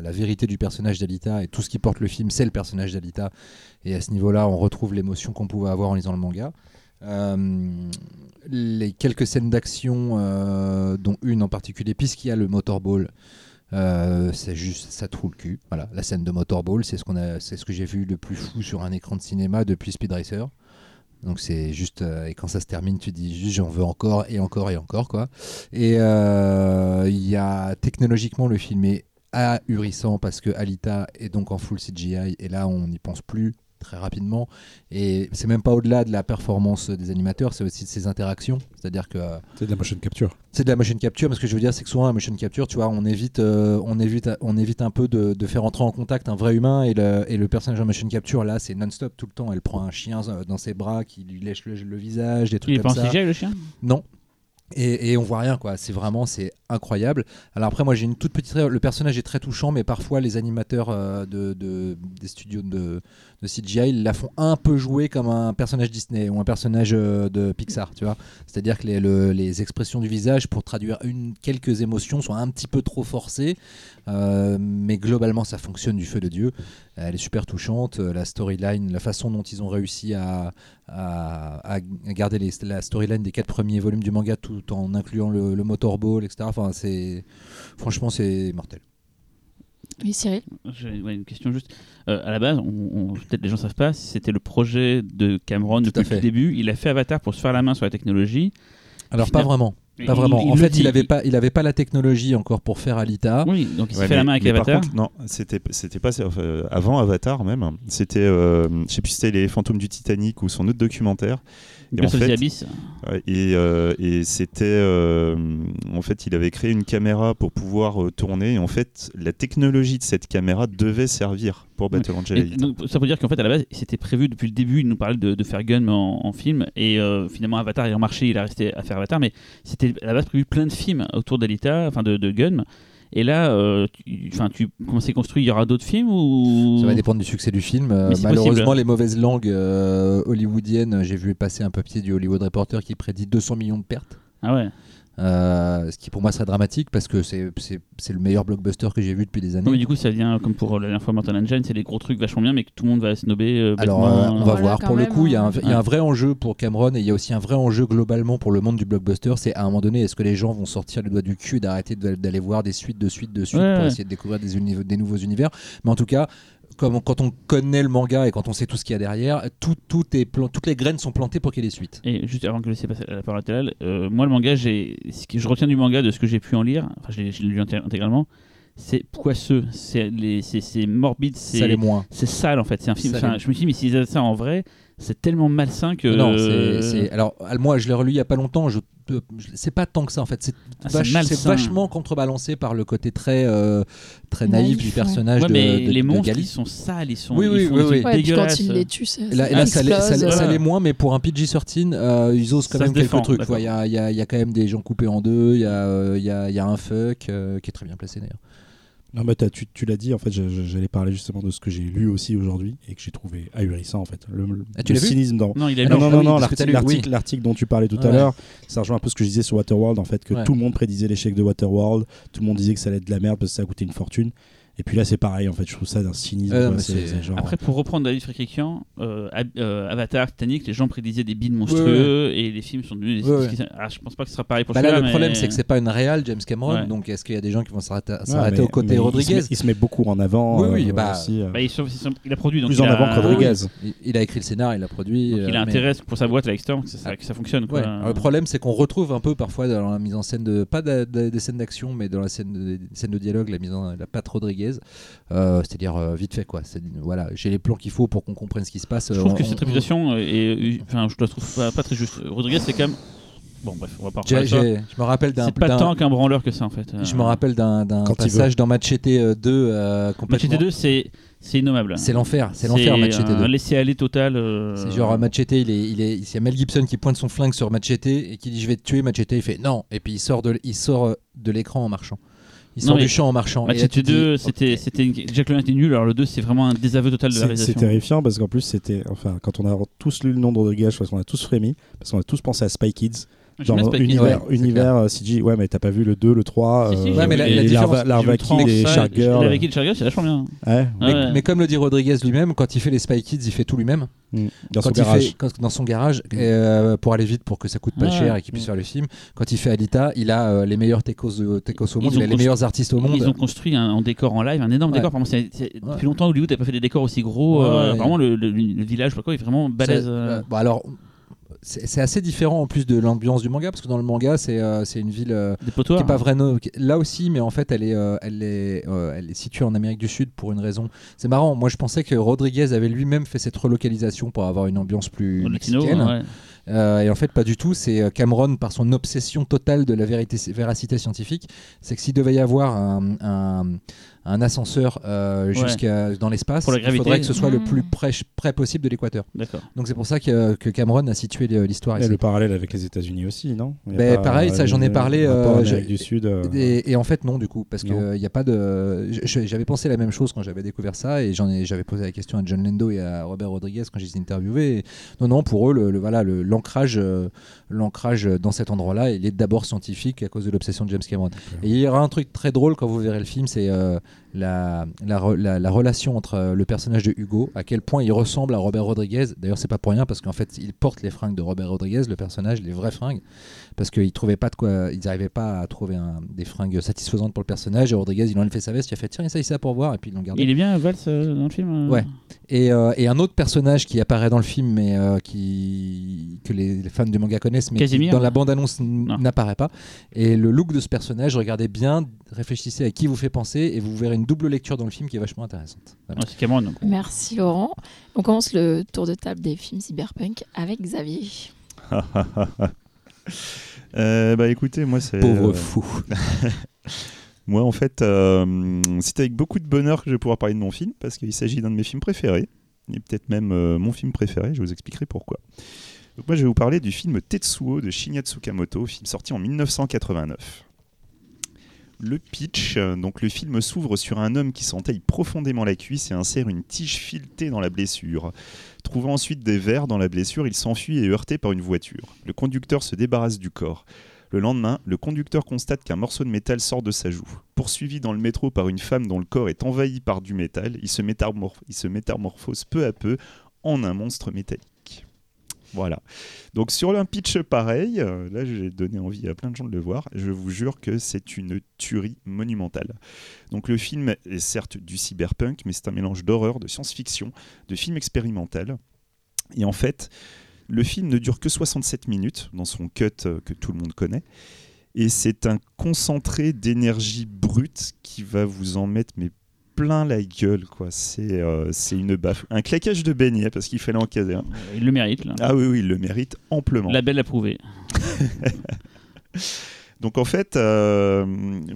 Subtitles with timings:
[0.02, 1.42] la, vérité du personnage d'Alita.
[1.42, 3.30] Et tout ce qui porte le film, c'est le personnage d'Alita.
[3.84, 6.52] Et à ce niveau-là, on retrouve l'émotion qu'on pouvait avoir en lisant le manga.
[7.04, 7.90] Euh,
[8.48, 13.10] les quelques scènes d'action, euh, dont une en particulier, puisqu'il y a le motorball,
[13.72, 15.60] euh, c'est juste, ça trouve le cul.
[15.70, 18.16] Voilà, la scène de motorball, c'est ce qu'on a, c'est ce que j'ai vu le
[18.16, 20.48] plus fou sur un écran de cinéma depuis Speed Racer.
[21.22, 24.38] Donc c'est juste, et quand ça se termine, tu dis juste j'en veux encore et
[24.38, 25.28] encore et encore quoi.
[25.72, 31.56] Et il y a technologiquement le film est ahurissant parce que Alita est donc en
[31.56, 33.54] full CGI et là on n'y pense plus
[33.84, 34.48] très rapidement.
[34.90, 38.58] Et c'est même pas au-delà de la performance des animateurs, c'est aussi de ses interactions.
[38.80, 39.18] C'est-à-dire que.
[39.56, 40.36] C'est de la motion capture.
[40.52, 42.34] C'est de la motion capture, parce que je veux dire, c'est que souvent la motion
[42.36, 45.64] capture, tu vois, on évite, euh, on évite, on évite un peu de, de, faire
[45.64, 48.58] entrer en contact un vrai humain et le, et le personnage en motion capture, là,
[48.58, 49.52] c'est non-stop tout le temps.
[49.52, 52.76] Elle prend un chien euh, dans ses bras qui lui lèche le, visage, des trucs
[52.76, 53.10] Il comme ça.
[53.12, 53.52] Il le chien?
[53.82, 54.02] Non.
[54.74, 57.24] Et, on voit rien quoi, c'est vraiment c'est incroyable.
[57.54, 60.36] Alors après moi j'ai une toute petite le personnage est très touchant mais parfois les
[60.36, 63.00] animateurs euh, de, de- des studios de,
[63.46, 67.52] CGI la font un peu jouer comme un personnage Disney ou un personnage euh, de
[67.52, 68.16] Pixar, tu vois.
[68.46, 70.98] C'est-à-dire que les, le- les expressions du visage pour traduire
[71.42, 73.58] quelques émotions sont un petit peu trop forcées,
[74.08, 76.52] euh, mais globalement ça fonctionne du feu de dieu.
[76.96, 80.52] Elle est super touchante, euh, la storyline, la façon dont ils ont réussi à,
[80.86, 85.28] à, à garder les- la storyline des quatre premiers volumes du manga tout en incluant
[85.28, 86.44] le, le motorball, etc.
[86.48, 87.24] Enfin, c'est
[87.76, 88.80] franchement c'est mortel.
[90.02, 90.42] Oui, Cyril?
[90.66, 91.72] J'ai ouais, une question juste.
[92.08, 95.38] Euh, à la base, on- on- peut-être les gens savent pas, c'était le projet de
[95.46, 96.54] Cameron Tout depuis le début.
[96.56, 98.52] Il a fait Avatar pour se faire la main sur la technologie.
[99.10, 100.40] Alors pas Finalement- Il- pas vraiment.
[100.40, 102.80] il- il en fait, dit, il avait pas, il avait pas la technologie encore pour
[102.80, 103.44] faire Alita.
[103.46, 104.80] Oui, donc il s'est Ouais, fait la main avec Avatar.
[104.80, 107.70] contre, non, c'était c'était pas enfin, avant Avatar même.
[107.86, 111.38] C'était, euh, je sais plus si c'était les fantômes du Titanic ou son autre documentaire.
[111.96, 112.64] Et en fait, Abyss.
[113.28, 115.36] Et euh, et c'était euh,
[115.94, 118.54] en fait, il avait créé une caméra pour pouvoir euh, tourner.
[118.54, 122.56] Et en fait, la technologie de cette caméra devait servir pour Battle Angel Et Alita.
[122.56, 124.80] donc, ça veut dire qu'en fait, à la base, c'était prévu depuis le début.
[124.80, 126.66] Il nous parlait de, de faire Gun en, en film.
[126.76, 128.28] Et euh, finalement, Avatar est marché.
[128.28, 129.20] Il a resté à faire Avatar.
[129.20, 129.32] Mais
[129.64, 132.64] c'était à la base prévu plein de films autour d'Alita, enfin de, de Gun.
[133.16, 136.78] Et là, euh, tu, enfin, tu, comment c'est construit Il y aura d'autres films ou?
[136.80, 137.92] Ça va dépendre du succès du film.
[137.92, 138.76] Euh, malheureusement, possible.
[138.76, 143.26] les mauvaises langues euh, hollywoodiennes, j'ai vu passer un papier du Hollywood Reporter qui prédit
[143.26, 144.18] 200 millions de pertes.
[144.42, 144.68] Ah ouais.
[145.18, 148.88] Euh, ce qui pour moi serait dramatique parce que c'est c'est- c'est le meilleur blockbuster
[148.94, 149.64] que j'ai vu depuis des années.
[149.64, 151.84] Non, mais du coup, ça vient comme pour la dernière fois Mortal Engine, c'est des
[151.84, 153.60] gros trucs vachement bien, mais que tout le monde va snobber.
[153.60, 154.78] euh, Alors, euh, on va Voilà, voir.
[154.80, 155.60] Pour le coup, il y, a un- hein.
[155.62, 157.54] il y a un vrai enjeu pour Cameron et il y a aussi un vrai
[157.54, 159.34] enjeu globalement pour le monde du blockbuster.
[159.36, 161.56] C'est à un moment donné, est-ce que les gens vont sortir le doigt du cul
[161.58, 163.86] et d'arrêter d'aller voir des suites, de suites, de suites Ouais, pour ouais.
[163.88, 164.54] essayer de découvrir des,
[164.84, 165.50] des nouveaux univers?
[165.84, 166.26] Mais en tout cas,
[166.76, 168.96] comme on- quand on connaît le manga et quand on sait tout ce qu'il y
[168.96, 171.70] a derrière, tout, tout est plan- toutes les graines sont plantées pour qu'il y ait
[171.70, 172.00] des suites.
[172.04, 174.56] Et juste avant que je laisse passer la parole à Talal, euh, moi le manga,
[174.56, 177.22] ce que je retiens du manga de ce que j'ai pu en lire, enfin je
[177.22, 178.26] l'ai, lu inté- intégralement,
[178.76, 180.10] c'est poisseux, c'est,
[180.86, 181.58] morbide, c'est,
[182.26, 182.82] sale en fait.
[182.82, 183.14] C'est un film.
[183.14, 184.64] Enfin, je me suis dit, mais s'ils faisaient ça en vrai,
[184.98, 186.08] c'est tellement malsain que.
[186.08, 188.68] Non, euh, alors euh, moi je l'ai relu il y a pas longtemps.
[188.68, 188.78] Je,
[189.08, 190.42] je- c'est pas tant que ça en fait.
[190.42, 190.88] C'est Ah,
[191.24, 193.82] c'est vachement contrebalancé par le côté très euh,
[194.30, 194.92] très naïf, Naïf, du ouais.
[194.92, 197.36] personnage Ouais, de, mais de- les de monstres, ils sont sales, ils sont.
[197.36, 197.86] Oui, ils oui, font oui, oui.
[197.88, 198.60] trucs Ouais, puis quand dégueulasses.
[198.60, 200.58] il les tue, ça, Là, ça là, ça, l'est- euh.
[200.58, 203.42] moins, mais pour un PG-13, euh, ils osent quand Ça même quelques défend, trucs.
[203.58, 205.54] Il y, a, il y a- y a quand même des gens coupés en deux,
[205.54, 208.20] il y, a, euh, a, y a un fuck euh, qui est très bien placé
[208.20, 208.38] d'ailleurs.
[209.14, 211.82] Non, mais tu, tu l'as dit, en fait, j'allais parler justement de ce que j'ai
[211.82, 214.26] lu aussi aujourd'hui et que j'ai trouvé ahurissant, en fait.
[214.28, 215.52] Le, le- Ah, tu le cynisme dans.
[215.54, 215.84] Non, il Ah.
[215.88, 217.40] Non, non, Ah non, oui, non, l'article oui.
[217.40, 218.06] dont tu parlais tout Ouais.
[218.06, 218.34] à l'heure,
[218.66, 220.44] ça rejoint un peu ce que je disais sur Waterworld, en fait, que Ouais.
[220.44, 223.06] tout le monde prédisait l'échec de Waterworld, tout le monde disait que ça allait être
[223.06, 224.32] de la merde parce que ça a coûté une fortune.
[224.76, 226.52] Et puis là, c'est pareil, en fait, je trouve ça d'un cynisme.
[226.54, 230.26] Euh, quoi, mais c'est- c'est- c'est genre- Après, pour reprendre David Frikrikian, euh, euh, Avatar,
[230.26, 233.30] Titanic, les gens prédisaient des bides monstrueux et les films sont devenus des.
[233.30, 233.48] Ouais, ouais.
[233.78, 235.54] Ah, je pense pas que ce sera pareil pour Bah là, le problème, c'est que
[235.54, 236.86] c'est pas une réal James Cameron, Ouais.
[236.86, 238.88] donc est-ce qu'il y a des gens qui vont s'arrêter Ouais, s'arrêter mais- aux côtés
[238.88, 240.60] mais il se Rodriguez met- Il se met beaucoup en avant.
[240.62, 242.92] Oui, oui, euh, bah, aussi, euh, Bah, il, a produit donc plus il en a-
[242.94, 243.52] avant que Rodriguez.
[243.84, 245.30] il, il a écrit le scénar, il l'a produit.
[245.30, 247.34] Donc, euh, il a mais- intérêt pour sa boîte à l'extérieur que ça, que ça
[247.34, 247.66] fonctionne.
[247.68, 247.80] Quoi.
[247.80, 247.86] Ouais.
[247.86, 250.64] Alors, le problème, c'est qu'on retrouve un peu parfois dans la mise en scène de
[250.64, 253.48] pas de- de- des scènes d'action, mais dans la scène de, des scènes de dialogue,
[253.50, 254.63] la mise en la patte Rodriguez,
[255.32, 256.60] euh, c'est-à-dire euh, vite fait quoi.
[256.64, 259.12] C'est- Voilà, j'ai les plans qu'il faut pour qu'on comprenne ce qui se passe.
[259.12, 261.82] je trouve Euh, que on- cette on- réputation est, enfin, je la trouve pas, pas
[261.82, 262.20] très juste.
[262.28, 262.96] Rodriguez, c'est quand même.
[263.64, 265.46] Bon, bref, on va pas reparler je me rappelle d'un.
[265.46, 266.92] C'est pas tant qu'un branleur que ça en fait.
[267.02, 270.48] Je me rappelle d'un d'un Quand il passage dans Machete euh, 2 euh, complètement.
[270.50, 271.10] Machete 2, c'est
[271.40, 271.94] c'est innommable.
[271.96, 273.32] C'est l'enfer, c'est l'enfer Machete 2.
[273.36, 274.36] un laisser aller total.
[274.36, 277.16] euh, C'est genre Machete, il est, il est, il y a Mel Gibson qui pointe
[277.16, 279.00] son flingue sur Machete et qui dit je vais te tuer.
[279.00, 281.88] Machete il fait non et puis il sort de, il sort euh, de l'écran en
[281.88, 282.18] marchant.
[282.76, 283.66] Il Non, sort mais du champ en marchant.
[283.66, 284.78] Machete tu te dis, 2, c'était, ok.
[284.82, 287.40] c'était Jack 1 était nul, alors le 2 c'est vraiment un désaveu total de la
[287.40, 287.80] C'est c'est réalisation.
[287.80, 289.02] terrifiant parce qu'en plus, c'était.
[289.10, 291.76] Enfin, quand on a tous lu le nom de je pense qu'on a tous frémi
[291.98, 293.26] parce qu'on a tous pensé à Spy Kids.
[293.58, 294.04] Lee.
[294.04, 295.40] univers, ouais, univers euh, CG.
[295.42, 296.90] Ouais, mais t'as pas vu le 2, le 3.
[296.90, 298.38] Si, si, euh, j'ai Ouais, mais la- et la les différence- Larva, Larva J'ai vu
[298.38, 299.44] Kid trente, et Shark Girl.
[299.70, 300.44] Shark Girl, c'est vachement bien.
[300.66, 301.32] Ouais, Mais, Ouais.
[301.32, 303.76] mais comme le dit Rodriguez lui-même, quand il fait les Spy Kids, il fait tout
[303.76, 304.06] lui-même.
[304.32, 304.46] Mm.
[304.72, 305.26] Dans son il garage.
[305.28, 308.34] fait quand- dans son garage euh, pour aller vite pour que ça coûte pas cher
[308.34, 308.66] et qu'il puisse Mm.
[308.66, 309.06] faire le film.
[309.36, 312.26] Quand il fait Alita, il a euh, les meilleurs techos, techos au monde, il a
[312.26, 313.12] les meilleurs artistes au monde.
[313.14, 315.12] Ils ont construit un, un décor en live, un énorme décor.
[315.12, 317.64] Depuis longtemps, Hollywood n'a pas fait des décors aussi gros.
[317.64, 320.06] Euh, vraiment, le, le- le village, quoi, est vraiment balèze.
[320.08, 320.38] Euh.
[320.38, 320.82] euh, bon, alors,
[321.86, 324.58] c'est assez différent en plus de l'ambiance du manga parce que dans le manga, c'est
[324.60, 325.56] euh, c'est une ville euh,
[325.96, 326.18] qui est pas
[326.58, 329.64] qui- là aussi, mais en fait, elle est, euh, elle est, euh, elle est située
[329.64, 330.88] en Amérique du Sud pour une raison.
[331.16, 331.54] C'est marrant.
[331.54, 335.48] Moi, je pensais que Rodriguez avait lui-même fait cette relocalisation pour avoir une ambiance plus
[335.48, 336.02] latino, mexicaine.
[336.06, 336.22] ouais.
[336.66, 337.74] Et en fait, pas du tout.
[337.74, 341.48] C'est Cameron, par son obsession totale de la vérité, véracité scientifique,
[341.82, 343.78] c'est que s'il devait y avoir un, un-
[344.26, 345.54] un ascenseur euh, Ouais.
[345.54, 347.64] jusqu'à dans l'espace, il faudrait que ce soit le Mm.
[347.64, 349.24] plus près, près possible de l'équateur.
[349.34, 349.60] D'accord.
[349.76, 352.08] Donc c'est pour ça que, que Cameron a situé l'histoire Et ici.
[352.10, 353.74] le parallèle avec les États-Unis aussi, non?
[353.86, 356.26] Il Ben, pas, pareil, ça, j'en ai parlé, euh, du Sud.
[356.26, 359.64] euh, Et, et en fait non du coup parce qu'il n'y a pas de j'avais
[359.64, 362.38] pensé la même chose quand j'avais découvert ça et j'en ai j'avais posé la question
[362.38, 364.84] à John Lendo et à Robert Rodriguez quand je les ai interviewés Et
[365.20, 367.00] non non pour eux le, le- voilà le- l'ancrage
[367.68, 371.00] l'ancrage dans cet endroit là il est d'abord scientifique à cause de l'obsession de James
[371.08, 371.30] Cameron
[371.62, 373.98] et il y aura un truc très drôle quand vous verrez le film c'est euh,
[374.34, 378.54] la, la, la relation entre euh, le personnage de Hugo à quel point il ressemble
[378.54, 379.26] à Robert Rodriguez.
[379.36, 382.02] D'ailleurs c'est pas pour rien parce qu'en fait il porte les fringues de Robert Rodriguez
[382.08, 383.20] le personnage les vraies fringues
[383.76, 387.32] parce qu'ils trouvaient pas de quoi ils n'arrivaient pas à trouver un- des fringues satisfaisantes
[387.34, 389.24] pour le personnage et Rodriguez il en a fait sa veste il a fait tiens
[389.24, 391.44] essaye ça pour voir et puis ils l'ont gardé Il est bien Valls euh, dans
[391.44, 392.04] le film euh Ouais.
[392.48, 396.52] et, euh, et un autre personnage qui apparaît dans le film mais euh, qui que
[396.52, 399.18] les, les fans du manga connaissent mais qui, dans la bande annonce Non.
[399.18, 399.70] n'apparaît pas
[400.12, 403.80] et le look de ce personnage regardez bien réfléchissez à qui vous fait penser et
[403.80, 406.20] vous verrez une double lecture dans le film qui est vachement intéressante Voilà.
[406.20, 406.62] Ouais, c'est Cameron.
[406.62, 406.74] donc.
[406.82, 407.74] Merci Laurent.
[408.14, 411.28] On commence le tour de table des films cyberpunk avec Xavier.
[413.96, 415.20] Euh, bah écoutez, moi c'est.
[415.20, 415.84] pauvre euh, fou
[417.46, 420.58] Moi, en fait, euh, c'est avec beaucoup de bonheur que je vais pouvoir parler de
[420.58, 422.48] mon film, parce qu'il s'agit d'un de mes films préférés,
[422.92, 425.38] et peut-être même mon film préféré, je vous expliquerai pourquoi.
[426.16, 429.38] Donc moi, je vais vous parler du film Tetsuo de Shinya Tsukamoto, film sorti en
[429.38, 430.64] 1989.
[432.06, 436.10] Le pitch, euh, donc le film s'ouvre sur un homme qui s'entaille profondément la cuisse
[436.10, 438.30] et insère une tige filetée dans la blessure.
[438.82, 442.14] Trouvant ensuite des vers dans la blessure, il s'enfuit et est heurté par une voiture.
[442.26, 443.86] Le conducteur se débarrasse du corps.
[444.28, 447.24] Le lendemain, le conducteur constate qu'un morceau de métal sort de sa joue.
[447.54, 450.76] Poursuivi dans le métro par une femme dont le corps est envahi par du métal,
[450.82, 453.16] il se, il se métamorphose peu à peu
[453.62, 454.73] en un monstre métallique.
[455.74, 456.00] Voilà.
[456.54, 459.72] Donc sur un pitch pareil, euh, là j'ai donné envie à plein de gens de
[459.72, 462.94] le voir, je vous jure que c'est une tuerie monumentale.
[463.50, 467.32] Donc le film est certes du cyberpunk, mais c'est un mélange d'horreur, de science-fiction,
[467.68, 468.78] de film expérimental.
[469.56, 470.10] Et en fait,
[470.68, 473.92] le film ne dure que 67 minutes dans son cut euh, que tout le monde
[473.92, 474.22] connaît.
[474.94, 479.14] Et c'est un concentré d'énergie brute qui va vous en mettre
[479.74, 480.88] plein la gueule quoi.
[480.90, 484.34] C'est euh, c'est une baffe, un claquage de beignet parce qu'il fallait encadrer.
[484.34, 484.44] hein.
[484.74, 485.24] Il le mérite.
[485.24, 485.34] Là.
[485.40, 486.90] Ah oui oui, il le mérite amplement.
[486.90, 487.58] La belle approuvé.
[490.00, 491.24] Donc en fait, euh,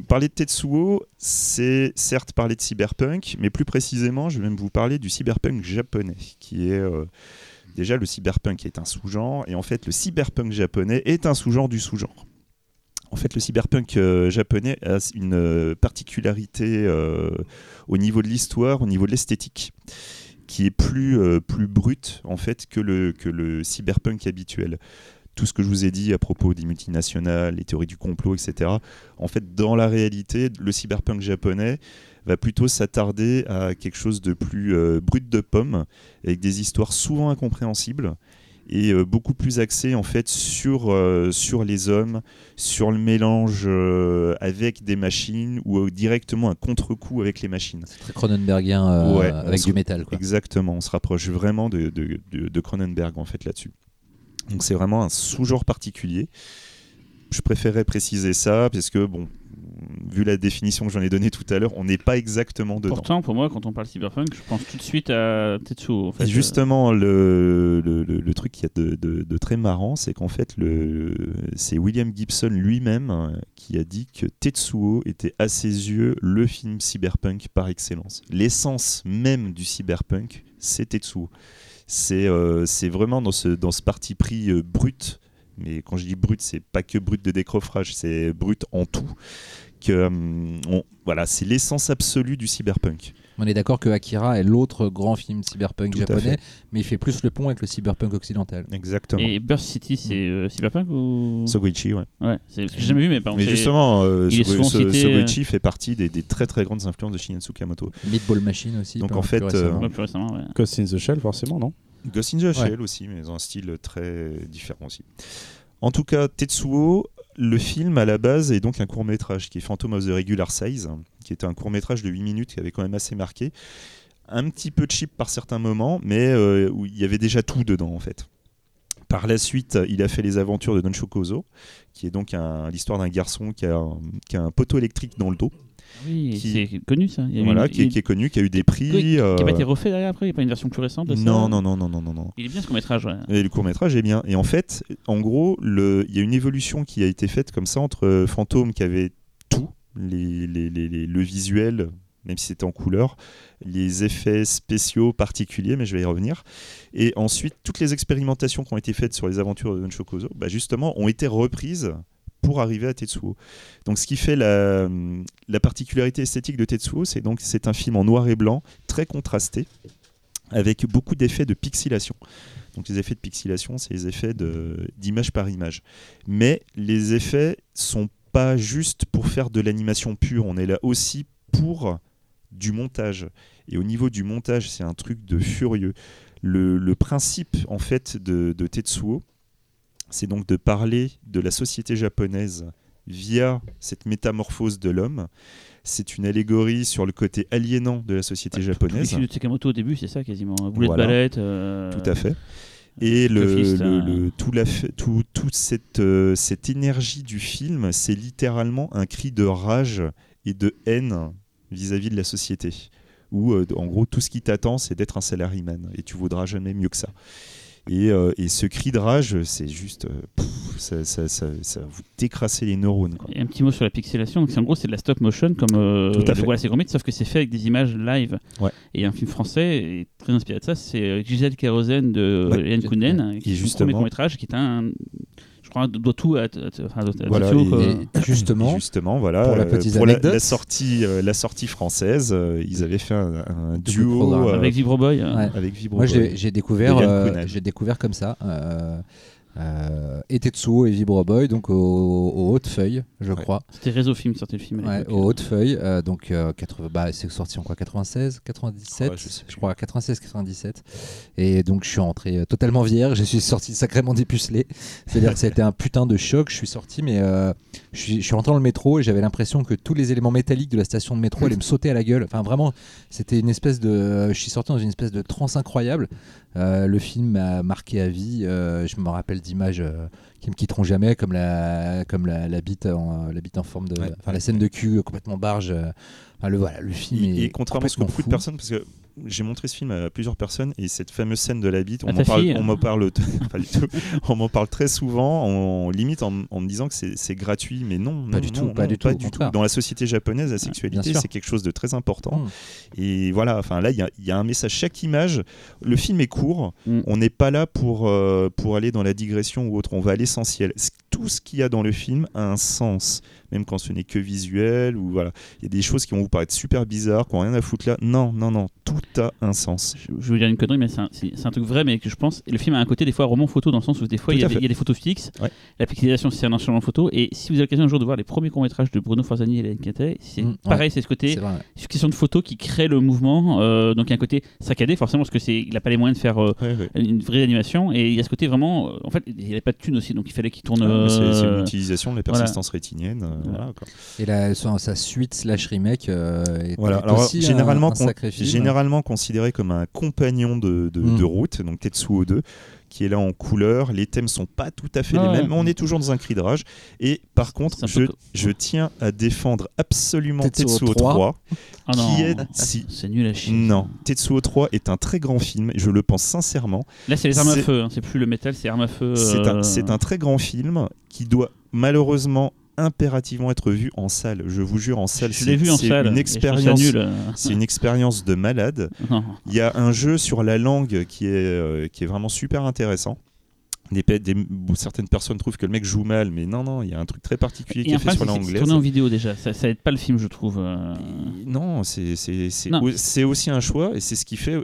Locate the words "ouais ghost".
110.35-110.79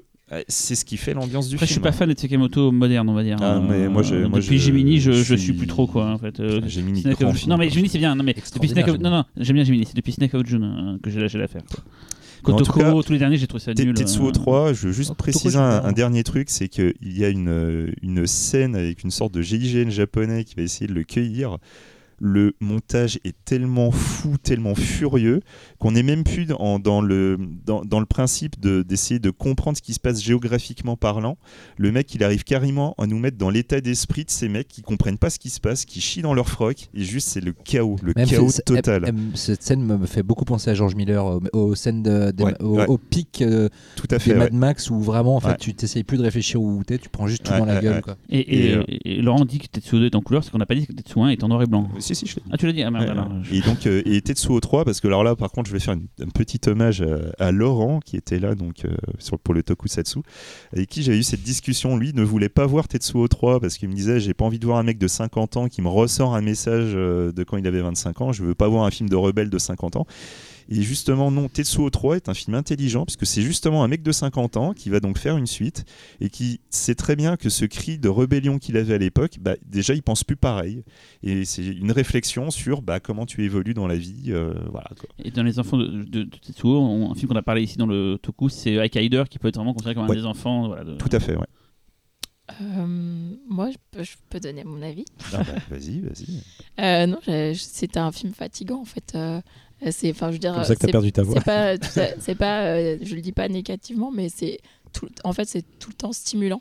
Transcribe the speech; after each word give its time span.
c'est 0.48 0.74
ce 0.74 0.84
qui 0.84 0.96
fait 0.96 1.14
l'ambiance 1.14 1.48
du 1.48 1.54
Après, 1.56 1.66
je 1.66 1.72
suis 1.72 1.80
film. 1.80 1.84
pas 1.84 1.92
fan 1.92 2.08
de 2.08 2.14
Tsukamoto 2.14 2.72
moderne, 2.72 3.08
on 3.08 3.14
va 3.14 3.22
dire. 3.22 3.36
Ah, 3.40 3.56
Euh, 3.56 3.60
mais 3.60 3.88
moi, 3.88 4.02
je- 4.02 4.14
moi, 4.26 4.40
depuis 4.40 4.58
je- 4.58 4.66
Gemini, 4.66 4.98
je, 5.00 5.12
je 5.12 5.34
suis 5.34 5.52
plus 5.52 5.66
trop 5.66 5.86
quoi. 5.86 6.10
En 6.10 6.18
fait. 6.18 6.40
Euh, 6.40 6.60
grand 6.60 7.28
of- 7.30 7.36
film, 7.36 7.50
Non 7.50 7.56
mais. 7.58 7.68
Gemini 7.70 7.88
c'est 7.88 7.98
bien, 7.98 8.14
non 8.14 8.24
mais 8.24 8.34
depuis 8.34 8.68
Snake 8.68 8.84
of... 8.88 8.94
Gemini. 8.94 9.04
non 9.04 9.10
non 9.10 9.24
j'aime 9.36 9.54
bien 9.56 9.64
Gemini, 9.64 9.84
c'est 9.86 9.96
depuis 9.96 10.12
Snake 10.12 10.34
of 10.34 10.46
June 10.46 10.64
euh, 10.64 10.98
que 11.02 11.10
j'ai 11.10 11.20
lâché 11.20 11.38
l'affaire. 11.38 11.62
Kotoko, 12.42 12.78
cas, 12.80 12.92
tous 13.06 13.12
les 13.12 13.18
derniers 13.18 13.38
j'ai 13.38 13.46
trouvé 13.46 13.62
ça 13.64 13.72
nul. 13.72 13.94
Tetsuo 13.94 14.28
euh. 14.28 14.32
3, 14.32 14.72
je 14.74 14.88
veux 14.88 14.92
juste 14.92 15.10
Oh, 15.12 15.14
préciser 15.14 15.56
un, 15.56 15.92
dernier 15.92 16.24
truc, 16.24 16.50
c'est 16.50 16.68
qu'il 16.68 16.92
y 17.02 17.24
a 17.24 17.30
une, 17.30 17.48
euh, 17.48 17.90
une 18.02 18.26
scène 18.26 18.76
avec 18.76 19.02
une 19.02 19.10
sorte 19.10 19.32
de 19.32 19.40
GIGN 19.40 19.88
japonais 19.90 20.44
qui 20.44 20.54
va 20.54 20.62
essayer 20.62 20.86
de 20.86 20.92
le 20.92 21.04
cueillir. 21.04 21.56
Le 22.20 22.54
montage 22.60 23.18
est 23.24 23.34
tellement 23.44 23.90
fou, 23.90 24.36
tellement 24.42 24.74
furieux, 24.74 25.40
qu'on 25.78 25.92
n'est 25.92 26.02
même 26.02 26.24
plus 26.24 26.46
dans, 26.46 26.78
dans 26.78 27.00
le, 27.00 27.38
dans, 27.66 27.84
dans 27.84 28.00
le 28.00 28.06
principe 28.06 28.60
de- 28.60 28.82
d'essayer 28.82 29.18
de, 29.20 29.30
comprendre 29.30 29.76
ce 29.76 29.82
qui 29.82 29.94
se 29.94 30.00
passe 30.00 30.22
géographiquement 30.22 30.96
parlant. 30.96 31.36
Le 31.76 31.90
mec, 31.92 32.14
il 32.14 32.22
arrive 32.24 32.44
carrément 32.44 32.94
à 32.98 33.06
nous 33.06 33.18
mettre 33.18 33.36
dans 33.36 33.50
l'état 33.50 33.80
d'esprit 33.80 34.24
de 34.24 34.30
ces 34.30 34.48
mecs 34.48 34.68
qui 34.68 34.82
comprennent 34.82 35.18
pas 35.18 35.30
ce 35.30 35.38
qui 35.38 35.50
se 35.50 35.60
passe, 35.60 35.84
qui 35.84 36.00
chient 36.00 36.22
dans 36.22 36.34
leur 36.34 36.48
froc, 36.48 36.88
et 36.94 37.02
juste 37.04 37.28
c'est 37.28 37.40
le 37.40 37.52
chaos, 37.52 37.96
le 38.02 38.12
Même 38.16 38.28
chaos 38.28 38.48
c'est- 38.48 38.56
c'est- 38.56 38.62
total. 38.62 39.12
cette 39.34 39.62
scène 39.62 39.82
me 39.84 40.06
fait 40.06 40.22
beaucoup 40.22 40.44
penser 40.44 40.70
à 40.70 40.74
George 40.74 40.94
Miller, 40.94 41.24
aux, 41.24 41.40
aux 41.52 41.74
scènes 41.74 42.02
de, 42.02 42.32
Ouais, 42.42 42.54
au, 42.62 42.76
ouais. 42.76 42.86
au 42.86 42.98
pic 42.98 43.42
euh, 43.42 43.68
Tout 43.96 44.06
à 44.10 44.16
des 44.16 44.22
fait. 44.24 44.32
ouais. 44.32 44.38
Mad 44.38 44.52
Max 44.52 44.90
où 44.90 45.00
vraiment 45.00 45.36
en 45.36 45.40
fait 45.40 45.48
Ouais. 45.48 45.56
tu 45.58 45.74
t'essayes 45.74 46.04
plus 46.04 46.18
de 46.18 46.22
réfléchir 46.22 46.60
où 46.62 46.82
t'es, 46.84 46.98
tu 46.98 47.08
prends 47.08 47.26
juste 47.26 47.42
tout 47.44 47.52
Ouais, 47.52 47.58
dans 47.58 47.64
la 47.66 47.74
ouais, 47.76 47.80
gueule. 47.82 47.94
ouais. 47.96 48.02
Quoi. 48.02 48.16
Et, 48.28 48.38
et- 48.38 48.64
Et, 48.70 48.74
euh, 48.76 48.82
et 49.04 49.20
Laurent 49.22 49.44
dit 49.44 49.58
que 49.58 49.66
Tetsuo 49.66 49.98
2 49.98 50.06
est 50.06 50.14
en 50.14 50.20
couleur, 50.20 50.44
c'est 50.44 50.50
qu'on 50.50 50.58
n'a 50.58 50.66
pas 50.66 50.74
dit 50.74 50.86
que 50.86 50.92
Tetsuo 50.92 51.22
1 51.22 51.30
est 51.30 51.42
en 51.44 51.48
noir 51.48 51.62
et 51.62 51.66
blanc. 51.66 51.88
Si, 52.04 52.14
si, 52.14 52.26
je 52.26 52.36
l'ai 52.36 52.42
dit. 52.42 52.48
Ah, 52.52 52.56
tu 52.56 52.66
l'as 52.66 52.72
dit 52.72 52.82
Ah, 52.82 52.90
merde, 52.90 53.08
alors, 53.08 53.28
je- 53.42 53.54
Et 53.54 53.60
donc, 53.60 53.86
euh, 53.86 54.02
et 54.04 54.20
Tetsuo 54.20 54.60
3, 54.60 54.84
parce 54.84 55.00
que 55.00 55.06
alors 55.06 55.24
là, 55.24 55.34
par 55.36 55.50
contre, 55.50 55.68
je 55.68 55.72
vais 55.72 55.80
faire 55.80 55.94
une- 55.94 56.06
un 56.20 56.28
petit 56.28 56.60
hommage 56.68 57.02
à, 57.02 57.44
à 57.46 57.52
Laurent, 57.52 58.00
qui 58.00 58.16
était 58.16 58.38
là 58.38 58.54
donc, 58.54 58.84
euh, 58.84 58.94
sur, 59.18 59.38
pour 59.38 59.54
le 59.54 59.62
Tokusatsu, 59.62 60.18
avec 60.72 60.88
qui 60.88 61.02
j'avais 61.02 61.18
eu 61.18 61.22
cette 61.22 61.42
discussion. 61.42 61.96
Lui 61.96 62.12
ne 62.12 62.22
voulait 62.22 62.48
pas 62.48 62.66
voir 62.66 62.88
Tetsuo 62.88 63.26
3 63.28 63.60
parce 63.60 63.78
qu'il 63.78 63.88
me 63.88 63.94
disait 63.94 64.20
J'ai 64.20 64.34
pas 64.34 64.44
envie 64.44 64.58
de 64.58 64.66
voir 64.66 64.78
un 64.78 64.82
mec 64.82 64.98
de 64.98 65.08
50 65.08 65.56
ans 65.56 65.68
qui 65.68 65.82
me 65.82 65.88
ressort 65.88 66.34
un 66.34 66.42
message 66.42 66.92
euh, 66.94 67.32
de 67.32 67.42
quand 67.44 67.56
il 67.56 67.66
avait 67.66 67.80
25 67.82 68.20
ans. 68.20 68.32
Je 68.32 68.44
veux 68.44 68.54
pas 68.54 68.68
voir 68.68 68.84
un 68.84 68.90
film 68.90 69.08
de 69.08 69.16
rebelle 69.16 69.50
de 69.50 69.58
50 69.58 69.96
ans. 69.96 70.06
Et 70.70 70.80
justement, 70.80 71.30
non, 71.30 71.48
Tetsuo 71.50 71.90
3 71.90 72.16
est 72.16 72.28
un 72.30 72.32
film 72.34 72.54
intelligent, 72.54 73.04
puisque 73.04 73.26
c'est 73.26 73.42
justement 73.42 73.84
un 73.84 73.88
mec 73.88 74.02
de 74.02 74.12
50 74.12 74.56
ans 74.56 74.72
qui 74.72 74.88
va 74.88 74.98
donc 74.98 75.18
faire 75.18 75.36
une 75.36 75.46
suite 75.46 75.84
et 76.22 76.30
qui 76.30 76.58
sait 76.70 76.94
très 76.94 77.16
bien 77.16 77.36
que 77.36 77.50
ce 77.50 77.66
cri 77.66 77.98
de 77.98 78.08
rébellion 78.08 78.58
qu'il 78.58 78.78
avait 78.78 78.94
à 78.94 78.98
l'époque, 78.98 79.36
bah, 79.42 79.56
déjà, 79.66 79.92
il 79.92 80.02
pense 80.02 80.24
plus 80.24 80.36
pareil. 80.36 80.82
Et 81.22 81.44
c'est 81.44 81.66
une 81.66 81.92
réflexion 81.94 82.50
sur 82.50 82.82
bah, 82.82 83.00
comment 83.00 83.24
tu 83.26 83.42
évolues 83.44 83.72
dans 83.74 83.86
la 83.86 83.96
vie. 83.96 84.26
euh, 84.28 84.52
voilà, 84.70 84.88
quoi. 84.98 85.08
Et 85.24 85.30
dans 85.30 85.42
les 85.42 85.58
enfants 85.58 85.78
de, 85.78 85.86
de, 85.86 86.22
de 86.24 86.24
Tetsuo, 86.24 86.78
on- 86.78 87.10
un 87.10 87.14
film 87.14 87.28
qu'on 87.28 87.36
a 87.36 87.42
parlé 87.42 87.62
ici 87.62 87.78
dans 87.78 87.86
le 87.86 88.18
Toku, 88.20 88.48
c'est 88.50 88.74
Hider 88.94 89.24
qui 89.30 89.38
peut 89.38 89.48
être 89.48 89.56
vraiment 89.56 89.72
considéré 89.72 89.94
comme 89.94 90.04
un 90.10 90.14
des 90.14 90.26
enfants. 90.26 90.66
Voilà, 90.68 90.84
de- 90.84 90.96
Tout 90.96 91.08
à 91.12 91.20
fait, 91.20 91.36
ouais. 91.36 91.46
Euh, 92.60 92.86
moi, 93.48 93.70
je 93.70 93.76
peux, 93.90 94.02
je 94.02 94.12
peux 94.28 94.38
donner 94.38 94.64
mon 94.64 94.82
avis. 94.82 95.06
Ah 95.32 95.38
bah, 95.38 95.44
vas-y, 95.70 96.00
vas-y. 96.00 96.26
Euh, 96.80 97.06
non, 97.06 97.18
c'était 97.54 97.98
un 98.00 98.10
film 98.10 98.32
fatigant 98.34 98.80
en 98.80 98.84
fait. 98.84 99.12
Euh, 99.14 99.40
c'est, 99.92 100.10
enfin, 100.10 100.28
je 100.28 100.32
veux 100.32 100.38
dire, 100.40 100.64
c'est- 100.64 100.90
perdu 100.90 101.12
ta 101.12 101.22
voix. 101.22 101.36
C'est 101.38 101.44
pas, 101.44 101.76
c'est 102.18 102.42
euh, 102.42 102.98
je 103.00 103.14
le 103.14 103.20
dis 103.20 103.30
pas 103.32 103.48
négativement, 103.48 104.10
mais 104.10 104.28
c'est 104.28 104.58
tout, 104.92 105.08
en 105.22 105.32
fait, 105.32 105.44
c'est 105.48 105.62
tout 105.78 105.90
le 105.90 105.94
temps 105.94 106.12
stimulant. 106.12 106.60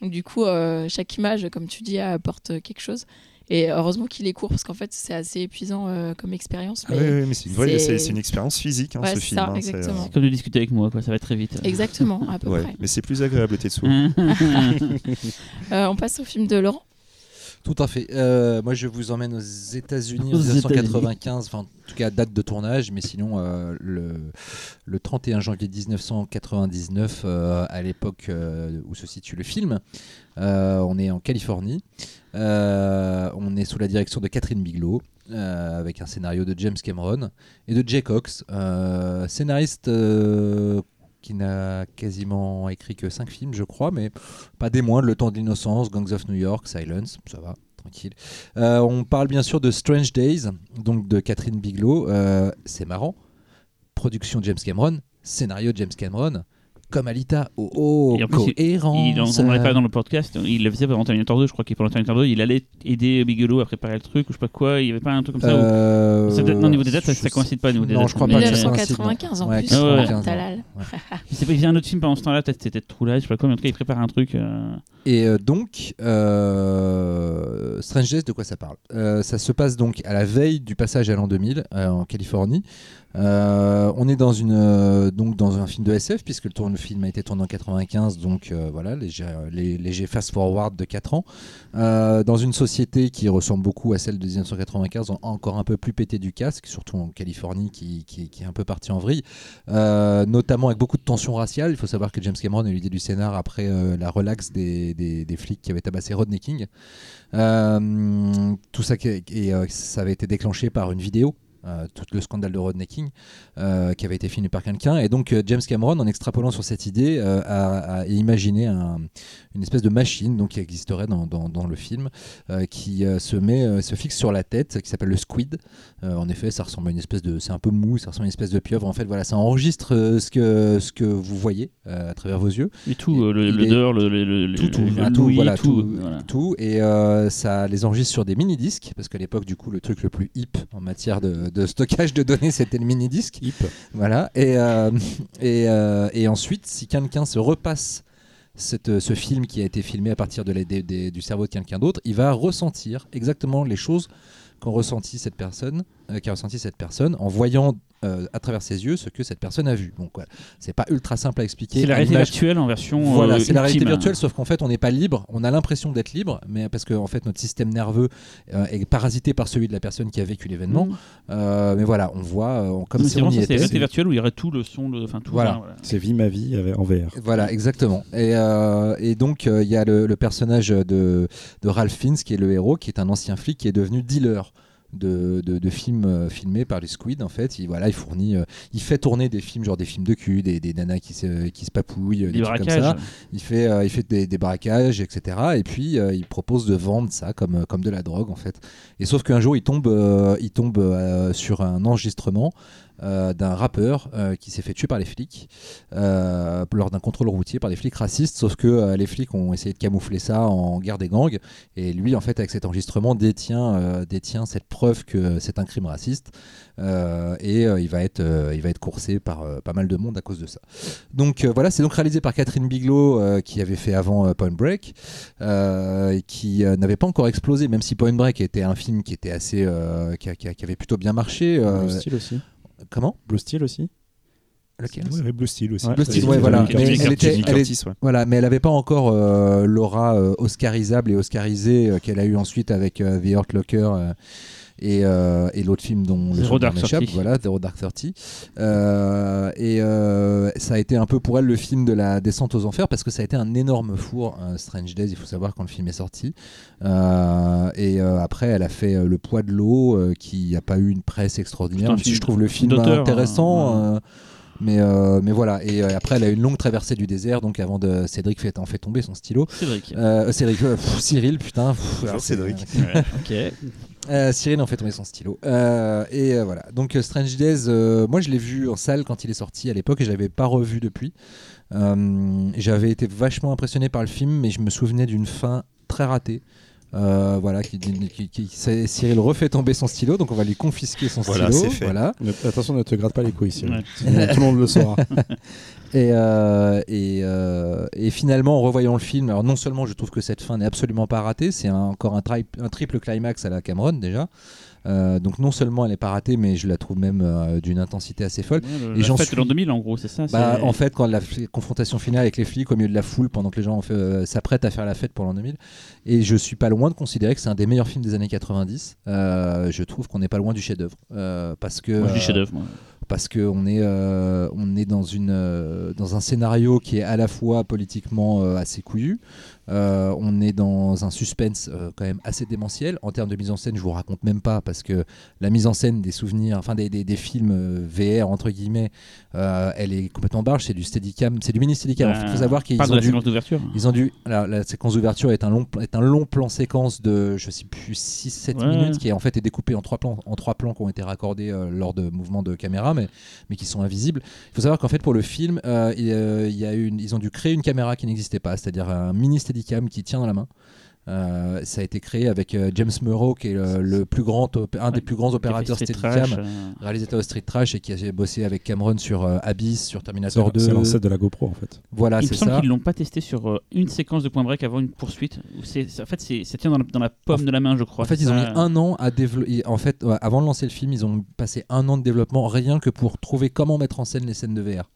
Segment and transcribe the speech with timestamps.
[0.00, 3.04] Donc du coup, euh, chaque image, comme tu dis, apporte quelque chose.
[3.52, 6.84] Et heureusement qu'il est court parce qu'en fait, c'est assez épuisant euh, comme expérience.
[6.88, 9.14] Ah ouais, mais c'est une, vraie- c'est- c'est- c'est une expérience physique, hein, Ouais, ce
[9.16, 9.38] c'est film.
[9.40, 10.04] ça, hein, c'est, exactement.
[10.04, 11.02] C'est comme de discuter avec moi, quoi.
[11.02, 11.58] ça va très vite.
[11.64, 12.76] Exactement, à peu ouais, près.
[12.78, 13.86] mais c'est plus agréable, Tetsuo.
[15.72, 16.82] Euh, on passe au film de Laurent.
[17.62, 18.06] Tout à fait.
[18.12, 22.32] Euh, moi, je vous emmène aux États-Unis en Aux 1995, enfin, en tout cas, date
[22.32, 24.14] de tournage, mais sinon, euh, le,
[24.86, 28.30] le 31 janvier 1999, euh, à l'époque
[28.88, 29.78] où se situe le film,
[30.36, 31.84] on est en Californie.
[32.32, 37.30] On est sous la direction de Catherine Bigelow, avec un scénario de James Cameron
[37.68, 38.42] et de Jay Cox,
[39.28, 39.90] scénariste.
[41.22, 44.10] Qui n'a quasiment écrit que 5 films, je crois, mais
[44.58, 48.12] pas des moindres, Le Temps de l'Innocence, Gangs of New York, Silence, ça va, tranquille.
[48.56, 50.48] Euh, on parle bien sûr de Strange Days,
[50.78, 52.08] donc de Catherine Bigelow.
[52.08, 53.14] Euh, c'est marrant.
[53.94, 56.44] Production James Cameron, scénario James Cameron,
[56.90, 57.50] comme Alita.
[57.56, 59.08] Oh, oh Et en plus, cohérence.
[59.14, 61.64] Il en parlait pas dans le podcast, il le faisait pendant Terminator 2, je crois
[61.64, 64.40] qu'il pendant Terminator 2, il allait aider Bigelow à préparer le truc, ou je sais
[64.40, 65.54] pas quoi, il y avait pas un truc comme ça.
[65.54, 67.68] où- Euh, C'est peut-être- non, au niveau des dates, ça- je ça sais- coïncide pas
[67.70, 68.08] au niveau des Non, dates.
[68.10, 69.06] je crois pas que ça coïncide, non.
[69.08, 69.68] 1995 en Ouais, plus.
[69.68, 70.22] 95, non.
[70.22, 70.64] Talal.
[71.30, 73.06] Je sais pas, il y a un autre film pendant ce temps-là, peut-être c'était True
[73.06, 74.34] Lies, je sais pas quoi, mais en tout cas il prépare un truc.
[74.34, 74.74] euh,
[75.06, 78.76] Et euh, donc, euh, Strange Days, de quoi ça parle?
[78.94, 82.04] Euh, Ça se passe donc à la veille du passage à l'an 2000 euh, en
[82.04, 82.62] Californie.
[83.16, 86.72] Euh, on est dans, une, euh, donc dans un film de SF, puisque le, tourne,
[86.72, 90.84] le film a été tourné en 95, donc euh, voilà, léger, lé- léger fast-forward de
[90.84, 91.24] 4 ans.
[91.74, 95.76] Euh, dans une société qui ressemble beaucoup à celle de 1995, en- encore un peu
[95.76, 99.22] plus pété du casque, surtout en Californie, qui, qui- est un peu partie en vrille,
[99.68, 101.72] euh, notamment avec beaucoup de tensions raciales.
[101.72, 104.52] Il faut savoir que James Cameron a eu l'idée du scénar après euh, la relaxe
[104.52, 106.66] des, des- flics qui avaient tabassé Rodney King.
[107.34, 111.34] Euh, tout ça, et, euh, ça avait été déclenché par une vidéo.
[111.66, 112.86] Euh, tout le scandale de Rodney
[113.58, 114.96] euh, qui avait été filmé par quelqu'un.
[114.98, 118.98] Et donc euh, James Cameron en extrapolant sur cette idée a imaginé un-
[119.54, 122.08] une espèce de machine donc qui existerait dans, dans- dans le film
[122.50, 125.58] euh, qui euh, se met euh, se fixe sur la tête qui s'appelle le squid
[126.02, 128.26] en effet ça ressemble à une espèce de c'est un peu mou ça ressemble à
[128.26, 131.70] une espèce de pieuvre en fait voilà ça enregistre ce que ce que vous voyez
[131.86, 135.56] à travers vos yeux Et tout, le- est- le, le, tout, tout, le tout, voilà,
[135.56, 136.22] tout, tout, voilà.
[136.22, 136.54] tout.
[136.58, 136.78] et
[137.30, 140.30] ça les enregistre sur des mini-disques, parce qu'à l'époque, du coup, le truc le plus
[140.34, 143.38] hip en matière de, de stockage de données, c'était le mini-disque.
[143.42, 143.54] Hip.
[143.92, 144.56] Voilà, et,
[145.40, 145.64] et,
[146.14, 148.04] et ensuite, si quelqu'un se repasse
[148.60, 150.52] cette- ce film qui a été filmé à partir de
[151.10, 154.08] du cerveau de quelqu'un d'autre, il va ressentir exactement les choses
[154.60, 155.18] qu'ont ressenti
[156.10, 159.40] euh, qu'a ressenti cette personne en voyant euh, à travers ses yeux ce que cette
[159.40, 159.92] personne a vu.
[159.98, 160.28] Donc voilà,
[160.58, 161.80] c'est pas ultra simple à expliquer.
[161.80, 163.00] C'est la réalité virtuelle en version.
[163.02, 165.26] voilà, euh, c'est la réalité virtuelle, sauf qu'en fait, on n'est pas libre.
[165.28, 168.08] On a l'impression d'être libre, mais parce que en fait, notre système nerveux
[168.54, 170.86] euh, est parasité par celui de la personne qui a vécu l'événement.
[170.86, 170.96] Mmh.
[171.30, 173.52] Euh, mais voilà, on voit euh, comme Mais si c'est on vraiment y ça, c'est
[173.52, 173.56] la était.
[173.56, 175.32] réalité virtuelle où il y aurait tout le son, le, enfin tout.
[175.32, 175.56] Voilà.
[175.58, 175.76] voilà.
[175.82, 177.10] C'est Vie ma vie avec- en VR.
[177.22, 178.02] Voilà, exactement.
[178.14, 181.28] Et, euh, et donc, euh, il y a le, le personnage de,
[181.60, 184.02] de Ralph Fiennes, qui est le héros, qui est un ancien flic qui est devenu
[184.02, 184.52] dealer.
[184.92, 188.34] De, de, de films euh, filmés par les Squid en fait il voilà il fournit
[188.34, 191.14] euh, il fait tourner des films genre des films de cul des, des nanas qui
[191.14, 192.96] se, qui se papouillent Des des trucs comme ça
[193.32, 195.36] il fait, euh, il fait des, des braquages, etc.
[195.56, 198.60] Et puis euh, il propose de vendre ça comme, comme de la drogue en fait.
[198.98, 199.86] Et sauf qu'un jour il tombe,
[200.40, 202.52] il tombe sur un enregistrement
[203.02, 205.48] euh, d'un rappeur euh, qui s'est fait tuer par les flics
[205.94, 208.36] euh, lors d'un contrôle routier par des flics racistes.
[208.36, 211.38] Sauf que les flics ont essayé de camoufler ça en guerre des gangs.
[211.76, 215.86] Et lui en fait avec cet enregistrement détient, détient cette preuve que c'est un crime
[215.86, 216.30] raciste.
[216.78, 218.22] Et il, va être,
[218.54, 220.60] il va être coursé par pas mal de monde à cause de ça.
[221.12, 224.94] Donc voilà, c'est donc réalisé par Catherine Bigelow qui avait fait avant Point Break
[225.40, 229.30] et qui n'avait pas encore explosé, même si Point Break était un film qui était
[229.30, 229.66] assez,
[230.18, 231.58] qui, a- qui a- qui avait plutôt bien marché.
[231.58, 232.40] Blue Steel aussi.
[232.88, 233.88] Comment Blue Steel aussi.
[234.78, 235.86] Lequel Ouais, Blue Steel aussi.
[235.86, 236.62] Ouais, Blue Steel, ouais, voilà.
[236.62, 237.02] Mais Curtis.
[237.04, 241.16] elle était, elle est- voilà, mais elle n'avait pas encore euh, l'aura euh, oscarisable et
[241.16, 244.14] oscarisée euh, qu'elle a eu ensuite avec euh, The Hurt Locker euh,
[244.80, 247.14] et, euh, et l'autre film dont le Zero m'échappe, Thirty.
[247.14, 248.14] voilà, Zero Dark Thirty.
[248.58, 252.54] Euh, et euh, ça a été un peu pour elle le film de la descente
[252.54, 255.26] aux enfers parce que ça a été un énorme four, euh, Strange Days, il faut
[255.26, 256.34] savoir quand le film est sorti.
[256.84, 260.60] Euh, et euh, après, elle a fait euh, Le poids de l'eau, euh, qui n'a
[260.60, 263.74] pas eu une presse extraordinaire, même si film je trouve le film intéressant.
[263.74, 263.96] hein, ouais.
[263.96, 264.00] euh,
[264.62, 267.40] mais, euh, mais voilà, et euh, après elle a eu une longue traversée du désert,
[267.40, 269.46] donc avant de Cédric fait, en fait tomber son stylo.
[269.50, 269.94] Cédric.
[269.96, 271.70] Euh, Cédric, euh, pff, Cyril, putain.
[271.72, 272.66] pff, Bonjour, alors, Cédric.
[272.76, 273.54] Ouais, ok.
[274.08, 275.38] Euh, Cyril en fait tomber son stylo.
[275.44, 276.64] Euh, et euh, voilà.
[276.72, 277.68] Donc Strange Days,
[278.08, 280.28] moi je l'ai vu en salle quand il est sorti à l'époque et je l'avais
[280.28, 281.12] pas revu depuis.
[281.70, 286.42] J'avais été vachement impressionné par le film, mais je me souvenais d'une fin très ratée.
[286.92, 288.48] Euh, voilà, qui, qui-
[288.88, 291.70] Cyril refait tomber son stylo, donc on va lui confisquer son Voilà, stylo.
[291.70, 291.84] fait.
[291.84, 292.12] Voilà.
[292.20, 293.54] Ne- Attention, ne te gratte pas les couilles.
[293.62, 293.82] Ouais.
[293.96, 294.96] Sinon, tout le monde le saura.
[295.92, 300.10] Et, euh, et, euh, et finalement, en revoyant le film, alors non seulement je trouve
[300.10, 303.48] que cette fin n'est absolument pas ratée, c'est encore un, tri- un triple climax à
[303.50, 304.28] la Cameron déjà.
[304.86, 307.78] Euh, donc non seulement elle n'est pas ratée, mais je la trouve même euh, d'une
[307.78, 308.62] intensité assez folle.
[308.64, 310.72] Ouais, Et la j'en fête suis- de l'an 2000, en gros, c'est ça Bah, en
[310.72, 311.20] fait, quand la
[311.52, 314.24] confrontation finale avec les flics au milieu de la foule, pendant que les gens euh,
[314.26, 315.56] s'apprêtent à faire la fête pour l'an 2000,
[316.06, 318.28] et je suis pas loin de considérer que c'est un des meilleurs films des années
[318.28, 318.96] 90.
[319.06, 320.96] Euh, je trouve qu'on n'est pas loin du chef-d'œuvre,
[321.60, 322.52] parce que Moi, je dis chef-d'œuvre.
[323.08, 327.64] parce qu'on est, on est dans, une, dans un scénario qui est à la fois
[327.64, 329.20] politiquement assez couillu,
[329.70, 332.98] euh, on est dans un suspense euh, quand même assez démentiel.
[333.02, 335.04] En termes de mise en scène, je vous raconte même pas, parce que
[335.40, 337.86] la mise en scène des souvenirs, enfin des, des, des films euh,
[338.22, 338.90] VR, entre guillemets,
[339.32, 342.10] elle est complètement barge, c'est du steadicam, c'est du mini steadicam.
[342.10, 343.10] Il faut savoir qu'ils ont dû...
[343.74, 344.12] Ils ont dû.
[344.26, 347.92] la séquence d'ouverture est un long, est un long plan séquence de, je sais plus,
[347.94, 348.66] 6-7 Ouais.
[348.66, 350.88] minutes, qui est en fait est découpé en trois plans, en trois plans qui ont
[350.88, 353.08] été raccordés lors de mouvements de caméra, mais,
[353.48, 354.20] mais qui sont invisibles.
[354.24, 356.08] Il faut savoir qu'en fait, pour le film, il,
[356.50, 359.12] il y a une, ils ont dû créer une caméra qui n'existait pas, c'est-à-dire un
[359.12, 360.46] mini steadicam qui tient dans la main.
[361.08, 364.54] Euh, ça a été créé avec euh, James Murrow, qui est le, le plus grand,
[364.78, 365.00] un des Ouais.
[365.00, 368.44] plus grands opérateurs Street steadicam, Trash, euh, réalisateur de Street Trash et qui a bossé
[368.44, 370.60] avec Cameron sur euh, Abyss, sur Terminator 2.
[370.60, 371.80] C'est l'ancêtre de la GoPro en fait.
[371.90, 372.60] Voilà, Il me c'est semble ça.
[372.60, 375.40] qu'ils l'ont pas testé sur euh, une séquence de point break avant une poursuite.
[375.58, 375.62] En
[376.06, 378.04] fait, ça tient dans la, dans la pomme de la main, je crois.
[378.04, 379.66] En fait, ils ont mis un an à développer.
[379.66, 382.46] En fait, ouais, avant de lancer le film, ils ont passé un an de développement
[382.46, 384.90] rien que pour trouver comment mettre en scène les scènes de VR.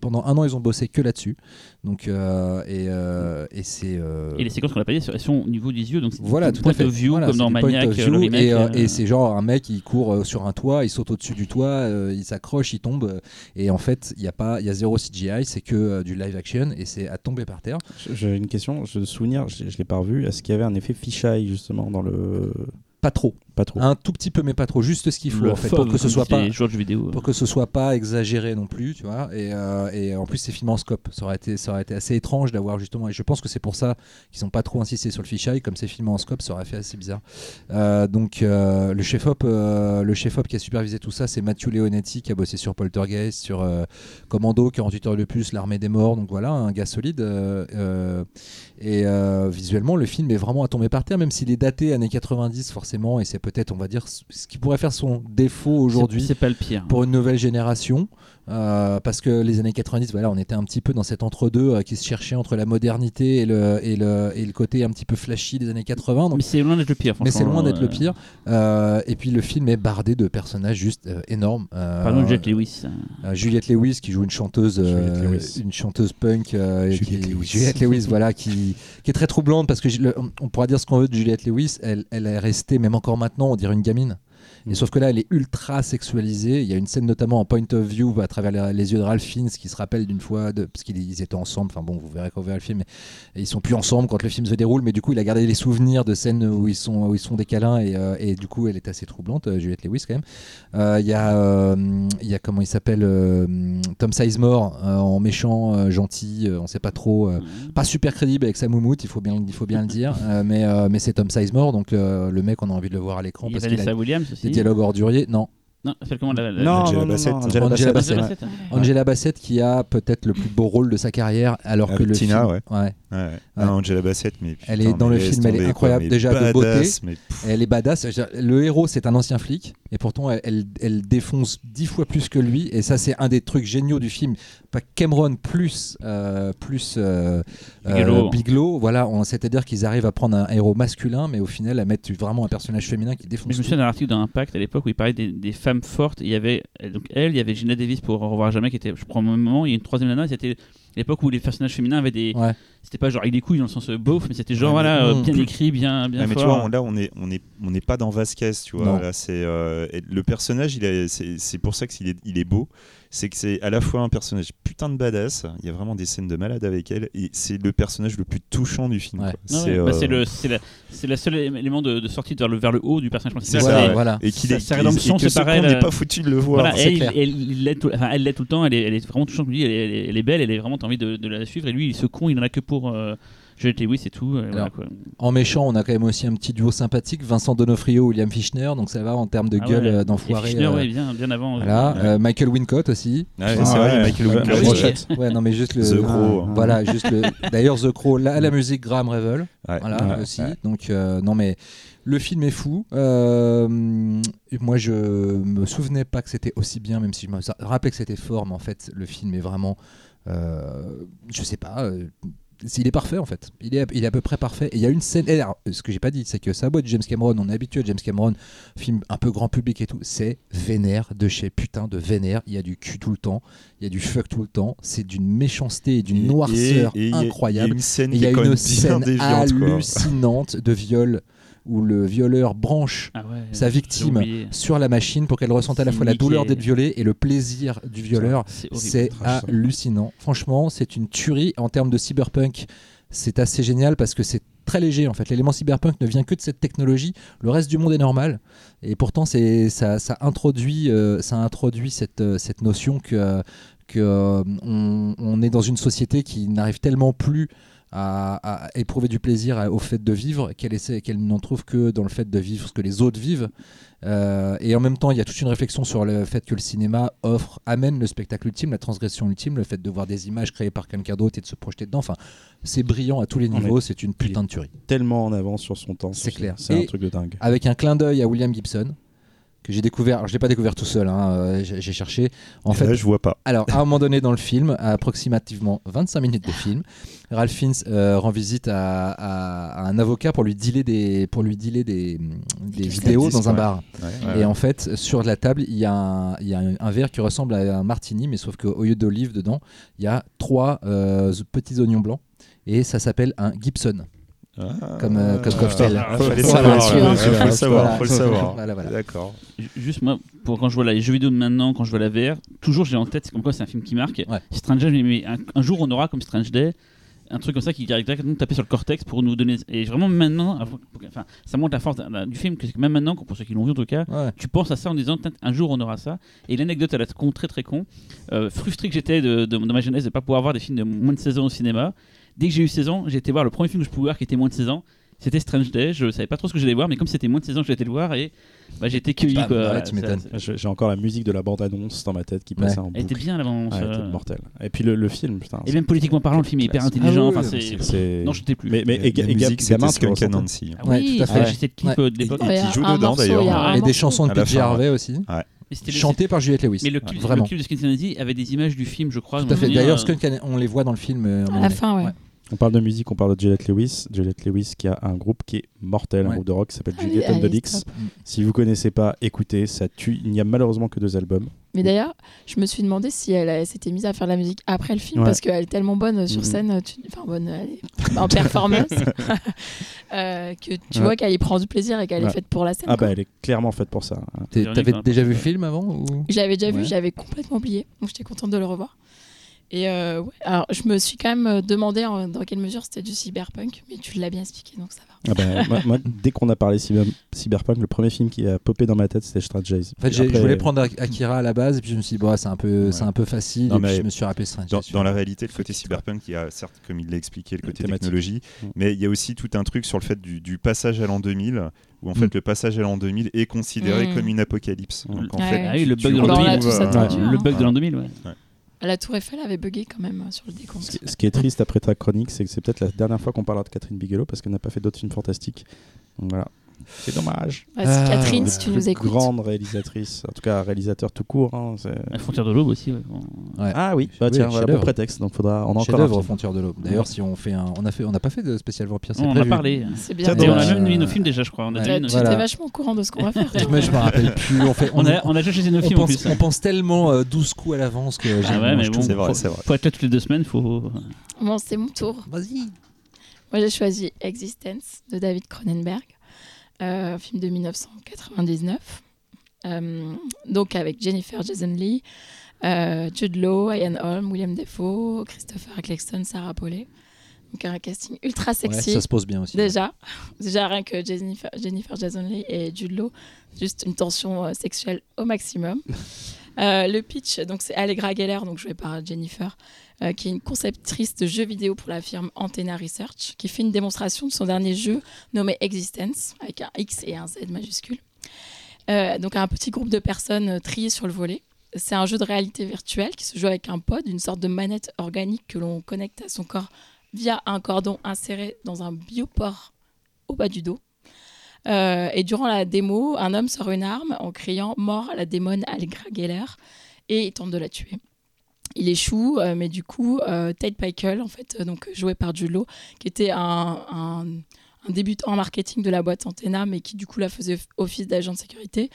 [0.00, 1.36] Pendant un an, ils ont bossé que là-dessus.
[1.84, 3.96] Donc, euh, et, euh, et c'est.
[3.98, 6.12] euh, Et les séquences qu'on a pas dit, elles sont au niveau des yeux, donc
[6.14, 6.84] c'est voilà, du tout point à fait.
[6.84, 8.76] of view, Voilà, comme dans Maniac, of view, le remake.
[8.76, 11.46] et, et c'est genre un mec, il court sur un toit, il saute au-dessus du
[11.46, 13.20] toit, euh, il s'accroche, il tombe.
[13.56, 16.02] et en fait, il y a pas, il y a zéro CGI, c'est que euh,
[16.02, 17.78] du live action et c'est à tomber par terre.
[18.12, 20.26] J'ai une question, je me souvenir, je, je l'ai pas revu.
[20.26, 22.52] Est-ce qu'il y avait un effet fisheye justement dans le.
[23.00, 23.80] Pas trop, Pas trop.
[23.80, 25.86] un tout petit peu, mais pas trop, juste ce qu'il faut le en fait, pour
[25.86, 26.42] que ce soit pas.
[26.66, 27.10] vidéo.
[27.10, 29.28] pour que ce soit pas exagéré non plus, tu vois.
[29.34, 31.08] Et, euh, et en plus, c'est filmé en scope.
[31.12, 33.08] Ça aurait été, ça aurait été assez étrange d'avoir justement.
[33.08, 33.96] Et je pense que c'est pour ça
[34.30, 36.64] qu'ils n'ont pas trop insisté sur le fisheye, comme c'est filmé en scope, ça aurait
[36.64, 37.20] fait assez bizarre.
[37.70, 41.26] Euh, donc euh, le chef op, euh, le chef op qui a supervisé tout ça,
[41.26, 43.84] c'est Matthew Leonetti qui a bossé sur Poltergeist, sur euh,
[44.28, 46.16] Commando, 48 heures de plus, l'armée des morts.
[46.16, 47.20] Donc voilà, un gars solide.
[47.20, 48.24] euh, euh,
[48.78, 51.92] et euh, visuellement, le film est vraiment à tomber par terre, même s'il est daté
[51.92, 55.76] années 90 forcément, et c'est peut-être, on va dire, ce qui pourrait faire son défaut
[55.76, 56.86] aujourd'hui C'est, pas le pire.
[56.88, 58.08] pour une nouvelle génération.
[58.48, 61.70] Euh, parce que les années 90, voilà, on était un petit peu dans cet entre-deux
[61.76, 64.90] euh, qui se cherchait entre la modernité et le, et, le, et le côté un
[64.90, 66.28] petit peu flashy des années 80.
[66.28, 68.14] Donc, Mais c'est loin d'être le pire, mais c'est loin d'être euh, le pire.
[68.48, 71.66] Euh, et puis le film est bardé de personnages juste euh, énormes.
[71.74, 72.82] Euh, Pardon, Jet Lewis.
[73.24, 75.60] euh, Juliette Lewis qui joue une chanteuse, euh, Juliette Lewis.
[75.62, 77.46] une chanteuse punk, euh, Juliette qui- Lewis.
[77.46, 78.74] Juliette Lewis, voilà, qui,
[79.04, 81.44] qui est très troublante parce que le- on pourra dire ce qu'on veut de Juliette
[81.46, 84.18] Lewis, elle, elle est restée même encore maintenant, on dirait une gamine.
[84.70, 86.62] Et sauf que là, elle est ultra sexualisée.
[86.62, 89.02] Il y a une scène notamment en point of view à travers les, yeux de
[89.02, 91.70] Ralph Fiennes qui se rappelle d'une fois, de, parce qu'ils ils étaient ensemble.
[91.72, 92.78] Enfin bon, vous verrez quand vous verrez le film.
[92.78, 95.24] Mais, ils sont plus ensemble quand le film se déroule, mais du coup, il a
[95.24, 98.16] gardé les souvenirs de scènes où ils sont, où ils sont des câlins et, euh,
[98.18, 100.22] et du coup, elle est assez troublante, euh, Juliette Lewis quand même.
[100.74, 103.46] Euh, Il y a, euh, il y a comment il s'appelle, euh,
[103.98, 107.28] Tom Sizemore euh, en méchant, euh, gentil, euh, on sait pas trop.
[107.28, 107.40] euh,
[107.74, 110.42] pas super crédible avec sa moumoute, il faut bien, il faut bien le dire, euh,
[110.44, 113.00] mais, euh, mais c'est Tom Sizemore, donc euh, le mec, on a envie de le
[113.00, 114.51] voir à l'écran Il y parce qu'il a Williams aussi.
[114.52, 115.26] Des dialogues orduriers.
[115.28, 115.48] Non,
[115.84, 117.32] Non, elle fait comment la, la- Non, Angela non, Bassett.
[117.32, 118.16] non, Angela Angela Bassett.
[118.16, 118.40] Bassett.
[118.40, 118.48] Bassett.
[118.70, 122.12] Angela Bassett qui a peut-être le plus beau rôle de sa carrière, alors que le
[122.12, 122.60] Tina, film, ouais.
[122.70, 123.64] ouais, Ouais, ouais.
[123.66, 126.28] Non, Angela Bassett, mais Elle est dans mais le film, elle est incroyable, quoi, déjà,
[126.30, 127.16] de badass, beauté.
[127.44, 128.06] mais elle est badass.
[128.34, 132.28] Le héros, c'est un ancien flic et pourtant elle, elle, elle défonce dix fois plus
[132.28, 132.68] que lui.
[132.72, 134.34] Et ça, c'est un des trucs géniaux du film.
[134.70, 137.42] Pas Cameron plus euh, plus euh,
[137.86, 138.78] euh, Bigelow.
[138.78, 142.46] Voilà, c'est-à-dire qu'ils arrivent à prendre un héros masculin, mais au final à mettre vraiment
[142.46, 143.48] un personnage féminin qui défonce.
[143.48, 145.52] Mais je me souviens d'un article dans Impact à l'époque où il parlait des, des
[145.52, 146.20] femmes fortes.
[146.20, 146.62] Il y avait
[146.92, 149.20] donc elle, il y avait Gina Davis pour Au revoir jamais qui était, je crois,
[149.20, 149.64] au même moment.
[149.64, 150.28] Il y a une troisième nana.
[150.28, 150.56] C'était
[150.96, 152.32] l'époque où les personnages féminins avaient des.
[152.34, 152.52] Ouais.
[152.82, 154.82] C'était pas genre avec des couilles dans le sens euh, beauf, mais c'était genre Ouais,
[154.82, 156.56] voilà euh, bien écrit, bien bien mais tu fort.
[156.56, 158.84] vois, on- là, on est, on est, on n'est pas dans Vasquez, tu vois.
[158.84, 158.98] Non.
[158.98, 162.44] Là, c'est euh, le personnage, il est, c'est, c'est pour ça qu'il est, il est
[162.44, 162.68] beau.
[163.14, 165.44] C'est que c'est à la fois un personnage putain de badass.
[165.62, 168.24] Il y a vraiment des scènes de malade avec elle, et c'est le personnage le
[168.24, 169.20] plus touchant du film.
[169.22, 169.34] Ouais.
[169.44, 170.58] C'est, bah, euh, c'est la,
[171.08, 173.60] la seule élément de, de sortie vers le, vers le haut du personnage principal.
[173.60, 173.92] ça, ouais.
[173.92, 174.18] voilà.
[174.22, 176.38] et qu'il est, sa et- rédemption, et c'est ce pareil, n'est pas foutu de le
[176.38, 176.60] voir.
[176.62, 179.06] Voilà, elle, il l'aide tout, enfin, elle l'aide tout le temps, elle est, elle est
[179.06, 179.46] vraiment touchante.
[179.50, 181.68] Elle, est- elle est- elle est belle, elle est vraiment envie de, de la suivre.
[181.68, 183.14] Et lui, ce con, il en a que pour euh,
[183.62, 184.36] Juliette Lewis et tout.
[184.36, 184.84] euh, voilà, Alors, quoi.
[185.18, 188.72] En méchant, on a quand même aussi un petit duo sympathique, Vincent Donofrio, William Fichtner,
[188.76, 189.90] donc ça va en termes de Ah gueule ouais.
[189.94, 190.48] euh, d'enfoiré.
[190.48, 191.56] Fichtner, euh, ouais, bien, bien avant.
[191.58, 192.00] Voilà, Ouais.
[192.04, 193.26] euh, Michael Wincott aussi.
[193.38, 194.02] Ouais, Ah, c'est vrai.
[194.02, 195.16] Michael la oui.
[195.16, 195.82] Ouais, non mais juste le.
[195.82, 196.44] The Crow.
[196.48, 196.52] Ah.
[196.54, 197.22] Voilà, juste le.
[197.50, 199.78] D'ailleurs, The Crow, là, la musique Graham Revel, Ouais.
[199.80, 200.42] voilà Ouais, aussi.
[200.42, 200.54] ouais.
[200.64, 201.56] Donc euh, non mais
[202.04, 202.84] le film est fou.
[202.92, 203.68] Euh,
[204.60, 207.96] moi, je me souvenais pas que c'était aussi bien, même si je me rappelais que
[207.96, 209.76] c'était fort, mais en fait, le film est vraiment,
[210.26, 210.82] euh,
[211.32, 211.84] je sais pas.
[211.84, 212.04] euh,
[212.78, 214.68] il est parfait en fait, il est, il est à peu près parfait.
[214.72, 216.52] Et il y a une scène, et alors, ce que j'ai pas dit, c'est que
[216.52, 218.34] ça a beau être James Cameron, on est habitué à James Cameron,
[218.78, 222.42] film un peu grand public et tout, c'est vénère de chez putain de vénère.
[222.46, 223.42] Il y a du cul tout le temps,
[223.80, 227.06] il y a du fuck tout le temps, c'est d'une méchanceté et d'une noirceur et-
[227.06, 227.70] et il y a- Il y incroyable.
[227.72, 229.52] a une scène Et Il y a une scène déviante.
[229.58, 229.66] quoi.
[229.72, 231.20] hallucinante de viol
[231.64, 235.84] où le violeur branche Ah ouais, sa victime sur la machine pour qu'elle ressente à
[235.84, 238.44] la fois la douleur d'être violée et le plaisir du violeur.
[238.72, 240.12] C'est hallucinant.
[240.18, 241.52] Franchement, c'est une tuerie.
[241.56, 242.66] En termes de cyberpunk,
[243.10, 245.28] c'est assez génial parce que c'est très léger en fait.
[245.28, 247.12] L'élément cyberpunk ne vient que de cette technologie.
[247.40, 248.40] Le reste du monde est normal.
[248.82, 253.42] Et pourtant, c'est ça, ça introduit, euh, ça introduit cette, euh, cette notion que, euh,
[253.86, 257.48] que euh, on, on est dans une société qui n'arrive tellement plus
[257.92, 261.90] à, à éprouver du plaisir au fait de vivre qu'elle essaie qu'elle n'en trouve que
[261.90, 263.48] dans le fait de vivre ce que les autres vivent
[264.04, 266.56] Euh, et en même temps il y a toute une réflexion sur le fait que
[266.56, 270.26] le cinéma offre amène le spectacle ultime la transgression ultime le fait de voir des
[270.26, 272.14] images créées par quelqu'un d'autre et de se projeter dedans enfin
[272.64, 275.76] c'est brillant à tous les niveaux c'est une putain de tuerie Tellement en avance sur
[275.76, 276.12] son temps.
[276.12, 276.54] C'est clair.
[276.56, 277.36] C'est un truc de dingue.
[277.38, 278.96] avec un clin d'œil à William Gibson
[279.62, 282.30] que j'ai découvert alors je l'ai pas découvert tout seul hein, euh, j'ai cherché
[282.64, 283.38] en Et fait là, je vois pas.
[283.44, 286.82] alors, à un moment donné dans le film, à approximativement 25 minutes de film,
[287.30, 291.42] Ralph Fiennes euh, rend visite à, à- à un avocat pour lui dealer des, pour
[291.42, 292.18] lui dealer des,
[292.60, 293.56] vidéos dans un ouais.
[293.56, 293.82] bar.
[294.02, 296.74] Ouais, Et en fait, sur la table, il y a, un, il y a un,
[296.78, 299.60] un verre qui ressemble à un martini, mais sauf qu'au lieu d'olive dedans,
[299.98, 302.20] il y a trois euh, petits oignons blancs.
[302.66, 304.04] Et ça s'appelle un Gibson.
[304.60, 304.98] Ah.
[305.00, 305.96] Comme, euh, comme cocktail.
[305.96, 306.18] Ah, là.
[306.18, 306.42] faut le
[307.50, 308.54] savoir, faut le savoir.
[308.54, 308.90] Voilà, voilà.
[308.90, 309.34] D'accord.
[309.58, 311.98] Ju- Juste moi, pour quand je vois les jeux vidéo de maintenant, quand je vois
[311.98, 314.22] la VR, toujours j'ai en tête, c'est comme quoi c'est un film qui marque.
[314.28, 314.40] Ouais.
[314.50, 316.72] Strange Day, mais- mais un, un jour on aura comme Strange Day
[317.30, 319.56] un truc comme ça qui directement taper sur le cortex pour nous donner.
[319.68, 321.96] Et vraiment maintenant, enfin, ça montre la force
[322.26, 324.32] du film, que même maintenant, pour ceux qui l'ont vu en tout cas, Ouais.
[324.36, 326.18] tu penses à ça en disant un jour on aura ça.
[326.50, 327.86] Et l'anecdote, elle est con, très très con.
[328.32, 330.60] Euh, frustré que j'étais de, de- de ma jeunesse de ne pas pouvoir voir des
[330.60, 331.94] films de moins de 16 ans au cinéma.
[332.36, 334.06] Dès que j'ai eu 16 ans, j'ai été voir le premier film que je pouvais
[334.06, 334.84] voir qui était moins de 16 ans.
[335.18, 335.92] C'était Strange Day.
[335.92, 337.62] Je savais pas trop ce que j'allais voir, mais comme c'était moins de 16 ans,
[337.62, 338.32] j'ai été le voir et
[338.80, 339.34] bah, j'ai été cueilli.
[339.34, 339.42] Quoi.
[339.50, 340.20] ouais, Voilà, tu ça- m'étonnes.
[340.56, 342.86] J'ai encore la musique de la bande-annonce dans ma tête qui passait Ouais.
[342.86, 343.26] en Elle était boucle.
[343.26, 343.66] bien avant.
[343.66, 344.40] Ouais, elle était mortelle.
[344.60, 345.60] Et puis le, le film, putain.
[345.64, 347.28] Et même politiquement parlant, le film est hyper intelligent.
[347.28, 347.80] Ah oui, enfin, c'est.
[347.80, 348.68] c'est- Non, je t'ai plus.
[348.68, 350.18] Mais, mais La- et, la et musique, Skunk.
[350.22, 351.40] Ah Ouais, oui, tout à fait.
[351.84, 351.94] Ouais.
[352.00, 352.40] euh, de l'époque.
[352.42, 353.44] Et Ouais, qui joue dedans, d'ailleurs.
[353.72, 353.78] Ouais.
[353.78, 354.58] Et des chansons de la P.J.
[354.58, 355.12] Harvey aussi.
[355.12, 355.44] Mais
[355.74, 356.80] c'était le- Chantées par Juliette Lewis.
[356.84, 357.42] Mais le clip, Vraiment.
[357.44, 359.42] le clip de Skunk Anansi avait des images du film, je crois.
[359.44, 359.68] Tout à fait.
[359.68, 361.24] D'ailleurs, Skunk, on les voit dans le film.
[361.26, 362.10] euh, à la fin, ouais.
[362.50, 364.04] On parle de musique, on parle de Juliette Lewis.
[364.12, 366.34] Juliette Lewis qui a un groupe qui est mortel, un Ouais.
[366.34, 367.68] groupe de rock qui s'appelle Juliette and the Dicks.
[368.24, 370.18] Si vous connaissez pas, écoutez, ça tue.
[370.22, 371.46] Il n'y a malheureusement que deux albums.
[371.74, 372.14] Mais d'ailleurs,
[372.46, 374.92] je me suis demandé si elle euh, s'était mise à faire de la musique après
[374.92, 375.26] le film Ouais.
[375.26, 376.44] parce qu'elle est tellement bonne sur Mhm.
[376.44, 377.70] scène, tu- enfin bonne elle
[378.14, 378.88] est en performance,
[380.12, 381.04] euh, que tu Ouais.
[381.04, 382.30] vois qu'elle y prend du plaisir et qu'elle Ouais.
[382.30, 382.84] est faite pour la scène.
[382.88, 383.06] Ah quoi.
[383.06, 384.20] bah elle est clairement faite pour ça.
[384.50, 386.04] T'avais déjà vu le film avant ou...
[386.28, 388.96] Je l'avais déjà vu, j'avais complètement oublié, donc j'étais contente de le revoir.
[389.74, 392.82] Et euh, ouais, alors je me suis quand même euh, demandé en- dans quelle mesure
[392.84, 395.14] c'était du cyberpunk, mais tu l'as bien expliqué, donc ça va.
[395.30, 398.58] Ah bah, moi, moi, dès qu'on a parlé cyber- cyberpunk, le premier film qui a
[398.58, 399.92] popé dans ma tête, c'était Strange Days.
[399.98, 402.16] En fait, je voulais prendre Ak- Akira à la base, et puis je me suis
[402.16, 404.24] dit, bon, c'est un peu, c'est un peu facile, Non, et puis je me suis
[404.26, 404.68] rappelé Strange.
[404.68, 404.90] Dans, Days.
[404.92, 407.62] dans la réalité, le côté cyberpunk, il y a certes, comme il l'a expliqué, le
[407.62, 408.02] côté Thématique.
[408.02, 408.66] technologie, Mm.
[408.76, 411.06] mais il y a aussi tout un truc sur le fait du, du passage à
[411.06, 411.70] l'an 2000,
[412.02, 412.30] où en fait Mm.
[412.34, 414.14] le passage à l'an 2000 est considéré Mm.
[414.16, 415.06] comme une apocalypse.
[415.06, 415.66] Donc en Ouais, fait.
[415.66, 416.60] Ah oui, le bug de l'an Bah, on a 2000.
[416.60, 416.82] tous ouais.
[416.84, 417.20] attendu.
[417.30, 418.06] Le bug de l'an 2000, ouais.
[418.82, 420.98] La Tour Eiffel avait bugué quand même euh, sur le décompte.
[421.04, 423.44] Ce qui, est triste après ta chronique, c'est que c'est peut-être la dernière fois qu'on
[423.44, 425.64] parlera de Catherine Bigelow parce qu'elle n'a pas fait d'autres films fantastiques.
[426.18, 426.48] Voilà.
[426.98, 427.66] C'est dommage.
[427.76, 428.50] Ouais, Ah, Catherine, ouais.
[428.50, 429.10] si tu nous écoutes.
[429.10, 431.52] Grande réalisatrice, en tout cas réalisateur tout court.
[431.54, 431.74] hein,
[432.10, 432.92] La frontière de l'aube aussi.
[432.92, 433.02] ouais.
[433.08, 433.20] Bon.
[433.62, 433.72] Ouais.
[433.74, 435.20] Ah oui, bah Oui, tiens, voilà, bon prétexte.
[435.20, 436.22] Donc faudra, on a encore film.
[436.22, 436.76] Frontière de l'aube.
[436.82, 439.14] D'ailleurs, si on fait un, on a fait, on n'a pas fait de spécial vampire.
[439.14, 439.84] c'est On en a parlé.
[439.96, 440.28] C'est bien.
[440.36, 441.66] On a Euh, même mis nos films déjà, je crois.
[441.66, 443.50] On a Tu étais vachement au courant de ce qu'on va faire.
[443.54, 444.60] je me rappelle plus.
[444.62, 446.26] On fait, On a, on a déjà choisi nos on films en plus.
[446.26, 449.14] on pense tellement euh, 12 coups à l'avance que j'ai Ah ouais, mais bon, C'est
[449.14, 449.60] vrai, faut- c'est vrai.
[449.64, 450.82] Faut être là toutes les deux semaines, faut.
[451.40, 452.24] Bon, c'est mon tour.
[452.30, 452.60] Vas-y.
[453.52, 456.02] Moi, j'ai choisi Existence de David Cronenberg,
[456.82, 459.02] euh, film de 1999.
[459.64, 460.14] Euh,
[460.48, 462.02] donc avec Jennifer Jason Leigh,
[462.64, 466.88] euh, Jude Law, Ian Holm, William Defoe, Christopher Eccleston, Sarah Polley.
[467.52, 468.92] Donc un casting ultra Ouais, sexy.
[468.92, 469.56] ça se pose bien aussi.
[469.56, 469.92] Déjà,
[470.40, 473.12] déjà rien que Jennifer, Jennifer Jason Leigh et Jude Law,
[473.60, 475.80] juste une tension euh, sexuelle au maximum.
[476.58, 479.56] Euh, le pitch, donc c'est Allegra Geller, donc jouée par Jennifer,
[480.02, 483.62] euh, qui est une conceptrice de jeux vidéo pour la firme Antenna Research, qui fait
[483.62, 485.00] une démonstration de son dernier jeu
[485.32, 487.98] nommé Existence, avec un X et un Z majuscule.
[488.90, 491.42] Euh, donc un petit groupe de personnes euh, triées sur le volet.
[491.74, 494.48] C'est un jeu de réalité virtuelle qui se joue avec un pod, une sorte de
[494.48, 496.68] manette organique que l'on connecte à son corps
[497.14, 499.72] via un cordon inséré dans un bioport
[500.28, 500.80] au bas du dos.
[501.68, 505.26] Euh, et durant la démo, un homme sort une arme en criant mort à la
[505.26, 506.44] démone Allegra Geller
[507.08, 507.98] et il tente de la tuer.
[508.74, 512.32] Il échoue, euh, mais du coup, euh, Ted Pikel, en fait, euh, donc joué par
[512.32, 512.66] Law,
[512.98, 514.26] qui était un,
[514.88, 518.32] débutant en marketing de la boîte Antenna, mais qui du coup la faisait office d'agent
[518.32, 518.90] de sécurité,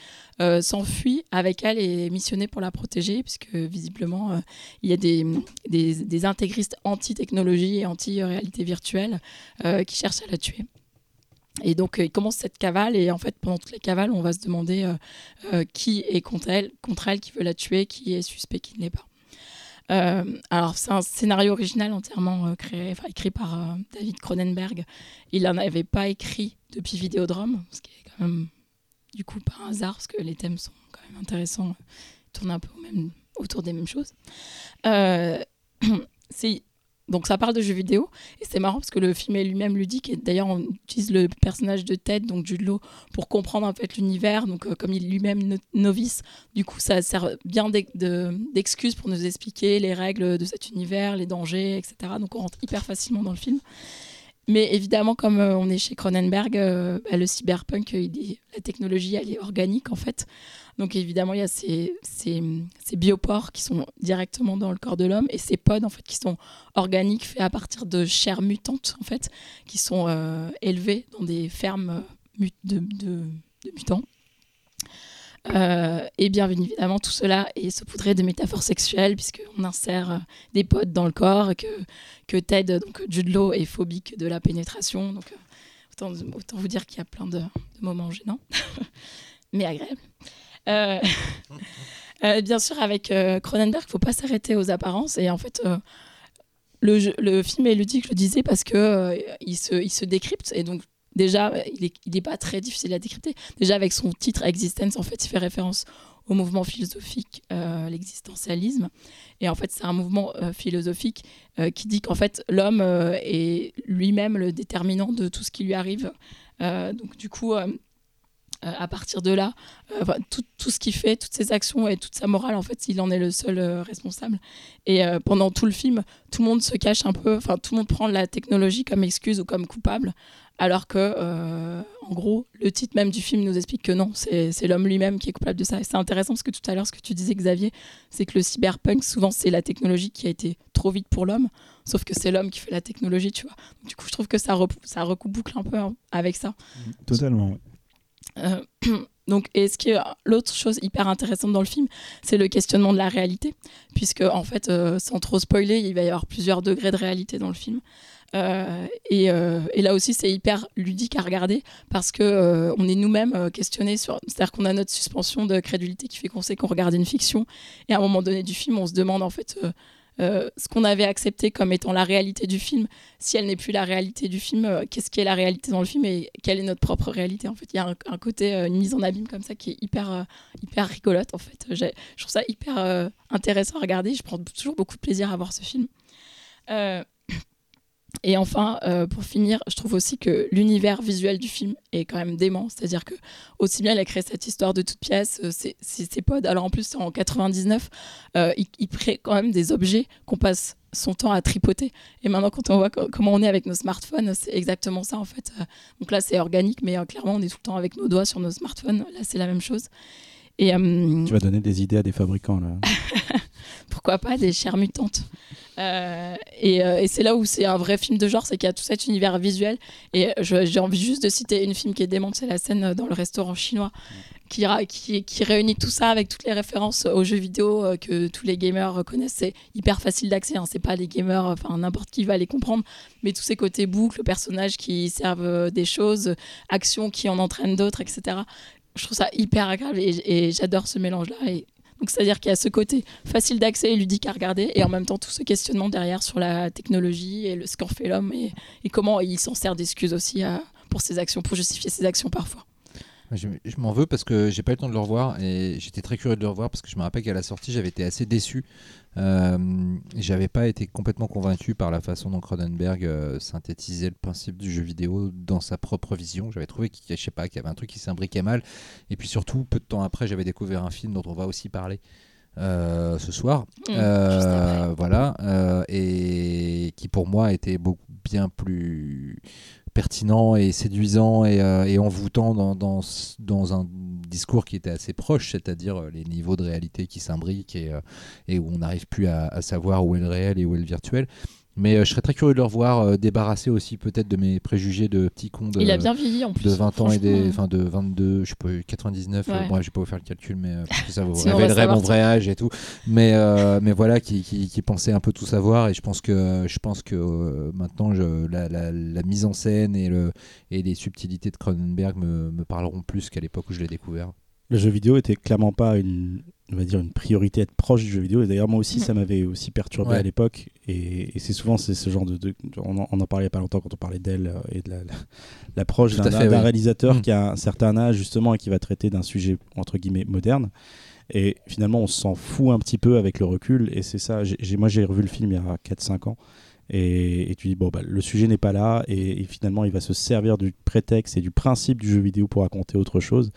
[0.61, 4.41] s'enfuit avec elle et est missionné pour la protéger, puisque visiblement
[4.83, 9.21] il y a des, intégristes anti-technologie et anti-réalité virtuelle
[9.87, 10.65] qui cherchent à la tuer.
[11.63, 14.21] Et donc, euh, il commence cette cavale, et en fait, pendant toute la cavale, on
[14.21, 14.93] va se demander euh,
[15.53, 18.77] euh, qui est contre elle, contre elle, qui veut la tuer, qui est suspect, qui
[18.77, 19.05] ne l'est pas.
[20.49, 24.83] Alors, c'est un scénario original entièrement créé, écrit par David Cronenberg.
[25.31, 28.49] Il n'en avait pas écrit depuis Vidéodrome, ce qui est quand même,
[29.15, 31.73] du coup, pas un hasard, parce que les thèmes sont quand même intéressants.
[31.79, 32.67] Ils tournent un peu
[33.37, 34.11] autour des mêmes choses.
[36.29, 36.63] C'est
[37.09, 38.09] donc ça parle de jeux vidéo.
[38.41, 40.09] Et c'est marrant parce que le film est lui-même ludique.
[40.09, 42.67] Et d'ailleurs on utilise le personnage de Ted donc Jude
[43.13, 44.45] pour comprendre en fait l'univers.
[44.47, 46.21] Donc euh, comme il lui-même no- novice
[46.55, 50.69] du coup ça sert bien d'ex- de- d'excuse pour nous expliquer les règles de cet
[50.69, 53.59] univers les dangers etc donc on rentre hyper facilement dans le film
[54.47, 58.07] mais évidemment comme euh, on est chez Cronenberg euh, bah, le cyberpunk euh,
[58.55, 60.25] la technologie elle est organique en fait
[60.77, 62.39] donc évidemment, il y a ces, ces,
[62.95, 66.17] biopores qui sont directement dans le corps de l'homme et ces pods en fait qui
[66.17, 66.37] sont
[66.75, 69.31] organiques, faits à partir de chair mutante en fait,
[69.65, 70.07] qui sont
[70.61, 72.03] élevés dans des fermes
[72.63, 72.83] de
[73.73, 74.03] mutants.
[75.55, 80.17] Euh, et bien évidemment, tout cela est saupoudré de métaphores sexuelles puisqu'on insère euh,
[80.53, 81.67] des pods dans le corps, que,
[82.27, 85.13] que Ted, donc Jude Law, est phobique de la pénétration.
[85.13, 85.35] Donc euh,
[85.93, 87.41] autant, autant vous dire qu'il y a plein de,
[87.81, 88.39] moments gênants,
[89.53, 90.01] mais agréables.
[92.23, 93.13] Euh, bien sûr, avec
[93.43, 95.19] Cronenberg, il ne faut pas s'arrêter aux apparences.
[95.19, 95.61] Et en fait,
[96.81, 100.05] le, le film est ludique, je le disais, parce que euh, il, se, il se
[100.05, 100.51] décrypte.
[100.55, 100.81] Et donc,
[101.17, 103.35] déjà, euh, il n'est pas très difficile à décrypter.
[103.57, 105.85] Déjà, avec son titre Existence, en fait, il fait référence
[106.27, 108.89] au mouvement philosophique, euh, l'existentialisme.
[109.39, 111.23] Et en fait, c'est un mouvement euh, philosophique
[111.59, 115.73] euh, qui dit qu'en fait, l'homme est lui-même le déterminant de tout ce qui lui
[115.73, 116.11] arrive.
[116.59, 119.53] Donc, du coup, à partir de là,
[120.57, 123.11] tout, ce qu'il fait, toutes ses actions et toute sa morale, en fait, il en
[123.11, 124.39] est le seul responsable.
[124.87, 127.81] Et pendant tout le film, tout le monde se cache un peu, enfin, tout le
[127.81, 130.15] monde prend la technologie comme excuse ou comme coupable,
[130.59, 134.67] alors que, euh, en gros, le titre même du film nous explique que non, c'est
[134.67, 135.79] l'homme lui-même qui est coupable de ça.
[135.79, 137.71] Et c'est intéressant parce que tout à l'heure, ce que tu disais, Xavier,
[138.09, 141.49] c'est que le cyberpunk, souvent, c'est la technologie qui a été trop vite pour l'homme,
[141.85, 143.55] sauf que c'est l'homme qui fait la technologie, tu vois.
[143.87, 146.55] Du coup, je trouve que ça, recoupe un peu hein, avec ça.
[147.05, 147.51] Totalement.
[147.51, 147.59] ouais.
[148.37, 148.63] Euh,
[149.27, 151.87] donc, et ce qui est l'autre chose hyper intéressante dans le film,
[152.21, 153.53] c'est le questionnement de la réalité,
[153.93, 157.37] puisque en fait, euh, sans trop spoiler, il va y avoir plusieurs degrés de réalité
[157.37, 157.81] dans le film.
[158.35, 162.95] Euh, et, euh, et là aussi, c'est hyper ludique à regarder parce que on est
[162.95, 166.67] nous-mêmes questionnés sur, c'est-à-dire qu'on a notre suspension de crédulité qui fait qu'on sait qu'on
[166.67, 167.45] regarde une fiction,
[167.87, 169.57] et à un moment donné du film, on se demande en fait.
[170.19, 172.87] Euh, ce qu'on avait accepté comme étant la réalité du film,
[173.19, 175.79] si elle n'est plus la réalité du film, euh, qu'est-ce qui est la réalité dans
[175.79, 178.55] le film et quelle est notre propre réalité En fait, il y a un, côté,
[178.55, 180.23] euh, une mise en abîme comme ça qui est hyper, euh,
[180.61, 181.33] hyper rigolote.
[181.33, 181.85] En fait, je
[182.17, 184.13] trouve ça hyper intéressant à regarder.
[184.13, 185.87] Je prends toujours beaucoup de plaisir à voir ce film.
[188.23, 192.17] Et enfin, euh, pour finir, je trouve aussi que l'univers visuel du film est quand
[192.17, 192.67] même dément.
[192.69, 193.13] C'est-à-dire que
[193.59, 196.45] aussi bien il a créé cette histoire de toute pièce, euh, c'est pods.
[196.45, 197.89] Alors en plus, en 99,
[198.35, 201.91] euh, il, crée quand même des objets qu'on passe son temps à tripoter.
[202.23, 205.17] Et maintenant, quand on voit co- comment on est avec nos smartphones, c'est exactement ça
[205.17, 205.51] en fait.
[205.59, 205.63] Euh,
[205.99, 208.25] Donc là, c'est organique, mais euh, clairement, on est tout le temps avec nos doigts
[208.25, 208.99] sur nos smartphones.
[209.13, 209.85] Là, c'est la même chose.
[210.59, 212.69] Et euh, Tu vas donner des idées à des fabricants là.
[213.89, 215.21] pourquoi pas des chairs mutantes.
[215.77, 218.65] Euh, et euh, et c'est là où c'est un vrai film de genre, c'est qu'il
[218.67, 219.77] y a tout cet univers visuel.
[220.13, 223.05] Et j'ai envie juste de citer une film qui est démente, c'est la scène dans
[223.05, 223.91] le restaurant chinois,
[224.49, 228.27] qui, ra- qui, qui réunit tout ça avec toutes les références aux jeux vidéo que
[228.27, 229.35] tous les gamers connaissent.
[229.35, 232.83] C'est hyper facile d'accès, hein, c'est pas les gamers, enfin n'importe qui va les comprendre,
[233.21, 236.33] mais tous ces côtés boucles, personnages qui servent des choses,
[236.69, 238.37] actions qui en entraînent d'autres, etc.
[238.97, 241.35] Je trouve ça hyper agréable et, j'adore ce mélange-là.
[241.47, 241.65] Et
[241.99, 244.89] donc c'est-à-dire qu'il y a ce côté facile d'accès et ludique à regarder, et en
[244.89, 248.31] même temps tout ce questionnement derrière sur la technologie et le, ce qu'en fait l'homme
[248.33, 248.53] et,
[248.91, 250.43] comment il s'en sert d'excuses aussi
[250.89, 252.65] pour ses actions, pour justifier ses actions parfois.
[253.31, 255.77] Je, je m'en veux parce que j'ai pas eu le temps de le revoir et
[255.79, 257.89] j'étais très curieux de le revoir parce que je me rappelle qu'à la sortie j'avais
[257.89, 258.63] été assez déçu.
[259.17, 264.57] Euh, j'avais pas été complètement convaincu par la façon dont Cronenberg euh, synthétisait le principe
[264.57, 266.51] du jeu vidéo dans sa propre vision.
[266.51, 268.61] J'avais trouvé qu'il pas, qu'il y avait un truc qui s'imbriquait mal.
[269.09, 271.69] Et puis surtout, peu de temps après, j'avais découvert un film dont on va aussi
[271.69, 271.99] parler.
[272.59, 279.39] euh, ce soir, Mmh, Euh, voilà, euh, et qui pour moi était beaucoup bien plus
[279.97, 283.87] pertinent et séduisant et, euh, envoûtant dans, dans, un
[284.29, 287.99] discours qui était assez proche, c'est-à-dire euh, les niveaux de réalité qui s'imbriquent et, euh,
[288.47, 290.77] et où on n'arrive plus à, à savoir où est le réel et où est
[290.77, 291.27] le virtuel.
[291.77, 294.59] Mais euh, je serais très curieux de le revoir, euh, débarrassé aussi peut-être de mes
[294.59, 296.63] préjugés de petit con de, il a bien vieilli en plus.
[296.63, 299.47] de 20 ans et des, enfin de 22, je sais pas, 99.
[299.47, 299.67] euh, Ouais.
[299.69, 301.87] moi, je vais pas vous faire le calcul, mais euh, parce que ça vous révélerait
[301.87, 302.69] mon vrai âge et tout.
[303.05, 306.19] Mais euh, mais voilà, qui, qui, qui pensait un peu tout savoir et je pense
[306.21, 310.31] que je pense que euh, maintenant je, la, la, la mise en scène et le
[310.71, 314.31] et les subtilités de Cronenberg me, me parleront plus qu'à l'époque où je l'ai découvert.
[314.69, 316.41] Le jeu vidéo était clairement pas une,
[316.71, 318.43] on va dire une priorité être proche du jeu vidéo.
[318.43, 319.03] Et d'ailleurs moi aussi Mhm.
[319.03, 320.17] ça m'avait aussi perturbé Ouais.
[320.17, 320.67] à l'époque.
[320.87, 323.47] Et, et c'est souvent c'est ce genre de, de- on, en, on en parlait il
[323.47, 325.13] y a pas longtemps quand on parlait d'elle euh, et de la- la-
[325.75, 327.21] l'approche Tout d'un réalisateur Mhm.
[327.21, 330.69] qui a un certain âge justement et qui va traiter d'un sujet entre guillemets moderne.
[331.33, 333.89] Et finalement on s'en fout un petit peu avec le recul.
[333.93, 334.43] Et c'est ça.
[334.43, 336.37] j'ai- moi j'ai revu le film il y a 4-5 ans.
[336.89, 339.91] Et, et tu dis, bon, bah, le sujet n'est pas là, et, et finalement, il
[339.91, 343.51] va se servir du prétexte et du principe du jeu vidéo pour raconter autre chose.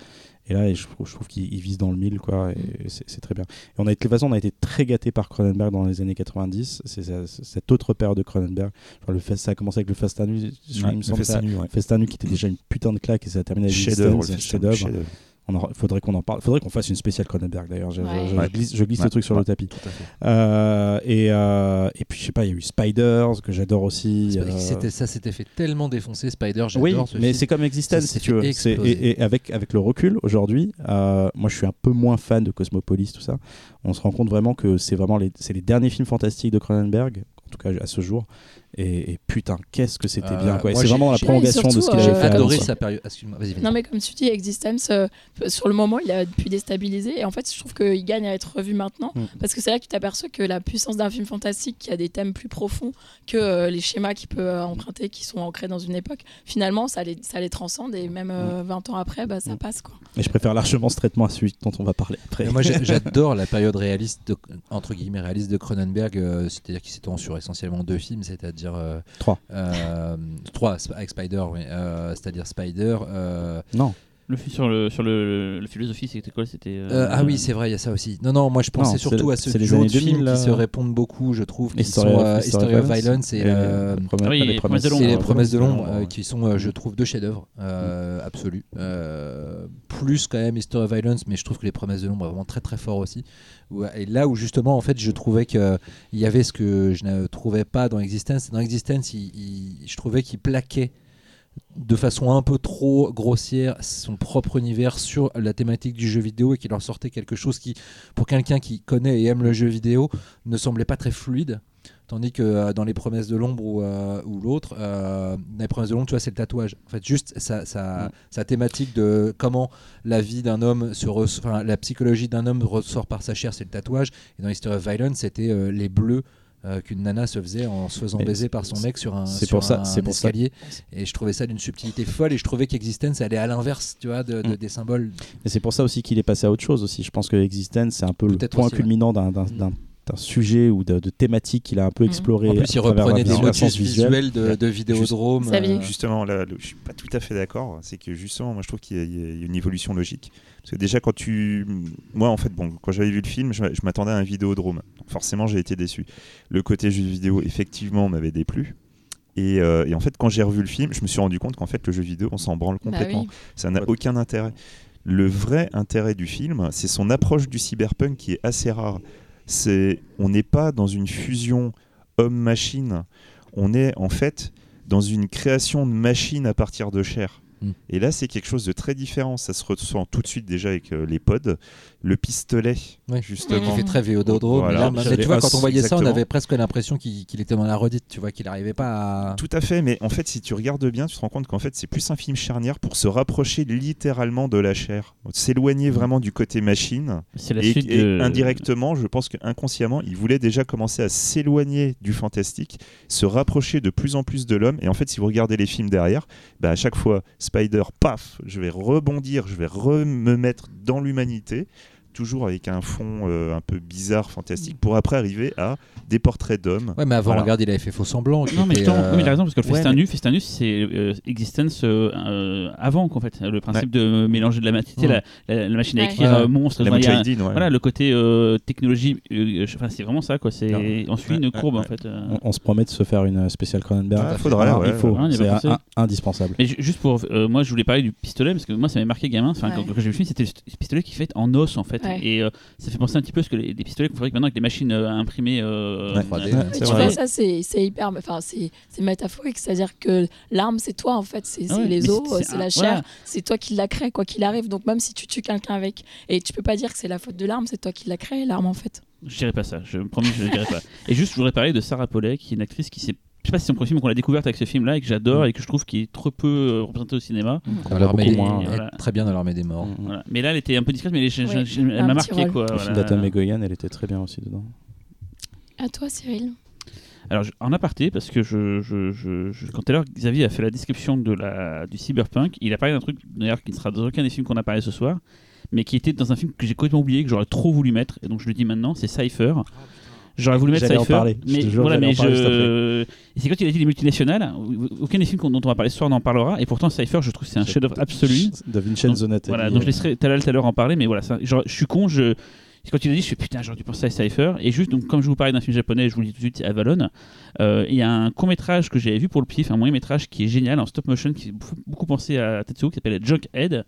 [0.51, 3.21] Et là, je, trouve- je trouve qu'il il vise dans le mille, quoi, et c'est
[3.21, 3.45] très bien.
[3.45, 6.01] Et on a, de toute façon, on a été très gâté par Cronenberg dans les
[6.01, 6.83] années 90.
[6.85, 8.71] C'est cette autre période de Cronenberg.
[9.09, 11.45] Le fest, ça a commencé avec le Fast and Furious, il Ouais, me semble.
[11.47, 11.69] nu, ouais.
[12.07, 14.77] Qui était déjà une putain de claque, et ça a terminé avec Chef-d'œuvre,
[15.55, 16.41] En- faudrait qu'on en parle.
[16.41, 17.91] Faudrait qu'on fasse une spéciale Cronenberg d'ailleurs.
[17.91, 18.09] Je, Ouais.
[18.27, 18.49] je- je Ouais.
[18.49, 19.05] glisse, je glisse Ouais.
[19.07, 19.69] le truc sur le tapis.
[20.25, 23.83] Euh, et, euh, et puis je sais pas, il y a eu Spiders que j'adore
[23.83, 24.39] aussi.
[24.39, 26.67] euh, C'était ça, s'était fait tellement défoncer Spider.
[26.79, 28.45] oui, ce mais c'est comme Existence si tu veux.
[28.45, 32.45] Et, et avec avec le recul aujourd'hui, euh, moi je suis un peu moins fan
[32.45, 33.39] de Cosmopolis tout ça.
[33.85, 36.59] On se rend compte vraiment que c'est vraiment les c'est les derniers films fantastiques de
[36.59, 38.27] Cronenberg, en tout cas à ce jour.
[38.77, 40.71] Et, et putain, qu'est-ce que c'était Euh, bien quoi.
[40.71, 42.27] Et moi, C'est j'ai- vraiment la j'ai- prolongation de ce qu'il euh, avait J'ai fait.
[42.27, 42.67] avant, adoré quoi.
[42.67, 43.01] sa période.
[43.05, 43.63] Excuse-moi, vas-y, vas-y.
[43.65, 45.09] Non mais comme tu dis, Existence, euh,
[45.49, 48.35] sur le moment, il a pu déstabiliser et en fait, je trouve qu'il gagne à
[48.35, 49.25] être revu maintenant Mm.
[49.41, 51.97] parce que c'est là que tu t'aperçois que la puissance d'un film fantastique qui a
[51.97, 52.93] des thèmes plus profonds
[53.27, 56.87] que euh, les schémas qu'il peut euh, emprunter, qui sont ancrés dans une époque, finalement,
[56.87, 59.59] ça les, ça les transcende et même euh, 20 ans après, bah, ça Mm.
[59.59, 59.95] passe quoi.
[60.17, 62.45] Et je préfère largement ce traitement à celui dont on va parler après.
[62.45, 64.37] Mais moi j'ai- j'adore la période réaliste de,
[64.71, 69.01] entre guillemets réaliste de Cronenberg euh, c'est-à-dire qu'il s'étend sur essentiellement deux films c'est-à-dire euh,
[69.19, 69.39] Trois.
[69.53, 70.17] euh,
[70.53, 71.61] trois sp- avec Spider oui.
[71.67, 73.95] Euh, c'est-à-dire Spider euh, Non,
[74.29, 76.47] Le sur le sur le, le philosophie, c'était quoi?
[76.47, 78.19] C'était euh, euh, ah oui c'est vrai il y a ça aussi.
[78.23, 80.35] Non non moi je pensais Non, surtout à ce duo de films 2000, là.
[80.37, 83.39] qui se répondent beaucoup je trouve qui History sont History History of of Violence et,
[83.39, 85.07] Et euh, les promesses- Ah oui, les les promesses de et l'ombre.
[85.07, 88.65] les promesses de l'ombre euh, qui sont euh, je trouve deux chefs-d'œuvre euh, absolus.
[88.79, 92.27] Euh, plus quand même History of Violence mais je trouve que les promesses de l'ombre
[92.27, 93.25] est vraiment très très fort aussi
[93.95, 95.79] et là où justement en fait je trouvais que
[96.13, 100.23] il y avait ce que je ne trouvais pas dans Existence dans Existence je trouvais
[100.23, 100.93] qu'il plaquait
[101.77, 106.55] de façon un peu trop grossière son propre univers sur la thématique du jeu vidéo
[106.55, 107.75] et qu'il en sortait quelque chose qui,
[108.15, 110.11] pour quelqu'un qui connaît et aime le jeu vidéo,
[110.47, 111.61] ne semblait pas très fluide.
[112.11, 115.69] Tandis que euh, dans Les Promesses de l'Ombre ou, euh, ou l'autre, euh, dans Les
[115.69, 116.75] Promesses de l'Ombre, tu vois, c'est le tatouage.
[116.87, 118.11] En fait, juste sa, sa, Mm.
[118.31, 119.71] sa thématique de comment
[120.05, 121.07] la vie d'un homme se
[121.65, 124.09] la psychologie d'un homme ressort par sa chair, c'est le tatouage.
[124.39, 126.23] Et dans History of Violence, c'était euh, les bleus
[126.85, 129.49] qu'une nana se faisait en se faisant Mais baiser par son mec sur un, c'est
[129.49, 130.53] pour ça- c'est pour ça- escalier.
[130.93, 132.35] Et je trouvais ça d'une subtilité folle.
[132.35, 134.57] Et je trouvais qu'Existence allait à l'inverse, tu vois, de, de- Mm.
[134.57, 135.11] des symboles.
[135.47, 137.03] Et c'est pour ça aussi qu'il est passé à autre chose aussi.
[137.03, 139.75] Je pense que Existence, c'est un peu le point aussi, culminant d'un- d'un Mm.
[140.07, 142.11] D'un sujet ou de, de thématique qu'il a un peu Mhm.
[142.11, 142.49] exploré.
[142.49, 145.45] En plus, il reprenait des motifs visuels de, de Vidéodrome.
[145.45, 145.77] Xavier.
[145.77, 147.79] euh, Justement, là, je suis pas tout à fait d'accord.
[147.83, 150.33] C'est que justement, moi, je trouve qu'il y, a- il y a une évolution logique.
[150.63, 151.67] Parce que déjà, quand tu,
[152.15, 154.83] moi, en fait, bon, quand j'avais vu le film, je, je m'attendais à un Vidéodrome.
[154.99, 156.07] Donc forcément, j'ai été déçu.
[156.49, 158.75] Le côté jeu vidéo, effectivement, m'avait déplu.
[159.37, 161.57] Et, euh, et en fait, quand j'ai revu le film, je me suis rendu compte
[161.57, 163.23] qu'en fait, le jeu vidéo, on s'en branle Bah complètement.
[163.23, 163.29] oui.
[163.55, 163.87] Ça n'a Ouais.
[163.89, 164.53] aucun intérêt.
[165.05, 169.01] Le vrai intérêt du film, c'est son approche du cyberpunk qui est assez rare.
[170.19, 171.73] On n'est pas dans une fusion
[172.19, 173.05] homme-machine.
[173.55, 174.53] On est en fait
[174.87, 177.43] dans une création de machine à partir de chair.
[177.63, 177.71] Mm.
[177.91, 179.37] Et là, c'est quelque chose de très différent.
[179.37, 181.57] Ça se ressent tout de suite déjà avec euh, les pods.
[182.03, 182.77] Le pistolet,
[183.11, 183.21] Ouais.
[183.21, 183.61] justement.
[183.61, 184.61] qui fait très Vidéodrome.
[184.61, 184.79] Voilà.
[184.79, 187.41] mais là, mais J'avais tu vois, quand on voyait ça, on avait presque l'impression qu'il
[187.41, 189.35] était dans la redite, tu vois, qu'il n'arrivait pas à.
[189.35, 191.59] Tout à fait, mais en fait, si tu regardes bien, tu te rends compte qu'en
[191.59, 196.21] fait, c'est plus un film charnière pour se rapprocher littéralement de la chair, s'éloigner vraiment
[196.21, 197.21] du côté machine.
[197.37, 198.21] C'est la Et, suite et de...
[198.23, 203.91] indirectement, je pense qu'inconsciemment, il voulait déjà commencer à s'éloigner du fantastique, se rapprocher de
[203.91, 204.79] plus en plus de l'homme.
[204.81, 206.27] Et en fait, si vous regardez les films derrière,
[206.61, 209.67] bah, à chaque fois, Spider, paf, je vais rebondir, je vais
[210.05, 211.67] me mettre dans l'humanité.
[212.13, 215.77] Toujours avec un fond euh, un peu bizarre, fantastique, pour après arriver à
[216.09, 216.93] des portraits d'hommes.
[216.99, 217.43] Ouais, mais avant, Voilà.
[217.43, 218.45] regarde, il avait fait Faux Semblant.
[218.57, 220.41] Non mais, euh, il a raison parce que le ouais, Festin mais- nu, Festin nu,
[220.41, 225.09] c'est euh, Existence euh, euh, avant qu'en fait le principe de mélanger de la matière,
[225.09, 225.13] Mm.
[225.49, 226.09] la, la- la machine à Ouais.
[226.13, 226.37] écrire, Ouais.
[226.41, 227.35] euh, monstre, La a ouais.
[227.37, 230.51] voilà le côté euh, technologie, euh, enfin c'est vraiment ça quoi.
[230.51, 232.05] On suit Ouais, une courbe ouais, en fait.
[232.07, 232.21] euh.
[232.43, 234.21] On, on se promet de se faire une spéciale Cronenberg.
[234.45, 235.31] Ouais, Voilà, ouais, il faut, ouais.
[235.31, 236.55] C'est indispensable.
[236.59, 238.99] Mais ju- juste pour, euh, moi je voulais parler du pistolet parce que moi ça
[238.99, 239.53] m'avait marqué gamin.
[239.53, 239.61] Ouais.
[239.61, 242.19] quand, j'ai vu le film c'était ce pistolet qui fait en os en fait Ouais.
[242.23, 244.15] et euh, ça fait penser un petit peu à ce que les, les pistolets qu'on
[244.17, 245.61] fabrique maintenant avec des machines euh, imprimées.
[245.63, 246.23] euh, Ouais.
[246.23, 246.71] 3D, euh, ouais.
[246.79, 247.05] Tu vrai.
[247.05, 248.09] vois, ça, c'est hyper.
[248.17, 249.59] Enfin, c'est c'est métaphorique.
[249.59, 251.47] C'est-à-dire que l'arme, c'est toi, en fait.
[251.47, 252.83] C'est Ah les os, c'est- la chair.
[252.85, 253.03] voilà.
[253.25, 254.69] C'est toi qui la crée, quoi qu'il arrive.
[254.69, 256.05] Donc, même si tu tues quelqu'un avec.
[256.29, 258.17] Et tu peux pas dire que c'est la faute de l'arme, c'est toi qui l'a
[258.17, 259.03] créé, l'arme, en fait.
[259.27, 260.81] Je dirais pas ça, je me promets, je ne dirais pas.
[261.07, 263.15] Et juste, je voudrais parler de Sarah Paulet, qui est une actrice qui s'est.
[263.43, 265.01] Je sais pas si c'est son premier film qu'on l'a découverte avec ce film-là et
[265.01, 267.63] que j'adore et que je trouve qui est trop peu euh, représentée au cinéma.
[267.89, 268.91] Dans l'armée beaucoup des- moins, elle est voilà.
[268.99, 269.87] Très bien dans l'armée des morts.
[269.87, 269.97] Mm, mm.
[270.01, 270.25] Voilà.
[270.31, 272.63] Mais là, elle était un peu discrète, mais elle, m'a marqué quoi.
[272.63, 272.79] Le voilà.
[272.79, 274.65] film d'Atom Egoyan, elle était très bien aussi dedans.
[275.79, 276.53] À toi, Cyril.
[277.31, 280.45] Alors, je- en aparté, parce que je, je, je- je- quand tout à l'heure Xavier
[280.45, 283.71] a fait la description de la, du cyberpunk, il a parlé d'un truc d'ailleurs qui
[283.71, 285.19] ne sera dans aucun des films qu'on a parlé ce soir,
[285.73, 288.19] mais qui était dans un film que j'ai complètement oublié, que j'aurais trop voulu mettre,
[288.23, 289.55] et donc je le dis maintenant, c'est Cypher.
[290.41, 293.05] J'aurais voulu mettre J'allais en Cypher, parler, mais jure, voilà, mais en parler juste je.
[293.37, 294.53] c'est quand il a dit les multinationales,
[295.01, 297.31] aucun des films dont on va parler ce soir n'en parlera, et pourtant Cypher, je
[297.31, 298.51] trouve que c'est un chef-d'œuvre absolu.
[298.67, 299.29] De Vincenzo.
[299.47, 302.09] Voilà, donc je laisserai Talal tout à l'heure en parler, mais voilà, je suis con,
[302.09, 302.35] je.
[302.91, 304.55] Quand il a dit, je fais putain, j'aurais dû penser à Cypher.
[304.61, 306.39] Et juste, donc, comme je vous parlais d'un film japonais, je vous le dis tout
[306.39, 307.09] de suite, Avalon.
[307.61, 309.93] Euh, Il y a un court métrage que j'avais vu pour le pif, un moyen
[309.93, 311.53] métrage qui est génial en stop motion, qui fait
[311.87, 313.85] beaucoup- penser à Tetsuo, qui s'appelle Junkhead,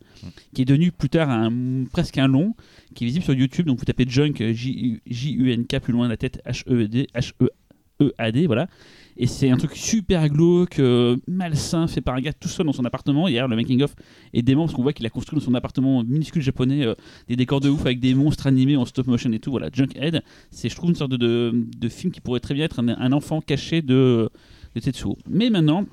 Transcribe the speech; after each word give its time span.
qui 0.54 0.62
est 0.62 0.64
devenu 0.66 0.92
plus 0.92 1.08
tard 1.08 1.30
un, 1.30 1.84
presque 1.90 2.18
un 2.18 2.26
long, 2.28 2.54
qui 2.94 3.04
est 3.04 3.06
visible 3.06 3.24
sur 3.24 3.34
YouTube. 3.34 3.66
Donc 3.66 3.78
vous 3.78 3.84
tapez 3.84 4.04
Junk, 4.06 4.34
J-U-N-K, 4.52 5.78
plus 5.80 5.92
loin 5.92 6.04
de 6.06 6.10
la 6.10 6.16
tête, 6.16 6.40
H-E-D, 6.46 7.06
H-E-E-A-D, 7.14 8.46
voilà. 8.46 8.68
Et 9.22 9.28
c'est 9.28 9.50
un 9.50 9.56
truc 9.56 9.76
super 9.76 10.28
glauque, 10.28 10.80
euh, 10.80 11.16
malsain, 11.28 11.86
fait 11.86 12.00
par 12.00 12.16
un 12.16 12.20
gars 12.20 12.32
tout 12.32 12.48
seul 12.48 12.66
dans 12.66 12.72
son 12.72 12.84
appartement. 12.84 13.28
Hier, 13.28 13.46
le 13.46 13.54
making-of 13.54 13.94
est 14.34 14.42
dément 14.42 14.64
parce 14.64 14.74
qu'on 14.74 14.82
voit 14.82 14.92
qu'il 14.92 15.06
a 15.06 15.10
construit 15.10 15.38
dans 15.38 15.44
son 15.44 15.54
appartement 15.54 16.02
minuscule 16.02 16.42
japonais 16.42 16.84
euh, 16.84 16.96
des 17.28 17.36
décors 17.36 17.60
de 17.60 17.68
ouf 17.68 17.82
avec 17.82 18.00
des 18.00 18.16
monstres 18.16 18.48
animés 18.48 18.74
en 18.74 18.84
stop 18.84 19.06
motion 19.06 19.30
et 19.30 19.38
tout. 19.38 19.52
Voilà, 19.52 19.68
Junkhead, 19.72 20.24
c'est 20.50 20.68
je 20.68 20.74
trouve 20.74 20.90
une 20.90 20.96
sorte 20.96 21.12
de, 21.12 21.54
film 21.88 22.10
qui 22.10 22.20
pourrait 22.20 22.40
très 22.40 22.54
bien 22.54 22.64
être 22.64 22.80
un, 22.80 22.88
un 22.88 23.12
enfant 23.12 23.40
caché 23.40 23.80
de, 23.80 24.28
de 24.74 24.80
Tetsuo. 24.80 25.16
Mais 25.30 25.50
maintenant, 25.50 25.86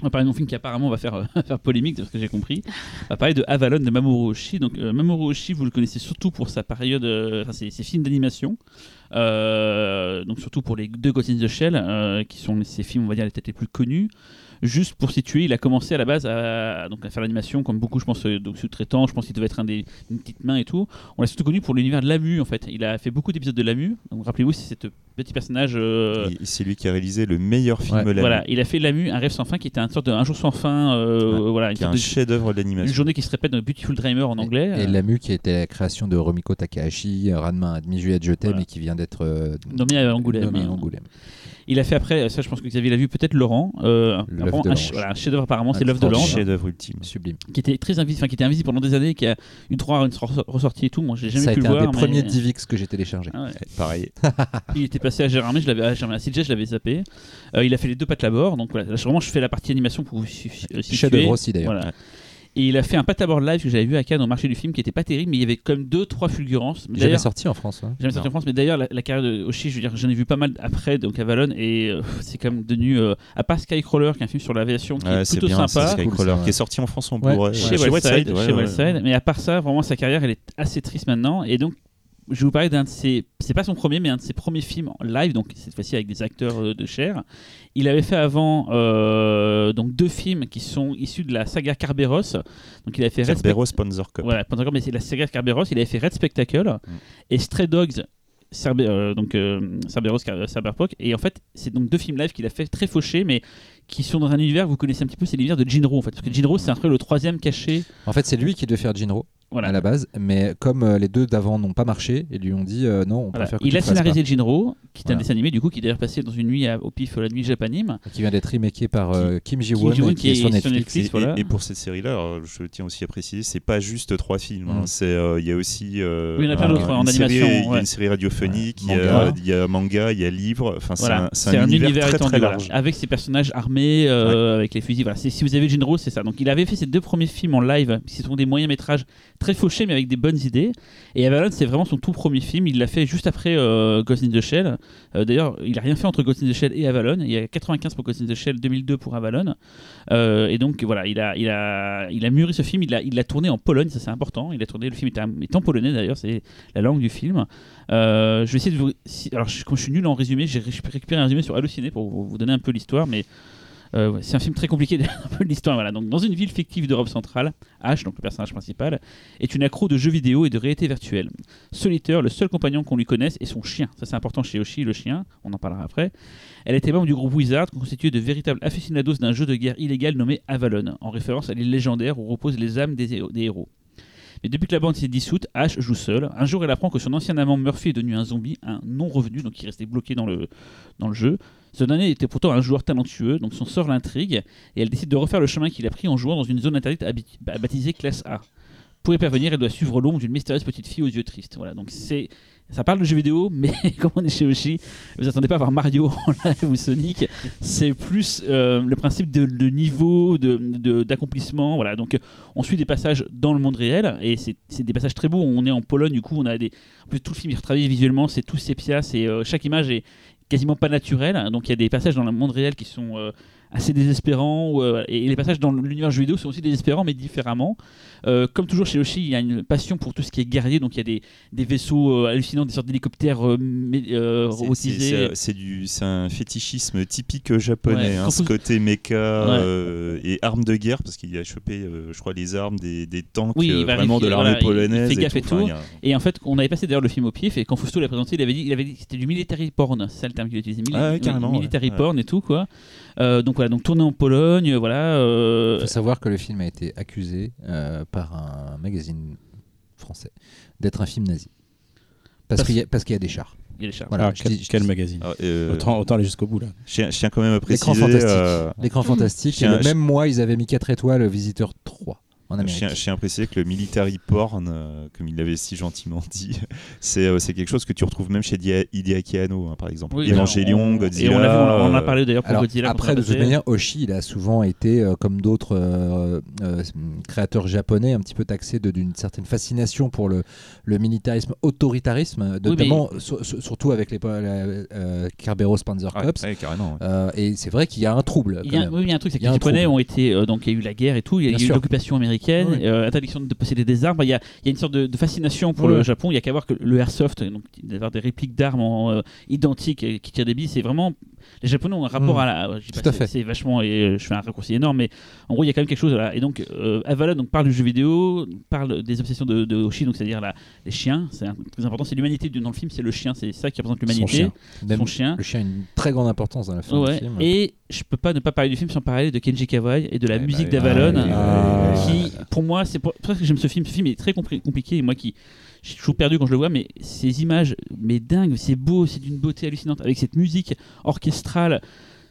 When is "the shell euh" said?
144.30-145.24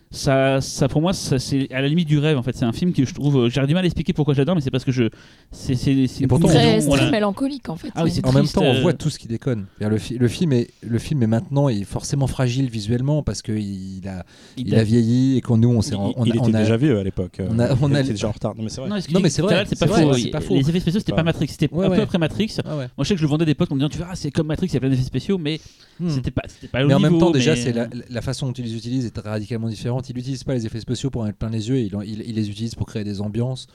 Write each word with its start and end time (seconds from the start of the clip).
Ça, 0.09 0.61
ça 0.61 0.87
pour 0.87 1.01
moi, 1.01 1.11
ça, 1.11 1.37
c'est 1.37 1.69
à 1.73 1.81
la 1.81 1.89
limite 1.89 2.07
du 2.07 2.17
rêve 2.17 2.37
en 2.37 2.41
fait. 2.43 2.55
C'est 2.55 2.63
un 2.63 2.71
film 2.71 2.93
que 2.93 3.03
je 3.03 3.13
trouve, 3.13 3.37
euh, 3.37 3.49
j'aurais 3.49 3.67
du 3.67 3.73
mal 3.73 3.83
à 3.83 3.87
expliquer 3.87 4.13
pourquoi 4.13 4.33
j'adore, 4.33 4.55
mais 4.55 4.61
c'est 4.61 4.71
parce 4.71 4.85
que 4.85 4.91
je, 4.93 5.09
c'est, 5.51 5.75
c'est, 5.75 6.07
c'est 6.07 6.21
Et 6.21 6.23
une 6.23 6.27
pourtant, 6.29 6.47
conclusion, 6.47 6.69
Très, 6.77 6.79
voilà. 6.79 7.03
très 7.03 7.11
mélancolique 7.11 7.67
en 7.67 7.75
fait. 7.75 7.89
Ah 7.93 8.05
oui, 8.05 8.13
En 8.23 8.31
même 8.31 8.47
temps, 8.47 8.61
on 8.61 8.73
euh, 8.75 8.81
voit 8.81 8.93
tout 8.93 9.09
ce 9.09 9.19
qui 9.19 9.27
déconne. 9.27 9.65
Le, 9.81 9.97
fi- 9.97 10.17
le 10.17 10.27
film 10.29 10.53
est, 10.53 10.69
le 10.81 10.97
film 10.97 11.23
est 11.23 11.27
maintenant 11.27 11.67
est 11.67 11.83
forcément 11.83 12.27
fragile 12.27 12.69
visuellement 12.69 13.21
parce 13.21 13.41
qu'il 13.41 14.07
a, 14.07 14.23
il 14.55 14.73
a 14.75 14.83
vieilli 14.83 15.37
et 15.37 15.41
qu'on 15.41 15.57
nous 15.57 15.69
on 15.69 15.81
s'est, 15.81 15.95
on, 15.95 16.13
il 16.23 16.29
était 16.29 16.39
on 16.41 16.53
a- 16.53 16.59
déjà 16.59 16.77
vieux 16.77 16.97
à 16.99 17.03
l'époque. 17.03 17.41
on 17.41 17.59
a- 17.59 17.75
on 17.81 17.93
a- 17.93 17.99
était 17.99 18.11
déjà 18.11 18.29
en 18.29 18.31
retard. 18.31 18.55
Non, 18.55 18.63
mais 18.63 18.69
c'est 18.69 18.79
vrai. 18.79 18.89
Non, 18.89 19.19
mais 19.19 19.29
c'est 19.29 19.41
vrai, 19.41 19.65
c'est 19.67 19.77
pas, 19.77 19.87
c'est 19.87 20.01
faux. 20.01 20.07
vrai, 20.07 20.21
c'est 20.21 20.29
pas 20.29 20.39
faux. 20.41 20.55
Les 20.55 20.69
effets 20.69 20.79
spéciaux, 20.79 20.99
c'était 21.01 21.11
Pas- 21.11 21.17
pas 21.17 21.23
Matrix, 21.23 21.47
c'était 21.49 21.69
Ouais, 21.73 21.85
un 21.85 21.89
peu 21.89 22.01
après 22.01 22.17
Matrix. 22.17 22.55
Ah. 22.65 22.75
Moi, 22.75 22.87
je 22.99 23.03
sais 23.03 23.13
que 23.15 23.19
je 23.19 23.25
le 23.25 23.29
vendais 23.29 23.43
à 23.43 23.45
des 23.45 23.55
potes 23.55 23.73
en 23.73 23.75
me 23.75 23.81
disant, 23.81 23.89
tu 23.89 23.97
verras, 23.97 24.15
c'est 24.15 24.31
comme 24.31 24.47
Matrix, 24.47 24.67
il 24.67 24.73
y 24.75 24.77
a 24.77 24.79
plein 24.79 24.89
d'effets 24.89 25.03
spéciaux, 25.03 25.37
mais 25.37 25.59
Hmm. 25.99 26.09
c'était 26.09 26.29
pas, 26.31 26.43
c'était 26.47 26.67
pas 26.67 26.83
au 26.83 26.87
Mais 26.87 26.93
en 26.93 26.99
même 26.99 27.17
temps, 27.17 27.31
déjà, 27.31 27.55
mais- 27.55 27.61
c'est 27.61 27.73
la, 27.73 27.87
la 28.09 28.21
façon 28.21 28.45
dont 28.47 28.53
ils 28.53 28.63
les 28.65 28.75
utilisent 28.75 29.05
est 29.07 29.17
radicalement 29.19 29.67
différente. 29.67 29.96
Il 30.09 30.15
n'utilise 30.15 30.43
pas 30.43 30.53
les 30.53 30.65
effets 30.65 30.79
spéciaux 30.79 31.09
pour 31.09 31.21
en 31.21 31.25
mettre 31.25 31.37
plein 31.37 31.49
les 31.49 31.69
yeux, 31.69 31.79
il, 31.79 31.95
il- 32.05 32.23
il 32.25 32.35
les 32.35 32.49
utilise 32.49 32.75
pour 32.75 32.85
créer 32.87 33.03
des 33.03 33.21
ambiances. 33.21 33.67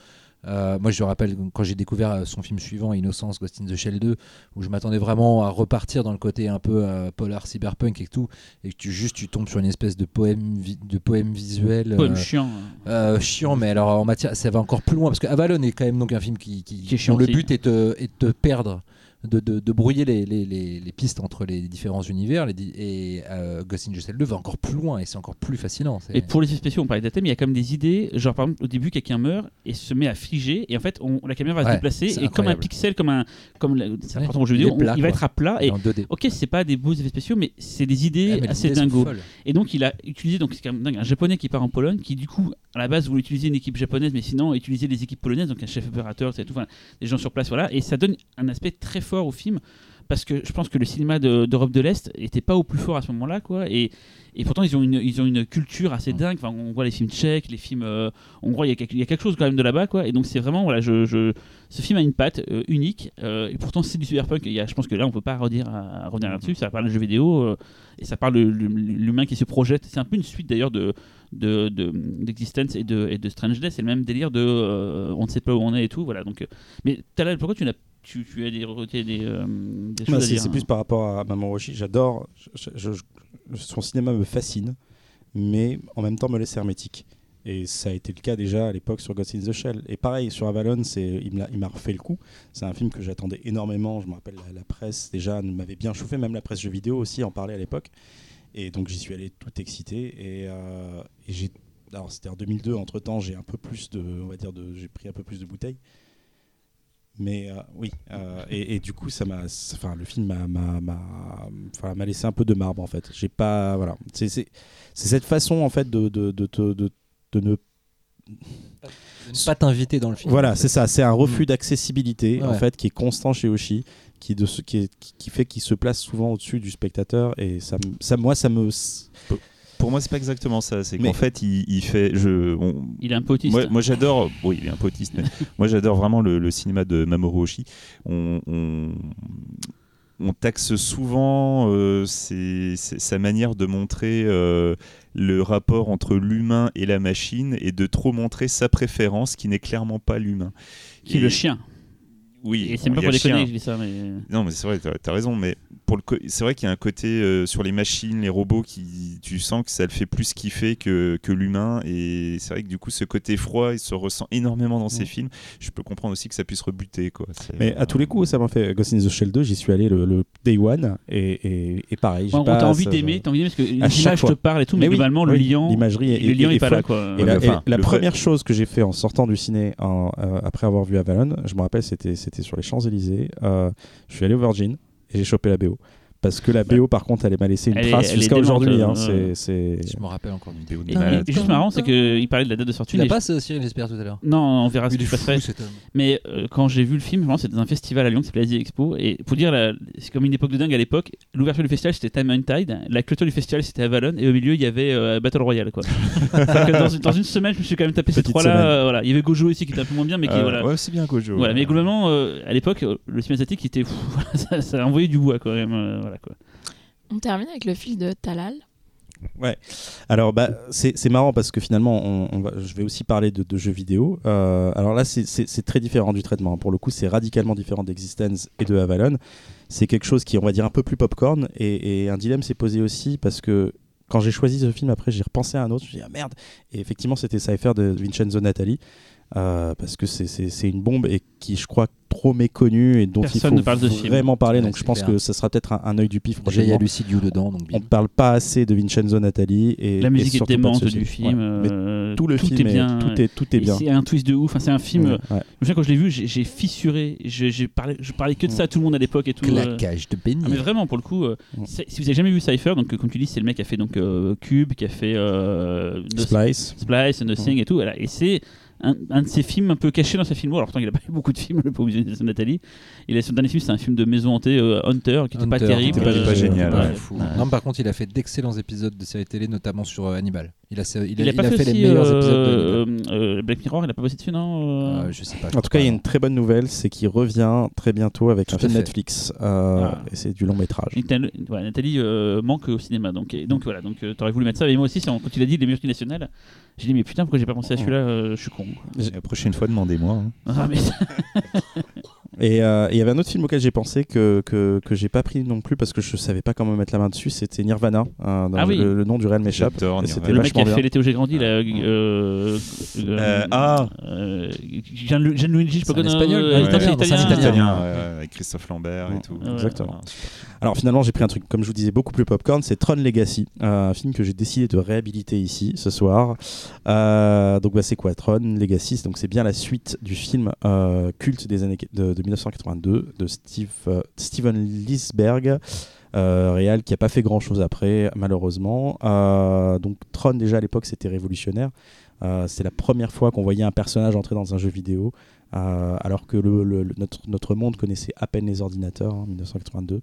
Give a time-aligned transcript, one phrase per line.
[0.44, 3.76] Euh, moi, je me rappelle quand j'ai découvert son film suivant, Innocence, Ghost in the
[3.76, 4.16] Shell 2,
[4.56, 8.08] où je m'attendais vraiment à repartir dans le côté un peu euh, polar, cyberpunk et
[8.08, 8.26] tout,
[8.64, 11.94] et que tu juste tu tombes sur une espèce de poème, vi- de poème visuel
[11.96, 12.48] Poème euh, chiant.
[13.20, 15.84] chiant, mais alors en matière, ça va encore plus loin parce que Avalon est quand
[15.84, 18.10] même donc un film qui, qui, Qui est chiant dont le but est de, est
[18.20, 18.82] de te perdre
[19.24, 22.46] de, de- de brouiller les, les- les- les pistes entre les différents univers.
[22.46, 25.36] les et euh, Ghost in the Shell 2 va encore plus loin et c'est encore
[25.36, 25.98] plus fascinant.
[26.12, 28.10] Et pour les effets spéciaux, on parlait d'Athème, il y a quand même des idées.
[28.14, 30.98] Genre, par exemple, au début, quelqu'un meurt et se met à figer, et en fait,
[31.00, 33.24] on- la caméra va se déplacer, et comme un pixel, comme un.
[33.58, 35.78] Comme la- c'est Ouais, au jeu vidéo, on- il va être à plat, et en
[35.78, 36.06] 2D.
[36.08, 38.80] ok, c'est pas des beaux effets spéciaux, mais c'est des idées Ah, mais assez l'idée,
[38.80, 39.04] c'est dingo.
[39.04, 39.18] folle.
[39.46, 41.68] Et donc, il a utilisé, donc c'est quand même dingue, un japonais qui part en
[41.68, 44.88] Pologne, qui du coup, à la base, voulait utiliser une équipe japonaise, mais sinon, utiliser
[44.88, 46.66] les équipes polonaises, donc un chef opérateur, tout, enfin,
[47.00, 47.72] des gens sur place, voilà.
[47.72, 49.58] Et ça donne un aspect très fort au film,
[50.08, 52.78] parce que je pense que le cinéma de- d'Europe de, l'Est était pas au plus
[52.78, 53.68] fort à ce moment-là, quoi.
[53.70, 53.90] Et,
[54.34, 56.36] et pourtant, ils ont, une, ils ont une culture assez dingue.
[56.42, 58.10] Enfin, on voit les films tchèques, les films euh,
[58.42, 60.06] hongrois, il y, a quelque- il y a quelque chose quand même de là-bas, quoi.
[60.06, 61.32] Et donc, c'est vraiment, voilà, je, je-
[61.70, 64.42] ce film a une patte euh, unique, euh, et pourtant, c'est du cyberpunk.
[64.44, 66.54] Il y a, je pense que là, on peut pas redire à, à revenir là-dessus.
[66.56, 67.56] Ça parle de jeux vidéo, euh,
[67.98, 69.84] et ça parle de l'hum- l'humain qui se projette.
[69.86, 70.92] C'est un peu une suite d'ailleurs de
[71.32, 75.24] de- de- d'existence et de, et de strangeness c'est le même délire de euh, on
[75.24, 76.46] ne sait pas où on est et tout voilà donc euh,
[76.84, 77.72] mais Talal pourquoi tu n'as
[78.02, 78.60] tu, tu as des,
[79.04, 79.46] des, euh,
[79.92, 81.74] des Bah, choses à c'est dire c'est hein plus par rapport à Maman Roshi.
[81.74, 82.28] J'adore.
[83.54, 84.74] son cinéma me fascine,
[85.34, 87.06] mais en même temps me laisse hermétique.
[87.44, 89.82] Et ça a été le cas déjà à l'époque sur Ghost in the Shell.
[89.88, 92.18] Et pareil, sur Avalon, il m'a refait le coup.
[92.52, 94.00] C'est un film que j'attendais énormément.
[94.00, 96.98] Je me rappelle, la, la presse déjà m'avait bien chauffé, même la presse jeux vidéo
[96.98, 97.88] aussi en parlait à l'époque.
[98.54, 100.14] Et donc j'y suis allé tout excité.
[100.18, 101.50] Et, euh, et j'ai.
[101.92, 104.00] Alors c'était en 2002, entre temps j'ai un peu plus de.
[104.22, 104.52] On va dire.
[104.74, 105.78] J'ai pris un peu plus de bouteilles.
[107.18, 109.42] Mais euh, oui, euh, et, et du coup, ça m'a,
[109.74, 113.10] enfin, le film m'a, laissé un peu de marbre en fait.
[113.12, 114.46] J'ai pas, voilà, c'est,
[114.94, 116.90] cette façon en fait de, de, de, te- de,
[117.32, 117.56] de ne, De
[119.28, 120.30] ne pas t'inviter dans le film.
[120.30, 123.84] voilà, en c'est ça, c'est un refus d'accessibilité en fait qui est constant chez Oshi,
[124.18, 127.34] qui de ce, qui, est- qui, fait qu'il se place souvent au-dessus du spectateur.
[127.38, 128.70] Et ça, ça, moi, ça me,
[129.82, 130.84] Pour moi, c'est pas exactement ça.
[130.84, 132.12] C'est qu'en fait, il, il fait.
[132.14, 134.30] Je, on- il est un peu autiste moi, moi, j'adore.
[134.44, 135.24] Oui, il est un peu autiste, mais
[135.58, 137.64] moi j'adore vraiment le, le cinéma de Mamoru Oshii.
[138.04, 138.92] On, on,
[140.20, 144.76] on taxe souvent euh, ses- ses- sa manière de montrer euh,
[145.16, 149.58] le rapport entre l'humain et la machine et de trop montrer sa préférence qui n'est
[149.58, 150.52] clairement pas l'humain.
[151.04, 151.58] qui est Et- le chien
[152.44, 153.86] Oui, et c'est bon, pas pour déconner que je dis ça mais
[154.30, 155.56] Non, mais c'est vrai, t'as as raison, mais
[155.86, 158.62] pour le c'est vrai qu'il y a un côté euh, sur les machines, les robots,
[158.62, 162.62] qui tu sens que ça le fait plus kiffer que, que l'humain, et c'est vrai
[162.62, 165.28] que du coup, ce côté froid, il se ressent énormément dans ces films.
[165.60, 167.26] Je peux comprendre aussi que ça puisse rebuter, quoi.
[167.58, 169.72] Mais à tous les coups, ça m'a fait Ghost in the Shell 2, j'y suis
[169.72, 171.32] allé le, le day one et,
[171.76, 172.28] et, et pareil.
[172.28, 174.66] j'ai on pas t'a envie d'aimer t'as envie d'aimer parce que l'image te parle et
[174.66, 177.16] tout mais, Mais oui, globalement le lion l'imagerie le lion est- est, pas là quoi
[177.18, 180.40] Et la, Ouais, enfin, première chose que j'ai fait en sortant du ciné en, euh,
[180.42, 183.30] après avoir vu Avalon, je me rappelle, c'était c'était sur les Champs-Élysées.
[183.42, 183.70] euh,
[184.08, 184.76] je suis allé au Virgin
[185.10, 185.78] et j'ai chopé la BO.
[186.22, 188.80] Parce que la BO, par contre, elle m'a laissé une Elle trace jusqu'à aujourd'hui.
[188.80, 188.94] euh, hein,
[189.34, 190.94] c'est- Je me rappelle encore d'une Et-
[191.28, 193.40] et juste marrant c'est qu'il parlait de la date de sortie l'as mais- pas, ce
[193.40, 195.38] Cyril, j'espère, tout à l'heure non on verra ce Il qui passerait.
[195.94, 198.26] Mais euh, quand j'ai vu le film, vraiment, c'était dans un festival à Lyon qui
[198.26, 198.96] s'appelait Asie Expo.
[198.96, 201.10] Et pour dire, la- c'est comme une époque de dingue à l'époque.
[201.34, 202.78] L'ouverture du festival, c'était Time and Tide.
[202.88, 204.12] La clôture du festival, c'était Avalon.
[204.16, 205.72] Et au milieu, il y avait euh, Battle Royale.
[205.72, 205.82] Quoi.
[206.32, 208.52] Dans, une- dans une semaine, je me suis quand même tapé ces Petite trois-là.
[208.52, 208.66] semaine.
[208.66, 209.02] euh, voilà.
[209.02, 210.34] Il y avait Gojo aussi qui était un peu moins bien, mais qui.
[210.34, 210.64] Euh, voilà.
[210.64, 211.36] Ouais, c'est bien Gojo.
[211.36, 213.94] Voilà, mais globalement, euh, à l'époque, euh, le cinéma asiatique était fou.
[214.34, 215.72] ça, ça a envoyé du bois quand même.
[216.12, 216.34] Voilà, quoi.
[217.10, 218.54] On termine avec le fil de Talal.
[220.08, 223.30] Alors, bah, c'est c'est marrant parce que finalement, on, on va, je vais aussi parler
[223.30, 224.18] de, de jeux vidéo.
[224.26, 226.56] Euh, alors là, c'est- très différent du traitement.
[226.58, 229.16] Pour le coup, c'est radicalement différent d'Existence et de Avalon.
[229.68, 231.48] C'est quelque chose qui on va dire, un peu plus popcorn.
[231.54, 233.72] Et, et un dilemme s'est posé aussi parce que
[234.08, 235.84] quand j'ai choisi ce film, après, j'ai repensé à un autre.
[235.84, 236.34] Je me suis dit, ah merde
[236.72, 238.78] Et effectivement, c'était Cypher de Vincenzo Natali.
[239.36, 243.38] Euh, parce que c'est- une bombe et qui, je crois, trop méconnue et dont Personne
[243.38, 244.08] il faut ne parle de ce film.
[244.12, 244.58] vraiment parler.
[244.60, 245.12] Ouais, donc, je pense clair.
[245.14, 246.42] que ça sera peut-être un, un œil du pif.
[246.44, 246.78] Déjà, il y a
[247.10, 250.42] You dedans, donc On ne parle pas assez de Vincenzo Natali et La et musique
[250.42, 251.38] est démente ce du film.
[251.38, 251.60] Ouais.
[251.62, 252.98] Mais euh, tout le film est bien.
[252.98, 253.76] tout est tout est Et bien.
[253.78, 254.50] C'est un twist de ouf.
[254.50, 255.04] Enfin, c'est un film.
[255.06, 255.42] Ouais, euh, ouais.
[255.62, 257.16] Je quand je l'ai vu, j'ai fissuré.
[257.24, 259.34] Je, j'ai parlé, je parlais que de ça à tout le monde à l'époque et
[259.34, 259.46] tout.
[259.46, 260.42] Claquage de beignet.
[260.44, 261.24] Ah, mais vraiment, pour le coup,
[261.64, 263.64] si vous avez jamais vu Cypher, donc comme tu dis, c'est le mec qui a
[263.64, 266.74] fait donc euh, Cube, qui a fait euh, Splice.
[266.76, 267.74] Splice, Nothing et tout.
[267.76, 267.98] Voilà.
[267.98, 268.40] Et c'est
[268.82, 270.56] un, un de ses films un peu cachés dans sa filmo.
[270.56, 272.60] Alors pourtant, il a pas eu beaucoup de films, le pauvre de Nathalie.
[273.08, 275.46] Il a son dernier film, c'est un film de maison hantée, euh, Hunter, qui était
[275.46, 276.00] pas terrible.
[276.00, 276.94] qui était pas- pas génial, ouais.
[276.94, 277.16] fou.
[277.16, 277.22] Ouais.
[277.38, 280.52] Non, par contre, il a fait d'excellents épisodes de séries télé, notamment sur euh, Hannibal.
[280.70, 282.16] Il a, il a, Il a il pas a fait, fait les meilleurs euh,
[282.84, 285.36] épisodes de euh, Black Mirror, il a pas bossé dessus, non euh Euh, je sais
[285.36, 285.48] pas.
[285.48, 285.94] En tout cas, il y a pas.
[285.96, 288.78] une très bonne nouvelle, c'est qu'il revient très bientôt avec Tout un film fait.
[288.78, 289.32] Netflix.
[289.40, 290.02] euh, Ah.
[290.10, 290.92] Et c'est du long métrage.
[290.96, 294.44] Nathalie, ouais, Nathalie, euh, manque au cinéma, donc, et donc voilà, donc euh, t'aurais voulu
[294.46, 296.30] mettre ça, mais moi aussi, quand il a dit les multinationales,
[296.78, 298.66] j'ai dit mais putain pourquoi j'ai pas pensé à celui-là, euh, je suis con.
[299.14, 300.14] La prochaine fois, demandez-moi.
[300.14, 300.30] hein.
[300.46, 300.76] Ah, mais-
[302.40, 304.94] Et euh, et il y avait un autre film auquel j'ai pensé que, que, que
[304.94, 307.28] j'ai pas pris non plus parce que je savais pas comment mettre la main dessus.
[307.28, 308.04] C'était Nirvana.
[308.24, 308.78] euh, dans Ah oui.
[308.78, 309.74] le, le nom du réel m'échappe.
[309.74, 310.36] J'adore Et C'était Nirvana.
[310.38, 310.82] Le mec qui a vachement fait bien.
[310.84, 311.46] l'été où j'ai grandi, là.
[311.46, 312.58] Euh,
[313.06, 313.86] Euh, ah.
[314.06, 314.50] euh,
[314.94, 317.16] Gian- Gianluigi, je sais pas C'est un quoi, espagnol, euh, ouais, italien, italien, italien.
[317.16, 317.74] c'est un italien, italien.
[317.76, 319.34] ouais, ouais, avec Christophe Lambert et tout.
[319.34, 319.52] ouais.
[319.52, 320.00] Exactement.
[320.62, 322.62] Alors finalement, j'ai pris un truc, comme je vous disais, beaucoup plus popcorn.
[322.62, 326.36] C'est Tron Legacy, un film que j'ai décidé de réhabiliter ici ce soir.
[326.86, 329.02] Euh, donc bah, c'est quoi Tron Legacy?
[329.02, 333.26] Donc c'est bien la suite du film euh, culte des années de, de 1982 de
[333.26, 335.58] Steve, euh, Steven Lisberg.
[336.14, 340.84] Euh, qui a pas fait grand chose après malheureusement Euh, donc Tron déjà à l'époque
[340.84, 341.70] c'était révolutionnaire
[342.48, 345.14] c'est la première fois qu'on voyait un personnage entrer dans un jeu vidéo
[345.52, 350.02] alors que notre, notre monde connaissait à peine les ordinateurs en 1982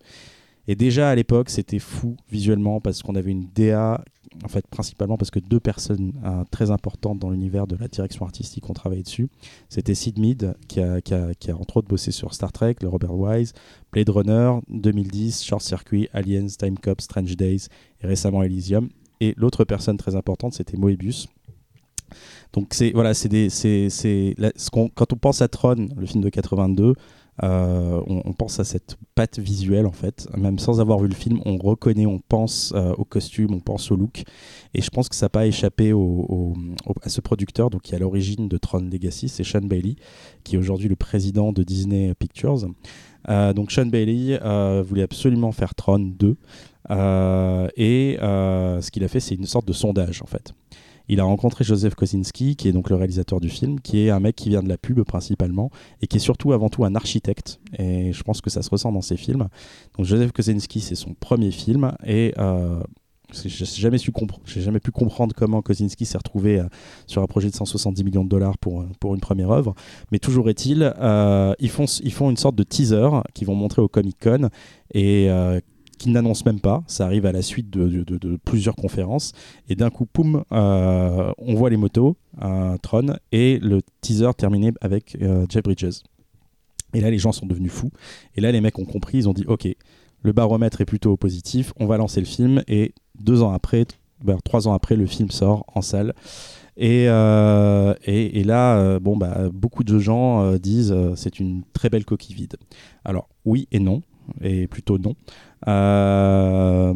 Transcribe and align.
et 0.72 0.76
déjà 0.76 1.10
à 1.10 1.16
l'époque, 1.16 1.50
c'était 1.50 1.80
fou 1.80 2.16
visuellement 2.32 2.80
parce 2.80 3.02
qu'on 3.02 3.16
avait 3.16 3.32
une 3.32 3.48
DA, 3.56 4.04
en 4.44 4.48
fait 4.48 4.66
principalement 4.68 5.18
parce 5.18 5.32
que 5.32 5.40
deux 5.40 5.60
personnes 5.60 6.14
euh, 6.24 6.44
très 6.52 6.70
importantes 6.70 7.18
dans 7.18 7.32
l'univers 7.32 7.66
de 7.66 7.76
la 7.76 7.88
direction 7.88 8.24
artistique 8.26 8.70
ont 8.70 8.74
travaillé 8.74 9.02
dessus. 9.02 9.28
C'était 9.68 9.96
Sid 9.96 10.20
Mead 10.20 10.56
qui 10.68 10.80
a, 10.80 11.00
entre 11.60 11.78
autres 11.78 11.88
bossé 11.88 12.12
sur 12.12 12.36
Star 12.36 12.52
Trek, 12.52 12.76
le 12.84 12.88
Robert 12.88 13.16
Wise, 13.16 13.54
Blade 13.92 14.10
Runner, 14.10 14.60
2010, 14.70 15.44
Short 15.44 15.62
Circuit, 15.64 16.08
Aliens, 16.14 16.46
Time 16.48 16.78
Cop, 16.78 17.02
Strange 17.02 17.36
Days 17.36 17.66
et 18.02 18.08
récemment 18.08 18.44
Elysium. 18.44 18.90
Et 19.22 19.34
l'autre 19.38 19.66
personne 19.66 19.98
très 19.98 20.16
importante, 20.16 20.54
c'était 20.54 20.78
Moebius. 20.78 21.28
Donc 22.54 22.74
c'est 22.74 22.92
voilà, 22.92 23.14
c'est 23.14 23.30
des, 23.30 23.50
c'est, 23.50 23.90
c'est 23.90 24.36
ce 24.56 24.70
qu'on- 24.70 24.90
quand 24.90 25.14
on 25.14 25.16
pense 25.18 25.42
à 25.42 25.48
Tron, 25.48 25.88
le 25.96 26.06
film 26.06 26.24
de 26.24 26.30
82, 26.30 26.94
euh, 27.44 28.02
on, 28.08 28.34
pense 28.34 28.60
à 28.60 28.64
cette 28.64 28.98
patte 29.16 29.40
visuelle 29.40 29.86
en 29.86 29.92
fait. 29.92 30.28
Même 30.38 30.60
sans 30.60 30.82
avoir 30.82 31.00
vu 31.00 31.08
le 31.08 31.16
film, 31.16 31.40
on 31.46 31.58
reconnaît, 31.58 32.06
on 32.06 32.20
pense 32.20 32.74
euh, 32.76 32.94
au 32.98 33.06
costume, 33.06 33.54
on 33.54 33.60
pense 33.60 33.92
au 33.92 33.96
look. 33.96 34.24
Et 34.74 34.82
je 34.82 34.90
pense 34.90 35.10
que 35.10 35.16
ça 35.16 35.26
n'a 35.26 35.30
pas 35.30 35.48
échappé 35.48 35.92
à 35.92 37.10
ce 37.10 37.22
producteur, 37.22 37.70
donc 37.70 37.84
qui 37.84 37.94
est 37.94 37.96
à 37.96 38.00
l'origine 38.00 38.48
de 38.48 38.58
Tron 38.58 38.88
Legacy, 38.92 39.30
c'est 39.30 39.44
Sean 39.44 39.62
Bailey, 39.62 39.96
qui 40.44 40.56
est 40.56 40.60
aujourd'hui 40.60 40.90
le 40.90 40.96
président 40.96 41.52
de 41.52 41.64
Disney 41.64 42.14
Pictures. 42.16 42.66
Euh, 43.30 43.54
donc 43.54 43.72
Sean 43.72 43.86
Bailey 43.86 44.40
euh, 44.42 44.84
voulait 44.86 45.04
absolument 45.04 45.52
faire 45.52 45.76
Tron 45.76 46.00
2. 46.00 46.36
Euh, 46.92 47.68
et 47.76 48.18
ce 48.20 48.92
qu'il 48.92 49.04
a 49.04 49.08
fait, 49.08 49.20
c'est 49.20 49.36
une 49.36 49.46
sorte 49.46 49.68
de 49.68 49.74
sondage 49.74 50.22
en 50.22 50.28
fait. 50.28 50.54
Il 51.10 51.20
a 51.20 51.24
rencontré 51.24 51.64
Joseph 51.64 51.96
Kosinski, 51.96 52.56
qui 52.56 52.68
est 52.68 52.72
donc 52.72 52.90
le 52.90 52.96
réalisateur 52.96 53.42
du 53.42 53.50
film, 53.50 53.80
qui 53.80 54.00
est 54.00 54.10
un 54.10 54.20
mec 54.20 54.36
qui 54.36 54.50
vient 54.50 54.64
de 54.64 54.70
la 54.70 54.78
pub 54.78 55.02
principalement, 55.04 55.72
et 56.02 56.08
qui 56.08 56.18
est 56.18 56.22
surtout 56.22 56.54
avant 56.54 56.70
tout 56.70 56.86
un 56.86 56.96
architecte. 56.96 57.60
Et 57.78 58.14
je 58.14 58.24
pense 58.24 58.42
que 58.42 58.50
ça 58.50 58.62
se 58.62 58.70
ressent 58.70 58.92
dans 58.92 59.02
ses 59.02 59.18
films. 59.18 59.48
Donc 59.98 60.06
Joseph 60.06 60.32
Kosinski, 60.32 60.80
c'est 60.80 60.96
son 60.96 61.16
premier 61.16 61.52
film, 61.52 61.92
et 62.06 62.34
euh, 62.38 62.82
j'ai 63.34 63.66
jamais, 63.66 64.80
pu 64.80 64.92
comprendre 64.92 65.36
comment 65.36 65.62
Kosinski 65.62 66.06
s'est 66.06 66.18
retrouvé 66.18 66.60
euh, 66.60 66.66
sur 67.06 67.22
un 67.22 67.28
projet 67.28 67.50
de 67.50 67.56
170 67.56 68.04
millions 68.04 68.24
de 68.24 68.30
dollars 68.30 68.58
pour, 68.58 68.82
euh, 68.82 68.90
pour 69.00 69.14
une 69.14 69.22
première 69.22 69.52
œuvre. 69.52 69.76
Mais 70.12 70.20
toujours 70.20 70.50
est-il, 70.50 70.94
euh, 71.00 71.54
ils, 71.60 71.70
font, 71.70 71.86
une 72.30 72.38
sorte 72.38 72.56
de 72.56 72.64
teaser 72.64 73.10
qu'ils 73.34 73.48
vont 73.48 73.56
montrer 73.56 73.82
au 73.82 73.88
Comic 73.88 74.18
Con, 74.22 74.50
et 74.94 75.30
qu'ils 76.00 76.12
n'annoncent 76.14 76.44
même 76.46 76.60
pas. 76.60 76.84
Ça 76.88 77.06
arrive 77.06 77.28
à 77.28 77.32
la 77.32 77.44
suite 77.44 77.70
de, 77.70 78.40
plusieurs 78.44 78.76
conférences. 78.76 79.34
Et 79.68 79.76
d'un 79.76 79.92
coup, 79.92 80.06
poum, 80.06 80.44
euh, 80.52 81.32
on 81.38 81.54
voit 81.54 81.70
les 81.70 81.78
motos, 81.78 82.16
euh, 82.42 82.78
Tron, 82.82 83.18
et 83.32 83.60
le 83.60 83.82
teaser 84.02 84.32
terminé 84.36 84.72
avec 84.82 85.16
euh, 85.22 85.46
Jeff 85.48 85.64
Bridges. 85.64 86.02
Et 86.96 87.02
là, 87.02 87.12
les 87.12 87.20
gens 87.20 87.32
sont 87.32 87.46
devenus 87.46 87.72
fous. 87.72 87.92
Et 88.36 88.42
là, 88.42 88.52
les 88.52 88.62
mecs 88.62 88.80
ont 88.80 88.86
compris, 88.86 89.20
ils 89.20 89.30
ont 89.30 89.34
dit, 89.34 89.46
OK, 89.48 89.68
le 90.22 90.32
baromètre 90.32 90.82
est 90.82 90.86
plutôt 90.86 91.16
positif, 91.18 91.72
on 91.80 91.86
va 91.86 91.98
lancer 91.98 92.20
le 92.20 92.26
film. 92.26 92.64
Et 92.68 92.94
deux 93.20 93.44
ans 93.44 93.52
après, 93.52 93.86
trois 94.44 94.68
ans 94.68 94.74
après, 94.74 94.96
le 94.96 95.06
film 95.06 95.30
sort 95.30 95.66
en 95.76 95.82
salle. 95.82 96.14
Et, 96.78 97.06
euh, 97.10 97.94
et, 98.06 98.44
là, 98.44 98.78
euh, 98.78 99.00
bon, 99.00 99.18
bah, 99.18 99.50
beaucoup 99.54 99.84
de 99.84 100.00
gens 100.00 100.56
disent 100.56 100.96
c'est 101.16 101.40
une 101.40 101.64
très 101.74 101.90
belle 101.90 102.06
coquille 102.06 102.36
vide. 102.36 102.56
Alors, 103.04 103.28
oui 103.46 103.68
et 103.72 103.80
non, 103.80 104.02
et 104.42 104.68
plutôt 104.68 104.98
non. 104.98 105.16
Euh, 105.68 106.94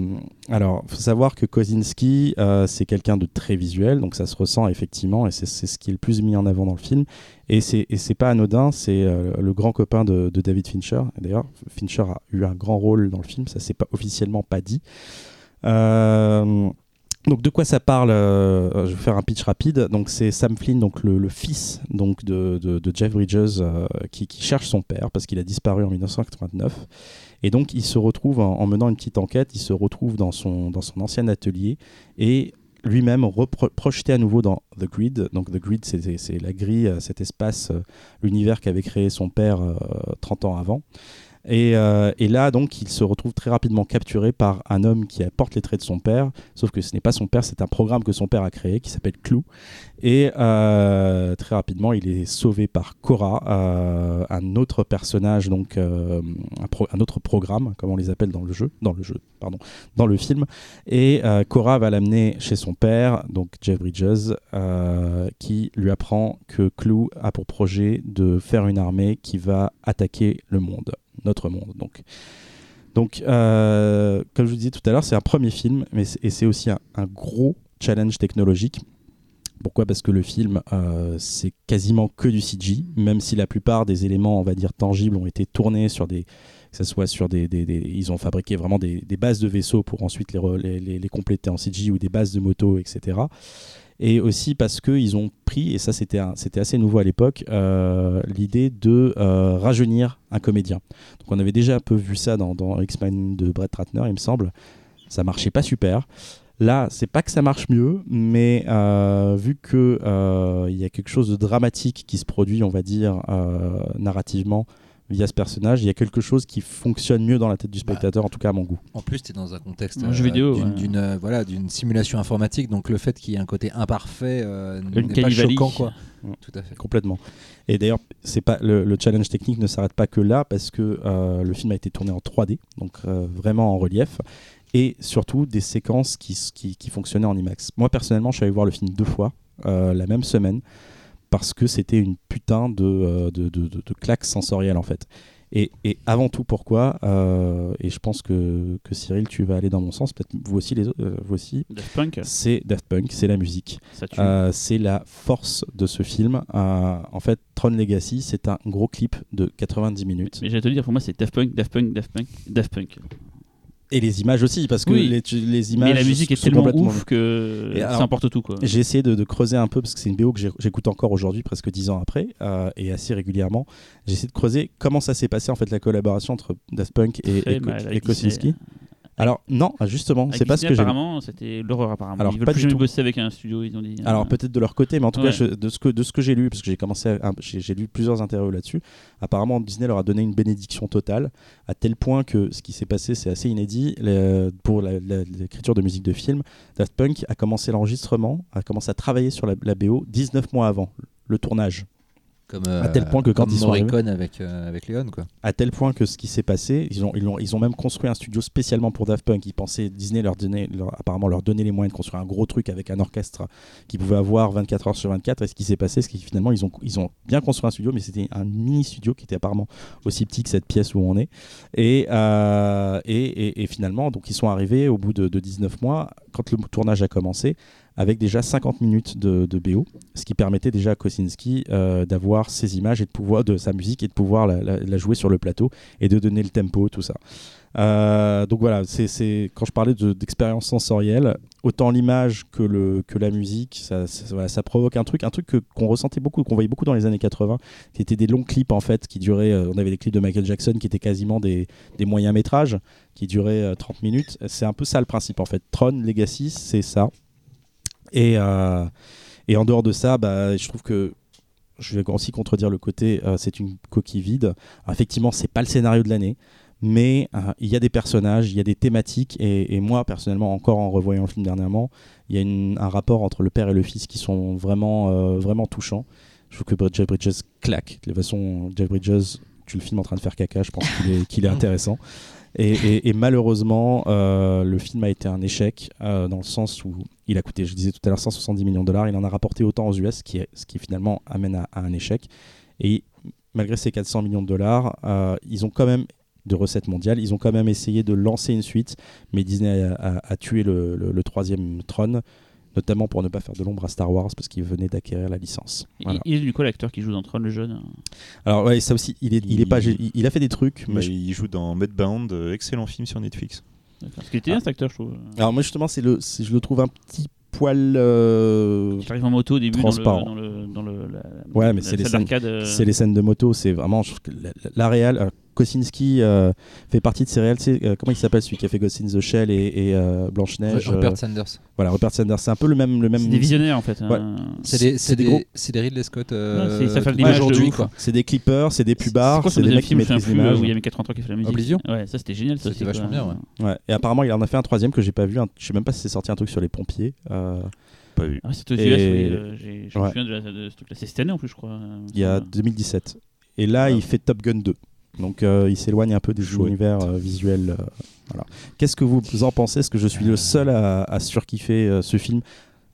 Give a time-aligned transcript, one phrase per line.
[0.50, 4.68] alors, faut savoir que Kosinski, euh, c'est quelqu'un de très visuel, donc ça se ressent
[4.68, 7.06] effectivement, et c'est c'est ce qui est le plus mis en avant dans le film.
[7.50, 11.02] Et c'est c'est pas anodin, c'est euh, le grand copain de, David Fincher.
[11.20, 14.62] D'ailleurs, Fincher a eu un grand rôle dans le film, ça s'est pas officiellement pas
[14.62, 14.82] dit.
[15.66, 16.70] Euh,
[17.26, 19.88] donc de quoi ça parle Je vais faire un pitch rapide.
[19.92, 23.64] Donc c'est Sam Flynn, donc le, fils donc de, Jeff Bridges,
[24.12, 26.88] qui, qui cherche son père parce qu'il a disparu en 1989.
[27.44, 30.32] Et donc il se retrouve en, en menant une petite enquête, il se retrouve dans
[30.32, 31.78] son dans son ancien atelier
[32.18, 32.54] et
[32.84, 33.26] lui-même
[33.76, 35.30] projeté à nouveau dans The Grid.
[35.34, 37.82] Donc The Grid, c'est c'est la grille, euh, cet espace, euh,
[38.22, 39.76] l'univers qu'avait créé son père euh,
[40.22, 40.82] 30 ans avant.
[41.46, 45.24] Et, euh, et là, donc, il se retrouve très rapidement capturé par un homme qui
[45.24, 47.68] apporte les traits de son père, sauf que ce n'est pas son père, c'est un
[47.68, 49.44] programme que son père a créé qui s'appelle Clou.
[50.02, 56.22] Et euh, très rapidement, il est sauvé par Cora, euh, un autre personnage, donc un,
[56.92, 59.58] un autre programme, comme on les appelle dans le jeu, dans le jeu, pardon,
[59.96, 60.46] dans le film.
[60.88, 64.34] Et Cora va l'amener chez son père, donc Jeff Bridges,
[65.40, 70.42] qui lui apprend que Clou a pour projet de faire une armée qui va attaquer
[70.48, 70.94] le monde,
[71.26, 71.74] notre monde.
[71.76, 72.02] Donc,
[72.96, 76.46] donc euh, comme je vous disais tout à l'heure, c'est un premier film, mais c'est-
[76.46, 78.80] aussi un, gros challenge technologique.
[79.64, 79.86] Pourquoi?
[79.86, 84.06] Parce que le film, euh, c'est quasiment que du CG, même si la plupart des
[84.06, 87.48] éléments, on va dire, tangibles ont été tournés sur des, que ce soit sur des,
[87.50, 91.92] ils ont fabriqué vraiment des, bases de vaisseaux pour ensuite les- les compléter en CG
[91.92, 93.18] ou des bases de motos, etc.
[94.00, 96.20] Et aussi parce qu'ils ont pris, et ça c'était
[96.60, 100.78] assez nouveau à l'époque, euh, l'idée de euh, rajeunir un comédien.
[101.20, 104.18] Donc on avait déjà un peu vu ça dans, X-Men de Brett Ratner, il me
[104.18, 104.52] semble.
[105.10, 106.08] Ça marchait pas super.
[106.60, 110.00] Là, c'est pas que ça marche mieux, mais euh, vu que
[110.70, 113.22] il y a quelque chose de dramatique qui se produit, on va dire
[113.98, 114.66] narrativement
[115.14, 117.80] via ce personnage, il y a quelque chose qui fonctionne mieux dans la tête du
[117.80, 118.80] spectateur, en tout cas à mon goût.
[118.94, 120.74] En plus, tu es dans un contexte euh, vidéo, d'une ouais.
[120.76, 124.42] d'une, euh, voilà, d'une simulation informatique, donc le fait qu'il y ait un côté imparfait
[124.44, 125.70] euh, n'est pas choquant.
[125.70, 125.94] Quoi.
[126.42, 126.76] Tout à fait.
[126.76, 127.20] Complètement.
[127.68, 131.00] Et d'ailleurs, c'est pas le, le challenge technique ne s'arrête pas que là parce que
[131.04, 134.20] euh, le film a été tourné en 3D, donc euh, vraiment en relief,
[134.74, 137.72] et surtout des séquences qui, qui, qui fonctionnaient en IMAX.
[137.78, 139.34] Moi personnellement, je suis allé voir le film deux fois
[139.66, 140.62] euh, la même semaine
[141.34, 145.08] parce que c'était une putain de, euh, de, de, de- claque sensorielle en fait.
[145.52, 149.72] Et, et avant tout, pourquoi euh, Et je pense que, que Cyril, tu vas aller
[149.72, 151.66] dans mon sens, peut-être vous aussi, les autres, euh, vous aussi.
[151.72, 153.80] Daft Punk, C'est Daft Punk, c'est la musique.
[154.20, 156.44] Euh, c'est la force de ce film.
[156.54, 160.40] En fait, Tron Legacy, c'est un gros clip de 90 minutes.
[160.44, 162.72] Mais j'allais te le dire, pour moi, c'est Daft Punk, Daft Punk, Daft Punk, Daft
[162.74, 163.00] Punk.
[163.96, 165.08] Et les images aussi, parce que Oui.
[165.08, 165.90] les, tu- les images.
[165.90, 168.56] Mais la musique est tellement ouf que Et ça alors, emporte tout, quoi.
[168.64, 171.12] J'ai essayé de, de creuser un peu parce que c'est une BO que j'écoute encore
[171.12, 173.68] aujourd'hui, presque dix ans après, euh, et assez régulièrement.
[174.08, 177.22] J'ai essayé de creuser comment ça s'est passé en fait la collaboration entre Daft Punk
[177.28, 178.56] et, Très Kosinski.
[179.18, 180.80] Alors non, justement, Avec c'est pas ce que j'ai.
[180.82, 182.20] Apparemment, c'était l'horreur, apparemment.
[182.20, 182.78] Alors, ils veulent pas plus du tout.
[182.78, 183.96] bosser avec un studio, ils ont dit.
[184.06, 185.28] Alors Euh, peut-être de leur côté, mais en tout Ouais.
[185.28, 187.32] cas je- de ce que de ce que j'ai lu, parce que j'ai commencé, à-
[187.40, 188.82] j'ai lu plusieurs interviews là-dessus.
[189.22, 191.30] Apparemment, Disney leur a donné une bénédiction totale,
[191.68, 195.82] à tel point que ce qui s'est passé, c'est assez inédit le- pour l'écriture de
[195.82, 196.42] musique de film.
[196.76, 200.68] Daft Punk a commencé l'enregistrement, a commencé à travailler sur la, la BO 19 mois
[200.68, 200.90] avant
[201.28, 201.86] le tournage.
[202.54, 205.26] Comme, À tel point que quand ils sont Morricone avec, euh, avec Léon, quoi.
[205.42, 207.74] À tel point que ce qui s'est passé, ils ont, ils, ont, ils ont même
[207.74, 209.44] construit un studio spécialement pour Daft Punk.
[209.48, 212.46] Ils pensaient, Disney leur donnait, leur- apparemment leur donnait les moyens de construire un gros
[212.46, 213.48] truc avec un orchestre
[213.88, 215.42] qui pouvait avoir 24 heures sur 24.
[215.42, 217.72] Et ce qui s'est passé, c'est qu'ils finalement, ils ont, ils ont bien construit un
[217.72, 219.68] studio, mais c'était un mini studio qui était apparemment
[220.06, 221.30] aussi petit que cette pièce où on est.
[221.76, 223.16] Et, euh, et,
[223.48, 226.58] et- et finalement, donc ils sont arrivés au bout de, de 19 mois, quand le
[226.70, 227.56] tournage a commencé,
[227.98, 232.78] avec déjà 50 minutes de, BO, ce qui permettait déjà à Kosinski euh, d'avoir ses
[232.78, 235.70] images et de pouvoir de sa musique et de pouvoir la, jouer sur le plateau
[236.00, 237.14] et de donner le tempo, tout ça.
[237.78, 243.18] Euh, donc voilà, c'est quand je parlais de- d'expérience sensorielle, autant l'image que, le, que
[243.18, 246.94] la musique, ça, provoque un truc, un truc qu'on ressentait beaucoup, qu'on voyait beaucoup dans
[246.94, 247.58] les années 80,
[247.94, 250.20] qui étaient des longs clips en fait, qui duraient, euh, on avait des clips de
[250.20, 251.68] Michael Jackson qui étaient quasiment des,
[251.98, 252.78] des moyens métrages,
[253.16, 254.38] qui duraient euh, 30 minutes.
[254.48, 255.64] C'est un peu ça le principe en fait.
[255.72, 257.10] Tron Legacy, c'est ça.
[258.14, 258.86] Et, euh,
[259.48, 261.14] et en dehors de ça, bah, je trouve que
[261.80, 264.54] je vais aussi contredire le côté euh, c'est une coquille vide.
[264.86, 266.38] Alors, effectivement, c'est pas le scénario de l'année,
[266.82, 270.06] mais euh, il y a des personnages, il y a des thématiques, et, et moi
[270.06, 271.90] personnellement, encore en revoyant le film dernièrement,
[272.30, 275.10] il y a une- un rapport entre le père et le fils qui sont vraiment,
[275.10, 276.06] euh, vraiment touchants.
[276.50, 278.00] Je trouve que Jeff Bridges claque.
[278.04, 280.86] De toute façon, Jeff Bridges, tu le filmes en train de faire caca, je pense
[280.98, 281.98] qu'il est, qu'il est intéressant.
[282.56, 286.96] Et, malheureusement, euh, le film a été un échec euh, dans le sens où
[287.28, 289.08] il a coûté, je disais tout à l'heure, 170 millions de dollars.
[289.08, 291.92] Il en a rapporté autant aux US, ce qui, ce qui finalement amène à, un
[291.94, 292.28] échec.
[292.80, 293.04] Et
[293.56, 296.06] malgré ces 400 millions de dollars, euh, ils ont quand même
[296.46, 297.20] de recettes mondiales.
[297.20, 298.98] Ils ont quand même essayé de lancer une suite,
[299.32, 302.22] mais Disney a, tué le troisième trône,
[302.76, 305.38] notamment pour ne pas faire de l'ombre à Star Wars, parce qu'ils venaient d'acquérir la
[305.38, 305.88] licence.
[306.00, 306.20] il- Voilà.
[306.26, 307.80] Il est du coup l'acteur qui joue dans Tron le jeune.
[308.46, 310.86] Alors ouais, ça aussi, il est, il est pas, Il- a fait des trucs.
[310.88, 313.64] mais Mais je- il joue dans Mudbound, euh, excellent film sur Netflix.
[314.16, 315.14] Parce qu'il était bien cet acteur, je trouve.
[315.38, 317.94] Alors moi justement, c'est le, c'est- je le trouve un petit poil.
[317.96, 320.26] euh, Il arrive en moto au début dans le, Transparent.
[320.26, 321.22] dans le, dans le- la,
[321.54, 324.02] Ouais, mais la c'est les scènes- euh, C'est les scènes de moto, c'est vraiment.
[324.04, 325.32] je trouve que la, la- la réal.
[325.54, 326.52] Kosinski euh,
[326.92, 329.08] fait partie de ces sais, euh, comment il s'appelle celui qui a fait Ghost in
[329.08, 331.46] the Shell et, et, euh, Blanche-Neige euh, Rupert Sanders.
[331.78, 332.40] Voilà, Rupert Sanders.
[332.40, 333.02] C'est un peu le même.
[333.02, 334.02] Le même C'est des visionnaires en fait.
[334.02, 334.10] hein.
[334.10, 334.20] Ouais.
[334.64, 337.02] C'est des, c'est c'est des des, gros- c'est des Ridley Scott euh, Ouais, c'est- ça
[337.02, 337.90] fait l'image de aujourd'hui, quoi.
[337.98, 340.60] C'est des clippers, c'est des C'est pubards, quoi c'est des mecs qui maîtrisent l'image.
[340.60, 342.60] où il y avait 430 ans qui fait la musique Oblivion Ouais, ça c'était génial.
[342.60, 343.66] Ça, c'était vachement bien, ouais.
[343.66, 343.78] Ouais.
[343.88, 345.38] Et apparemment, il en a fait un troisième que j'ai pas vu.
[345.58, 347.14] Je sais même pas si c'est sorti un truc sur les pompiers.
[348.16, 348.40] Pas vu.
[348.44, 350.96] Ah, c'est aux US, je me souviens de, ce truc-là.
[351.00, 351.80] C'est cette année en plus, je crois.
[352.14, 352.46] il y a ça.
[352.52, 353.18] 2017.
[353.58, 354.74] Et là, il fait Top Gun 2.
[355.20, 356.68] Donc, euh, il s'éloigne un peu des Chouette.
[356.68, 357.72] univers euh, visuels.
[357.80, 357.84] euh,
[358.30, 358.46] voilà.
[358.78, 359.80] Qu'est-ce que vous en pensez?
[359.80, 362.42] Est-ce que je suis le seul à, à surkiffer euh, ce film?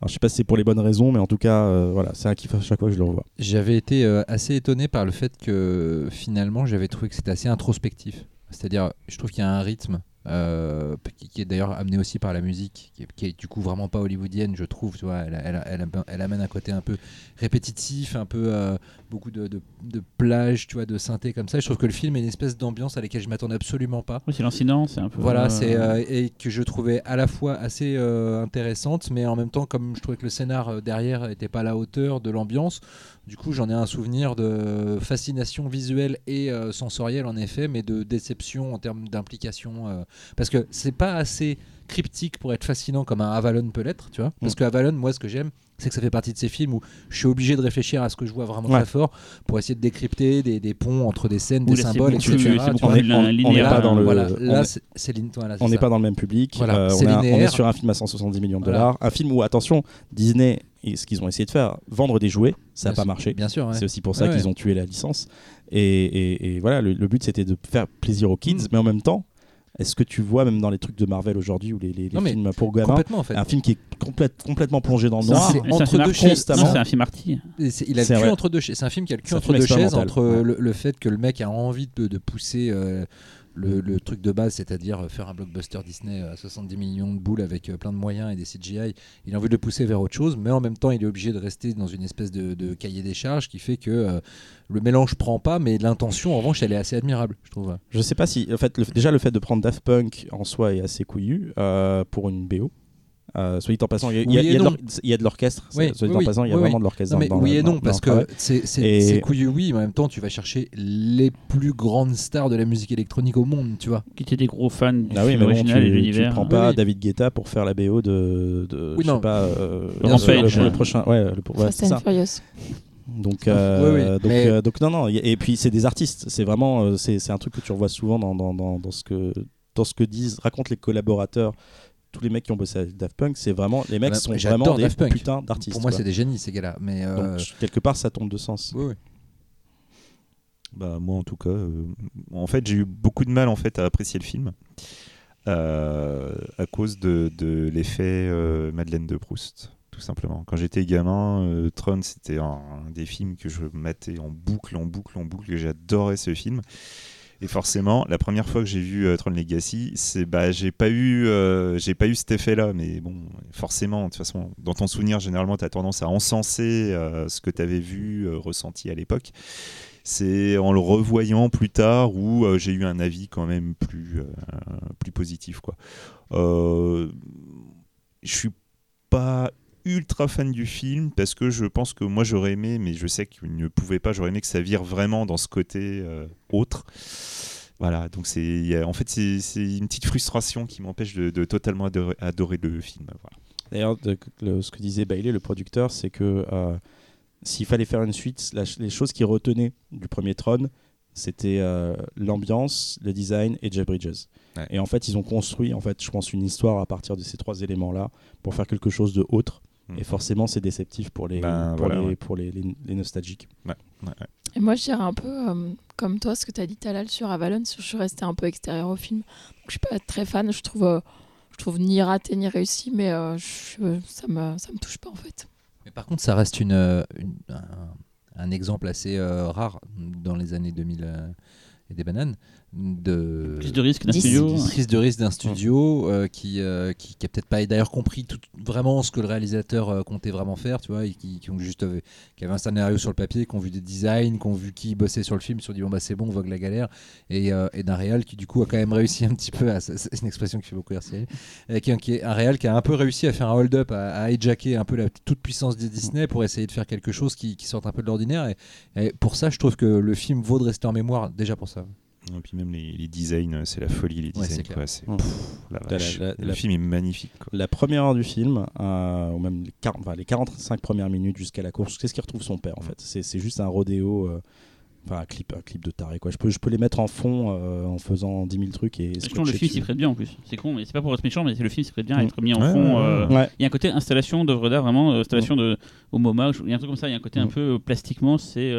[0.02, 1.92] Alors, je sais pas si c'est pour les bonnes raisons, mais en tout cas, euh,
[1.94, 3.26] voilà, c'est un kiff à chaque fois que je le revois.
[3.38, 7.48] J'avais été euh, assez étonné par le fait que finalement j'avais trouvé que c'était assez
[7.50, 8.26] introspectif.
[8.50, 12.20] C'est-à-dire, je trouve qu'il y a un rythme euh, qui, qui est d'ailleurs amené aussi
[12.20, 14.98] par la musique, qui est, qui est du coup vraiment pas hollywoodienne, je trouve.
[14.98, 16.98] Tu vois, elle, elle- elle- elle amène un côté un peu
[17.38, 18.78] répétitif, un peu euh,
[19.10, 21.60] beaucoup de, de, de plages, tu vois, de synthé comme ça.
[21.60, 24.22] Je trouve que le film est une espèce d'ambiance à laquelle je m'attendais absolument pas.
[24.28, 25.22] Oui, c'est l'incident, c'est un peu.
[25.22, 25.70] Voilà, euh, c'est
[26.14, 30.02] et que je trouvais à la fois assez intéressante, mais en même temps, comme je
[30.02, 32.82] trouvais que le scénar derrière n'était pas à la hauteur de l'ambiance,
[33.28, 37.84] du coup, j'en ai un souvenir de fascination visuelle et euh, sensorielle en effet, mais
[37.84, 40.02] de déception en termes d'implication, euh,
[40.36, 41.58] parce que c'est pas assez
[41.88, 44.32] cryptique pour être fascinant comme un Avalon peut l'être, tu vois.
[44.42, 44.56] Parce Mm.
[44.58, 45.50] que Avalon, moi, ce que j'aime,
[45.80, 48.10] c'est que ça fait partie de ces films où je suis obligé de réfléchir à
[48.10, 48.82] ce que je vois vraiment Ouais.
[48.82, 49.12] très fort
[49.48, 52.36] pour essayer de décrypter des, des ponts entre des scènes, des symboles, etc.
[52.84, 52.92] On
[53.54, 56.56] n'est pas dans le- Voilà, on là, c'est n'est pas dans le même public.
[56.58, 58.80] Voilà, euh, on, a- on est sur un film à 170 millions de Voilà.
[58.80, 58.98] dollars.
[59.02, 62.56] Un film où, attention, Disney, et ce qu'ils ont essayé de faire, vendre des jouets,
[62.74, 63.34] ça n'a pas marché.
[63.34, 63.74] Bien sûr, ouais.
[63.74, 65.28] C'est aussi pour ça Ouais, qu'ils ont tué la licence.
[65.72, 68.68] Et, et- et voilà, le, le but c'était de faire plaisir aux kids, Mm.
[68.72, 69.26] mais en même temps,
[69.80, 72.72] est-ce que tu vois même dans les trucs de Marvel aujourd'hui ou les, films pour
[72.74, 73.36] gamins, Complètement en fait.
[73.36, 76.46] un film qui est complète- complètement plongé dans le noir entre film deux chaises.
[76.46, 77.40] C'est un film arty.
[77.58, 78.78] Et c'est- il a le cul entre deux chaises.
[78.78, 81.10] C'est un film qui a le cul entre deux chaises entre le, le fait que
[81.10, 83.06] le mec a envie de, de pousser euh,
[83.60, 87.42] le, le truc de base, c'est-à-dire faire un blockbuster Disney à 70 millions de boules
[87.42, 88.94] avec euh, plein de moyens et des CGI.
[89.26, 91.06] Il a envie de le pousser vers autre chose, mais en même temps, il est
[91.06, 94.20] obligé de rester dans une espèce de, de cahier des charges qui fait que euh,
[94.70, 97.78] le mélange prend pas, mais l'intention, en revanche, elle est assez admirable, je trouve.
[97.90, 100.44] Je sais pas si, en fait, le- déjà le fait de prendre Daft Punk en
[100.44, 102.72] soi est assez couillu euh, pour une BO.
[103.38, 104.36] Euh, soit dit en passant, il y a, Oui
[105.04, 105.70] y de l'orchestre.
[105.76, 106.80] Oui, soit dit oui, en passant, il y a oui, vraiment oui.
[106.80, 107.18] de l'orchestre.
[107.28, 109.94] Dans- oui et non, dans- parce dans que c'est Et- couillu, oui, mais en même
[109.94, 113.90] temps, tu vas chercher les plus grandes stars de la musique électronique au monde, tu
[113.90, 114.04] vois.
[114.16, 116.18] Qui étaient des gros fans du Ah oui, film mais bon, original tu, et de
[116.24, 116.76] tu prends pas oui.
[116.76, 119.20] David Guetta pour faire la BO de, de Oui, je sais non.
[119.20, 120.62] pas, euh, Bien le- sûr.
[120.62, 122.00] le, le prochain, ouais, le, ouais, c'est ça.
[122.00, 122.42] Furious.
[123.08, 125.08] Donc, euh, Oui, oui, donc, mais- euh, donc non, non.
[125.08, 126.26] Et puis c'est des artistes.
[126.28, 128.92] C'est vraiment, euh, c'est c'est un truc que tu revois souvent dans, dans, dans, dans
[128.92, 129.34] ce que
[129.76, 131.54] dans ce que disent, racontent les collaborateurs.
[132.12, 134.76] Tous les mecs qui ont bossé avec Daft Punk, c'est vraiment les mecs sont vraiment
[134.76, 135.74] des putains d'artistes.
[135.74, 136.78] Pour moi, c'est des génies, ces gars-là.
[136.82, 138.74] Mais Donc euh, quelque part, ça tombe de sens.
[138.76, 138.94] oui, oui.
[140.76, 141.86] Bah, moi, en tout cas, euh,
[142.32, 144.52] en fait, j'ai eu beaucoup de mal en fait à apprécier le film
[145.48, 150.44] euh, à cause de, de l'effet euh, Madeleine de Proust, tout simplement.
[150.46, 154.78] Quand j'étais gamin, euh, Tron, c'était un, un des films que je matais en boucle,
[154.78, 156.62] en boucle, en boucle, et j'adorais ce film.
[157.42, 160.90] Et forcément, la première fois que j'ai vu euh, Tron Legacy, c'est bah j'ai pas
[160.90, 163.16] eu euh, j'ai pas eu cet effet-là, mais bon,
[163.52, 167.40] forcément, de toute façon, dans ton souvenir, généralement, tu as tendance à encenser euh, ce
[167.40, 169.32] que tu avais vu, euh, ressenti à l'époque.
[170.04, 174.24] C'est en le revoyant plus tard où j'ai eu un avis quand même plus,
[174.98, 175.60] plus positif.
[175.60, 175.76] Quoi.
[176.32, 177.10] Je
[178.24, 178.50] suis
[179.10, 179.52] pas
[179.86, 183.26] ultra fan du film parce que je pense que moi j'aurais aimé, mais je sais
[183.26, 186.86] qu'il ne pouvait pas, j'aurais aimé que ça vire vraiment dans ce côté euh, autre.
[187.80, 192.16] Voilà, donc c'est en fait c'est une petite frustration qui m'empêche de, de totalement adorer,
[192.20, 193.08] adorer le film.
[193.22, 193.38] Voilà.
[193.72, 193.98] D'ailleurs,
[194.62, 196.78] ce que disait Bailey, le producteur, c'est que euh,
[197.44, 200.70] s'il fallait faire une suite, la- les choses qu'il retenait du premier Tron,
[201.14, 204.26] c'était euh, l'ambiance, le design et Jeff Bridges.
[204.58, 204.68] Ouais.
[204.72, 207.22] Et en fait, ils ont construit, en fait, je pense, une histoire à partir de
[207.22, 208.10] ces trois éléments-là
[208.44, 209.62] pour faire quelque chose de autre.
[209.98, 212.16] Et forcément, c'est déceptif pour les, Ben, pour voilà, les, ouais.
[212.16, 213.48] pour les, les- les nostalgiques.
[213.66, 214.14] Ouais, ouais.
[214.56, 217.10] Et moi, je dirais un peu euh, comme toi, ce que tu as dit Talal
[217.10, 219.20] sur Avalon, je suis restée un peu extérieure au film.
[219.20, 221.00] Donc, je suis pas très fan, je trouve, euh,
[221.52, 225.10] je trouve ni raté ni réussi, mais euh, je- ça, me, ça me touche pas
[225.10, 225.48] en fait.
[225.86, 226.72] Mais par contre, ça reste une,
[227.18, 227.64] une- un,
[228.36, 231.30] un exemple assez euh, rare dans les années 2000 euh,
[231.90, 232.36] et des bananes
[232.74, 234.54] de Prise de risque d'un studio.
[234.56, 238.26] prise de risque d'un studio euh, qui, euh, qui, qui a peut-être pas d'ailleurs compris
[238.26, 241.50] tout, vraiment ce que le réalisateur euh, comptait vraiment faire, tu vois, et qui, qui
[241.50, 242.00] ont juste euh,
[242.38, 244.72] qui avaient un scénario sur le papier, qui ont vu des designs, qui ont vu
[244.72, 246.60] qui bossait sur le film, se sont dit bon bah c'est bon, on vogue la
[246.60, 246.90] galère,
[247.30, 249.80] et, et d'un réal qui du coup a quand même réussi un petit peu à
[249.80, 251.02] c'est une expression qui fait beaucoup rire
[251.82, 254.22] qui, qui est un réal qui a un peu réussi à faire un hold-up, à,
[254.22, 257.36] à hijacker un peu la toute puissance de Disney pour essayer de faire quelque chose
[257.36, 258.56] qui, qui sorte un peu de l'ordinaire, et,
[258.96, 261.68] et pour ça je trouve que le film vaut de rester en mémoire déjà pour
[261.68, 261.86] ça.
[262.28, 264.48] Et puis même les, les designs, c'est la folie les Ouais, designs.
[264.58, 264.76] c'est clair.
[264.78, 265.18] quoi, c'est- Mm.
[265.18, 265.26] pff,
[265.72, 266.20] la La- vache.
[266.20, 267.32] la- le la- film est magnifique.
[267.40, 267.48] quoi.
[267.54, 271.38] La première heure du film, euh, ou même les, 40 enfin, les 45 premières minutes
[271.38, 272.96] jusqu'à la course, c'est ce qu'il retrouve son père en fait?
[273.00, 274.42] C'est juste un rodéo, euh,
[275.08, 276.30] enfin un clip, un clip de taré quoi.
[276.30, 279.14] Je peux, je peux les mettre en fond euh, en faisant 10 000 trucs et.
[279.20, 280.38] Je trouve le film s'y prête bien en plus.
[280.46, 282.18] C'est con, mais c'est pas pour être méchant, mais c'est le film s'y prête bien
[282.18, 282.28] à Mm.
[282.28, 282.98] être mis en Ouais, fond.
[282.98, 283.36] ouais, euh, ouais.
[283.38, 283.50] Ouais.
[283.58, 285.78] Il y a un côté installation d'œuvre d'art, vraiment, euh, installation de,
[286.12, 287.46] au MoMA, il y a un truc comme ça, il y a un côté un
[287.46, 287.50] Mm.
[287.52, 288.72] peu euh, plastiquement, c'est.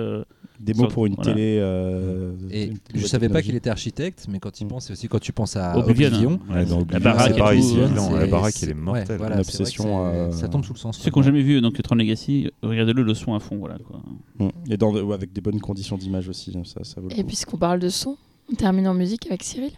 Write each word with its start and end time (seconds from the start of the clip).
Euh, 0.60 0.64
Des 0.64 0.74
mots 0.74 0.88
pour 0.88 1.06
une 1.06 1.14
voilà. 1.14 1.32
télé. 1.32 1.56
euh, 1.60 2.32
Et 2.50 2.64
une 2.66 2.78
je 2.94 3.06
savais 3.06 3.28
pas 3.28 3.40
qu'il 3.42 3.54
était 3.54 3.70
architecte, 3.70 4.26
mais 4.28 4.38
quand 4.40 4.60
il 4.60 4.66
pense, 4.66 4.86
c'est 4.86 4.92
aussi 4.92 5.08
quand 5.08 5.18
tu 5.18 5.32
penses 5.32 5.56
à 5.56 5.76
Oblivion. 5.78 6.08
Oblivion. 6.08 6.40
hein. 6.50 6.54
Ouais, 6.54 6.64
la 6.64 6.74
Oblivion, 6.76 7.00
baraque 7.00 7.36
pareil, 7.36 7.60
tout, 7.60 7.68
c'est 7.68 7.78
euh, 7.80 7.84
évident, 7.86 8.10
la 8.16 8.26
baraque, 8.26 8.54
elle 8.62 8.68
est 8.70 8.74
mortelle. 8.74 9.06
ouais, 9.10 9.16
voilà, 9.16 9.38
obsession, 9.40 10.06
euh, 10.06 10.30
Ça 10.32 10.48
tombe 10.48 10.64
sous 10.64 10.72
le 10.74 10.78
sens. 10.78 10.98
Ceux 10.98 11.10
qui 11.10 11.18
n'ont 11.18 11.22
jamais 11.24 11.42
vu 11.42 11.60
donc 11.60 11.80
Tron 11.82 11.94
Legacy, 11.96 12.50
regardez-le 12.62 13.02
le 13.02 13.14
son 13.14 13.34
à 13.34 13.40
fond, 13.40 13.56
voilà 13.56 13.78
quoi. 13.78 14.00
Mm. 14.38 14.48
Et 14.72 14.76
dans, 14.76 14.92
ouais, 14.92 15.14
avec 15.14 15.32
des 15.32 15.40
bonnes 15.40 15.60
conditions 15.60 15.96
d'image 15.96 16.28
aussi, 16.28 16.52
hein, 16.56 16.62
ça, 16.64 16.84
ça 16.84 17.00
vaut 17.00 17.08
le 17.08 17.18
Et 17.18 17.24
puisqu'on 17.24 17.56
parle 17.56 17.78
de 17.80 17.88
son, 17.88 18.16
on 18.52 18.54
termine 18.54 18.86
en 18.88 18.94
musique 18.94 19.26
avec 19.28 19.42
Cyril. 19.42 19.70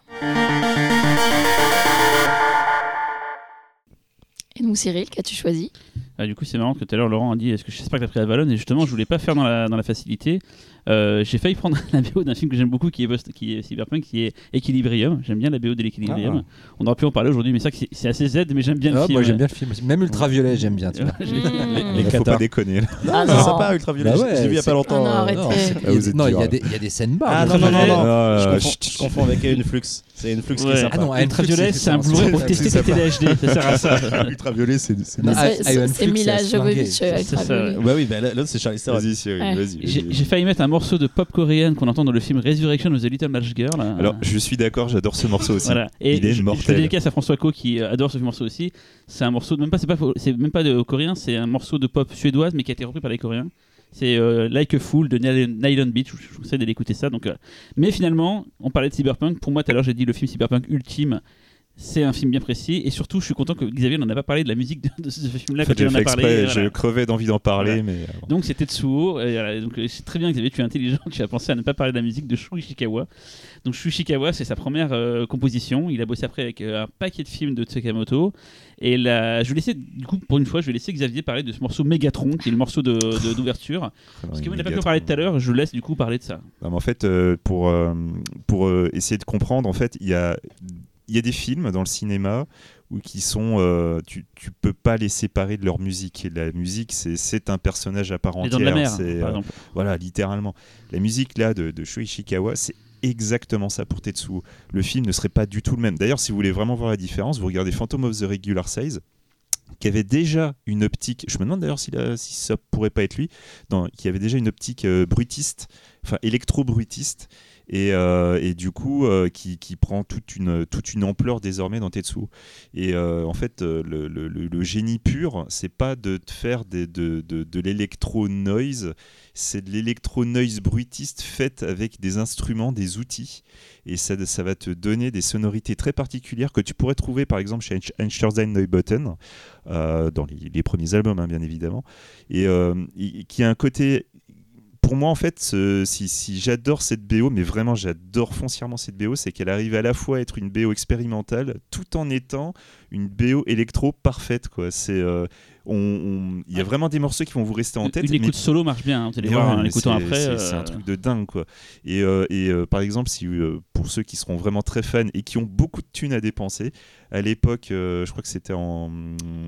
Et 4.54 4.62
donc 4.62 4.76
Cyril, 4.76 5.08
qu'as-tu 5.08 5.34
choisi? 5.34 5.72
Ah, 6.18 6.26
du 6.26 6.34
coup, 6.34 6.44
c'est 6.44 6.58
marrant 6.58 6.74
que 6.74 6.84
tout 6.84 6.94
à 6.94 6.98
l'heure 6.98 7.08
Laurent 7.08 7.32
a 7.32 7.36
dit 7.36 7.50
Est-ce 7.50 7.64
que 7.64 7.72
j'espère 7.72 7.98
que 7.98 8.04
t'as 8.04 8.10
pris 8.10 8.20
Avalon 8.20 8.48
Et 8.50 8.56
justement, 8.56 8.84
je 8.84 8.90
voulais 8.90 9.06
pas 9.06 9.18
faire 9.18 9.34
dans 9.34 9.44
la, 9.44 9.66
dans 9.66 9.76
la 9.76 9.82
facilité. 9.82 10.40
Euh, 10.88 11.22
j'ai 11.24 11.38
failli 11.38 11.54
prendre 11.54 11.76
la 11.92 12.00
BO 12.00 12.24
d'un 12.24 12.34
film 12.34 12.50
que 12.50 12.56
j'aime 12.56 12.68
beaucoup 12.68 12.90
qui 12.90 13.04
est, 13.04 13.06
Bust- 13.06 13.32
qui 13.32 13.54
est 13.54 13.62
Cyberpunk, 13.62 14.02
qui 14.02 14.22
est 14.24 14.34
Equilibrium. 14.52 15.20
J'aime 15.24 15.38
bien 15.38 15.48
la 15.50 15.58
BO 15.60 15.74
de 15.76 15.82
l'Equilibrium. 15.82 16.42
On 16.80 16.86
aurait 16.86 16.96
pu 16.96 17.04
en 17.04 17.12
parler 17.12 17.30
aujourd'hui, 17.30 17.52
mais 17.52 17.60
c'est 17.92 18.08
assez 18.08 18.26
Z, 18.26 18.46
mais 18.54 18.62
j'aime 18.62 18.78
bien 18.78 18.90
le 18.92 18.98
Ah, 18.98 19.06
film. 19.06 19.12
moi 19.14 19.22
j'aime 19.22 19.36
bien 19.36 19.46
le 19.48 19.54
film. 19.54 19.70
Même 19.84 20.02
Ultraviolet, 20.02 20.56
j'aime 20.56 20.74
bien. 20.74 20.90
tu 20.90 21.02
vois. 21.04 21.12
J'ai- 21.20 21.32
Mmh. 21.42 21.96
Les 21.96 22.02
Il 22.02 22.10
faut 22.10 22.24
pas 22.24 22.36
déconner. 22.36 22.80
là. 22.80 22.86
Ah 23.12 23.24
c'est 23.26 23.42
sympa, 23.42 23.74
Ultraviolet. 23.74 24.10
Bah 24.10 24.18
ouais, 24.18 24.34
l'ai 24.34 24.40
vu 24.42 24.48
il 24.48 24.54
y 24.54 24.58
a 24.58 24.62
pas 24.62 24.72
longtemps. 24.72 24.96
Ah 24.96 24.98
non, 24.98 25.06
euh, 25.06 25.18
arrêtez. 25.18 25.36
Non, 25.40 25.50
c'est- 25.52 25.74
Ah, 25.84 26.28
il 26.30 26.32
y, 26.38 26.42
a 26.42 26.46
des- 26.48 26.62
il 26.64 26.72
y 26.72 26.74
a 26.74 26.78
des 26.78 26.90
scènes 26.90 27.16
barres. 27.16 27.30
Ah 27.32 27.46
non, 27.46 27.58
non, 27.58 27.70
non, 27.70 27.86
non. 27.86 28.02
Ah, 28.04 28.38
Je 28.40 28.44
confonds, 28.54 28.70
chut, 28.70 28.90
je 28.92 28.98
confonds 28.98 29.24
avec 29.24 29.44
Influx. 29.44 29.80
C'est 30.22 30.32
Influx 30.34 30.54
qui 30.56 30.64
Ouais. 30.64 30.72
est 30.72 30.76
Ah 30.76 30.80
sympa. 30.82 30.96
non, 30.98 31.16
Ultraviolet, 31.16 31.72
c'est 31.72 31.90
un 31.90 31.98
Blu-ray 31.98 32.30
pour 32.30 32.46
tester 32.46 32.70
t'es 32.70 32.92
HD. 32.92 33.36
Ça 33.40 33.54
sert 33.54 33.66
à 33.66 33.78
ça. 33.78 34.28
Ultraviolet, 34.28 34.78
c'est 34.78 34.96
c'est 35.04 35.20
ah, 35.26 36.06
Mila. 36.06 36.42
Jovovich, 36.44 36.86
C'est 36.86 37.22
ça. 37.24 37.40
Ultraviolet. 37.40 37.76
Bah 37.84 37.92
oui, 37.96 38.06
là, 38.08 38.20
là, 38.34 38.46
c'est 38.46 38.58
Charlie 38.58 38.80
Theron. 38.80 39.54
Vas-y. 39.54 39.78
J'ai 39.84 40.24
failli 40.24 40.44
mettre 40.44 40.60
un 40.60 40.68
morceau 40.68 40.98
de 40.98 41.06
pop 41.06 41.30
coréenne 41.32 41.74
qu'on 41.74 41.88
entend 41.88 42.04
dans 42.04 42.12
le 42.12 42.20
film 42.20 42.40
Resurrection 42.44 42.92
of 42.92 43.00
the 43.02 43.10
Little 43.10 43.28
Match 43.28 43.52
Girl. 43.56 43.80
Alors, 43.98 44.14
je 44.22 44.38
suis 44.38 44.56
d'accord, 44.56 44.88
j'adore 44.88 45.16
ce 45.16 45.26
morceau 45.26 45.54
aussi. 45.54 45.70
Il 46.00 46.24
est 46.24 46.32
je, 46.32 46.38
je 46.38 46.42
mortel. 46.42 46.74
le 46.76 46.82
dédicace 46.82 47.06
à 47.06 47.10
François 47.10 47.36
Co 47.36 47.50
qui 47.50 47.80
euh, 47.80 47.90
adore 47.92 48.10
ce 48.10 48.18
morceau 48.18 48.44
aussi. 48.44 48.72
C'est 49.06 49.24
un 49.24 49.30
morceau 49.30 49.56
même 49.56 49.70
pas 49.70 49.78
c'est 49.78 49.86
pas 49.86 49.96
c'est 50.16 50.36
même 50.36 50.50
pas 50.50 50.62
de 50.62 50.80
coréen, 50.82 51.14
c'est 51.14 51.36
un 51.36 51.46
morceau 51.46 51.78
de 51.78 51.86
pop 51.86 52.12
suédoise 52.14 52.52
mais 52.54 52.62
qui 52.62 52.70
a 52.70 52.74
été 52.74 52.84
repris 52.84 53.00
par 53.00 53.10
les 53.10 53.18
Coréens. 53.18 53.48
C'est 53.92 54.16
euh, 54.16 54.48
Like 54.48 54.72
a 54.74 54.78
Fool 54.78 55.08
de 55.08 55.18
Nyl- 55.18 55.54
Nylon 55.62 55.86
Beach. 55.90 56.08
Je 56.08 56.28
vous 56.34 56.40
conseille 56.42 56.58
d'aller 56.58 56.72
écouter 56.72 56.94
ça. 56.94 57.10
Donc, 57.10 57.26
euh, 57.26 57.34
Mais 57.76 57.90
finalement, 57.92 58.46
on 58.58 58.70
parlait 58.70 58.88
de 58.88 58.94
Cyberpunk. 58.94 59.38
Pour 59.40 59.52
moi, 59.52 59.62
tout 59.62 59.70
à 59.70 59.74
l'heure, 59.74 59.84
j'ai 59.84 59.94
dit 59.94 60.04
le 60.06 60.12
film 60.14 60.26
Cyberpunk 60.28 60.64
ultime. 60.68 61.20
C'est 61.74 62.02
un 62.02 62.12
film 62.12 62.30
bien 62.30 62.40
précis. 62.40 62.82
Et 62.84 62.90
surtout, 62.90 63.20
je 63.20 63.24
suis 63.26 63.34
content 63.34 63.54
que 63.54 63.64
Xavier 63.64 63.96
n'en 63.96 64.08
a 64.10 64.14
pas 64.14 64.22
parlé 64.22 64.44
de 64.44 64.48
la 64.48 64.54
musique 64.54 64.82
de, 64.82 64.90
de 65.02 65.08
ce 65.10 65.20
film-là 65.26 65.62
En 65.64 65.66
fait, 65.66 65.78
j'ai 65.78 65.86
en 65.86 65.90
fait 65.90 65.96
a 65.96 66.00
exprès, 66.02 66.22
parlé. 66.22 66.46
je 66.46 66.52
voilà. 66.52 66.70
crevais 66.70 67.06
d'envie 67.06 67.24
d'en 67.26 67.38
parler, 67.38 67.80
Voilà. 67.80 67.82
mais 67.82 68.02
euh, 68.02 68.06
bon. 68.20 68.26
Donc 68.28 68.44
c'était 68.44 68.66
Tsuo. 68.66 69.18
Et, 69.20 69.32
voilà, 69.32 69.58
donc 69.58 69.80
c'est 69.88 70.04
très 70.04 70.18
bien 70.18 70.30
Xavier, 70.30 70.50
tu 70.50 70.60
es 70.60 70.64
intelligent, 70.64 70.98
tu 71.10 71.22
as 71.22 71.28
pensé 71.28 71.50
à 71.50 71.54
ne 71.54 71.62
pas 71.62 71.72
parler 71.72 71.92
de 71.92 71.96
la 71.96 72.02
musique 72.02 72.26
de 72.26 72.36
Shu 72.36 72.58
Ishikawa. 72.58 73.06
Donc 73.64 73.72
Shu 73.72 73.88
Ishikawa, 73.88 74.34
c'est 74.34 74.44
sa 74.44 74.54
première 74.54 74.92
euh, 74.92 75.24
composition. 75.26 75.88
Il 75.88 76.00
a 76.02 76.06
bossé 76.06 76.24
après 76.24 76.42
avec 76.42 76.60
un 76.60 76.88
paquet 76.98 77.22
de 77.22 77.28
films 77.28 77.54
de 77.54 77.64
Tsukamoto. 77.64 78.34
Et 78.84 78.96
là, 78.98 79.42
je 79.44 79.48
vais 79.50 79.54
laisser, 79.54 79.74
du 79.74 80.04
coup, 80.06 80.18
pour 80.18 80.38
une 80.38 80.44
fois, 80.46 80.60
je 80.60 80.66
vais 80.66 80.72
laisser 80.72 80.92
Xavier 80.92 81.22
parler 81.22 81.42
de 81.44 81.52
ce 81.52 81.60
morceau 81.60 81.84
Megatron, 81.84 82.32
qui 82.36 82.48
est 82.48 82.52
le 82.52 82.58
morceau 82.58 82.82
de- 82.82 82.94
de- 82.94 83.32
d'ouverture. 83.36 83.92
Parce 84.26 84.40
que 84.40 84.46
vous 84.50 84.56
n'avez 84.56 84.64
pas 84.70 84.76
pu 84.76 84.82
parler 84.82 85.00
tout 85.00 85.12
à 85.12 85.16
l'heure, 85.16 85.38
je 85.38 85.52
laisse 85.52 85.70
du 85.72 85.80
coup 85.80 85.94
parler 85.94 86.18
de 86.18 86.24
ça. 86.24 86.40
Non, 86.62 86.70
mais 86.70 86.76
en 86.76 86.80
fait, 86.80 87.04
euh, 87.04 87.36
pour, 87.44 87.68
euh, 87.68 87.94
pour 88.48 88.66
euh, 88.66 88.90
essayer 88.92 89.18
de 89.18 89.24
comprendre, 89.24 89.68
en 89.68 89.72
fait, 89.72 89.96
il 90.00 90.08
y 90.08 90.14
a, 90.14 90.36
y 91.08 91.16
a 91.16 91.22
des 91.22 91.30
films 91.32 91.70
dans 91.70 91.80
le 91.80 91.86
cinéma 91.86 92.46
où 92.90 92.98
qui 92.98 93.20
sont, 93.20 93.56
euh, 93.60 94.00
tu, 94.06 94.26
tu 94.34 94.50
peux 94.50 94.72
pas 94.74 94.96
les 94.96 95.08
séparer 95.08 95.56
de 95.56 95.64
leur 95.64 95.78
musique. 95.78 96.24
Et 96.24 96.30
la 96.30 96.50
musique, 96.52 96.92
c'est, 96.92 97.48
un 97.50 97.58
personnage 97.58 98.10
à 98.12 98.18
part 98.18 98.36
entière. 98.36 98.58
De 98.58 98.64
c'est, 98.88 99.22
euh, 99.22 99.40
voilà, 99.74 99.96
littéralement. 99.96 100.54
La 100.90 100.98
musique 100.98 101.38
là 101.38 101.54
de, 101.54 101.70
de 101.70 101.84
Shu 101.84 102.02
Ishikawa, 102.02 102.56
c'est 102.56 102.74
exactement 103.02 103.68
ça 103.68 103.84
pour 103.84 104.00
Tetsuo. 104.00 104.42
Le 104.72 104.82
film 104.82 105.06
ne 105.06 105.12
serait 105.12 105.28
pas 105.28 105.46
du 105.46 105.62
tout 105.62 105.76
le 105.76 105.82
même. 105.82 105.98
D'ailleurs, 105.98 106.20
si 106.20 106.32
vous 106.32 106.36
voulez 106.36 106.52
vraiment 106.52 106.74
voir 106.74 106.90
la 106.90 106.96
différence, 106.96 107.38
vous 107.38 107.46
regardez 107.46 107.72
Phantom 107.72 108.04
of 108.04 108.18
the 108.18 108.22
Regular 108.22 108.68
Size 108.68 109.00
qui 109.80 109.88
avait 109.88 110.04
déjà 110.04 110.54
une 110.66 110.84
optique, 110.84 111.24
je 111.28 111.38
me 111.38 111.44
demande 111.44 111.60
d'ailleurs 111.60 111.78
si, 111.78 111.90
si 112.16 112.34
ça 112.34 112.56
pourrait 112.70 112.90
pas 112.90 113.02
être 113.02 113.16
lui, 113.16 113.30
dans- 113.70 113.88
qui 113.88 114.06
avait 114.06 114.18
déjà 114.18 114.36
une 114.36 114.48
optique 114.48 114.84
euh, 114.84 115.06
brutiste, 115.06 115.66
enfin 116.04 116.18
électro-brutiste, 116.22 117.28
et, 117.68 117.92
euh, 117.92 118.38
et 118.40 118.54
du 118.54 118.70
coup 118.70 119.06
euh, 119.06 119.28
qui, 119.28 119.58
prend 119.76 120.04
toute 120.04 120.36
une, 120.36 120.66
toute 120.66 120.92
une 120.92 121.04
ampleur 121.04 121.40
désormais 121.40 121.80
dans 121.80 121.90
Tetsuo. 121.90 122.28
Et 122.74 122.94
euh, 122.94 123.24
en 123.24 123.34
fait, 123.34 123.62
le, 123.62 124.62
génie 124.62 124.98
pur, 124.98 125.46
c'est 125.48 125.68
pas 125.68 125.96
de 125.96 126.20
faire 126.30 126.64
de, 126.64 126.84
de, 126.86 127.60
l'électro-noise, 127.60 128.94
c'est 129.34 129.64
de 129.64 129.70
l'électro-noise 129.70 130.60
brutiste 130.60 131.22
faite 131.22 131.62
avec 131.62 132.00
des 132.00 132.18
instruments, 132.18 132.72
des 132.72 132.98
outils, 132.98 133.42
et 133.86 133.96
ça, 133.96 134.14
va 134.42 134.54
te 134.54 134.70
donner 134.70 135.10
des 135.10 135.20
sonorités 135.20 135.76
très 135.76 135.92
particulières 135.92 136.52
que 136.52 136.60
tu 136.60 136.74
pourrais 136.74 136.94
trouver 136.94 137.26
par 137.26 137.38
exemple 137.38 137.64
chez 137.64 137.76
Einst- 137.76 137.92
Einstein 137.98 138.52
Neubauten, 138.52 139.16
euh, 139.66 140.10
dans 140.10 140.26
les, 140.26 140.62
premiers 140.62 140.94
albums 140.94 141.18
hein, 141.18 141.26
bien 141.26 141.42
évidemment, 141.42 141.84
et- 142.30 142.46
qui 143.28 143.42
a 143.42 143.50
un 143.50 143.54
côté 143.54 144.06
pour 144.92 144.98
moi, 144.98 145.08
en 145.08 145.14
fait, 145.14 145.40
ce- 145.40 145.84
si, 145.86 146.06
si 146.06 146.38
j'adore 146.38 146.82
cette 146.82 147.00
BO, 147.06 147.30
mais 147.30 147.42
vraiment 147.42 147.74
j'adore 147.74 148.34
foncièrement 148.34 148.76
cette 148.76 148.94
BO, 148.98 149.16
c'est 149.16 149.32
qu'elle 149.32 149.48
arrive 149.48 149.74
à 149.74 149.80
la 149.80 149.94
fois 149.94 150.18
à 150.18 150.20
être 150.20 150.36
une 150.36 150.50
BO 150.50 150.70
expérimentale 150.70 151.60
tout 151.70 151.96
en 151.96 152.10
étant 152.10 152.52
une 152.90 153.08
BO 153.08 153.42
électro 153.46 153.92
parfaite. 153.92 154.48
Quoi. 154.48 154.70
C'est, 154.70 154.92
euh, 154.92 155.24
on- 155.64 155.76
on- 155.76 156.42
il 156.46 156.58
y 156.58 156.60
a 156.60 156.62
vraiment 156.62 156.90
des 156.90 156.98
morceaux 156.98 157.24
qui 157.24 157.32
vont 157.32 157.42
vous 157.42 157.54
rester 157.54 157.78
en 157.78 157.88
tête. 157.88 158.04
Une 158.04 158.10
mais- 158.10 158.16
écoute 158.18 158.34
solo 158.34 158.64
marche 158.64 158.84
bien, 158.84 159.06
hein, 159.06 159.10
voir 159.30 159.48
en 159.60 159.62
l'écoutant 159.62 159.98
c'est- 159.98 160.04
après. 160.04 160.20
C'est 160.38 160.54
euh, 160.54 160.60
un 160.60 160.64
truc 160.64 160.84
de 160.84 160.94
dingue, 160.94 161.24
quoi. 161.24 161.46
Et, 161.86 162.02
euh, 162.02 162.26
et 162.28 162.48
euh, 162.50 162.66
par 162.66 162.82
exemple, 162.82 163.08
si, 163.08 163.26
euh, 163.26 163.60
pour 163.72 163.90
ceux 163.90 164.02
qui 164.02 164.16
seront 164.16 164.36
vraiment 164.36 164.60
très 164.60 164.82
fans 164.82 165.06
et 165.14 165.22
qui 165.22 165.38
ont 165.38 165.48
beaucoup 165.50 165.80
de 165.80 165.86
thunes 165.90 166.12
à 166.12 166.20
dépenser, 166.20 166.70
à 167.12 167.20
l'époque, 167.20 167.68
euh, 167.70 168.06
je 168.06 168.10
crois 168.10 168.22
que 168.22 168.28
c'était 168.28 168.54
en, 168.54 168.90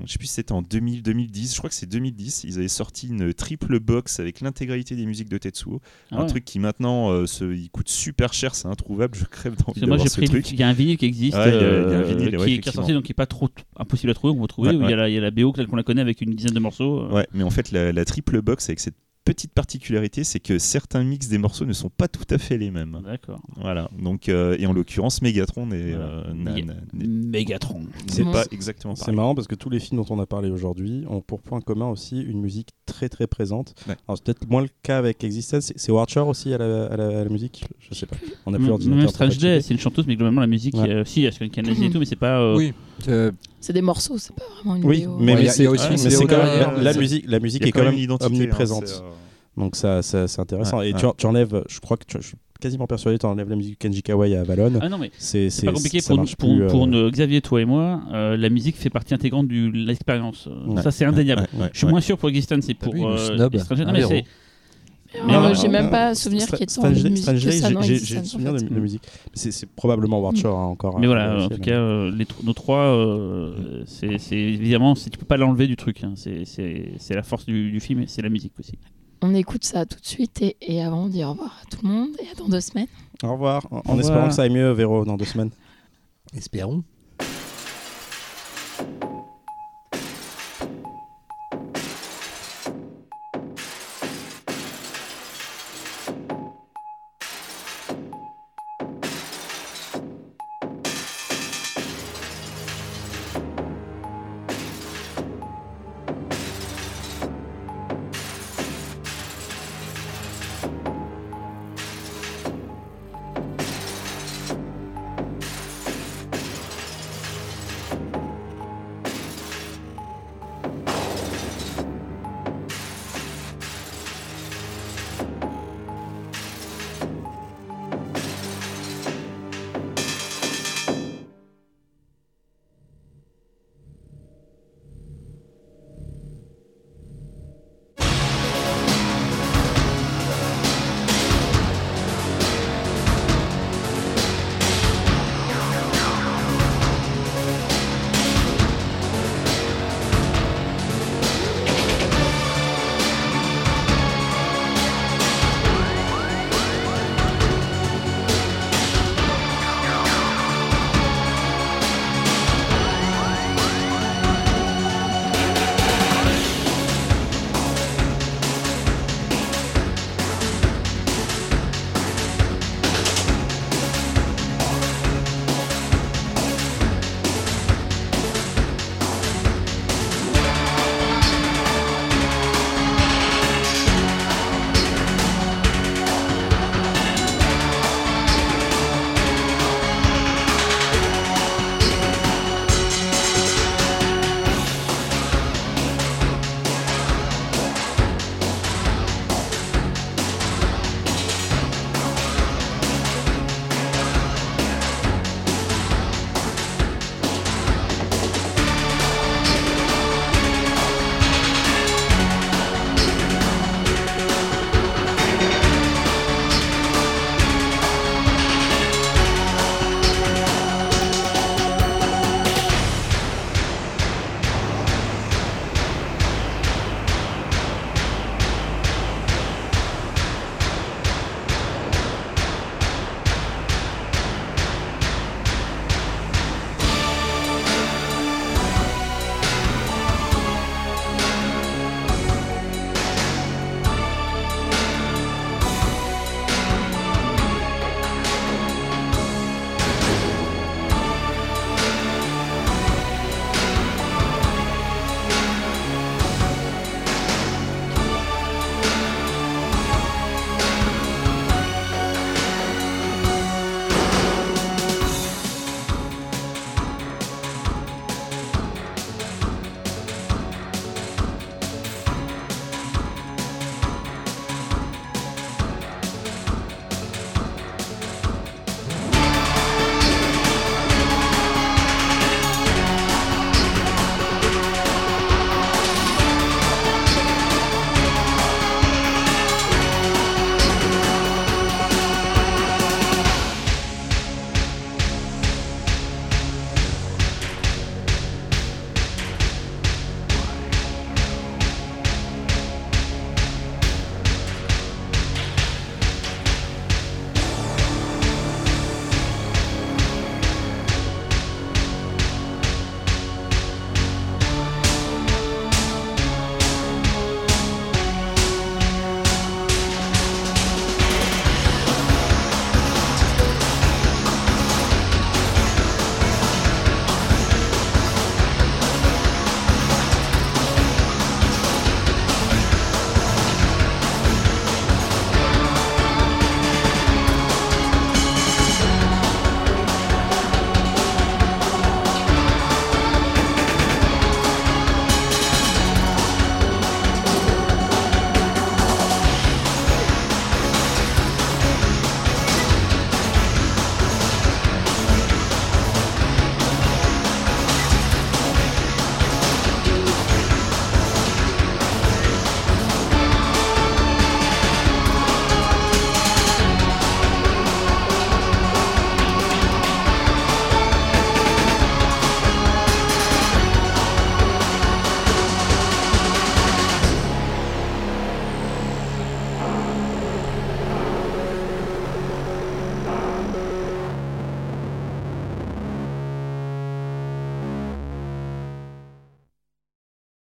je 0.05 0.11
sais 0.11 0.17
plus 0.19 0.27
si 0.27 0.33
c'était 0.35 0.51
en 0.51 0.61
2000, 0.61 1.01
2010, 1.01 1.51
je 1.53 1.57
crois 1.57 1.69
que 1.69 1.75
c'est 1.75 1.89
2010, 1.89 2.43
ils 2.43 2.57
avaient 2.59 2.67
sorti 2.67 3.07
une 3.07 3.33
triple 3.33 3.79
box 3.79 4.19
avec 4.19 4.39
l'intégralité 4.41 4.95
des 4.95 5.05
musiques 5.07 5.29
de 5.29 5.37
Tetsuo, 5.39 5.81
ah 6.11 6.21
un 6.21 6.25
truc 6.27 6.45
qui 6.45 6.59
maintenant, 6.59 7.09
euh, 7.09 7.25
se, 7.25 7.43
il 7.55 7.69
coûte 7.71 7.89
super 7.89 8.33
cher, 8.33 8.53
c'est 8.55 8.67
introuvable, 8.67 9.17
je 9.17 9.25
crève 9.25 9.55
d'envie 9.55 9.73
que 9.73 9.85
de 9.85 9.87
moi 9.87 9.97
voir 9.97 10.05
j'ai 10.05 10.11
ce 10.11 10.17
pris, 10.17 10.27
truc. 10.29 10.51
il 10.51 10.59
y 10.59 10.63
a 10.63 10.67
un 10.69 10.73
vinyle 10.73 10.97
qui 10.97 11.05
existe, 11.05 11.35
y 11.35 11.39
a- 11.39 11.47
il 11.47 11.53
y 11.53 11.57
a 11.57 11.59
un 11.59 11.63
euh, 11.63 12.03
vinyle, 12.03 12.29
qui, 12.29 12.35
ouais, 12.37 12.43
est- 12.43 12.45
qui 12.45 12.51
est 12.51 12.53
effectivement. 12.53 12.73
sorti 12.83 12.93
donc 12.93 13.03
qui 13.03 13.11
est 13.11 13.15
pas 13.15 13.25
trop 13.25 13.49
impossible 13.77 14.11
à 14.11 14.13
trouver, 14.13 14.33
on 14.37 14.41
peut 14.41 14.47
trouver, 14.47 14.69
Ouais, 14.69 14.75
il 14.75 14.89
y, 14.89 14.93
a 14.93 14.95
la, 14.95 15.09
il 15.09 15.15
y 15.15 15.17
a 15.17 15.21
la 15.21 15.31
BO 15.31 15.51
telle 15.51 15.65
qu'on 15.67 15.75
la 15.75 15.83
connaît 15.83 16.01
avec 16.01 16.21
une 16.21 16.35
dizaine 16.35 16.53
de 16.53 16.59
morceaux. 16.59 17.07
Ouais, 17.11 17.27
mais 17.33 17.43
en 17.43 17.49
fait, 17.49 17.71
la, 17.71 17.91
la 17.91 18.05
triple 18.05 18.41
box 18.43 18.69
avec 18.69 18.79
cette 18.79 18.95
petite 19.25 19.51
particularité, 19.51 20.23
c'est 20.23 20.39
que 20.39 20.57
certains 20.59 21.03
mix 21.03 21.27
des 21.27 21.37
morceaux 21.39 21.65
ne 21.65 21.73
sont 21.73 21.89
pas 21.89 22.07
tout 22.07 22.23
à 22.29 22.37
fait 22.37 22.57
les 22.57 22.71
mêmes. 22.71 23.01
D'accord. 23.03 23.41
Voilà. 23.57 23.89
Donc, 23.99 24.29
euh, 24.29 24.55
et 24.59 24.65
en 24.67 24.71
l'occurrence, 24.73 25.21
Megatron 25.21 25.65
n'est 25.65 25.91
Voilà. 25.91 26.05
euh, 26.05 26.33
Megatron. 26.93 27.81
c'est 28.07 28.23
Bon. 28.23 28.31
pas 28.31 28.45
exactement 28.51 28.95
C'est 28.95 29.01
pareil. 29.05 29.15
marrant 29.15 29.35
parce 29.35 29.47
que 29.47 29.55
tous 29.55 29.69
les 29.69 29.79
films 29.79 30.01
dont 30.01 30.15
on 30.15 30.19
a 30.19 30.25
parlé 30.25 30.49
aujourd'hui 30.49 31.03
ont 31.09 31.21
pour 31.21 31.41
point 31.41 31.61
commun 31.61 31.89
aussi 31.89 32.21
une 32.21 32.39
musique 32.39 32.69
très 32.85 33.09
très 33.09 33.27
présente. 33.27 33.73
Ouais. 33.87 33.95
Alors 34.07 34.17
c'est 34.17 34.23
peut-être 34.25 34.49
moins 34.49 34.61
le 34.61 34.69
cas 34.83 34.97
avec 34.97 35.23
Existence. 35.23 35.65
C'est- 35.65 35.73
C'est 35.77 35.91
Watcher 35.91 36.21
aussi 36.21 36.53
à 36.53 36.57
la, 36.57 36.85
à 36.85 36.97
la- 36.97 37.19
à 37.21 37.23
la 37.23 37.29
musique? 37.29 37.65
Je 37.79 37.93
sais 37.95 38.05
pas. 38.05 38.15
On 38.45 38.53
a 38.53 38.57
plus 38.57 38.61
Même 38.63 38.69
l'ordinateur. 38.69 39.03
pour 39.05 39.11
Strange 39.13 39.37
Day, 39.37 39.61
c'est 39.61 39.73
une 39.73 39.79
chanteuse, 39.79 40.05
mais 40.07 40.15
globalement 40.15 40.41
la 40.41 40.47
musique, 40.47 40.75
Ouais. 40.75 40.89
euh, 40.89 41.05
si, 41.05 41.21
il 41.21 41.23
y 41.23 41.27
a 41.27 41.31
Scan 41.31 41.49
Canadian 41.49 41.87
et 41.87 41.91
tout, 41.91 41.99
mais 41.99 42.05
c'est 42.05 42.15
pas. 42.15 42.39
euh, 42.41 42.55
Oui, 42.55 42.73
euh, 43.07 43.31
C'est 43.65 43.73
des 43.73 43.81
morceaux, 43.81 44.17
c'est 44.19 44.35
pas 44.35 44.43
vraiment 44.53 44.75
une 44.75 44.85
Oui, 44.85 45.07
mais, 45.19 45.33
Ouais, 45.33 45.41
mais 45.41 45.49
c'est 45.49 45.65
aussi 45.65 45.87
mais 45.91 46.25
quand 46.27 46.37
même- 46.37 46.83
la 46.83 46.93
musique. 46.93 47.25
La 47.27 47.39
musique 47.39 47.65
est 47.65 47.71
quand 47.71 47.83
même 47.83 47.95
hein, 48.11 48.17
omniprésente. 48.21 48.83
euh, 48.83 49.09
Donc 49.57 49.75
ça, 49.75 50.03
ça- 50.03 50.27
c'est 50.27 50.39
intéressant. 50.39 50.77
Ouais, 50.77 50.91
et 50.91 50.93
ouais. 50.93 50.99
tu, 50.99 51.07
tu 51.17 51.25
enlèves, 51.25 51.63
je 51.67 51.79
crois 51.79 51.97
que 51.97 52.03
tu- 52.05 52.17
je 52.21 52.27
suis 52.27 52.37
quasiment 52.61 52.85
persuadé, 52.85 53.17
tu 53.17 53.25
enlèves 53.25 53.49
la 53.49 53.55
musique 53.55 53.79
Kenji 53.79 54.03
Kawai 54.03 54.35
à 54.35 54.41
Avalon. 54.41 54.71
Ah 54.81 54.87
non, 54.89 54.99
mais 54.99 55.09
c'est 55.17 55.49
c'est 55.49 55.65
pas 55.65 55.71
compliqué 55.71 55.99
pour, 56.05 56.15
marche 56.17 56.35
pour, 56.35 56.55
plus, 56.55 56.67
pour 56.67 56.85
euh, 56.85 57.09
Xavier, 57.09 57.41
toi 57.41 57.59
et 57.59 57.65
moi. 57.65 58.01
euh, 58.13 58.37
la 58.37 58.49
musique 58.51 58.75
fait 58.75 58.91
partie 58.91 59.15
intégrante 59.15 59.47
de 59.47 59.71
l'expérience. 59.73 60.47
Ouais. 60.67 60.83
Ça, 60.83 60.91
c'est 60.91 61.05
indéniable. 61.05 61.47
ouais, 61.55 61.61
ouais, 61.63 61.69
Je 61.73 61.77
suis 61.79 61.85
ouais. 61.87 61.91
moins 61.91 62.01
sûr 62.01 62.19
pour 62.19 62.29
Existence 62.29 62.69
et 62.69 62.75
pour 62.75 62.93
nous 62.93 63.07
euh, 63.07 63.17
snob. 63.17 63.55
Non, 63.55 63.91
mais 63.91 63.99
héros. 64.01 64.09
c'est- 64.09 64.13
Alors, 64.13 64.13
Mais 64.13 64.25
euh, 65.23 65.53
j'ai 65.53 65.67
même 65.67 65.89
pas 65.89 66.13
souvenir 66.15 66.45
qu'il 66.47 66.59
y 66.59 66.63
ait 66.63 66.65
tant 66.65 66.83
de 66.83 66.89
musique 66.89 68.05
j'ai- 68.05 68.23
souvenir 68.23 68.51
en 68.51 68.53
de, 68.53 68.59
de 68.59 68.79
musique. 68.79 69.03
C'est 69.33 69.69
probablement 69.69 70.19
Watcher 70.21 70.47
hein, 70.47 70.51
encore. 70.51 70.99
Mais 70.99 71.07
voilà, 71.07 71.31
en 71.31 71.35
vérifier, 71.37 71.55
tout 71.57 71.61
cas, 71.63 71.71
euh, 71.71 72.11
nos 72.43 72.53
trois, 72.53 72.79
euh, 72.95 73.83
c'est 73.85 74.35
évidemment, 74.35 74.93
tu 74.95 75.09
peux 75.17 75.25
pas 75.25 75.37
l'enlever 75.37 75.67
du 75.67 75.75
truc. 75.75 76.03
hein. 76.03 76.13
C'est- 76.15 76.45
C'est 76.45 76.91
c'est 76.99 77.15
la 77.15 77.23
force 77.23 77.45
du, 77.45 77.71
du 77.71 77.79
film 77.79 78.01
et 78.01 78.07
c'est 78.07 78.21
la 78.21 78.29
musique 78.29 78.53
aussi. 78.59 78.77
On 79.21 79.33
écoute 79.33 79.63
ça 79.63 79.85
tout 79.85 79.99
de 79.99 80.05
suite 80.05 80.41
et, 80.41 80.55
et 80.61 80.83
avant 80.83 81.05
on 81.05 81.07
dit 81.07 81.23
au 81.23 81.29
revoir 81.31 81.59
à 81.63 81.69
tout 81.69 81.79
le 81.83 81.89
monde 81.89 82.09
et 82.19 82.27
à 82.31 82.35
dans 82.37 82.47
deux 82.49 82.61
semaines. 82.61 82.87
Au 83.23 83.31
revoir. 83.33 83.65
En, 83.71 83.77
en 83.77 83.79
revoir. 83.79 83.99
espérant 83.99 84.27
que 84.27 84.33
ça 84.33 84.43
aille 84.43 84.49
mieux, 84.51 84.71
Véro, 84.71 85.05
dans 85.05 85.15
deux 85.17 85.25
semaines. 85.25 85.49
espérons. 86.35 86.83